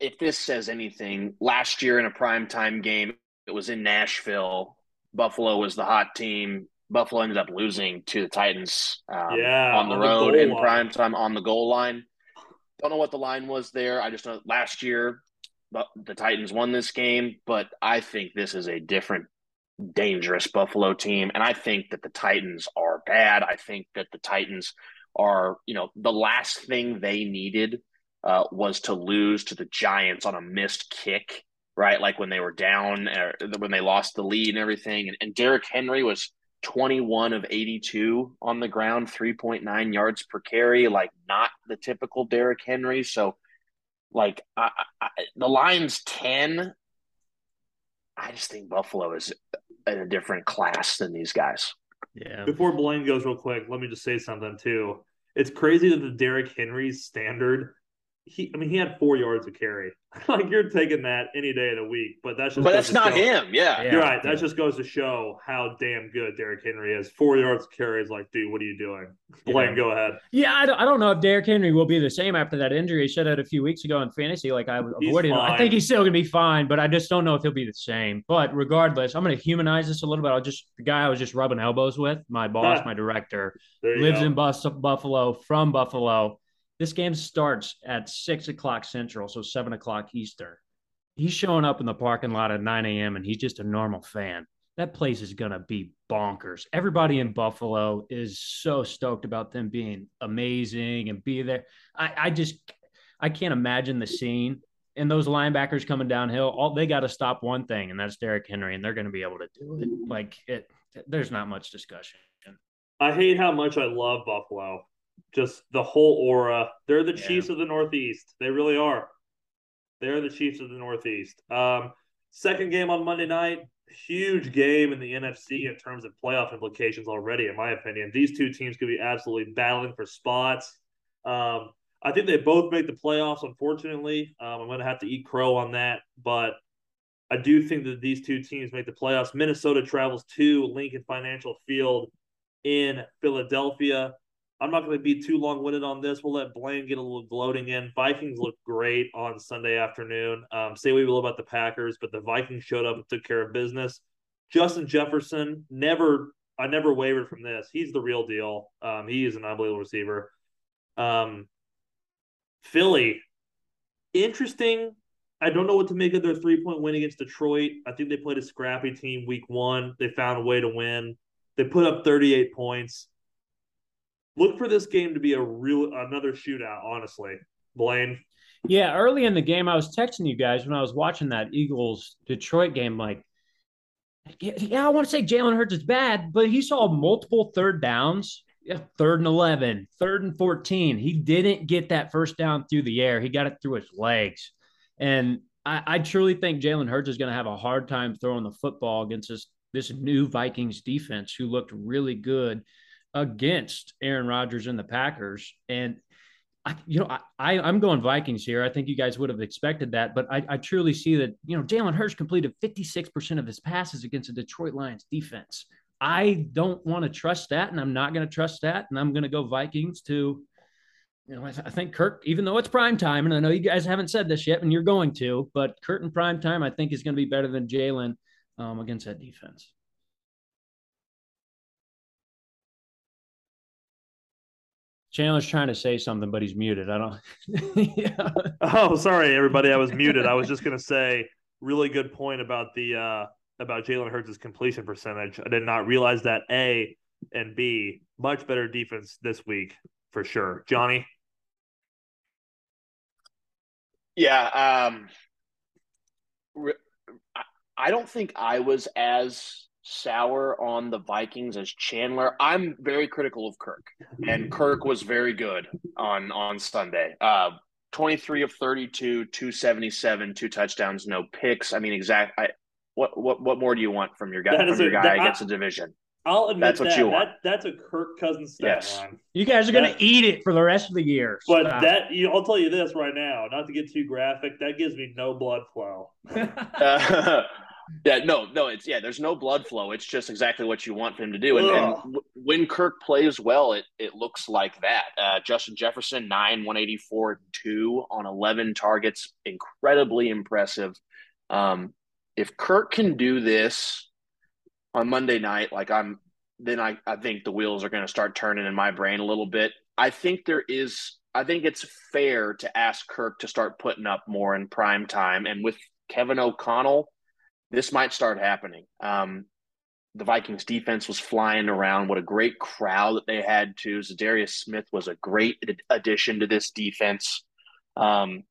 if 0.00 0.18
this 0.18 0.38
says 0.38 0.68
anything, 0.68 1.34
last 1.40 1.82
year 1.82 1.98
in 1.98 2.06
a 2.06 2.10
primetime 2.10 2.82
game, 2.82 3.14
it 3.46 3.52
was 3.52 3.68
in 3.68 3.82
Nashville. 3.82 4.76
Buffalo 5.14 5.56
was 5.58 5.76
the 5.76 5.84
hot 5.84 6.14
team. 6.14 6.68
Buffalo 6.90 7.22
ended 7.22 7.38
up 7.38 7.48
losing 7.52 8.02
to 8.04 8.22
the 8.22 8.28
Titans. 8.28 9.02
Um, 9.08 9.38
yeah, 9.38 9.76
on 9.76 9.88
the 9.88 9.94
on 9.94 10.00
road 10.00 10.34
the 10.34 10.42
in 10.42 10.56
prime 10.56 10.90
time 10.90 11.14
on 11.14 11.34
the 11.34 11.40
goal 11.40 11.68
line. 11.68 12.04
don't 12.80 12.90
know 12.90 12.96
what 12.96 13.12
the 13.12 13.18
line 13.18 13.46
was 13.46 13.70
there. 13.70 14.02
I 14.02 14.10
just 14.10 14.26
know 14.26 14.40
last 14.46 14.82
year 14.82 15.22
the 15.96 16.14
Titans 16.14 16.52
won 16.52 16.72
this 16.72 16.92
game, 16.92 17.36
but 17.46 17.66
I 17.80 18.00
think 18.00 18.32
this 18.34 18.54
is 18.54 18.68
a 18.68 18.80
different 18.80 19.26
dangerous 19.92 20.46
Buffalo 20.46 20.94
team. 20.94 21.30
And 21.34 21.42
I 21.42 21.52
think 21.52 21.90
that 21.90 22.02
the 22.02 22.08
Titans 22.08 22.68
are 22.76 23.02
bad. 23.06 23.42
I 23.42 23.56
think 23.56 23.86
that 23.94 24.06
the 24.12 24.18
Titans 24.18 24.74
are, 25.14 25.56
you 25.66 25.74
know, 25.74 25.90
the 25.96 26.12
last 26.12 26.58
thing 26.60 27.00
they 27.00 27.24
needed 27.24 27.80
uh, 28.24 28.44
was 28.50 28.80
to 28.80 28.94
lose 28.94 29.44
to 29.44 29.54
the 29.54 29.66
Giants 29.66 30.26
on 30.26 30.34
a 30.34 30.40
missed 30.40 30.90
kick, 30.90 31.44
right? 31.76 32.00
Like 32.00 32.18
when 32.18 32.30
they 32.30 32.40
were 32.40 32.52
down, 32.52 33.08
or 33.08 33.34
when 33.58 33.70
they 33.70 33.80
lost 33.80 34.14
the 34.14 34.24
lead 34.24 34.50
and 34.50 34.58
everything. 34.58 35.08
And, 35.08 35.16
and 35.20 35.34
Derrick 35.34 35.64
Henry 35.70 36.02
was 36.02 36.32
21 36.62 37.32
of 37.32 37.46
82 37.48 38.36
on 38.42 38.60
the 38.60 38.68
ground, 38.68 39.08
3.9 39.08 39.94
yards 39.94 40.22
per 40.24 40.40
carry, 40.40 40.88
like 40.88 41.10
not 41.28 41.50
the 41.68 41.76
typical 41.76 42.24
Derrick 42.24 42.60
Henry. 42.64 43.02
So, 43.04 43.36
like, 44.12 44.42
I, 44.56 44.70
I, 45.00 45.08
the 45.36 45.48
line's 45.48 46.02
10. 46.04 46.72
I 48.16 48.32
just 48.32 48.50
think 48.50 48.68
Buffalo 48.68 49.12
is 49.14 49.32
in 49.86 49.98
a 49.98 50.06
different 50.06 50.46
class 50.46 50.96
than 50.96 51.12
these 51.12 51.32
guys. 51.32 51.74
Yeah. 52.14 52.44
Before 52.44 52.74
Blaine 52.74 53.04
goes 53.04 53.24
real 53.24 53.36
quick, 53.36 53.64
let 53.68 53.80
me 53.80 53.88
just 53.88 54.02
say 54.02 54.18
something 54.18 54.56
too. 54.58 55.04
It's 55.34 55.50
crazy 55.50 55.90
that 55.90 56.00
the 56.00 56.10
Derrick 56.10 56.52
Henry 56.56 56.92
standard 56.92 57.74
he 58.26 58.50
I 58.54 58.58
mean 58.58 58.68
he 58.68 58.76
had 58.76 58.98
four 58.98 59.16
yards 59.16 59.46
of 59.46 59.54
carry. 59.54 59.92
like 60.28 60.48
you're 60.50 60.70
taking 60.70 61.02
that 61.02 61.26
any 61.36 61.52
day 61.52 61.70
of 61.70 61.76
the 61.76 61.84
week, 61.84 62.16
but 62.22 62.36
that's 62.36 62.54
just 62.54 62.64
But 62.64 62.72
that's 62.72 62.92
not 62.92 63.12
show, 63.12 63.18
him. 63.18 63.48
Yeah. 63.52 63.82
You're 63.82 64.00
right. 64.00 64.22
That 64.22 64.38
just 64.38 64.56
goes 64.56 64.76
to 64.76 64.84
show 64.84 65.38
how 65.44 65.76
damn 65.78 66.10
good 66.10 66.36
Derrick 66.36 66.64
Henry 66.64 66.94
is. 66.94 67.10
Four 67.10 67.36
yards 67.36 67.64
of 67.64 67.70
carry 67.70 68.02
is 68.02 68.08
like, 68.08 68.30
dude, 68.32 68.50
what 68.50 68.60
are 68.60 68.64
you 68.64 68.78
doing? 68.78 69.08
Blaine, 69.44 69.70
yeah. 69.70 69.74
go 69.74 69.90
ahead. 69.90 70.12
Yeah, 70.32 70.54
I 70.54 70.66
don't, 70.66 70.78
I 70.80 70.84
don't 70.84 71.00
know 71.00 71.10
if 71.10 71.20
Derrick 71.20 71.46
Henry 71.46 71.72
will 71.72 71.86
be 71.86 71.98
the 71.98 72.10
same 72.10 72.34
after 72.34 72.56
that 72.58 72.72
injury 72.72 73.02
he 73.02 73.08
shut 73.08 73.26
out 73.26 73.38
a 73.38 73.44
few 73.44 73.62
weeks 73.62 73.84
ago 73.84 74.00
in 74.02 74.10
fantasy. 74.10 74.52
Like 74.52 74.68
I 74.68 74.78
avoided 74.78 75.32
him. 75.32 75.38
I 75.38 75.56
think 75.56 75.72
he's 75.72 75.84
still 75.84 76.00
gonna 76.00 76.12
be 76.12 76.24
fine, 76.24 76.66
but 76.66 76.80
I 76.80 76.88
just 76.88 77.10
don't 77.10 77.24
know 77.24 77.34
if 77.34 77.42
he'll 77.42 77.52
be 77.52 77.66
the 77.66 77.74
same. 77.74 78.24
But 78.26 78.54
regardless, 78.54 79.14
I'm 79.14 79.22
gonna 79.22 79.36
humanize 79.36 79.86
this 79.86 80.02
a 80.02 80.06
little 80.06 80.22
bit. 80.22 80.30
I'll 80.30 80.40
just 80.40 80.66
the 80.78 80.84
guy 80.84 81.04
I 81.04 81.08
was 81.08 81.18
just 81.18 81.34
rubbing 81.34 81.58
elbows 81.58 81.98
with, 81.98 82.18
my 82.28 82.48
boss, 82.48 82.82
my 82.86 82.94
director, 82.94 83.58
lives 83.82 84.20
go. 84.20 84.26
in 84.26 84.34
Bus- 84.34 84.64
Buffalo 84.64 85.34
from 85.34 85.72
Buffalo 85.72 86.38
this 86.78 86.92
game 86.92 87.14
starts 87.14 87.76
at 87.84 88.08
six 88.08 88.48
o'clock 88.48 88.84
Central, 88.84 89.28
so 89.28 89.42
seven 89.42 89.72
o'clock 89.72 90.10
Eastern. 90.14 90.54
He's 91.14 91.32
showing 91.32 91.64
up 91.64 91.80
in 91.80 91.86
the 91.86 91.94
parking 91.94 92.30
lot 92.30 92.50
at 92.50 92.62
9 92.62 92.86
a.m. 92.86 93.16
and 93.16 93.24
he's 93.24 93.38
just 93.38 93.58
a 93.58 93.64
normal 93.64 94.02
fan. 94.02 94.46
That 94.76 94.92
place 94.92 95.22
is 95.22 95.32
going 95.32 95.52
to 95.52 95.60
be 95.60 95.92
bonkers. 96.10 96.64
Everybody 96.74 97.20
in 97.20 97.32
Buffalo 97.32 98.06
is 98.10 98.38
so 98.38 98.82
stoked 98.82 99.24
about 99.24 99.50
them 99.50 99.70
being 99.70 100.08
amazing 100.20 101.08
and 101.08 101.24
be 101.24 101.40
there. 101.40 101.64
I, 101.96 102.12
I 102.18 102.30
just, 102.30 102.56
I 103.18 103.30
can't 103.30 103.52
imagine 103.52 103.98
the 103.98 104.06
scene. 104.06 104.60
And 104.94 105.10
those 105.10 105.26
linebackers 105.26 105.86
coming 105.86 106.08
downhill, 106.08 106.48
all 106.48 106.74
they 106.74 106.86
got 106.86 107.00
to 107.00 107.08
stop 107.08 107.42
one 107.42 107.66
thing, 107.66 107.90
and 107.90 108.00
that's 108.00 108.16
Derrick 108.16 108.46
Henry, 108.48 108.74
and 108.74 108.82
they're 108.84 108.94
going 108.94 109.06
to 109.06 109.12
be 109.12 109.22
able 109.22 109.38
to 109.38 109.48
do 109.58 109.78
it. 109.80 109.88
Like 110.08 110.36
it, 110.46 110.70
there's 111.06 111.30
not 111.30 111.48
much 111.48 111.70
discussion. 111.70 112.18
I 112.98 113.12
hate 113.12 113.36
how 113.36 113.52
much 113.52 113.76
I 113.76 113.84
love 113.84 114.24
Buffalo 114.24 114.86
just 115.32 115.62
the 115.72 115.82
whole 115.82 116.14
aura. 116.28 116.70
They're 116.86 117.04
the 117.04 117.16
yeah. 117.16 117.26
Chiefs 117.26 117.48
of 117.48 117.58
the 117.58 117.64
Northeast. 117.64 118.34
They 118.40 118.50
really 118.50 118.76
are. 118.76 119.08
They're 120.00 120.20
the 120.20 120.30
Chiefs 120.30 120.60
of 120.60 120.68
the 120.68 120.76
Northeast. 120.76 121.42
Um, 121.50 121.92
second 122.30 122.70
game 122.70 122.90
on 122.90 123.04
Monday 123.04 123.26
night, 123.26 123.60
huge 124.06 124.52
game 124.52 124.92
in 124.92 125.00
the 125.00 125.12
NFC 125.12 125.68
in 125.68 125.76
terms 125.76 126.04
of 126.04 126.12
playoff 126.22 126.52
implications 126.52 127.08
already, 127.08 127.46
in 127.46 127.56
my 127.56 127.70
opinion. 127.70 128.10
These 128.12 128.36
two 128.36 128.52
teams 128.52 128.76
could 128.76 128.88
be 128.88 128.98
absolutely 129.00 129.52
battling 129.52 129.94
for 129.94 130.06
spots. 130.06 130.78
Um, 131.24 131.70
I 132.02 132.12
think 132.12 132.26
they 132.26 132.36
both 132.36 132.72
make 132.72 132.86
the 132.86 132.92
playoffs, 132.92 133.42
unfortunately. 133.42 134.36
Um, 134.40 134.60
I'm 134.60 134.66
going 134.66 134.80
to 134.80 134.84
have 134.84 135.00
to 135.00 135.08
eat 135.08 135.26
crow 135.26 135.56
on 135.56 135.72
that, 135.72 136.00
but 136.22 136.54
I 137.30 137.36
do 137.36 137.62
think 137.62 137.84
that 137.84 138.00
these 138.00 138.24
two 138.24 138.42
teams 138.42 138.72
make 138.72 138.86
the 138.86 138.92
playoffs. 138.92 139.34
Minnesota 139.34 139.82
travels 139.82 140.24
to 140.36 140.66
Lincoln 140.66 141.04
Financial 141.08 141.56
Field 141.66 142.10
in 142.64 143.02
Philadelphia. 143.20 144.12
I'm 144.60 144.70
not 144.70 144.84
going 144.86 144.96
to 144.96 145.02
be 145.02 145.22
too 145.22 145.36
long 145.36 145.62
winded 145.62 145.84
on 145.84 146.00
this. 146.00 146.22
We'll 146.22 146.32
let 146.32 146.54
Blaine 146.54 146.88
get 146.88 146.96
a 146.96 147.02
little 147.02 147.26
gloating 147.26 147.68
in. 147.68 147.92
Vikings 147.94 148.38
looked 148.38 148.62
great 148.64 149.10
on 149.14 149.38
Sunday 149.38 149.76
afternoon. 149.76 150.44
Um, 150.50 150.74
say 150.76 150.92
we 150.92 151.04
will 151.04 151.18
about 151.18 151.36
the 151.36 151.42
Packers, 151.42 151.98
but 152.00 152.10
the 152.10 152.20
Vikings 152.20 152.64
showed 152.64 152.86
up 152.86 152.96
and 152.96 153.04
took 153.08 153.22
care 153.22 153.42
of 153.42 153.52
business. 153.52 154.00
Justin 154.50 154.86
Jefferson 154.86 155.64
never, 155.68 156.32
I 156.58 156.68
never 156.68 156.94
wavered 156.94 157.28
from 157.28 157.42
this. 157.42 157.68
He's 157.70 157.92
the 157.92 158.00
real 158.00 158.26
deal. 158.26 158.70
Um, 158.80 159.06
he 159.08 159.26
is 159.26 159.36
an 159.36 159.44
unbelievable 159.44 159.80
receiver. 159.80 160.32
Um, 160.96 161.48
Philly, 162.62 163.20
interesting. 164.14 164.92
I 165.38 165.50
don't 165.50 165.66
know 165.66 165.76
what 165.76 165.88
to 165.88 165.94
make 165.94 166.14
of 166.14 166.22
their 166.22 166.34
three 166.34 166.64
point 166.64 166.80
win 166.80 166.94
against 166.94 167.18
Detroit. 167.18 167.72
I 167.86 167.92
think 167.92 168.08
they 168.08 168.16
played 168.16 168.38
a 168.38 168.42
scrappy 168.42 168.92
team 168.92 169.26
week 169.26 169.44
one. 169.48 169.94
They 169.98 170.08
found 170.08 170.38
a 170.38 170.42
way 170.42 170.62
to 170.62 170.68
win. 170.68 171.18
They 171.58 171.64
put 171.64 171.84
up 171.84 172.04
38 172.04 172.54
points 172.54 173.08
look 174.36 174.58
for 174.58 174.68
this 174.68 174.86
game 174.86 175.14
to 175.14 175.20
be 175.20 175.32
a 175.32 175.40
real 175.40 175.92
another 175.94 176.32
shootout. 176.32 176.84
Honestly, 176.84 177.36
Blaine. 177.74 178.20
Yeah, 178.68 178.96
early 178.96 179.24
in 179.24 179.34
the 179.34 179.42
game, 179.42 179.68
I 179.68 179.76
was 179.76 179.94
texting 179.94 180.26
you 180.26 180.36
guys 180.36 180.66
when 180.66 180.74
I 180.74 180.80
was 180.80 180.94
watching 180.94 181.28
that 181.28 181.52
Eagles 181.52 182.16
Detroit 182.26 182.74
game. 182.74 182.98
Like, 182.98 183.22
yeah, 184.40 184.86
I 184.86 184.88
want 184.88 185.06
to 185.06 185.10
say 185.10 185.22
Jalen 185.22 185.56
Hurts 185.56 185.74
is 185.74 185.84
bad, 185.84 186.32
but 186.32 186.48
he 186.48 186.62
saw 186.62 186.88
multiple 186.88 187.52
third 187.54 187.80
downs. 187.80 188.42
Yeah, 188.62 188.78
third 188.98 189.20
and 189.20 189.28
11, 189.28 189.86
third 190.00 190.24
and 190.24 190.36
14. 190.36 190.98
He 190.98 191.12
didn't 191.12 191.68
get 191.68 191.90
that 191.90 192.10
first 192.10 192.36
down 192.36 192.64
through 192.68 192.82
the 192.82 193.00
air. 193.00 193.20
He 193.20 193.28
got 193.28 193.46
it 193.46 193.58
through 193.62 193.74
his 193.74 193.88
legs. 193.96 194.50
And 194.98 195.42
I, 195.64 195.82
I 195.86 195.98
truly 196.00 196.34
think 196.34 196.62
Jalen 196.62 196.88
Hurts 196.88 197.08
is 197.08 197.16
going 197.16 197.28
to 197.28 197.36
have 197.36 197.46
a 197.46 197.56
hard 197.56 197.86
time 197.86 198.16
throwing 198.16 198.42
the 198.42 198.50
football 198.50 199.04
against 199.04 199.28
this, 199.28 199.46
this 199.72 199.92
new 199.92 200.26
Vikings 200.26 200.80
defense 200.80 201.32
who 201.32 201.46
looked 201.46 201.70
really 201.70 202.16
good 202.16 202.62
against 203.14 203.94
Aaron 204.02 204.26
Rodgers 204.26 204.66
and 204.66 204.78
the 204.78 204.84
Packers. 204.84 205.54
And 205.68 205.96
I, 206.64 206.74
you 206.86 206.98
know, 206.98 207.06
I, 207.38 207.58
I'm 207.60 207.78
going 207.78 208.00
Vikings 208.00 208.44
here. 208.44 208.64
I 208.64 208.68
think 208.68 208.88
you 208.88 208.96
guys 208.96 209.18
would 209.18 209.30
have 209.30 209.40
expected 209.40 209.92
that, 209.92 210.14
but 210.14 210.26
I, 210.30 210.44
I 210.48 210.56
truly 210.56 210.92
see 210.92 211.16
that, 211.16 211.36
you 211.46 211.56
know, 211.56 211.62
Jalen 211.62 211.94
Hurts 211.94 212.14
completed 212.14 212.54
56% 212.62 213.38
of 213.38 213.46
his 213.46 213.60
passes 213.60 214.04
against 214.04 214.28
the 214.28 214.42
Detroit 214.42 214.74
Lions 214.74 215.06
defense. 215.10 215.66
I 216.00 216.46
don't 216.52 216.84
want 216.84 217.04
to 217.04 217.08
trust 217.08 217.50
that, 217.50 217.70
and 217.70 217.80
I'm 217.80 217.92
not 217.92 218.12
going 218.12 218.26
to 218.26 218.34
trust 218.34 218.62
that. 218.62 218.86
And 218.90 218.98
I'm 218.98 219.12
going 219.12 219.22
to 219.22 219.28
go 219.28 219.44
Vikings 219.44 220.02
to, 220.02 220.42
you 221.26 221.36
know, 221.36 221.44
I, 221.44 221.52
th- 221.52 221.66
I, 221.66 221.70
think 221.70 221.94
Kirk, 221.94 222.22
even 222.26 222.44
though 222.44 222.58
it's 222.58 222.68
prime 222.68 222.96
time, 222.96 223.24
and 223.24 223.34
I 223.34 223.40
know 223.40 223.48
you 223.48 223.60
guys 223.60 223.86
haven't 223.86 224.10
said 224.10 224.28
this 224.28 224.46
yet, 224.46 224.62
and 224.62 224.72
you're 224.72 224.82
going 224.82 225.14
to, 225.14 225.50
but 225.54 225.78
Kurt 225.82 226.02
in 226.02 226.10
prime 226.10 226.40
time, 226.40 226.62
I 226.62 226.70
think 226.70 226.92
is 226.92 227.02
going 227.02 227.14
to 227.14 227.22
be 227.22 227.28
better 227.28 227.48
than 227.48 227.68
Jalen 227.68 228.16
um, 228.58 228.80
against 228.80 229.06
that 229.06 229.20
defense. 229.20 229.72
Chandler's 235.16 235.46
trying 235.46 235.68
to 235.68 235.74
say 235.74 235.96
something, 235.96 236.30
but 236.30 236.42
he's 236.42 236.54
muted. 236.54 236.90
I 236.90 236.98
don't. 236.98 237.20
yeah. 237.96 238.28
Oh, 238.60 238.96
sorry, 238.96 239.34
everybody. 239.34 239.72
I 239.72 239.76
was 239.76 239.90
muted. 239.90 240.26
I 240.26 240.34
was 240.34 240.46
just 240.46 240.62
gonna 240.62 240.78
say 240.78 241.26
really 241.62 241.88
good 241.88 242.12
point 242.12 242.42
about 242.42 242.74
the 242.74 242.96
uh 242.96 243.24
about 243.58 243.86
Jalen 243.86 244.10
Hurts' 244.10 244.36
completion 244.36 244.84
percentage. 244.84 245.40
I 245.42 245.48
did 245.48 245.62
not 245.62 245.86
realize 245.86 246.24
that 246.24 246.42
A 246.50 246.94
and 247.32 247.56
B 247.56 248.02
much 248.18 248.46
better 248.46 248.68
defense 248.68 249.18
this 249.22 249.46
week 249.46 249.74
for 250.12 250.22
sure. 250.22 250.64
Johnny. 250.68 251.06
Yeah. 254.16 254.90
Um. 254.92 255.08
I 257.78 257.90
don't 257.90 258.08
think 258.08 258.34
I 258.36 258.58
was 258.58 258.86
as 258.94 259.65
sour 259.86 260.60
on 260.60 260.90
the 260.90 260.98
Vikings 260.98 261.56
as 261.56 261.72
Chandler. 261.72 262.34
I'm 262.40 262.76
very 262.80 263.06
critical 263.06 263.46
of 263.48 263.58
Kirk, 263.58 263.86
and 264.28 264.50
Kirk 264.50 264.84
was 264.84 265.02
very 265.02 265.32
good 265.32 265.68
on 265.96 266.32
on 266.32 266.58
Sunday. 266.58 267.14
Uh, 267.20 267.50
23 267.92 268.42
of 268.42 268.52
32, 268.52 269.26
277, 269.26 270.34
two 270.34 270.48
touchdowns, 270.48 271.06
no 271.06 271.24
picks. 271.32 271.72
I 271.72 271.78
mean, 271.78 271.92
exact. 271.92 272.38
I, 272.38 272.48
what 272.94 273.16
what 273.16 273.40
what 273.40 273.58
more 273.58 273.74
do 273.74 273.80
you 273.80 273.90
want 273.90 274.16
from 274.18 274.32
your 274.32 274.42
guy 274.42 274.56
from 274.56 274.66
your 274.66 274.88
a, 274.88 274.92
guy 274.92 275.02
that, 275.02 275.18
against 275.18 275.42
a 275.42 275.46
division? 275.46 275.94
I'll 276.24 276.48
admit 276.48 276.66
that's 276.66 276.80
what 276.80 276.88
that, 276.88 276.98
you 276.98 277.06
want. 277.06 277.28
That, 277.44 277.50
that's 277.50 277.64
a 277.66 277.72
Kirk 277.72 278.18
Cousins 278.18 278.54
stat 278.54 278.78
yes. 278.82 278.98
line. 278.98 279.20
You 279.34 279.44
guys 279.44 279.68
are 279.68 279.72
going 279.72 279.94
to 279.94 280.02
eat 280.02 280.24
it 280.24 280.42
for 280.42 280.52
the 280.52 280.62
rest 280.62 280.88
of 280.88 280.96
the 280.96 281.02
year. 281.02 281.38
But 281.46 281.66
Stop. 281.66 281.82
that 281.82 282.10
you, 282.10 282.28
I'll 282.32 282.42
tell 282.42 282.58
you 282.58 282.68
this 282.68 282.96
right 282.96 283.14
now, 283.14 283.46
not 283.52 283.68
to 283.68 283.72
get 283.72 283.92
too 283.92 284.04
graphic, 284.08 284.58
that 284.58 284.76
gives 284.76 284.96
me 284.96 285.14
no 285.16 285.34
blood 285.34 285.62
flow. 285.72 286.10
uh, 286.34 287.42
Yeah, 288.04 288.18
no, 288.18 288.46
no, 288.52 288.66
it's 288.66 288.86
yeah. 288.86 289.00
There's 289.00 289.20
no 289.20 289.36
blood 289.36 289.66
flow. 289.66 289.92
It's 289.92 290.04
just 290.04 290.28
exactly 290.28 290.66
what 290.66 290.86
you 290.86 290.94
want 290.94 291.16
for 291.16 291.22
him 291.22 291.32
to 291.32 291.38
do. 291.38 291.58
And, 291.58 291.68
and 291.68 292.16
when 292.34 292.66
Kirk 292.66 293.00
plays 293.00 293.38
well, 293.38 293.74
it 293.74 293.84
it 293.98 294.14
looks 294.14 294.48
like 294.48 294.80
that. 294.80 295.04
Uh, 295.16 295.40
Justin 295.44 295.76
Jefferson 295.76 296.26
nine 296.26 296.64
one 296.64 296.76
eighty 296.76 296.96
four 296.96 297.40
two 297.52 298.04
on 298.10 298.26
eleven 298.26 298.74
targets, 298.74 299.32
incredibly 299.44 300.30
impressive. 300.30 300.94
Um, 301.48 301.94
if 302.36 302.56
Kirk 302.56 302.92
can 302.92 303.16
do 303.16 303.40
this 303.40 304.10
on 304.92 305.08
Monday 305.08 305.38
night, 305.38 305.72
like 305.72 305.90
I'm, 305.90 306.18
then 306.58 306.80
I 306.80 306.98
I 307.06 307.16
think 307.16 307.44
the 307.44 307.52
wheels 307.52 307.84
are 307.84 307.88
going 307.88 308.04
to 308.04 308.08
start 308.08 308.34
turning 308.34 308.66
in 308.66 308.74
my 308.74 308.90
brain 308.90 309.20
a 309.20 309.24
little 309.24 309.46
bit. 309.46 309.72
I 309.96 310.10
think 310.10 310.44
there 310.44 310.64
is 310.68 311.18
I 311.36 311.44
think 311.44 311.64
it's 311.64 311.84
fair 312.12 312.54
to 312.54 312.76
ask 312.76 313.06
Kirk 313.06 313.38
to 313.40 313.48
start 313.48 313.78
putting 313.78 314.06
up 314.06 314.24
more 314.26 314.56
in 314.56 314.68
prime 314.68 315.06
time. 315.06 315.46
And 315.46 315.62
with 315.62 315.76
Kevin 316.08 316.38
O'Connell, 316.38 317.08
this 317.70 317.92
might 317.92 318.12
start 318.12 318.38
happening. 318.38 318.84
Um, 319.00 319.46
the 320.14 320.24
Vikings 320.24 320.64
defense 320.64 321.08
was 321.08 321.18
flying 321.18 321.68
around. 321.68 322.08
What 322.08 322.18
a 322.18 322.22
great 322.22 322.58
crowd 322.58 323.16
that 323.16 323.26
they 323.26 323.42
had 323.42 323.74
too. 323.76 323.98
Za'Darius 323.98 324.50
Smith 324.50 324.86
was 324.92 325.08
a 325.08 325.16
great 325.16 325.62
addition 325.90 326.40
to 326.40 326.46
this 326.46 326.70
defense. 326.70 327.44
Um, 327.96 328.44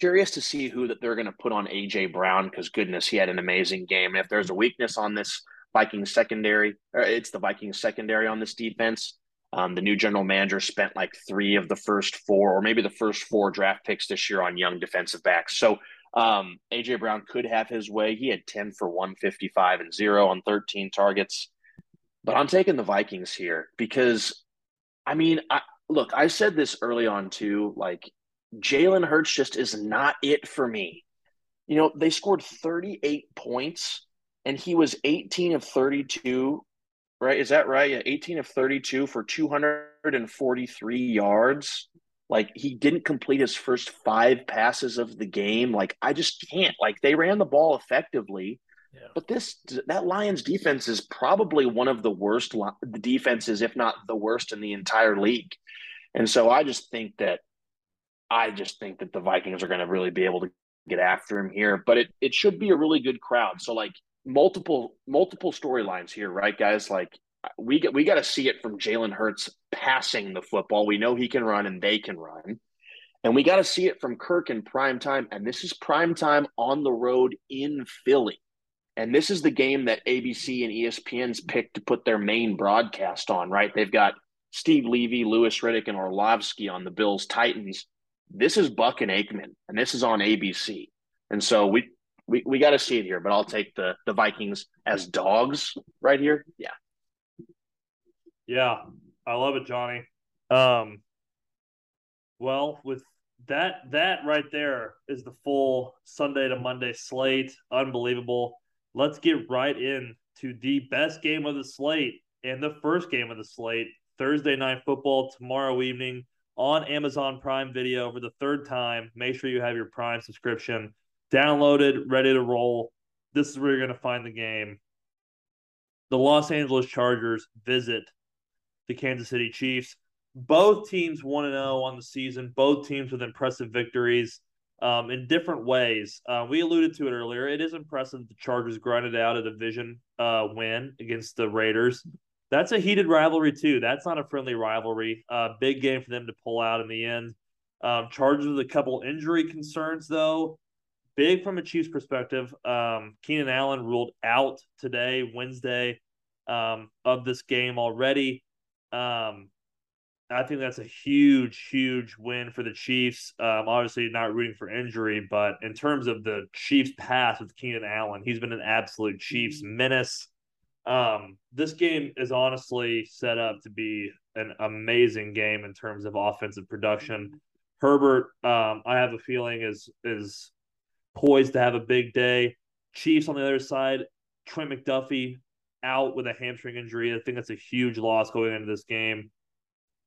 curious 0.00 0.30
to 0.32 0.40
see 0.40 0.68
who 0.68 0.88
that 0.88 1.00
they're 1.00 1.14
going 1.14 1.26
to 1.26 1.32
put 1.32 1.52
on 1.52 1.66
AJ 1.66 2.12
Brown 2.12 2.48
because 2.48 2.70
goodness, 2.70 3.06
he 3.06 3.16
had 3.16 3.28
an 3.28 3.38
amazing 3.38 3.86
game. 3.86 4.14
And 4.14 4.24
if 4.24 4.28
there's 4.28 4.50
a 4.50 4.54
weakness 4.54 4.96
on 4.96 5.14
this 5.14 5.42
Vikings 5.74 6.12
secondary, 6.12 6.74
it's 6.94 7.30
the 7.30 7.38
Vikings 7.38 7.80
secondary 7.80 8.26
on 8.26 8.40
this 8.40 8.54
defense. 8.54 9.18
Um, 9.52 9.74
the 9.74 9.82
new 9.82 9.96
general 9.96 10.24
manager 10.24 10.60
spent 10.60 10.94
like 10.94 11.12
three 11.26 11.56
of 11.56 11.68
the 11.68 11.76
first 11.76 12.16
four, 12.26 12.56
or 12.56 12.62
maybe 12.62 12.82
the 12.82 12.90
first 12.90 13.24
four 13.24 13.50
draft 13.50 13.84
picks 13.84 14.06
this 14.06 14.28
year 14.28 14.42
on 14.42 14.58
young 14.58 14.78
defensive 14.78 15.22
backs. 15.22 15.56
So 15.58 15.78
um, 16.18 16.58
AJ 16.72 16.98
Brown 16.98 17.22
could 17.28 17.46
have 17.46 17.68
his 17.68 17.88
way. 17.88 18.16
He 18.16 18.28
had 18.28 18.44
10 18.48 18.72
for 18.72 18.88
155 18.88 19.80
and 19.80 19.94
zero 19.94 20.26
on 20.26 20.42
13 20.42 20.90
targets. 20.90 21.48
But 22.24 22.36
I'm 22.36 22.48
taking 22.48 22.74
the 22.74 22.82
Vikings 22.82 23.32
here 23.32 23.68
because, 23.76 24.44
I 25.06 25.14
mean, 25.14 25.40
I, 25.48 25.60
look, 25.88 26.10
I 26.12 26.26
said 26.26 26.56
this 26.56 26.76
early 26.82 27.06
on 27.06 27.30
too. 27.30 27.72
Like, 27.76 28.10
Jalen 28.58 29.06
Hurts 29.06 29.32
just 29.32 29.56
is 29.56 29.80
not 29.80 30.16
it 30.20 30.48
for 30.48 30.66
me. 30.66 31.04
You 31.68 31.76
know, 31.76 31.92
they 31.94 32.10
scored 32.10 32.42
38 32.42 33.26
points 33.36 34.04
and 34.44 34.58
he 34.58 34.74
was 34.74 34.96
18 35.04 35.54
of 35.54 35.62
32, 35.62 36.64
right? 37.20 37.38
Is 37.38 37.50
that 37.50 37.68
right? 37.68 37.92
Yeah, 37.92 38.02
18 38.04 38.40
of 38.40 38.46
32 38.48 39.06
for 39.06 39.22
243 39.22 40.98
yards. 40.98 41.88
Like 42.28 42.50
he 42.54 42.74
didn't 42.74 43.04
complete 43.04 43.40
his 43.40 43.54
first 43.54 43.90
five 44.04 44.46
passes 44.46 44.98
of 44.98 45.16
the 45.16 45.26
game. 45.26 45.72
Like 45.72 45.96
I 46.02 46.12
just 46.12 46.46
can't. 46.50 46.74
Like 46.80 47.00
they 47.00 47.14
ran 47.14 47.38
the 47.38 47.46
ball 47.46 47.76
effectively, 47.76 48.60
yeah. 48.92 49.08
but 49.14 49.26
this 49.26 49.56
that 49.86 50.06
Lions 50.06 50.42
defense 50.42 50.88
is 50.88 51.00
probably 51.00 51.64
one 51.64 51.88
of 51.88 52.02
the 52.02 52.10
worst 52.10 52.52
the 52.82 52.98
defenses, 52.98 53.62
if 53.62 53.76
not 53.76 53.94
the 54.06 54.16
worst 54.16 54.52
in 54.52 54.60
the 54.60 54.74
entire 54.74 55.18
league. 55.18 55.52
And 56.14 56.28
so 56.28 56.50
I 56.50 56.64
just 56.64 56.90
think 56.90 57.14
that 57.18 57.40
I 58.30 58.50
just 58.50 58.78
think 58.78 58.98
that 58.98 59.12
the 59.12 59.20
Vikings 59.20 59.62
are 59.62 59.68
going 59.68 59.80
to 59.80 59.86
really 59.86 60.10
be 60.10 60.26
able 60.26 60.40
to 60.40 60.50
get 60.86 60.98
after 60.98 61.38
him 61.38 61.50
here. 61.50 61.82
But 61.84 61.96
it 61.96 62.14
it 62.20 62.34
should 62.34 62.58
be 62.58 62.70
a 62.70 62.76
really 62.76 63.00
good 63.00 63.22
crowd. 63.22 63.62
So 63.62 63.72
like 63.72 63.92
multiple 64.26 64.96
multiple 65.06 65.52
storylines 65.52 66.10
here, 66.10 66.30
right, 66.30 66.56
guys? 66.56 66.90
Like 66.90 67.08
we 67.56 67.80
get 67.80 67.94
we 67.94 68.04
got 68.04 68.16
to 68.16 68.24
see 68.24 68.48
it 68.48 68.62
from 68.62 68.78
Jalen 68.78 69.12
Hurts 69.12 69.50
passing 69.72 70.34
the 70.34 70.42
football. 70.42 70.86
We 70.86 70.98
know 70.98 71.14
he 71.14 71.28
can 71.28 71.44
run 71.44 71.66
and 71.66 71.80
they 71.80 71.98
can 71.98 72.18
run. 72.18 72.58
And 73.24 73.34
we 73.34 73.42
got 73.42 73.56
to 73.56 73.64
see 73.64 73.86
it 73.86 74.00
from 74.00 74.16
Kirk 74.16 74.48
in 74.48 74.62
prime 74.62 74.98
time. 74.98 75.28
And 75.32 75.46
this 75.46 75.64
is 75.64 75.72
prime 75.72 76.14
time 76.14 76.46
on 76.56 76.84
the 76.84 76.92
road 76.92 77.36
in 77.50 77.84
Philly. 78.04 78.40
And 78.96 79.14
this 79.14 79.30
is 79.30 79.42
the 79.42 79.50
game 79.50 79.84
that 79.84 80.04
ABC 80.06 80.64
and 80.64 80.72
ESPN's 80.72 81.40
picked 81.40 81.74
to 81.74 81.80
put 81.80 82.04
their 82.04 82.18
main 82.18 82.56
broadcast 82.56 83.30
on, 83.30 83.50
right? 83.50 83.72
They've 83.74 83.90
got 83.90 84.14
Steve 84.50 84.86
Levy, 84.86 85.24
Louis 85.24 85.56
Riddick, 85.60 85.88
and 85.88 85.96
Orlovsky 85.96 86.68
on 86.68 86.84
the 86.84 86.90
Bills 86.90 87.26
Titans. 87.26 87.86
This 88.30 88.56
is 88.56 88.70
Buck 88.70 89.00
and 89.00 89.10
Aikman, 89.10 89.54
and 89.68 89.78
this 89.78 89.94
is 89.94 90.02
on 90.02 90.18
ABC. 90.20 90.88
And 91.30 91.42
so 91.42 91.66
we 91.66 91.90
we, 92.26 92.42
we 92.44 92.58
got 92.58 92.70
to 92.70 92.78
see 92.78 92.98
it 92.98 93.04
here, 93.04 93.20
but 93.20 93.32
I'll 93.32 93.44
take 93.44 93.74
the 93.74 93.94
the 94.06 94.12
Vikings 94.12 94.66
as 94.84 95.06
dogs 95.06 95.74
right 96.00 96.20
here. 96.20 96.44
Yeah. 96.58 96.70
Yeah, 98.48 98.78
I 99.26 99.34
love 99.34 99.56
it, 99.56 99.66
Johnny. 99.66 100.04
Um, 100.50 101.02
well, 102.38 102.80
with 102.82 103.02
that 103.46 103.90
that 103.90 104.20
right 104.26 104.50
there 104.50 104.94
is 105.06 105.22
the 105.22 105.34
full 105.44 105.94
Sunday 106.04 106.48
to 106.48 106.58
Monday 106.58 106.94
slate. 106.94 107.54
Unbelievable. 107.70 108.58
Let's 108.94 109.18
get 109.18 109.50
right 109.50 109.76
in 109.76 110.16
to 110.40 110.54
the 110.62 110.80
best 110.90 111.20
game 111.20 111.44
of 111.44 111.56
the 111.56 111.62
slate 111.62 112.22
and 112.42 112.62
the 112.62 112.76
first 112.80 113.10
game 113.10 113.30
of 113.30 113.36
the 113.36 113.44
slate. 113.44 113.88
Thursday 114.18 114.56
night 114.56 114.78
football 114.84 115.30
tomorrow 115.36 115.80
evening 115.82 116.24
on 116.56 116.84
Amazon 116.84 117.40
Prime 117.40 117.72
Video 117.72 118.10
for 118.10 118.18
the 118.18 118.32
third 118.40 118.66
time. 118.66 119.10
Make 119.14 119.38
sure 119.38 119.50
you 119.50 119.60
have 119.60 119.76
your 119.76 119.90
Prime 119.92 120.22
subscription 120.22 120.94
downloaded, 121.30 122.04
ready 122.06 122.32
to 122.32 122.40
roll. 122.40 122.92
This 123.34 123.50
is 123.50 123.58
where 123.58 123.70
you're 123.70 123.78
going 123.78 123.94
to 123.94 124.00
find 124.00 124.24
the 124.24 124.32
game. 124.32 124.80
The 126.10 126.18
Los 126.18 126.50
Angeles 126.50 126.86
Chargers 126.86 127.46
visit 127.64 128.04
the 128.88 128.94
Kansas 128.94 129.28
City 129.28 129.50
Chiefs. 129.50 129.96
Both 130.34 130.88
teams 130.88 131.24
1 131.24 131.50
0 131.50 131.82
on 131.82 131.96
the 131.96 132.02
season, 132.02 132.52
both 132.54 132.86
teams 132.86 133.12
with 133.12 133.22
impressive 133.22 133.70
victories 133.70 134.40
um, 134.80 135.10
in 135.10 135.26
different 135.26 135.64
ways. 135.64 136.20
Uh, 136.28 136.46
we 136.48 136.60
alluded 136.60 136.94
to 136.96 137.08
it 137.08 137.12
earlier. 137.12 137.48
It 137.48 137.60
is 137.60 137.74
impressive 137.74 138.26
the 138.28 138.34
Chargers 138.38 138.78
grinded 138.78 139.16
out 139.16 139.36
a 139.36 139.42
division 139.42 140.00
uh, 140.18 140.48
win 140.52 140.94
against 141.00 141.36
the 141.36 141.48
Raiders. 141.48 142.06
That's 142.50 142.72
a 142.72 142.78
heated 142.78 143.08
rivalry, 143.08 143.52
too. 143.52 143.80
That's 143.80 144.06
not 144.06 144.18
a 144.18 144.24
friendly 144.24 144.54
rivalry. 144.54 145.24
Uh, 145.28 145.50
big 145.60 145.82
game 145.82 146.02
for 146.02 146.10
them 146.10 146.26
to 146.26 146.32
pull 146.44 146.60
out 146.60 146.80
in 146.80 146.88
the 146.88 147.04
end. 147.04 147.34
Um, 147.82 148.08
Chargers 148.10 148.46
with 148.46 148.60
a 148.60 148.64
couple 148.64 149.02
injury 149.06 149.50
concerns, 149.50 150.08
though. 150.08 150.58
Big 151.16 151.42
from 151.42 151.58
a 151.58 151.62
Chiefs 151.62 151.88
perspective. 151.88 152.54
Um, 152.64 153.16
Keenan 153.22 153.48
Allen 153.48 153.84
ruled 153.84 154.12
out 154.22 154.60
today, 154.78 155.30
Wednesday, 155.34 156.00
um, 156.46 156.90
of 157.04 157.24
this 157.24 157.42
game 157.42 157.78
already. 157.78 158.42
Um, 158.92 159.50
I 160.30 160.42
think 160.42 160.60
that's 160.60 160.78
a 160.78 160.84
huge, 160.84 161.68
huge 161.70 162.16
win 162.18 162.50
for 162.50 162.62
the 162.62 162.72
Chiefs. 162.72 163.32
Um, 163.40 163.66
obviously, 163.66 164.10
not 164.10 164.34
rooting 164.34 164.54
for 164.58 164.68
injury, 164.68 165.26
but 165.28 165.54
in 165.62 165.72
terms 165.72 166.06
of 166.06 166.22
the 166.22 166.46
Chiefs' 166.52 166.92
pass 166.98 167.40
with 167.40 167.56
Keenan 167.56 167.84
Allen, 167.84 168.22
he's 168.22 168.38
been 168.38 168.52
an 168.52 168.60
absolute 168.62 169.20
Chiefs 169.20 169.62
menace. 169.62 170.28
Um, 170.84 171.38
this 171.52 171.72
game 171.72 172.12
is 172.16 172.30
honestly 172.30 173.06
set 173.10 173.38
up 173.38 173.60
to 173.62 173.70
be 173.70 174.10
an 174.34 174.54
amazing 174.60 175.32
game 175.32 175.64
in 175.64 175.72
terms 175.72 176.04
of 176.04 176.14
offensive 176.14 176.68
production. 176.68 177.40
Herbert, 177.80 178.26
um, 178.44 178.82
I 178.84 178.96
have 178.96 179.12
a 179.14 179.18
feeling 179.18 179.62
is 179.62 179.88
is 180.04 180.50
poised 181.14 181.54
to 181.54 181.60
have 181.60 181.74
a 181.74 181.80
big 181.80 182.12
day. 182.12 182.56
Chiefs 182.92 183.28
on 183.28 183.34
the 183.34 183.42
other 183.42 183.58
side, 183.58 184.04
Trent 184.46 184.70
McDuffie 184.70 185.38
out 185.82 186.16
with 186.16 186.26
a 186.26 186.32
hamstring 186.32 186.76
injury. 186.76 187.14
I 187.14 187.18
think 187.20 187.36
that's 187.36 187.50
a 187.50 187.54
huge 187.54 187.98
loss 187.98 188.30
going 188.30 188.54
into 188.54 188.66
this 188.66 188.84
game. 188.84 189.30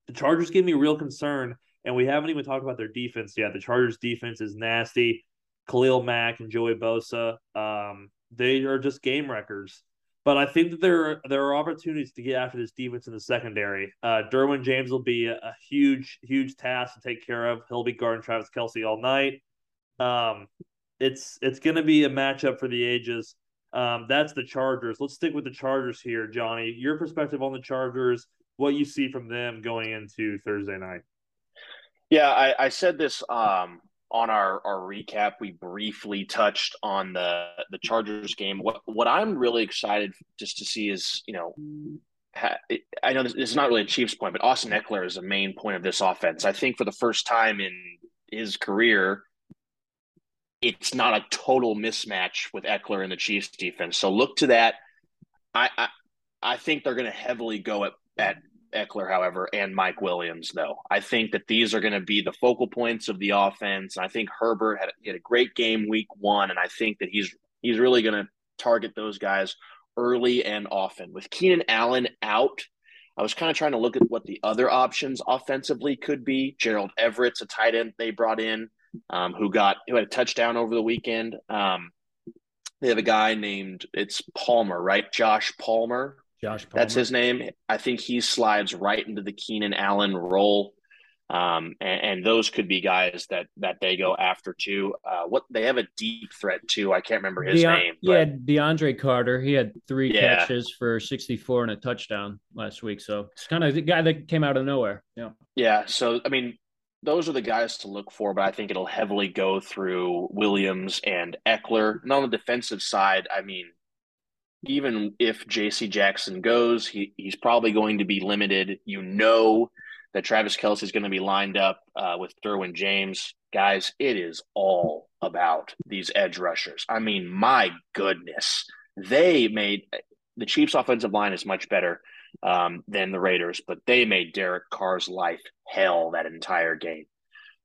The 0.07 0.14
Chargers 0.14 0.49
give 0.49 0.65
me 0.65 0.73
real 0.73 0.98
concern, 0.98 1.56
and 1.85 1.95
we 1.95 2.06
haven't 2.06 2.30
even 2.30 2.43
talked 2.43 2.64
about 2.64 2.77
their 2.77 2.88
defense 2.88 3.34
yet. 3.38 3.53
The 3.53 3.60
Chargers 3.60 3.98
defense 3.98 4.41
is 4.41 4.56
nasty. 4.56 5.26
Khalil 5.69 6.03
Mack 6.03 6.39
and 6.39 6.49
Joey 6.49 6.76
Bosa, 6.76 7.38
um, 7.56 8.10
they 8.31 8.64
are 8.64 8.80
just 8.80 9.02
game 9.02 9.30
wreckers. 9.30 9.84
But 10.23 10.38
I 10.38 10.45
think 10.45 10.72
that 10.72 10.81
there 10.81 11.06
are, 11.06 11.22
there 11.27 11.45
are 11.45 11.56
opportunities 11.56 12.11
to 12.14 12.22
get 12.22 12.35
after 12.35 12.57
this 12.57 12.72
defense 12.72 13.07
in 13.07 13.14
the 13.14 13.19
secondary. 13.19 13.91
Uh, 14.03 14.23
Derwin 14.31 14.64
James 14.64 14.91
will 14.91 15.02
be 15.02 15.26
a, 15.26 15.34
a, 15.34 15.56
huge, 15.68 16.19
huge 16.22 16.56
task 16.57 16.93
to 16.93 17.02
take 17.02 17.26
care 17.26 17.49
of. 17.49 17.61
He'll 17.69 17.84
be 17.84 17.93
guarding 17.93 18.22
Travis 18.22 18.49
Kelce 18.56 18.88
all 18.88 19.02
night. 19.02 19.41
Um, 19.99 20.48
it's 20.99 21.39
it's 21.41 21.60
going 21.60 21.76
to 21.76 21.84
be 21.84 22.03
a 22.03 22.10
matchup 22.10 22.60
for 22.60 22.68
the 22.68 22.84
ages. 22.84 23.35
Um, 23.73 24.06
that's 24.10 24.34
the 24.34 24.43
Chargers. 24.43 24.98
Let's 24.99 25.14
stick 25.14 25.34
with 25.34 25.45
the 25.45 25.52
Chargers 25.52 26.02
here, 26.02 26.27
Johnny. 26.27 26.76
Your 26.77 26.98
perspective 26.98 27.41
on 27.41 27.53
the 27.53 27.61
Chargers, 27.61 28.27
what 28.57 28.73
you 28.73 28.85
see 28.85 29.11
from 29.11 29.30
them 29.30 29.61
going 29.61 29.91
into 29.91 30.39
Thursday 30.39 30.77
night. 30.77 31.02
Yeah, 32.10 32.30
I, 32.30 32.65
I 32.65 32.69
said 32.69 32.98
this 32.98 33.23
um, 33.30 33.80
on 34.11 34.30
our, 34.30 34.61
our 34.65 34.80
recap. 34.80 35.34
We 35.39 35.52
briefly 35.52 36.26
touched 36.26 36.76
on 36.84 37.14
the 37.14 37.48
the 37.72 37.80
Chargers 37.81 38.35
game. 38.35 38.60
What 38.60 38.81
what 38.85 39.07
I'm 39.07 39.38
really 39.38 39.64
excited 39.64 40.14
just 40.38 40.57
to 40.57 40.65
see 40.65 40.89
is 40.89 41.23
you 41.26 41.34
know. 41.34 41.56
I 43.03 43.11
know 43.11 43.23
this 43.23 43.34
is 43.34 43.57
not 43.57 43.68
really 43.68 43.81
a 43.81 43.85
Chiefs 43.85 44.15
point, 44.15 44.31
but 44.31 44.41
Austin 44.41 44.72
Ekeler 44.72 45.06
is 45.06 45.18
a 45.18 45.22
main 45.22 45.53
point 45.53 45.76
of 45.76 45.84
this 45.84 45.99
offense. 45.99 46.45
I 46.45 46.53
think 46.53 46.77
for 46.77 46.85
the 46.85 46.91
first 46.93 47.27
time 47.27 47.60
in 47.60 47.73
his 48.31 48.56
career, 48.56 49.23
it's 50.62 50.94
not 50.94 51.16
a 51.16 51.26
total 51.30 51.76
mismatch 51.76 52.54
with 52.54 52.64
Ekeler 52.66 53.04
and 53.04 53.12
the 53.12 53.18
Chiefs 53.18 53.50
defense. 53.50 53.98
So 53.98 54.12
look 54.12 54.38
to 54.38 54.48
that. 54.48 54.76
I 55.54 55.70
I, 55.78 55.88
I 56.42 56.58
think 56.58 56.84
they're 56.84 56.96
going 56.96 57.06
to 57.06 57.12
heavily 57.12 57.60
go 57.60 57.86
at, 57.86 57.94
at 58.18 58.38
Ekeler, 58.74 59.10
however, 59.10 59.50
and 59.54 59.76
Mike 59.76 60.02
Williams, 60.02 60.52
though. 60.54 60.78
I 60.90 61.02
think 61.02 61.32
that 61.32 61.48
these 61.48 61.74
are 61.74 61.82
going 61.82 61.94
to 61.94 62.00
be 62.00 62.22
the 62.22 62.34
focal 62.34 62.68
points 62.68 63.10
of 63.10 63.20
the 63.20 63.32
offense. 63.32 63.98
I 63.98 64.08
think 64.08 64.30
Herbert 64.40 64.78
had, 64.80 64.90
had 65.06 65.16
a 65.16 65.20
great 65.20 65.56
game 65.56 65.88
week 65.90 66.08
one, 66.16 66.50
and 66.50 66.60
I 66.60 66.68
think 66.68 67.00
that 67.00 67.10
he's 67.10 67.36
he's 67.62 67.80
really 67.80 68.02
going 68.02 68.16
to 68.16 68.30
target 68.58 68.94
those 68.96 69.18
guys 69.18 69.56
early 69.98 70.46
and 70.46 70.68
often. 70.72 71.12
With 71.12 71.30
Keenan 71.30 71.64
Allen 71.68 72.08
out, 72.22 72.62
I 73.18 73.24
was 73.24 73.34
kind 73.34 73.50
of 73.50 73.58
trying 73.58 73.74
to 73.74 73.78
look 73.78 73.98
at 73.98 74.10
what 74.10 74.26
the 74.26 74.40
other 74.44 74.72
options 74.72 75.22
offensively 75.28 75.96
could 75.96 76.24
be. 76.24 76.56
Gerald 76.60 76.92
Everett's 76.98 77.42
a 77.42 77.46
tight 77.46 77.76
end 77.76 77.94
they 77.98 78.12
brought 78.12 78.40
in 78.40 78.70
um, 79.09 79.34
who 79.34 79.49
got 79.49 79.77
who 79.88 79.95
had 79.95 80.05
a 80.05 80.07
touchdown 80.07 80.57
over 80.57 80.73
the 80.73 80.81
weekend. 80.81 81.35
Um, 81.49 81.91
they 82.81 82.89
have 82.89 82.97
a 82.97 83.03
guy 83.03 83.35
named 83.35 83.85
it's 83.93 84.22
Palmer, 84.35 84.81
right? 84.81 85.11
Josh 85.11 85.53
Palmer. 85.57 86.18
Josh 86.41 86.68
Palmer. 86.68 86.81
That's 86.81 86.93
his 86.93 87.11
name. 87.11 87.49
I 87.69 87.77
think 87.77 87.99
he 87.99 88.22
slides 88.22 88.73
right 88.73 89.05
into 89.05 89.22
the 89.22 89.31
Keenan 89.31 89.73
Allen 89.73 90.15
role. 90.18 90.73
Um, 91.30 91.76
and, 91.80 92.01
and, 92.01 92.26
those 92.26 92.49
could 92.49 92.68
be 92.68 92.81
guys 92.81 93.26
that 93.30 93.47
that 93.55 93.77
they 93.80 93.95
go 93.95 94.18
after 94.18 94.53
too. 94.59 94.95
Uh, 95.09 95.23
what 95.23 95.43
they 95.49 95.63
have 95.63 95.77
a 95.77 95.88
deep 95.95 96.30
threat 96.34 96.59
too. 96.68 96.91
I 96.91 96.99
can't 96.99 97.19
remember 97.19 97.41
his 97.43 97.63
name. 97.63 97.93
Yeah, 98.01 98.26
DeAndre 98.26 98.99
Carter. 98.99 99.39
He 99.39 99.53
had 99.53 99.72
three 99.88 100.13
yeah. 100.13 100.39
catches 100.39 100.76
for 100.77 100.99
64 100.99 101.63
and 101.63 101.72
a 101.72 101.77
touchdown 101.77 102.41
last 102.53 102.84
week. 102.84 102.99
So 102.99 103.30
it's 103.31 103.47
kind 103.47 103.63
of 103.63 103.73
the 103.73 103.81
guy 103.81 104.01
that 104.01 104.27
came 104.27 104.43
out 104.43 104.57
of 104.57 104.65
nowhere. 104.65 105.03
Yeah. 105.15 105.30
Yeah. 105.55 105.85
So 105.85 106.19
I 106.26 106.27
mean, 106.27 106.57
those 107.03 107.28
are 107.28 107.34
the 107.34 107.41
guys 107.41 107.80
to 107.80 107.88
look 107.88 108.11
for, 108.11 108.34
but 108.34 108.44
I 108.44 108.52
think 108.52 108.69
it'll 108.69 108.86
heavily 108.86 109.28
go 109.28 109.60
through 109.60 110.30
Williams 110.32 111.02
and 111.03 111.36
Ekeler. 111.45 112.02
And 112.03 112.11
on 112.11 112.22
the 112.22 112.38
defensive 112.38 112.82
side, 112.82 113.28
I 113.36 113.41
mean, 113.41 113.65
even 114.65 115.15
if 115.18 115.48
JC 115.48 115.90
Jackson 115.90 116.41
goes, 116.41 116.88
he, 116.88 117.14
he's 117.18 117.36
probably 117.36 117.72
going 117.72 117.98
to 117.98 118.06
be 118.06 118.19
limited. 118.19 118.80
You 118.86 119.02
know 119.02 119.72
that 120.14 120.26
Travis 120.26 120.57
Kelce 120.57 120.84
is 120.84 120.91
going 120.91 121.03
to 121.03 121.10
be 121.10 121.19
lined 121.19 121.57
up 121.57 121.82
uh, 121.95 122.18
with 122.19 122.34
Derwin 122.45 122.76
James. 122.76 123.34
Guys, 123.52 123.94
it 123.98 124.18
is 124.18 124.44
all 124.53 125.10
about 125.22 125.73
these 125.88 126.11
edge 126.14 126.38
rushers. 126.38 126.86
I 126.88 126.99
mean, 126.99 127.28
my 127.28 127.72
goodness, 127.94 128.65
they 128.95 129.48
made 129.48 129.84
the 130.38 130.45
Chiefs' 130.45 130.76
offensive 130.76 131.11
line 131.11 131.34
is 131.34 131.45
much 131.45 131.68
better 131.69 132.02
um, 132.44 132.84
than 132.88 133.12
the 133.12 133.20
Raiders, 133.20 133.62
but 133.66 133.80
they 133.86 134.06
made 134.06 134.34
Derek 134.34 134.70
Carr's 134.70 135.08
life 135.08 135.41
hell 135.68 136.12
that 136.12 136.26
entire 136.26 136.76
game. 136.76 137.06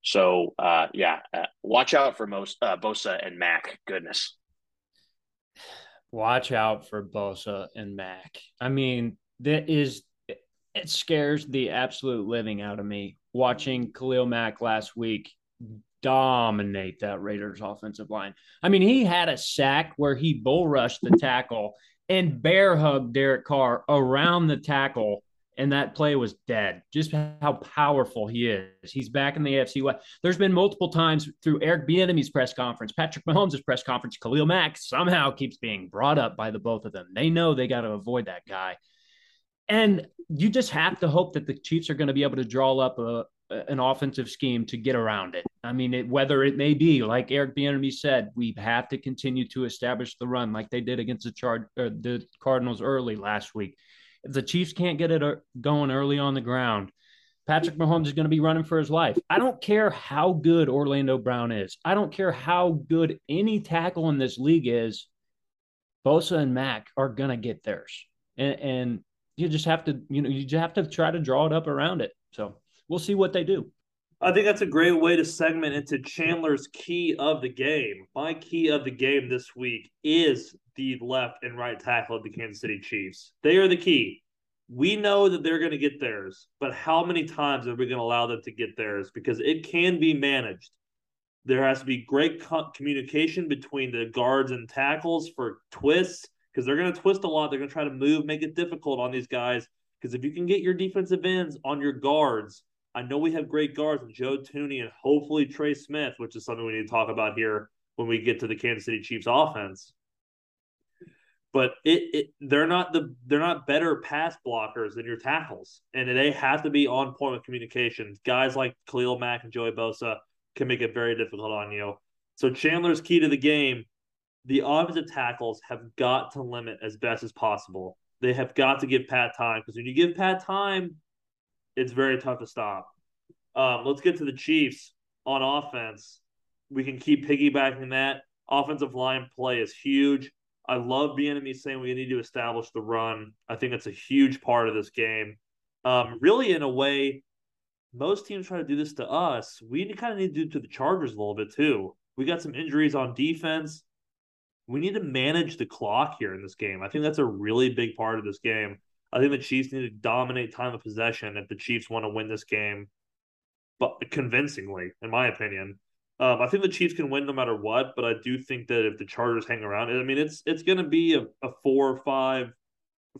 So, 0.02 0.54
uh, 0.58 0.86
yeah, 0.94 1.20
uh, 1.34 1.46
watch 1.62 1.94
out 1.94 2.16
for 2.16 2.26
most 2.26 2.58
uh, 2.62 2.76
Bosa 2.76 3.24
and 3.24 3.38
Mack. 3.38 3.78
Goodness, 3.86 4.36
watch 6.12 6.52
out 6.52 6.88
for 6.88 7.02
Bosa 7.02 7.66
and 7.74 7.96
Mack. 7.96 8.38
I 8.60 8.68
mean, 8.68 9.16
that 9.40 9.68
is 9.68 10.02
it 10.76 10.90
scares 10.90 11.46
the 11.46 11.70
absolute 11.70 12.26
living 12.26 12.60
out 12.60 12.78
of 12.78 12.86
me 12.86 13.16
watching 13.32 13.92
Khalil 13.92 14.26
Mack 14.26 14.60
last 14.60 14.96
week 14.96 15.30
dominate 16.02 17.00
that 17.00 17.22
Raiders 17.22 17.60
offensive 17.62 18.10
line. 18.10 18.34
I 18.62 18.68
mean, 18.68 18.82
he 18.82 19.04
had 19.04 19.28
a 19.28 19.38
sack 19.38 19.94
where 19.96 20.14
he 20.14 20.34
bull 20.34 20.68
rushed 20.68 21.00
the 21.02 21.16
tackle 21.16 21.74
and 22.08 22.40
bear 22.40 22.76
hugged 22.76 23.12
Derek 23.12 23.44
Carr 23.44 23.84
around 23.88 24.46
the 24.46 24.56
tackle, 24.56 25.22
and 25.58 25.72
that 25.72 25.94
play 25.94 26.14
was 26.16 26.34
dead. 26.46 26.82
Just 26.92 27.12
how 27.12 27.60
powerful 27.74 28.26
he 28.26 28.48
is. 28.48 28.92
He's 28.92 29.08
back 29.08 29.36
in 29.36 29.42
the 29.42 29.54
AFC 29.54 29.82
West. 29.82 30.04
There's 30.22 30.36
been 30.36 30.52
multiple 30.52 30.90
times 30.90 31.28
through 31.42 31.62
Eric 31.62 31.88
Bieniemy's 31.88 32.30
press 32.30 32.52
conference, 32.52 32.92
Patrick 32.92 33.24
Mahomes' 33.24 33.64
press 33.64 33.82
conference, 33.82 34.16
Khalil 34.18 34.46
Mack 34.46 34.76
somehow 34.76 35.30
keeps 35.30 35.56
being 35.56 35.88
brought 35.88 36.18
up 36.18 36.36
by 36.36 36.50
the 36.50 36.58
both 36.58 36.84
of 36.84 36.92
them. 36.92 37.08
They 37.14 37.30
know 37.30 37.54
they 37.54 37.66
got 37.68 37.82
to 37.82 37.90
avoid 37.90 38.26
that 38.26 38.42
guy. 38.48 38.76
And 39.68 40.06
you 40.28 40.48
just 40.48 40.70
have 40.70 41.00
to 41.00 41.08
hope 41.08 41.32
that 41.34 41.46
the 41.46 41.54
Chiefs 41.54 41.90
are 41.90 41.94
going 41.94 42.08
to 42.08 42.14
be 42.14 42.22
able 42.22 42.36
to 42.36 42.44
draw 42.44 42.78
up 42.78 42.98
a, 42.98 43.24
an 43.50 43.78
offensive 43.78 44.28
scheme 44.28 44.66
to 44.66 44.76
get 44.76 44.96
around 44.96 45.34
it. 45.34 45.44
I 45.62 45.72
mean, 45.72 45.94
it, 45.94 46.08
whether 46.08 46.42
it 46.42 46.56
may 46.56 46.74
be 46.74 47.02
like 47.02 47.30
Eric 47.30 47.54
Bieniemy 47.56 47.92
said, 47.92 48.30
we 48.34 48.54
have 48.56 48.88
to 48.88 48.98
continue 48.98 49.46
to 49.48 49.64
establish 49.64 50.16
the 50.18 50.26
run 50.26 50.52
like 50.52 50.70
they 50.70 50.80
did 50.80 50.98
against 50.98 51.24
the 51.24 51.32
chart 51.32 51.70
or 51.76 51.90
the 51.90 52.26
Cardinals 52.40 52.82
early 52.82 53.16
last 53.16 53.54
week. 53.54 53.76
If 54.24 54.32
the 54.32 54.42
Chiefs 54.42 54.72
can't 54.72 54.98
get 54.98 55.10
it 55.10 55.22
uh, 55.22 55.36
going 55.60 55.90
early 55.90 56.18
on 56.18 56.34
the 56.34 56.40
ground, 56.40 56.90
Patrick 57.46 57.76
Mahomes 57.76 58.06
is 58.06 58.12
going 58.12 58.24
to 58.24 58.30
be 58.30 58.40
running 58.40 58.64
for 58.64 58.78
his 58.78 58.90
life. 58.90 59.16
I 59.30 59.38
don't 59.38 59.60
care 59.60 59.90
how 59.90 60.32
good 60.32 60.68
Orlando 60.68 61.16
Brown 61.16 61.52
is. 61.52 61.78
I 61.84 61.94
don't 61.94 62.12
care 62.12 62.32
how 62.32 62.80
good 62.88 63.20
any 63.28 63.60
tackle 63.60 64.08
in 64.08 64.18
this 64.18 64.36
league 64.38 64.66
is. 64.66 65.06
Bosa 66.04 66.38
and 66.38 66.54
Mack 66.54 66.88
are 66.96 67.08
going 67.08 67.30
to 67.30 67.36
get 67.36 67.62
theirs. 67.62 68.04
And, 68.36 68.60
and 68.60 69.00
you 69.36 69.48
just 69.48 69.66
have 69.66 69.84
to, 69.84 70.00
you 70.08 70.22
know, 70.22 70.28
you 70.28 70.44
just 70.44 70.60
have 70.60 70.74
to 70.74 70.88
try 70.88 71.10
to 71.10 71.20
draw 71.20 71.46
it 71.46 71.52
up 71.52 71.68
around 71.68 72.00
it. 72.00 72.12
So 72.32 72.56
we'll 72.88 72.98
see 72.98 73.14
what 73.14 73.32
they 73.32 73.44
do. 73.44 73.70
I 74.20 74.32
think 74.32 74.46
that's 74.46 74.62
a 74.62 74.66
great 74.66 74.98
way 74.98 75.16
to 75.16 75.24
segment 75.24 75.74
into 75.74 75.98
Chandler's 75.98 76.68
key 76.72 77.14
of 77.18 77.42
the 77.42 77.50
game. 77.50 78.06
My 78.14 78.32
key 78.32 78.68
of 78.68 78.84
the 78.84 78.90
game 78.90 79.28
this 79.28 79.54
week 79.54 79.90
is 80.02 80.56
the 80.74 80.98
left 81.02 81.42
and 81.42 81.58
right 81.58 81.78
tackle 81.78 82.16
of 82.16 82.22
the 82.22 82.30
Kansas 82.30 82.62
City 82.62 82.80
Chiefs. 82.80 83.32
They 83.42 83.58
are 83.58 83.68
the 83.68 83.76
key. 83.76 84.22
We 84.68 84.96
know 84.96 85.28
that 85.28 85.42
they're 85.42 85.58
going 85.58 85.72
to 85.72 85.78
get 85.78 86.00
theirs, 86.00 86.48
but 86.60 86.72
how 86.72 87.04
many 87.04 87.24
times 87.24 87.68
are 87.68 87.74
we 87.74 87.86
going 87.86 87.98
to 87.98 88.02
allow 88.02 88.26
them 88.26 88.40
to 88.44 88.52
get 88.52 88.76
theirs? 88.76 89.10
Because 89.14 89.38
it 89.38 89.68
can 89.68 90.00
be 90.00 90.14
managed. 90.14 90.70
There 91.44 91.62
has 91.62 91.80
to 91.80 91.84
be 91.84 91.98
great 91.98 92.42
co- 92.42 92.70
communication 92.74 93.48
between 93.48 93.92
the 93.92 94.06
guards 94.06 94.50
and 94.50 94.68
tackles 94.68 95.30
for 95.36 95.58
twists 95.70 96.26
because 96.50 96.66
they're 96.66 96.76
going 96.76 96.92
to 96.92 97.00
twist 97.00 97.22
a 97.22 97.28
lot. 97.28 97.50
They're 97.50 97.60
going 97.60 97.68
to 97.68 97.72
try 97.72 97.84
to 97.84 97.90
move, 97.90 98.24
make 98.24 98.42
it 98.42 98.56
difficult 98.56 98.98
on 98.98 99.12
these 99.12 99.26
guys. 99.26 99.68
Because 100.00 100.14
if 100.14 100.24
you 100.24 100.32
can 100.32 100.46
get 100.46 100.62
your 100.62 100.74
defensive 100.74 101.24
ends 101.24 101.58
on 101.64 101.80
your 101.80 101.92
guards, 101.92 102.64
I 102.96 103.02
know 103.02 103.18
we 103.18 103.32
have 103.32 103.48
great 103.48 103.76
guards 103.76 104.02
with 104.02 104.14
Joe 104.14 104.38
Thuney 104.38 104.80
and 104.80 104.90
hopefully 105.00 105.46
Trey 105.46 105.74
Smith, 105.74 106.14
which 106.16 106.34
is 106.34 106.44
something 106.44 106.64
we 106.64 106.72
need 106.72 106.82
to 106.82 106.88
talk 106.88 107.10
about 107.10 107.36
here 107.36 107.70
when 107.96 108.08
we 108.08 108.22
get 108.22 108.40
to 108.40 108.46
the 108.46 108.56
Kansas 108.56 108.86
City 108.86 109.02
Chiefs 109.02 109.26
offense. 109.28 109.92
But 111.52 111.74
it, 111.84 112.02
it 112.12 112.26
they're 112.40 112.66
not 112.66 112.92
the 112.92 113.14
they're 113.26 113.38
not 113.38 113.66
better 113.66 113.96
pass 113.96 114.36
blockers 114.46 114.94
than 114.94 115.06
your 115.06 115.18
tackles, 115.18 115.80
and 115.94 116.08
they 116.08 116.32
have 116.32 116.62
to 116.64 116.70
be 116.70 116.86
on 116.86 117.14
point 117.14 117.34
with 117.34 117.44
communication. 117.44 118.14
Guys 118.24 118.56
like 118.56 118.74
Khalil 118.90 119.18
Mack 119.18 119.44
and 119.44 119.52
Joey 119.52 119.70
Bosa 119.72 120.16
can 120.54 120.66
make 120.66 120.80
it 120.80 120.92
very 120.92 121.14
difficult 121.16 121.52
on 121.52 121.70
you. 121.70 121.94
So 122.34 122.50
Chandler's 122.50 123.00
key 123.00 123.20
to 123.20 123.28
the 123.28 123.36
game 123.36 123.84
the 124.46 124.62
offensive 124.64 125.12
tackles 125.12 125.60
have 125.68 125.80
got 125.96 126.32
to 126.32 126.42
limit 126.42 126.78
as 126.82 126.96
best 126.96 127.24
as 127.24 127.32
possible. 127.32 127.98
They 128.20 128.32
have 128.32 128.54
got 128.54 128.80
to 128.80 128.86
give 128.86 129.08
Pat 129.08 129.32
time 129.36 129.60
because 129.60 129.76
when 129.76 129.86
you 129.86 129.94
give 129.94 130.16
Pat 130.16 130.44
time, 130.44 130.96
it's 131.76 131.92
very 131.92 132.18
tough 132.18 132.38
to 132.40 132.46
stop. 132.46 132.88
Um, 133.54 133.84
let's 133.84 134.00
get 134.00 134.18
to 134.18 134.24
the 134.24 134.32
Chiefs 134.32 134.92
on 135.24 135.42
offense. 135.42 136.20
We 136.70 136.84
can 136.84 136.98
keep 136.98 137.26
piggybacking 137.26 137.90
that. 137.90 138.22
Offensive 138.50 138.94
line 138.94 139.28
play 139.36 139.58
is 139.58 139.72
huge. 139.72 140.30
I 140.68 140.76
love 140.76 141.16
being 141.16 141.36
Bieniemy 141.36 141.54
saying 141.54 141.80
we 141.80 141.94
need 141.94 142.08
to 142.08 142.18
establish 142.18 142.70
the 142.70 142.80
run. 142.80 143.32
I 143.48 143.56
think 143.56 143.72
it's 143.72 143.86
a 143.86 143.92
huge 143.92 144.40
part 144.40 144.68
of 144.68 144.74
this 144.74 144.90
game. 144.90 145.36
Um, 145.84 146.18
really, 146.20 146.52
in 146.52 146.62
a 146.62 146.68
way, 146.68 147.22
most 147.94 148.26
teams 148.26 148.48
try 148.48 148.58
to 148.58 148.64
do 148.64 148.76
this 148.76 148.94
to 148.94 149.08
us. 149.08 149.60
We 149.68 149.92
kind 149.94 150.12
of 150.12 150.18
need 150.18 150.34
to 150.34 150.44
do 150.44 150.50
to 150.50 150.60
the 150.60 150.68
Chargers 150.68 151.12
a 151.12 151.16
little 151.16 151.36
bit 151.36 151.54
too. 151.54 151.94
We 152.16 152.24
got 152.24 152.42
some 152.42 152.54
injuries 152.54 152.94
on 152.94 153.14
defense 153.14 153.84
we 154.66 154.80
need 154.80 154.94
to 154.94 155.02
manage 155.02 155.56
the 155.56 155.66
clock 155.66 156.16
here 156.18 156.34
in 156.34 156.42
this 156.42 156.54
game. 156.54 156.82
I 156.82 156.88
think 156.88 157.04
that's 157.04 157.18
a 157.18 157.24
really 157.24 157.70
big 157.70 157.96
part 157.96 158.18
of 158.18 158.24
this 158.24 158.38
game. 158.38 158.78
I 159.12 159.20
think 159.20 159.30
the 159.32 159.38
Chiefs 159.38 159.72
need 159.72 159.82
to 159.82 159.90
dominate 159.90 160.54
time 160.54 160.74
of 160.74 160.82
possession 160.82 161.36
if 161.36 161.48
the 161.48 161.54
Chiefs 161.54 161.88
want 161.88 162.04
to 162.04 162.08
win 162.08 162.28
this 162.28 162.44
game, 162.44 162.88
but 163.78 164.10
convincingly, 164.10 164.92
in 165.02 165.10
my 165.10 165.28
opinion. 165.28 165.78
Um, 166.18 166.40
I 166.40 166.46
think 166.46 166.62
the 166.62 166.68
Chiefs 166.68 166.94
can 166.94 167.10
win 167.10 167.26
no 167.26 167.32
matter 167.32 167.54
what, 167.54 167.92
but 167.94 168.04
I 168.04 168.14
do 168.24 168.38
think 168.38 168.68
that 168.68 168.86
if 168.86 168.98
the 168.98 169.04
Chargers 169.04 169.46
hang 169.46 169.62
around, 169.62 169.90
I 169.90 170.02
mean, 170.02 170.18
it's 170.18 170.42
it's 170.46 170.62
going 170.62 170.78
to 170.78 170.84
be 170.84 171.14
a, 171.14 171.26
a 171.46 171.50
four, 171.62 171.98
five, 172.04 172.52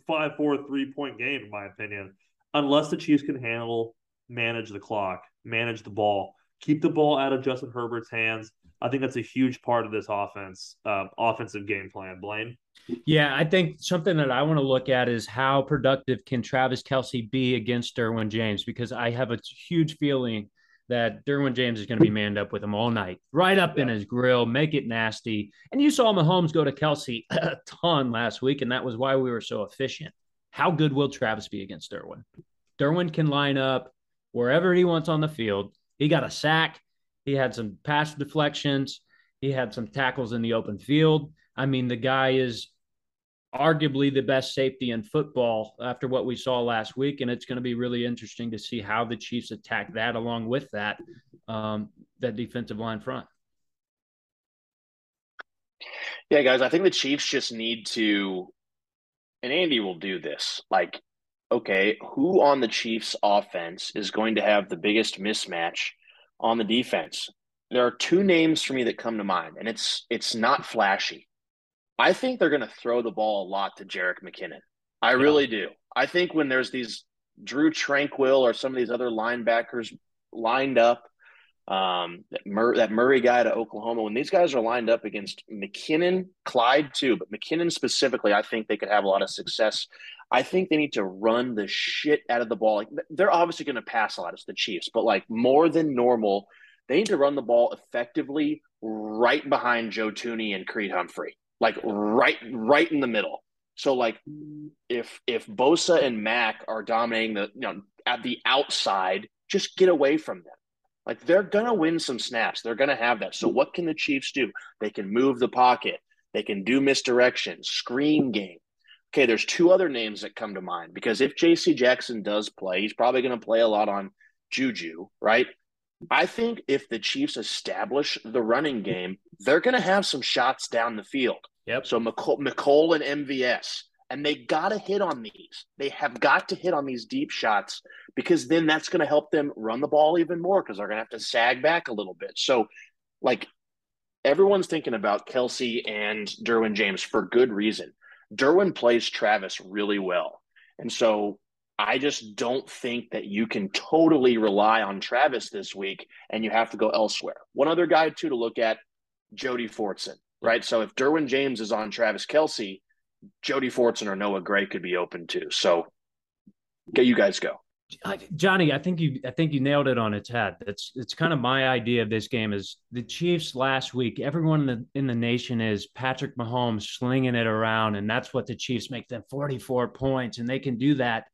five, 0.07 0.37
four, 0.37 0.67
three 0.67 0.93
point 0.93 1.19
game, 1.19 1.43
in 1.45 1.51
my 1.51 1.67
opinion, 1.67 2.15
unless 2.55 2.89
the 2.89 2.97
Chiefs 2.97 3.23
can 3.23 3.39
handle, 3.39 3.95
manage 4.29 4.71
the 4.71 4.81
clock, 4.81 5.25
manage 5.45 5.83
the 5.83 5.91
ball, 5.91 6.35
keep 6.61 6.81
the 6.81 6.89
ball 6.89 7.19
out 7.19 7.35
of 7.35 7.43
Justin 7.43 7.71
Herbert's 7.71 8.11
hands, 8.11 8.51
I 8.81 8.89
think 8.89 9.03
that's 9.03 9.17
a 9.17 9.23
huge 9.23 9.63
part 9.63 9.87
of 9.87 9.93
this 9.93 10.07
offense, 10.09 10.77
uh, 10.85 11.07
offensive 11.19 11.67
game 11.67 11.91
plan. 11.91 12.21
Blaine. 12.21 12.57
Yeah, 13.05 13.35
I 13.35 13.45
think 13.45 13.77
something 13.81 14.17
that 14.19 14.31
I 14.31 14.43
want 14.43 14.59
to 14.59 14.65
look 14.65 14.89
at 14.89 15.09
is 15.09 15.27
how 15.27 15.63
productive 15.63 16.25
can 16.25 16.43
Travis 16.43 16.83
Kelce 16.83 17.29
be 17.31 17.57
against 17.57 17.97
Derwin 17.97 18.29
James 18.29 18.65
because 18.65 18.93
I 18.93 19.11
have 19.11 19.33
a 19.33 19.39
huge 19.69 19.97
feeling 19.97 20.49
that 20.89 21.25
Derwin 21.27 21.55
James 21.55 21.81
is 21.81 21.87
going 21.87 21.99
to 21.99 22.05
be 22.05 22.11
manned 22.11 22.39
up 22.39 22.53
with 22.53 22.63
him 22.63 22.75
all 22.75 22.91
night, 22.91 23.21
right 23.33 23.59
up 23.59 23.77
yeah. 23.77 23.83
in 23.83 23.89
his 23.89 24.05
grill, 24.05 24.47
make 24.47 24.75
it 24.75 24.87
nasty. 24.87 25.51
And 25.73 25.83
you 25.83 25.91
saw 25.91 26.13
Mahomes 26.13 26.53
go 26.53 26.63
to 26.63 26.71
Kelce 26.71 27.25
a 27.31 27.57
ton 27.67 28.13
last 28.13 28.41
week, 28.41 28.63
and 28.63 28.71
that 28.71 28.85
was 28.85 28.97
why 28.97 29.17
we 29.17 29.31
were 29.31 29.41
so 29.41 29.63
efficient. 29.63 30.15
How 30.51 30.71
good 30.71 30.93
will 30.93 31.09
Travis 31.09 31.49
be 31.49 31.63
against 31.63 31.91
Derwin? 31.91 32.23
Derwin 32.79 33.13
can 33.13 33.27
line 33.27 33.59
up 33.59 33.93
wherever 34.33 34.73
he 34.73 34.85
wants 34.85 35.09
on 35.09 35.21
the 35.21 35.29
field. 35.29 35.75
He 35.99 36.09
got 36.09 36.25
a 36.25 36.31
sack. 36.31 36.81
He 37.25 37.33
had 37.33 37.55
some 37.55 37.79
pass 37.83 38.15
deflections. 38.15 39.01
He 39.41 39.51
had 39.51 39.75
some 39.75 39.89
tackles 39.89 40.33
in 40.33 40.43
the 40.43 40.53
open 40.53 40.79
field. 40.79 41.33
I 41.57 41.67
mean, 41.67 41.89
the 41.89 41.97
guy 41.97 42.31
is 42.31 42.69
arguably 43.55 44.13
the 44.13 44.23
best 44.23 44.55
safety 44.55 44.91
in 44.91 45.03
football 45.03 45.75
after 45.81 46.09
what 46.09 46.27
we 46.27 46.37
saw 46.37 46.61
last 46.61 46.97
week. 46.97 47.21
And 47.21 47.31
it's 47.31 47.47
going 47.47 47.57
to 47.57 47.63
be 47.63 47.75
really 47.75 48.05
interesting 48.05 48.51
to 48.51 48.59
see 48.59 48.81
how 48.81 49.05
the 49.05 49.17
Chiefs 49.17 49.51
attack 49.51 49.95
that 49.95 50.17
along 50.17 50.47
with 50.47 50.71
that, 50.73 50.99
um, 51.49 51.89
that 52.21 52.37
defensive 52.37 52.79
line 52.79 53.01
front. 53.01 53.27
Yeah, 56.31 56.43
guys, 56.43 56.61
I 56.61 56.69
think 56.69 56.85
the 56.85 56.91
Chiefs 56.91 57.27
just 57.27 57.53
need 57.53 57.87
to, 57.87 58.49
and 59.43 59.53
Andy 59.53 59.81
will 59.81 59.99
do 59.99 60.21
this. 60.21 60.61
Like, 60.71 61.01
okay, 61.53 61.97
who 62.01 62.43
on 62.43 62.61
the 62.61 62.69
Chiefs 62.69 63.15
offense 63.23 63.93
is 63.95 64.11
going 64.11 64.35
to 64.35 64.43
have 64.43 64.69
the 64.69 64.77
biggest 64.77 65.21
mismatch 65.21 65.91
on 66.41 66.59
the 66.59 66.65
defense. 66.65 67.29
There 67.71 67.87
are 67.87 67.93
two 67.93 68.23
names 68.23 68.63
for 68.63 68.75
me 68.75 68.85
that 68.85 68.99
come 68.99 69.19
to 69.19 69.25
mind, 69.25 69.57
and 69.59 69.69
it's 69.69 70.07
it's 70.11 70.35
not 70.35 70.67
flashy. 70.67 71.26
I 71.99 72.13
think 72.13 72.39
they're 72.39 72.51
going 72.51 72.61
to 72.61 72.67
throw 72.69 73.03
the 73.03 73.11
ball 73.11 73.47
a 73.47 73.49
lot 73.49 73.77
to 73.79 73.85
Jerick 73.85 74.23
McKinnon. 74.23 74.61
I 75.01 75.11
yeah. 75.11 75.23
really 75.23 75.47
do. 75.47 75.69
I 75.95 76.07
think 76.07 76.35
when 76.35 76.49
there's 76.49 76.71
these 76.71 77.05
Drue 77.43 77.71
Tranquill 77.71 78.41
or 78.41 78.53
some 78.53 78.73
of 78.73 78.77
these 78.77 78.91
other 78.91 79.09
linebackers 79.09 79.95
lined 80.33 80.79
up, 80.79 81.05
um, 81.69 82.25
that, 82.31 82.47
Mur- 82.47 82.77
that 82.77 82.93
Murray 82.93 83.21
guy 83.21 83.43
to 83.43 83.53
Oklahoma, 83.53 84.03
when 84.03 84.15
these 84.15 84.31
guys 84.31 84.55
are 84.55 84.61
lined 84.61 84.89
up 84.89 85.05
against 85.05 85.43
McKinnon, 85.53 86.27
Clyde 86.45 86.91
too, 86.95 87.17
but 87.17 87.31
McKinnon 87.31 87.73
specifically, 87.73 88.33
I 88.33 88.43
think 88.43 88.69
they 88.69 88.77
could 88.77 88.89
have 88.89 89.05
a 89.05 89.09
lot 89.09 89.23
of 89.23 89.31
success. 89.31 89.89
I 90.31 90.43
think 90.43 90.69
they 90.69 90.77
need 90.77 90.93
to 90.93 91.05
run 91.05 91.55
the 91.55 91.67
shit 91.67 92.21
out 92.31 92.41
of 92.41 92.49
the 92.49 92.57
ball. 92.57 92.77
Like 92.77 92.89
they're 93.11 93.33
obviously 93.33 93.65
going 93.65 93.77
to 93.77 93.83
pass 93.83 94.17
a 94.17 94.23
lot. 94.23 94.35
It's 94.35 94.45
the 94.45 94.55
Chiefs, 94.55 94.91
but 94.93 95.05
like 95.05 95.25
more 95.29 95.69
than 95.69 95.95
normal, 95.95 96.47
they 96.89 96.99
need 96.99 97.07
to 97.07 97.17
run 97.17 97.35
the 97.35 97.43
ball 97.43 97.73
effectively 97.73 98.63
right 98.81 99.49
behind 99.49 99.91
Joe 99.91 100.11
Thuney 100.11 100.55
and 100.55 100.67
Creed 100.67 100.93
Humphrey, 100.93 101.37
like 101.61 101.79
right, 101.83 102.39
right 102.53 102.91
in 102.91 103.01
the 103.01 103.07
middle. 103.07 103.43
So 103.77 103.95
like 103.95 104.19
if 104.89 105.21
if 105.27 105.47
Bosa 105.47 106.03
and 106.03 106.23
Mack 106.23 106.65
are 106.67 106.83
dominating 106.83 107.35
the 107.35 107.51
you 107.55 107.61
know 107.61 107.83
at 108.07 108.23
the 108.23 108.39
outside, 108.47 109.29
just 109.49 109.77
get 109.77 109.89
away 109.89 110.17
from 110.17 110.39
them. 110.39 110.55
Like 111.05 111.21
they're 111.21 111.43
gonna 111.43 111.75
win 111.75 111.99
some 111.99 112.19
snaps. 112.19 112.63
They're 112.63 112.75
gonna 112.75 112.97
have 112.97 113.21
that. 113.21 113.35
So 113.35 113.49
what 113.49 113.75
can 113.75 113.87
the 113.87 113.95
Chiefs 113.95 114.33
do? 114.33 114.51
They 114.81 114.91
can 114.91 115.13
move 115.13 115.39
the 115.39 115.49
pocket. 115.49 116.01
They 116.33 116.43
can 116.43 116.65
do 116.65 116.81
misdirection, 116.81 117.63
screen 117.63 118.33
game. 118.33 118.59
Okay, 119.15 119.25
there's 119.25 119.47
two 119.47 119.71
other 119.71 119.89
names 119.89 120.21
that 120.21 120.37
come 120.37 120.55
to 120.55 120.61
mind 120.61 120.93
because 120.93 121.23
if 121.23 121.35
JC 121.35 121.75
Jackson 121.75 122.23
does 122.23 122.51
play, 122.51 122.83
he's 122.83 122.93
probably 122.93 123.23
going 123.23 123.39
to 123.39 123.43
play 123.43 123.61
a 123.61 123.67
lot 123.67 123.89
on 123.89 124.11
Juju, 124.51 125.07
right? 125.21 125.47
I 126.11 126.27
think 126.27 126.63
if 126.69 126.89
the 126.89 126.99
Chiefs 126.99 127.37
establish 127.37 128.19
the 128.25 128.43
running 128.43 128.83
game, 128.83 129.19
they're 129.41 129.61
going 129.61 129.75
to 129.75 129.81
have 129.81 130.07
some 130.07 130.21
shots 130.21 130.69
down 130.69 130.97
the 130.97 131.05
field. 131.05 131.45
Yep. 131.67 131.87
So 131.87 131.99
Mecole, 131.99 132.39
Mecole 132.39 132.95
and 132.95 133.27
MVS, 133.27 133.83
and 134.11 134.25
they 134.25 134.35
got 134.35 134.69
to 134.71 134.79
hit 134.79 135.01
on 135.01 135.23
these. 135.23 135.65
They 135.79 135.89
have 135.91 136.21
got 136.21 136.51
to 136.51 136.55
hit 136.55 136.75
on 136.75 136.87
these 136.87 137.07
deep 137.07 137.31
shots 137.31 137.83
because 138.15 138.47
then 138.47 138.67
that's 138.67 138.89
going 138.89 139.01
to 139.01 139.07
help 139.07 139.31
them 139.31 139.53
run 139.57 139.81
the 139.81 139.89
ball 139.89 140.19
even 140.19 140.41
more 140.41 140.63
because 140.63 140.79
they're 140.79 140.87
going 140.87 140.97
to 140.97 141.03
have 141.03 141.09
to 141.11 141.21
sag 141.21 141.63
back 141.63 141.89
a 141.89 141.93
little 141.93 142.15
bit. 142.15 142.33
So, 142.37 142.67
like, 143.21 143.49
everyone's 144.25 144.69
thinking 144.69 144.95
about 144.95 145.29
Kelce 145.29 145.89
and 145.91 146.29
Derwin 146.29 146.75
James 146.75 147.03
for 147.03 147.23
good 147.23 147.53
reason. 147.53 147.93
Derwin 148.35 148.75
plays 148.75 149.09
Travis 149.09 149.61
really 149.61 149.99
well. 149.99 150.41
And 150.79 150.93
so 150.93 151.39
I 151.79 151.99
just 151.99 152.37
don't 152.37 152.69
think 152.69 153.11
that 153.11 153.27
you 153.27 153.47
can 153.47 153.69
totally 153.69 154.39
rely 154.39 154.83
on 154.83 155.01
Travis 155.01 155.51
this 155.51 155.75
week 155.75 156.07
and 156.31 156.43
you 156.43 156.51
have 156.51 156.71
to 156.71 156.77
go 156.77 156.89
elsewhere. 156.89 157.37
One 157.53 157.69
other 157.69 157.87
guy, 157.87 158.11
too, 158.11 158.31
to 158.31 158.37
look 158.37 158.59
at 158.59 158.79
Jody 159.35 159.69
Fortson, 159.69 160.15
right? 160.41 160.65
So 160.65 160.81
if 160.81 160.95
Derwin 160.95 161.27
James 161.27 161.61
is 161.61 161.73
on 161.73 161.91
Travis 161.91 162.25
Kelce, 162.25 162.81
Jody 163.43 163.69
Fortson 163.69 164.07
or 164.07 164.17
Noah 164.17 164.41
Gray 164.41 164.67
could 164.67 164.83
be 164.83 164.97
open 164.97 165.27
too. 165.27 165.49
So 165.51 165.87
get 166.95 167.07
you 167.07 167.15
guys 167.15 167.41
go. 167.41 167.61
Johnny, 168.35 168.73
I 168.73 168.79
think 168.79 168.99
you 168.99 169.21
I 169.25 169.31
think 169.31 169.53
you 169.53 169.61
nailed 169.61 169.87
it 169.87 169.97
on 169.97 170.13
its 170.13 170.29
head. 170.29 170.57
That's 170.65 170.91
it's 170.97 171.15
kind 171.15 171.33
of 171.33 171.39
my 171.39 171.69
idea 171.69 172.03
of 172.03 172.11
this 172.11 172.27
game 172.27 172.53
is 172.53 172.79
the 172.91 173.03
Chiefs 173.03 173.55
last 173.55 173.95
week. 173.95 174.19
Everyone 174.19 174.63
in 174.63 174.67
the 174.67 174.87
in 174.97 175.07
the 175.07 175.15
nation 175.15 175.61
is 175.61 175.87
Patrick 175.89 176.37
Mahomes 176.37 176.83
slinging 176.83 177.37
it 177.37 177.47
around, 177.47 177.95
and 177.95 178.11
that's 178.11 178.35
what 178.35 178.47
the 178.47 178.57
Chiefs 178.57 178.91
make 178.91 179.07
them 179.07 179.23
44 179.31 179.89
points, 179.89 180.39
and 180.39 180.49
they 180.49 180.59
can 180.59 180.79
do 180.79 180.95
that. 180.97 181.27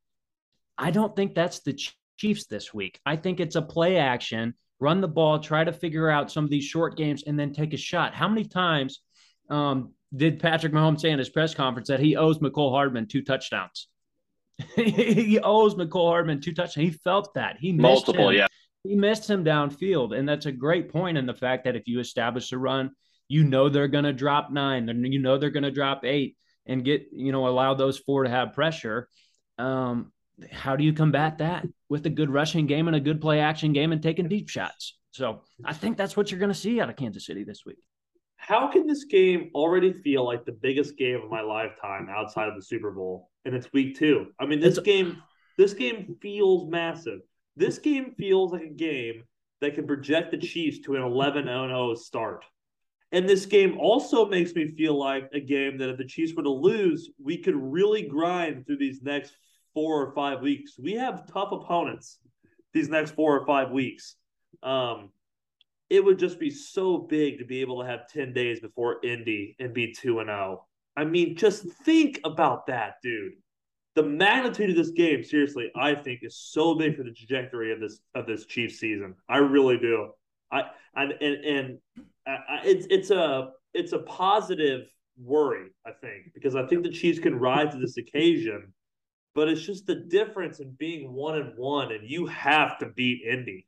I 0.78 0.90
don't 0.90 1.14
think 1.14 1.34
that's 1.34 1.60
the 1.60 1.78
Chiefs 2.18 2.46
this 2.46 2.72
week. 2.72 3.00
I 3.04 3.16
think 3.16 3.40
it's 3.40 3.56
a 3.56 3.62
play 3.62 3.96
action, 3.96 4.54
run 4.80 5.00
the 5.00 5.08
ball, 5.08 5.38
try 5.38 5.64
to 5.64 5.72
figure 5.72 6.08
out 6.08 6.30
some 6.30 6.44
of 6.44 6.50
these 6.50 6.64
short 6.64 6.96
games, 6.96 7.24
and 7.26 7.38
then 7.38 7.52
take 7.52 7.72
a 7.72 7.76
shot. 7.76 8.14
How 8.14 8.28
many 8.28 8.44
times 8.44 9.00
um, 9.50 9.92
did 10.14 10.40
Patrick 10.40 10.72
Mahomes 10.72 11.00
say 11.00 11.10
in 11.10 11.18
his 11.18 11.28
press 11.28 11.54
conference 11.54 11.88
that 11.88 12.00
he 12.00 12.16
owes 12.16 12.38
Mecole 12.38 12.70
Hardman 12.70 13.06
two 13.06 13.22
touchdowns? 13.22 13.88
he 14.76 15.38
owes 15.42 15.74
Mecole 15.74 16.08
Hardman 16.08 16.40
two 16.40 16.52
touchdowns. 16.52 16.74
He 16.74 16.90
felt 16.90 17.34
that. 17.34 17.56
He 17.58 17.72
multiple, 17.72 18.28
him. 18.28 18.36
yeah. 18.36 18.46
He 18.84 18.96
missed 18.96 19.30
him 19.30 19.44
downfield, 19.44 20.16
and 20.16 20.28
that's 20.28 20.46
a 20.46 20.52
great 20.52 20.90
point 20.90 21.16
in 21.16 21.26
the 21.26 21.34
fact 21.34 21.64
that 21.64 21.76
if 21.76 21.86
you 21.86 22.00
establish 22.00 22.50
a 22.52 22.58
run, 22.58 22.90
you 23.28 23.44
know 23.44 23.68
they're 23.68 23.88
going 23.88 24.04
to 24.04 24.12
drop 24.12 24.50
nine, 24.50 24.86
then 24.86 25.04
you 25.04 25.20
know 25.20 25.38
they're 25.38 25.50
going 25.50 25.62
to 25.62 25.70
drop 25.70 26.04
eight, 26.04 26.36
and 26.66 26.84
get 26.84 27.06
you 27.12 27.32
know 27.32 27.46
allow 27.46 27.74
those 27.74 27.98
four 27.98 28.24
to 28.24 28.30
have 28.30 28.52
pressure. 28.52 29.08
Um, 29.58 30.12
how 30.50 30.76
do 30.76 30.84
you 30.84 30.92
combat 30.92 31.38
that 31.38 31.66
with 31.88 32.06
a 32.06 32.10
good 32.10 32.30
rushing 32.30 32.66
game 32.66 32.86
and 32.88 32.96
a 32.96 33.00
good 33.00 33.20
play 33.20 33.40
action 33.40 33.72
game 33.72 33.92
and 33.92 34.02
taking 34.02 34.28
deep 34.28 34.48
shots? 34.48 34.96
So 35.12 35.42
I 35.64 35.72
think 35.72 35.96
that's 35.96 36.16
what 36.16 36.30
you're 36.30 36.40
going 36.40 36.52
to 36.52 36.58
see 36.58 36.80
out 36.80 36.88
of 36.88 36.96
Kansas 36.96 37.26
City 37.26 37.44
this 37.44 37.64
week. 37.66 37.78
How 38.36 38.66
can 38.66 38.86
this 38.86 39.04
game 39.04 39.50
already 39.54 39.92
feel 39.92 40.24
like 40.24 40.44
the 40.44 40.52
biggest 40.52 40.96
game 40.96 41.20
of 41.22 41.30
my 41.30 41.42
lifetime 41.42 42.08
outside 42.10 42.48
of 42.48 42.56
the 42.56 42.62
Super 42.62 42.90
Bowl? 42.90 43.30
And 43.44 43.54
it's 43.54 43.72
week 43.72 43.96
two. 43.96 44.28
I 44.40 44.46
mean, 44.46 44.58
this 44.58 44.78
it's, 44.78 44.84
game, 44.84 45.22
this 45.58 45.74
game 45.74 46.16
feels 46.20 46.68
massive. 46.68 47.20
This 47.56 47.78
game 47.78 48.14
feels 48.18 48.52
like 48.52 48.62
a 48.62 48.74
game 48.74 49.24
that 49.60 49.74
can 49.74 49.86
project 49.86 50.32
the 50.32 50.38
Chiefs 50.38 50.80
to 50.80 50.96
an 50.96 51.02
11 51.02 51.44
0 51.44 51.94
start. 51.94 52.44
And 53.12 53.28
this 53.28 53.44
game 53.44 53.78
also 53.78 54.26
makes 54.26 54.54
me 54.54 54.74
feel 54.76 54.98
like 54.98 55.28
a 55.34 55.40
game 55.40 55.76
that 55.78 55.90
if 55.90 55.98
the 55.98 56.04
Chiefs 56.04 56.32
were 56.34 56.42
to 56.42 56.50
lose, 56.50 57.10
we 57.22 57.36
could 57.36 57.54
really 57.54 58.08
grind 58.08 58.66
through 58.66 58.78
these 58.78 59.02
next 59.02 59.36
four 59.74 60.02
or 60.02 60.12
five 60.14 60.40
weeks. 60.40 60.78
We 60.78 60.94
have 60.94 61.26
tough 61.32 61.52
opponents 61.52 62.18
these 62.72 62.88
next 62.88 63.12
four 63.12 63.38
or 63.38 63.46
five 63.46 63.70
weeks. 63.70 64.16
Um, 64.62 65.10
it 65.90 66.02
would 66.02 66.18
just 66.18 66.38
be 66.40 66.50
so 66.50 66.98
big 66.98 67.38
to 67.38 67.44
be 67.44 67.60
able 67.60 67.80
to 67.80 67.86
have 67.86 68.08
10 68.08 68.32
days 68.32 68.60
before 68.60 69.04
Indy 69.04 69.56
and 69.58 69.74
be 69.74 69.92
2 69.92 70.20
and 70.20 70.28
0. 70.28 70.66
I 70.96 71.04
mean, 71.04 71.36
just 71.36 71.64
think 71.84 72.20
about 72.24 72.66
that, 72.66 72.94
dude. 73.02 73.32
The 73.94 74.02
magnitude 74.02 74.70
of 74.70 74.76
this 74.76 74.90
game, 74.90 75.22
seriously, 75.22 75.70
I 75.76 75.94
think 75.94 76.20
is 76.22 76.38
so 76.38 76.74
big 76.74 76.96
for 76.96 77.02
the 77.02 77.12
trajectory 77.12 77.72
of 77.72 77.80
this 77.80 78.00
of 78.14 78.26
this 78.26 78.46
Chiefs 78.46 78.78
season. 78.78 79.14
I 79.28 79.38
really 79.38 79.76
do. 79.76 80.12
I, 80.50 80.62
I 80.96 81.02
and 81.02 81.44
and 81.44 81.78
I, 82.26 82.60
it's 82.64 82.86
it's 82.88 83.10
a 83.10 83.50
it's 83.74 83.92
a 83.92 83.98
positive 83.98 84.86
worry, 85.22 85.68
I 85.86 85.90
think, 85.92 86.32
because 86.32 86.56
I 86.56 86.66
think 86.66 86.84
the 86.84 86.90
Chiefs 86.90 87.18
can 87.18 87.38
rise 87.38 87.74
to 87.74 87.78
this 87.78 87.98
occasion 87.98 88.72
but 89.34 89.48
it's 89.48 89.62
just 89.62 89.86
the 89.86 89.94
difference 89.94 90.60
in 90.60 90.72
being 90.72 91.12
one 91.12 91.38
and 91.38 91.56
one, 91.56 91.92
and 91.92 92.08
you 92.08 92.26
have 92.26 92.78
to 92.78 92.86
beat 92.86 93.22
Indy. 93.22 93.66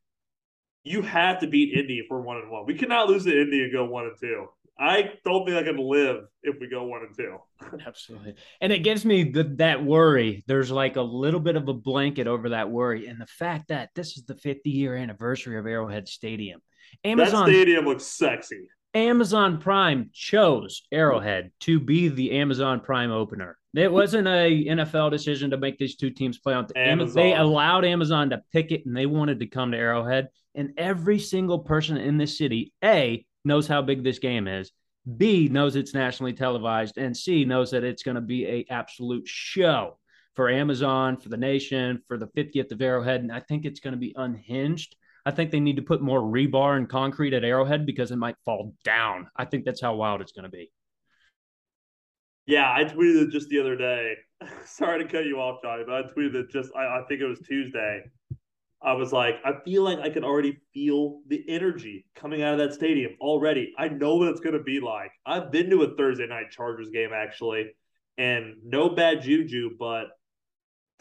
You 0.82 1.02
have 1.02 1.40
to 1.40 1.46
beat 1.46 1.76
Indy 1.76 1.98
if 1.98 2.06
we're 2.10 2.20
one 2.20 2.36
and 2.36 2.50
one. 2.50 2.66
We 2.66 2.74
cannot 2.74 3.08
lose 3.08 3.24
to 3.24 3.40
Indy 3.40 3.62
and 3.62 3.72
go 3.72 3.86
one 3.86 4.04
and 4.04 4.16
two. 4.20 4.48
I 4.78 5.12
don't 5.24 5.46
think 5.46 5.56
I 5.56 5.62
can 5.62 5.76
live 5.76 6.24
if 6.42 6.56
we 6.60 6.68
go 6.68 6.84
one 6.84 7.02
and 7.02 7.16
two. 7.16 7.38
Absolutely. 7.86 8.34
And 8.60 8.72
it 8.72 8.80
gives 8.80 9.04
me 9.04 9.30
the, 9.30 9.44
that 9.58 9.84
worry. 9.84 10.42
There's 10.46 10.70
like 10.70 10.96
a 10.96 11.02
little 11.02 11.40
bit 11.40 11.56
of 11.56 11.68
a 11.68 11.74
blanket 11.74 12.26
over 12.26 12.50
that 12.50 12.70
worry. 12.70 13.06
And 13.06 13.20
the 13.20 13.26
fact 13.26 13.68
that 13.68 13.90
this 13.94 14.16
is 14.16 14.24
the 14.24 14.34
50 14.34 14.70
year 14.70 14.96
anniversary 14.96 15.58
of 15.58 15.66
Arrowhead 15.66 16.08
Stadium. 16.08 16.60
Amazon, 17.04 17.46
that 17.46 17.52
stadium 17.52 17.84
looks 17.84 18.04
sexy. 18.04 18.68
Amazon 18.94 19.58
Prime 19.58 20.10
chose 20.12 20.86
Arrowhead 20.92 21.50
to 21.60 21.80
be 21.80 22.08
the 22.08 22.32
Amazon 22.32 22.78
Prime 22.80 23.10
opener. 23.10 23.58
It 23.74 23.90
wasn't 23.90 24.28
a 24.28 24.66
NFL 24.66 25.10
decision 25.10 25.50
to 25.50 25.56
make 25.56 25.78
these 25.78 25.96
two 25.96 26.10
teams 26.10 26.38
play 26.38 26.54
on. 26.54 26.66
The, 26.68 26.78
Amazon. 26.78 27.14
They 27.14 27.34
allowed 27.34 27.84
Amazon 27.84 28.30
to 28.30 28.42
pick 28.52 28.70
it, 28.70 28.86
and 28.86 28.96
they 28.96 29.06
wanted 29.06 29.40
to 29.40 29.46
come 29.46 29.72
to 29.72 29.76
Arrowhead. 29.76 30.28
And 30.54 30.74
every 30.76 31.18
single 31.18 31.58
person 31.58 31.96
in 31.96 32.16
this 32.16 32.38
city, 32.38 32.72
a 32.84 33.26
knows 33.44 33.66
how 33.66 33.82
big 33.82 34.04
this 34.04 34.20
game 34.20 34.46
is. 34.46 34.70
B 35.16 35.48
knows 35.48 35.74
it's 35.74 35.92
nationally 35.92 36.32
televised, 36.32 36.96
and 36.96 37.16
C 37.16 37.44
knows 37.44 37.72
that 37.72 37.82
it's 37.82 38.04
going 38.04 38.14
to 38.14 38.20
be 38.20 38.46
a 38.46 38.66
absolute 38.70 39.26
show 39.26 39.98
for 40.34 40.48
Amazon, 40.48 41.16
for 41.16 41.28
the 41.28 41.36
nation, 41.36 42.00
for 42.06 42.16
the 42.16 42.28
50th 42.28 42.72
of 42.72 42.80
Arrowhead, 42.80 43.20
and 43.22 43.32
I 43.32 43.40
think 43.40 43.64
it's 43.64 43.80
going 43.80 43.92
to 43.92 43.98
be 43.98 44.14
unhinged. 44.16 44.96
I 45.26 45.30
think 45.30 45.50
they 45.50 45.60
need 45.60 45.76
to 45.76 45.82
put 45.82 46.02
more 46.02 46.20
rebar 46.20 46.76
and 46.76 46.88
concrete 46.88 47.32
at 47.32 47.44
Arrowhead 47.44 47.86
because 47.86 48.10
it 48.10 48.16
might 48.16 48.36
fall 48.44 48.74
down. 48.84 49.28
I 49.36 49.44
think 49.46 49.64
that's 49.64 49.80
how 49.80 49.94
wild 49.94 50.20
it's 50.20 50.32
going 50.32 50.44
to 50.44 50.50
be. 50.50 50.70
Yeah, 52.46 52.70
I 52.70 52.84
tweeted 52.84 53.30
just 53.30 53.48
the 53.48 53.60
other 53.60 53.76
day. 53.76 54.14
Sorry 54.66 55.02
to 55.02 55.10
cut 55.10 55.24
you 55.24 55.40
off, 55.40 55.62
Johnny, 55.62 55.84
but 55.86 55.94
I 55.94 56.02
tweeted 56.02 56.50
just, 56.50 56.70
I, 56.76 56.98
I 56.98 57.02
think 57.08 57.22
it 57.22 57.26
was 57.26 57.40
Tuesday. 57.40 58.02
I 58.82 58.92
was 58.92 59.14
like, 59.14 59.36
I 59.46 59.52
feel 59.64 59.82
like 59.82 59.98
I 60.00 60.10
can 60.10 60.24
already 60.24 60.58
feel 60.74 61.20
the 61.26 61.42
energy 61.48 62.04
coming 62.14 62.42
out 62.42 62.52
of 62.52 62.58
that 62.58 62.74
stadium 62.74 63.12
already. 63.18 63.72
I 63.78 63.88
know 63.88 64.16
what 64.16 64.28
it's 64.28 64.40
going 64.40 64.58
to 64.58 64.62
be 64.62 64.78
like. 64.78 65.10
I've 65.24 65.50
been 65.50 65.70
to 65.70 65.84
a 65.84 65.96
Thursday 65.96 66.26
night 66.26 66.50
Chargers 66.50 66.90
game 66.90 67.10
actually, 67.14 67.70
and 68.18 68.56
no 68.62 68.90
bad 68.90 69.22
juju, 69.22 69.70
but 69.78 70.08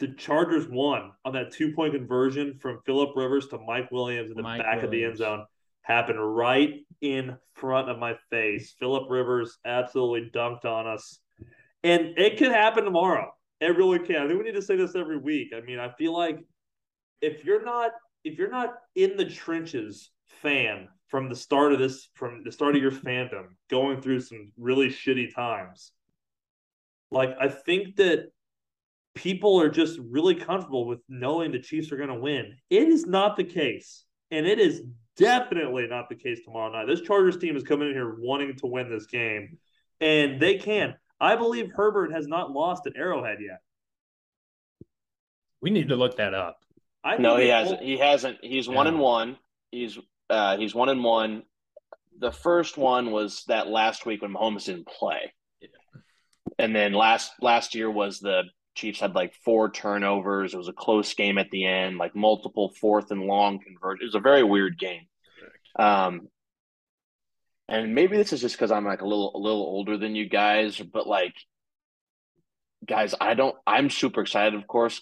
the 0.00 0.08
Chargers 0.08 0.68
won 0.68 1.12
on 1.24 1.32
that 1.34 1.52
two 1.52 1.72
point 1.72 1.94
conversion 1.94 2.58
from 2.60 2.80
Philip 2.84 3.10
Rivers 3.16 3.48
to 3.48 3.58
Mike 3.58 3.90
Williams 3.90 4.30
in 4.30 4.36
the 4.36 4.42
Mike 4.42 4.60
back 4.60 4.82
Williams. 4.82 4.84
of 4.84 4.90
the 4.90 5.04
end 5.04 5.16
zone. 5.18 5.46
Happened 5.82 6.18
right 6.36 6.80
in 7.02 7.36
front 7.54 7.90
of 7.90 7.98
my 7.98 8.14
face. 8.30 8.74
Philip 8.78 9.10
Rivers 9.10 9.58
absolutely 9.66 10.30
dunked 10.30 10.64
on 10.64 10.86
us 10.86 11.20
and 11.84 12.18
it 12.18 12.38
could 12.38 12.50
happen 12.50 12.84
tomorrow. 12.84 13.30
It 13.60 13.76
really 13.76 13.98
can. 14.00 14.16
I 14.16 14.26
think 14.26 14.38
we 14.38 14.44
need 14.44 14.54
to 14.56 14.62
say 14.62 14.76
this 14.76 14.96
every 14.96 15.18
week. 15.18 15.52
I 15.54 15.60
mean, 15.60 15.78
I 15.78 15.90
feel 15.90 16.12
like 16.16 16.40
if 17.20 17.44
you're 17.44 17.64
not 17.64 17.92
if 18.24 18.38
you're 18.38 18.50
not 18.50 18.74
in 18.94 19.16
the 19.16 19.26
trenches 19.26 20.10
fan 20.26 20.88
from 21.08 21.28
the 21.28 21.36
start 21.36 21.72
of 21.72 21.78
this 21.78 22.08
from 22.14 22.42
the 22.44 22.50
start 22.50 22.74
of 22.74 22.82
your 22.82 22.90
fandom 22.90 23.44
going 23.70 24.00
through 24.00 24.20
some 24.20 24.50
really 24.56 24.88
shitty 24.88 25.32
times 25.34 25.92
like 27.10 27.30
i 27.40 27.48
think 27.48 27.94
that 27.96 28.30
people 29.14 29.60
are 29.60 29.68
just 29.68 29.98
really 30.10 30.34
comfortable 30.34 30.86
with 30.86 31.00
knowing 31.08 31.52
the 31.52 31.58
chiefs 31.58 31.92
are 31.92 31.96
going 31.96 32.08
to 32.08 32.14
win 32.14 32.56
it 32.70 32.88
is 32.88 33.06
not 33.06 33.36
the 33.36 33.44
case 33.44 34.04
And 34.30 34.46
it 34.46 34.58
is 34.58 34.82
definitely 35.16 35.86
not 35.86 36.08
the 36.08 36.14
case 36.14 36.40
tomorrow 36.44 36.72
night. 36.72 36.86
This 36.86 37.00
Chargers 37.00 37.36
team 37.36 37.56
is 37.56 37.62
coming 37.62 37.88
in 37.88 37.94
here 37.94 38.16
wanting 38.18 38.54
to 38.56 38.66
win 38.66 38.90
this 38.90 39.06
game, 39.06 39.58
and 40.00 40.40
they 40.40 40.56
can. 40.56 40.94
I 41.20 41.36
believe 41.36 41.70
Herbert 41.74 42.12
has 42.12 42.26
not 42.26 42.50
lost 42.50 42.86
at 42.86 42.96
Arrowhead 42.96 43.38
yet. 43.40 43.60
We 45.60 45.70
need 45.70 45.88
to 45.88 45.96
look 45.96 46.16
that 46.16 46.34
up. 46.34 46.58
I 47.02 47.16
no, 47.16 47.36
he 47.36 47.48
hasn't. 47.48 47.82
He 47.82 47.96
hasn't. 47.98 48.38
He's 48.42 48.66
yeah. 48.66 48.74
one 48.74 48.86
and 48.86 48.98
one. 48.98 49.36
He's 49.70 49.98
uh, 50.30 50.56
he's 50.56 50.74
one 50.74 50.88
and 50.88 51.04
one. 51.04 51.42
The 52.18 52.32
first 52.32 52.76
one 52.76 53.10
was 53.10 53.44
that 53.48 53.68
last 53.68 54.06
week 54.06 54.22
when 54.22 54.32
Mahomes 54.32 54.66
didn't 54.66 54.86
play, 54.86 55.32
yeah. 55.60 55.68
and 56.58 56.74
then 56.74 56.92
last 56.92 57.32
last 57.40 57.74
year 57.74 57.90
was 57.90 58.20
the 58.20 58.44
Chiefs 58.74 59.00
had 59.00 59.14
like 59.14 59.34
four 59.44 59.70
turnovers. 59.70 60.54
It 60.54 60.58
was 60.58 60.68
a 60.68 60.72
close 60.72 61.14
game 61.14 61.38
at 61.38 61.50
the 61.50 61.64
end, 61.66 61.98
like 61.98 62.14
multiple 62.16 62.72
fourth 62.80 63.10
and 63.10 63.22
long 63.22 63.60
conversions. 63.60 64.02
It 64.02 64.06
was 64.06 64.14
a 64.14 64.20
very 64.20 64.42
weird 64.42 64.78
game. 64.78 65.06
Um, 65.78 66.28
and 67.68 67.94
maybe 67.94 68.16
this 68.16 68.32
is 68.32 68.40
just 68.40 68.56
because 68.56 68.70
I'm 68.70 68.84
like 68.84 69.00
a 69.00 69.06
little 69.06 69.32
a 69.34 69.38
little 69.38 69.62
older 69.62 69.96
than 69.96 70.14
you 70.14 70.28
guys, 70.28 70.78
but 70.78 71.06
like, 71.06 71.34
guys, 72.86 73.14
I 73.20 73.34
don't. 73.34 73.56
I'm 73.66 73.90
super 73.90 74.20
excited, 74.20 74.54
of 74.54 74.66
course, 74.66 75.00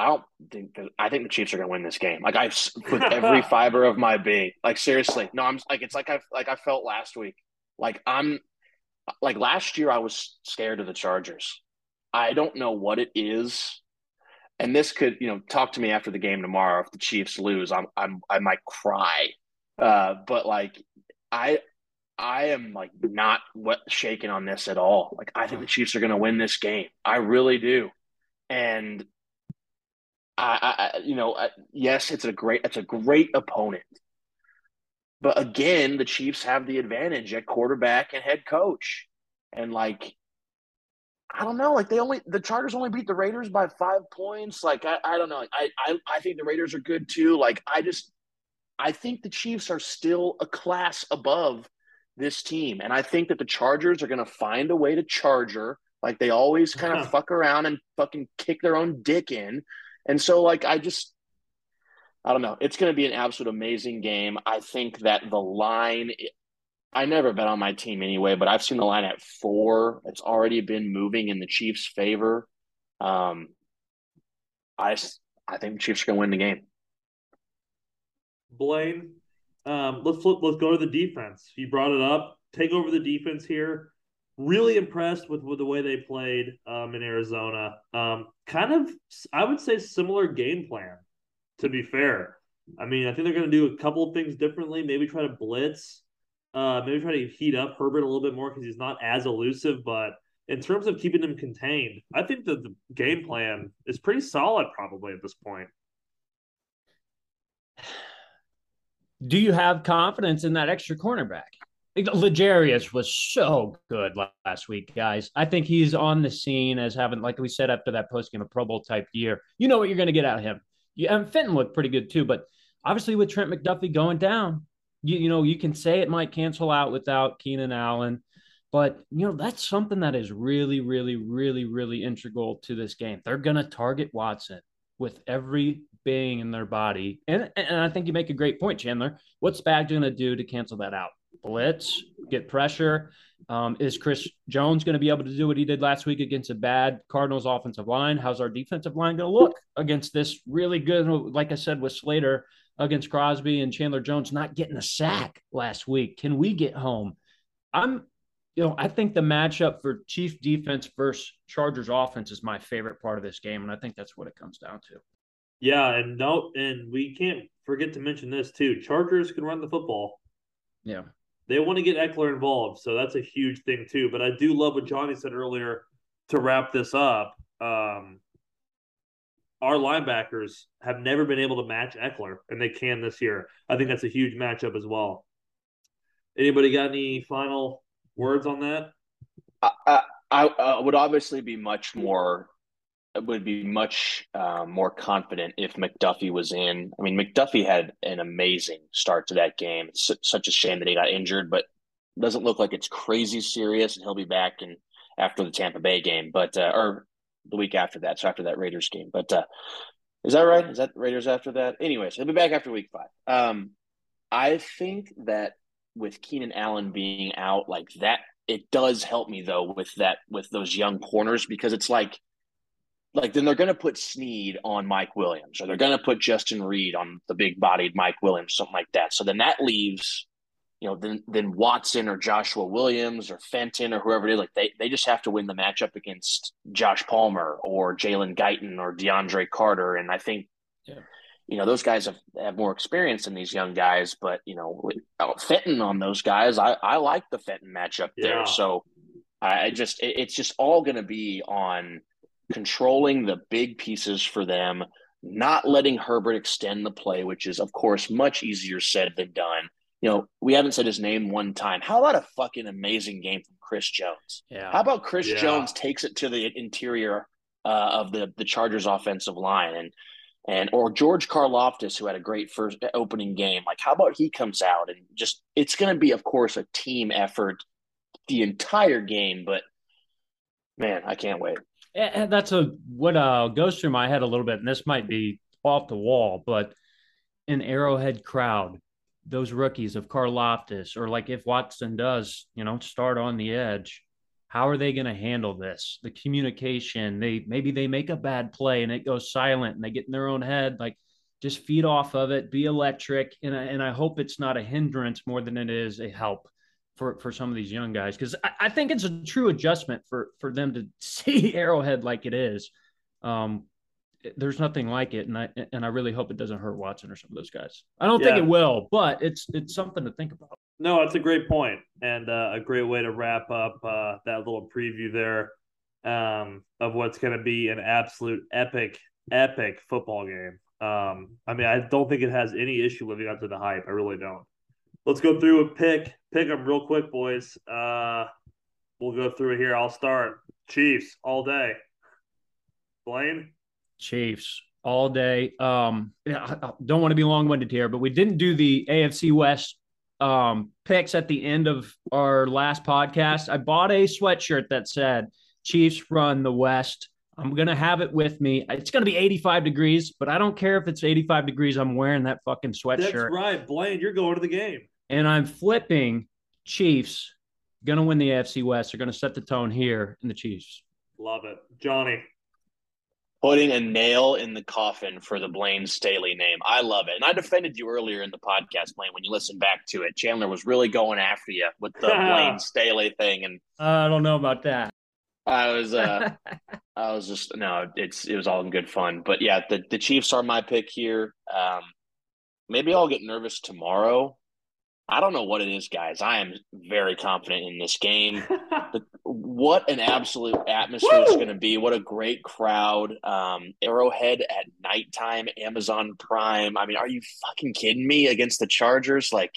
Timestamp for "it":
12.98-13.10, 81.92-82.00, 126.00-126.08, 164.26-164.34, 218.46-218.70, 234.26-234.32, 250.02-250.18, 266.04-266.16, 298.90-299.04, 302.30-302.50, 305.56-305.70, 312.26-312.34, 315.14-315.26, 316.30-316.36, 318.44-318.48, 332.22-332.30, 339.54-339.58, 358.02-358.12, 371.46-371.56, 377.08-377.14, 380.02-380.14, 388.26-388.36, 395.60-395.68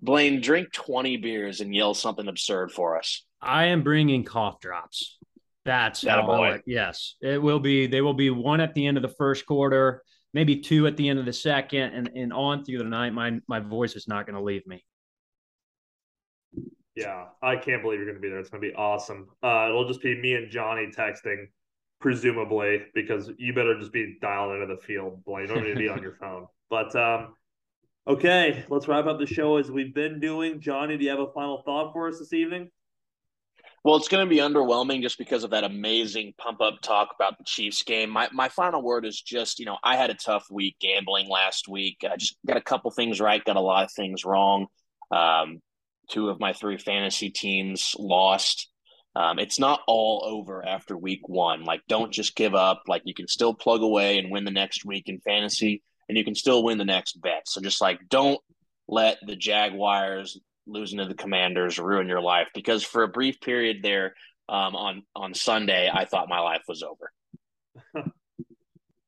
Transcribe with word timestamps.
Blaine, 0.00 0.40
drink 0.40 0.72
20 0.72 1.16
beers 1.16 1.60
and 1.60 1.74
yell 1.74 1.94
something 1.94 2.28
absurd 2.28 2.70
for 2.70 2.96
us. 2.96 3.24
I 3.40 3.66
am 3.66 3.82
bringing 3.82 4.22
cough 4.22 4.60
drops. 4.60 5.18
That's 5.64 6.04
Atta 6.06 6.22
how 6.22 6.26
boy. 6.28 6.46
I- 6.54 6.62
yes, 6.64 7.16
it 7.20 7.42
will 7.42 7.60
be. 7.60 7.88
They 7.88 8.02
will 8.02 8.14
be 8.14 8.30
one 8.30 8.60
at 8.60 8.74
the 8.74 8.86
end 8.86 8.98
of 8.98 9.02
the 9.02 9.08
first 9.18 9.46
quarter, 9.46 10.02
maybe 10.34 10.56
two 10.56 10.86
at 10.86 10.96
the 10.98 11.08
end 11.08 11.18
of 11.18 11.24
the 11.24 11.32
second, 11.32 11.94
and, 11.94 12.10
and 12.14 12.32
on 12.32 12.64
through 12.64 12.78
the 12.78 12.84
night. 12.84 13.14
My 13.14 13.38
my 13.48 13.60
voice 13.60 13.94
is 13.94 14.06
not 14.06 14.26
going 14.26 14.36
to 14.36 14.42
leave 14.42 14.66
me. 14.66 14.84
Yeah, 16.94 17.26
I 17.42 17.56
can't 17.56 17.82
believe 17.82 17.98
you're 17.98 18.06
going 18.06 18.16
to 18.16 18.20
be 18.20 18.28
there. 18.28 18.38
It's 18.38 18.50
going 18.50 18.62
to 18.62 18.68
be 18.68 18.74
awesome. 18.74 19.28
Uh, 19.42 19.66
it'll 19.68 19.88
just 19.88 20.02
be 20.02 20.20
me 20.20 20.34
and 20.34 20.50
Johnny 20.50 20.86
texting, 20.86 21.46
presumably, 22.00 22.82
because 22.94 23.32
you 23.36 23.52
better 23.52 23.76
just 23.78 23.92
be 23.92 24.16
dialed 24.20 24.52
into 24.54 24.72
the 24.74 24.80
field, 24.80 25.24
Blaine. 25.24 25.48
You 25.48 25.54
don't 25.54 25.64
need 25.64 25.74
to 25.74 25.78
be 25.80 25.88
on 25.88 26.02
your 26.02 26.16
phone. 26.20 26.46
But 26.70 26.94
um, 26.94 27.34
okay, 28.06 28.64
let's 28.68 28.86
wrap 28.86 29.06
up 29.06 29.18
the 29.18 29.26
show 29.26 29.56
as 29.56 29.70
we've 29.70 29.94
been 29.94 30.20
doing. 30.20 30.60
Johnny, 30.60 30.96
do 30.96 31.04
you 31.04 31.10
have 31.10 31.20
a 31.20 31.32
final 31.32 31.62
thought 31.62 31.92
for 31.92 32.08
us 32.08 32.18
this 32.18 32.32
evening? 32.32 32.70
Well, 33.84 33.96
it's 33.96 34.08
going 34.08 34.26
to 34.26 34.30
be 34.34 34.40
underwhelming 34.40 35.02
just 35.02 35.18
because 35.18 35.44
of 35.44 35.50
that 35.50 35.62
amazing 35.62 36.32
pump 36.38 36.62
up 36.62 36.80
talk 36.80 37.10
about 37.14 37.36
the 37.36 37.44
Chiefs 37.44 37.82
game. 37.82 38.08
My 38.08 38.30
my 38.32 38.48
final 38.48 38.82
word 38.82 39.04
is 39.04 39.20
just, 39.20 39.58
you 39.58 39.66
know, 39.66 39.76
I 39.84 39.96
had 39.96 40.08
a 40.08 40.14
tough 40.14 40.46
week 40.50 40.76
gambling 40.80 41.28
last 41.28 41.68
week. 41.68 41.98
I 42.10 42.16
just 42.16 42.38
got 42.46 42.56
a 42.56 42.62
couple 42.62 42.90
things 42.90 43.20
right, 43.20 43.44
got 43.44 43.56
a 43.56 43.60
lot 43.60 43.84
of 43.84 43.92
things 43.92 44.24
wrong. 44.24 44.68
Um, 45.10 45.60
two 46.10 46.30
of 46.30 46.40
my 46.40 46.54
three 46.54 46.78
fantasy 46.78 47.28
teams 47.28 47.94
lost. 47.98 48.70
Um, 49.16 49.38
it's 49.38 49.58
not 49.58 49.82
all 49.86 50.24
over 50.24 50.66
after 50.66 50.96
week 50.96 51.28
one. 51.28 51.64
Like, 51.64 51.82
don't 51.86 52.10
just 52.10 52.34
give 52.34 52.54
up. 52.54 52.84
Like, 52.88 53.02
you 53.04 53.14
can 53.14 53.28
still 53.28 53.54
plug 53.54 53.82
away 53.82 54.18
and 54.18 54.30
win 54.30 54.44
the 54.44 54.50
next 54.50 54.84
week 54.84 55.08
in 55.08 55.20
fantasy, 55.20 55.82
and 56.08 56.18
you 56.18 56.24
can 56.24 56.34
still 56.34 56.64
win 56.64 56.78
the 56.78 56.84
next 56.84 57.20
bet. 57.20 57.46
So, 57.46 57.60
just 57.60 57.80
like, 57.80 58.00
don't 58.08 58.40
let 58.88 59.18
the 59.24 59.36
Jaguars 59.36 60.40
losing 60.66 60.98
to 60.98 61.06
the 61.06 61.14
Commanders 61.14 61.78
ruin 61.78 62.08
your 62.08 62.20
life 62.20 62.48
because 62.54 62.82
for 62.82 63.02
a 63.02 63.08
brief 63.08 63.40
period 63.40 63.78
there 63.82 64.14
um, 64.48 64.76
on 64.76 65.02
on 65.14 65.34
Sunday, 65.34 65.90
I 65.92 66.04
thought 66.04 66.28
my 66.28 66.40
life 66.40 66.62
was 66.68 66.82
over. 66.82 67.12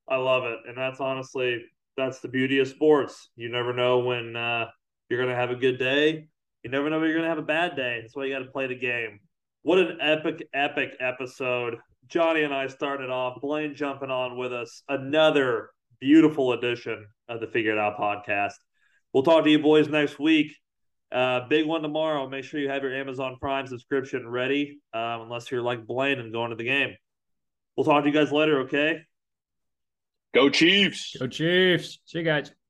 I 0.09 0.15
love 0.15 0.45
it, 0.45 0.59
and 0.67 0.77
that's 0.77 0.99
honestly 0.99 1.63
that's 1.95 2.19
the 2.19 2.27
beauty 2.27 2.59
of 2.59 2.67
sports. 2.67 3.29
You 3.35 3.49
never 3.49 3.73
know 3.73 3.99
when 3.99 4.35
uh, 4.35 4.67
you're 5.09 5.19
going 5.19 5.33
to 5.33 5.39
have 5.39 5.51
a 5.51 5.55
good 5.55 5.77
day. 5.79 6.27
You 6.63 6.71
never 6.71 6.89
know 6.89 6.99
when 6.99 7.09
you're 7.09 7.17
going 7.17 7.29
to 7.29 7.35
have 7.35 7.37
a 7.37 7.43
bad 7.43 7.75
day. 7.75 7.99
That's 8.01 8.15
why 8.15 8.25
you 8.25 8.33
got 8.33 8.45
to 8.45 8.51
play 8.51 8.67
the 8.67 8.75
game. 8.75 9.19
What 9.63 9.79
an 9.79 9.97
epic, 9.99 10.47
epic 10.53 10.95
episode! 10.99 11.77
Johnny 12.07 12.43
and 12.43 12.53
I 12.53 12.67
started 12.67 13.09
off. 13.09 13.41
Blaine 13.41 13.75
jumping 13.75 14.11
on 14.11 14.37
with 14.37 14.53
us. 14.53 14.83
Another 14.87 15.69
beautiful 15.99 16.53
edition 16.53 17.05
of 17.27 17.41
the 17.41 17.47
Figure 17.47 17.73
It 17.73 17.77
Out 17.77 17.97
podcast. 17.97 18.53
We'll 19.13 19.23
talk 19.23 19.43
to 19.43 19.49
you 19.49 19.59
boys 19.59 19.89
next 19.89 20.19
week. 20.19 20.55
Uh, 21.11 21.47
big 21.47 21.65
one 21.65 21.81
tomorrow. 21.81 22.27
Make 22.27 22.43
sure 22.43 22.59
you 22.59 22.69
have 22.69 22.83
your 22.83 22.93
Amazon 22.93 23.37
Prime 23.39 23.67
subscription 23.67 24.27
ready, 24.27 24.79
um, 24.93 25.21
unless 25.21 25.49
you're 25.51 25.61
like 25.61 25.87
Blaine 25.87 26.19
and 26.19 26.33
going 26.33 26.49
to 26.49 26.55
the 26.55 26.65
game. 26.65 26.95
We'll 27.75 27.85
talk 27.85 28.03
to 28.03 28.09
you 28.09 28.13
guys 28.13 28.31
later. 28.31 28.61
Okay. 28.61 29.01
Go 30.33 30.49
Chiefs! 30.49 31.15
Go 31.17 31.27
Chiefs! 31.27 31.99
See 32.05 32.19
you 32.19 32.25
guys. 32.25 32.51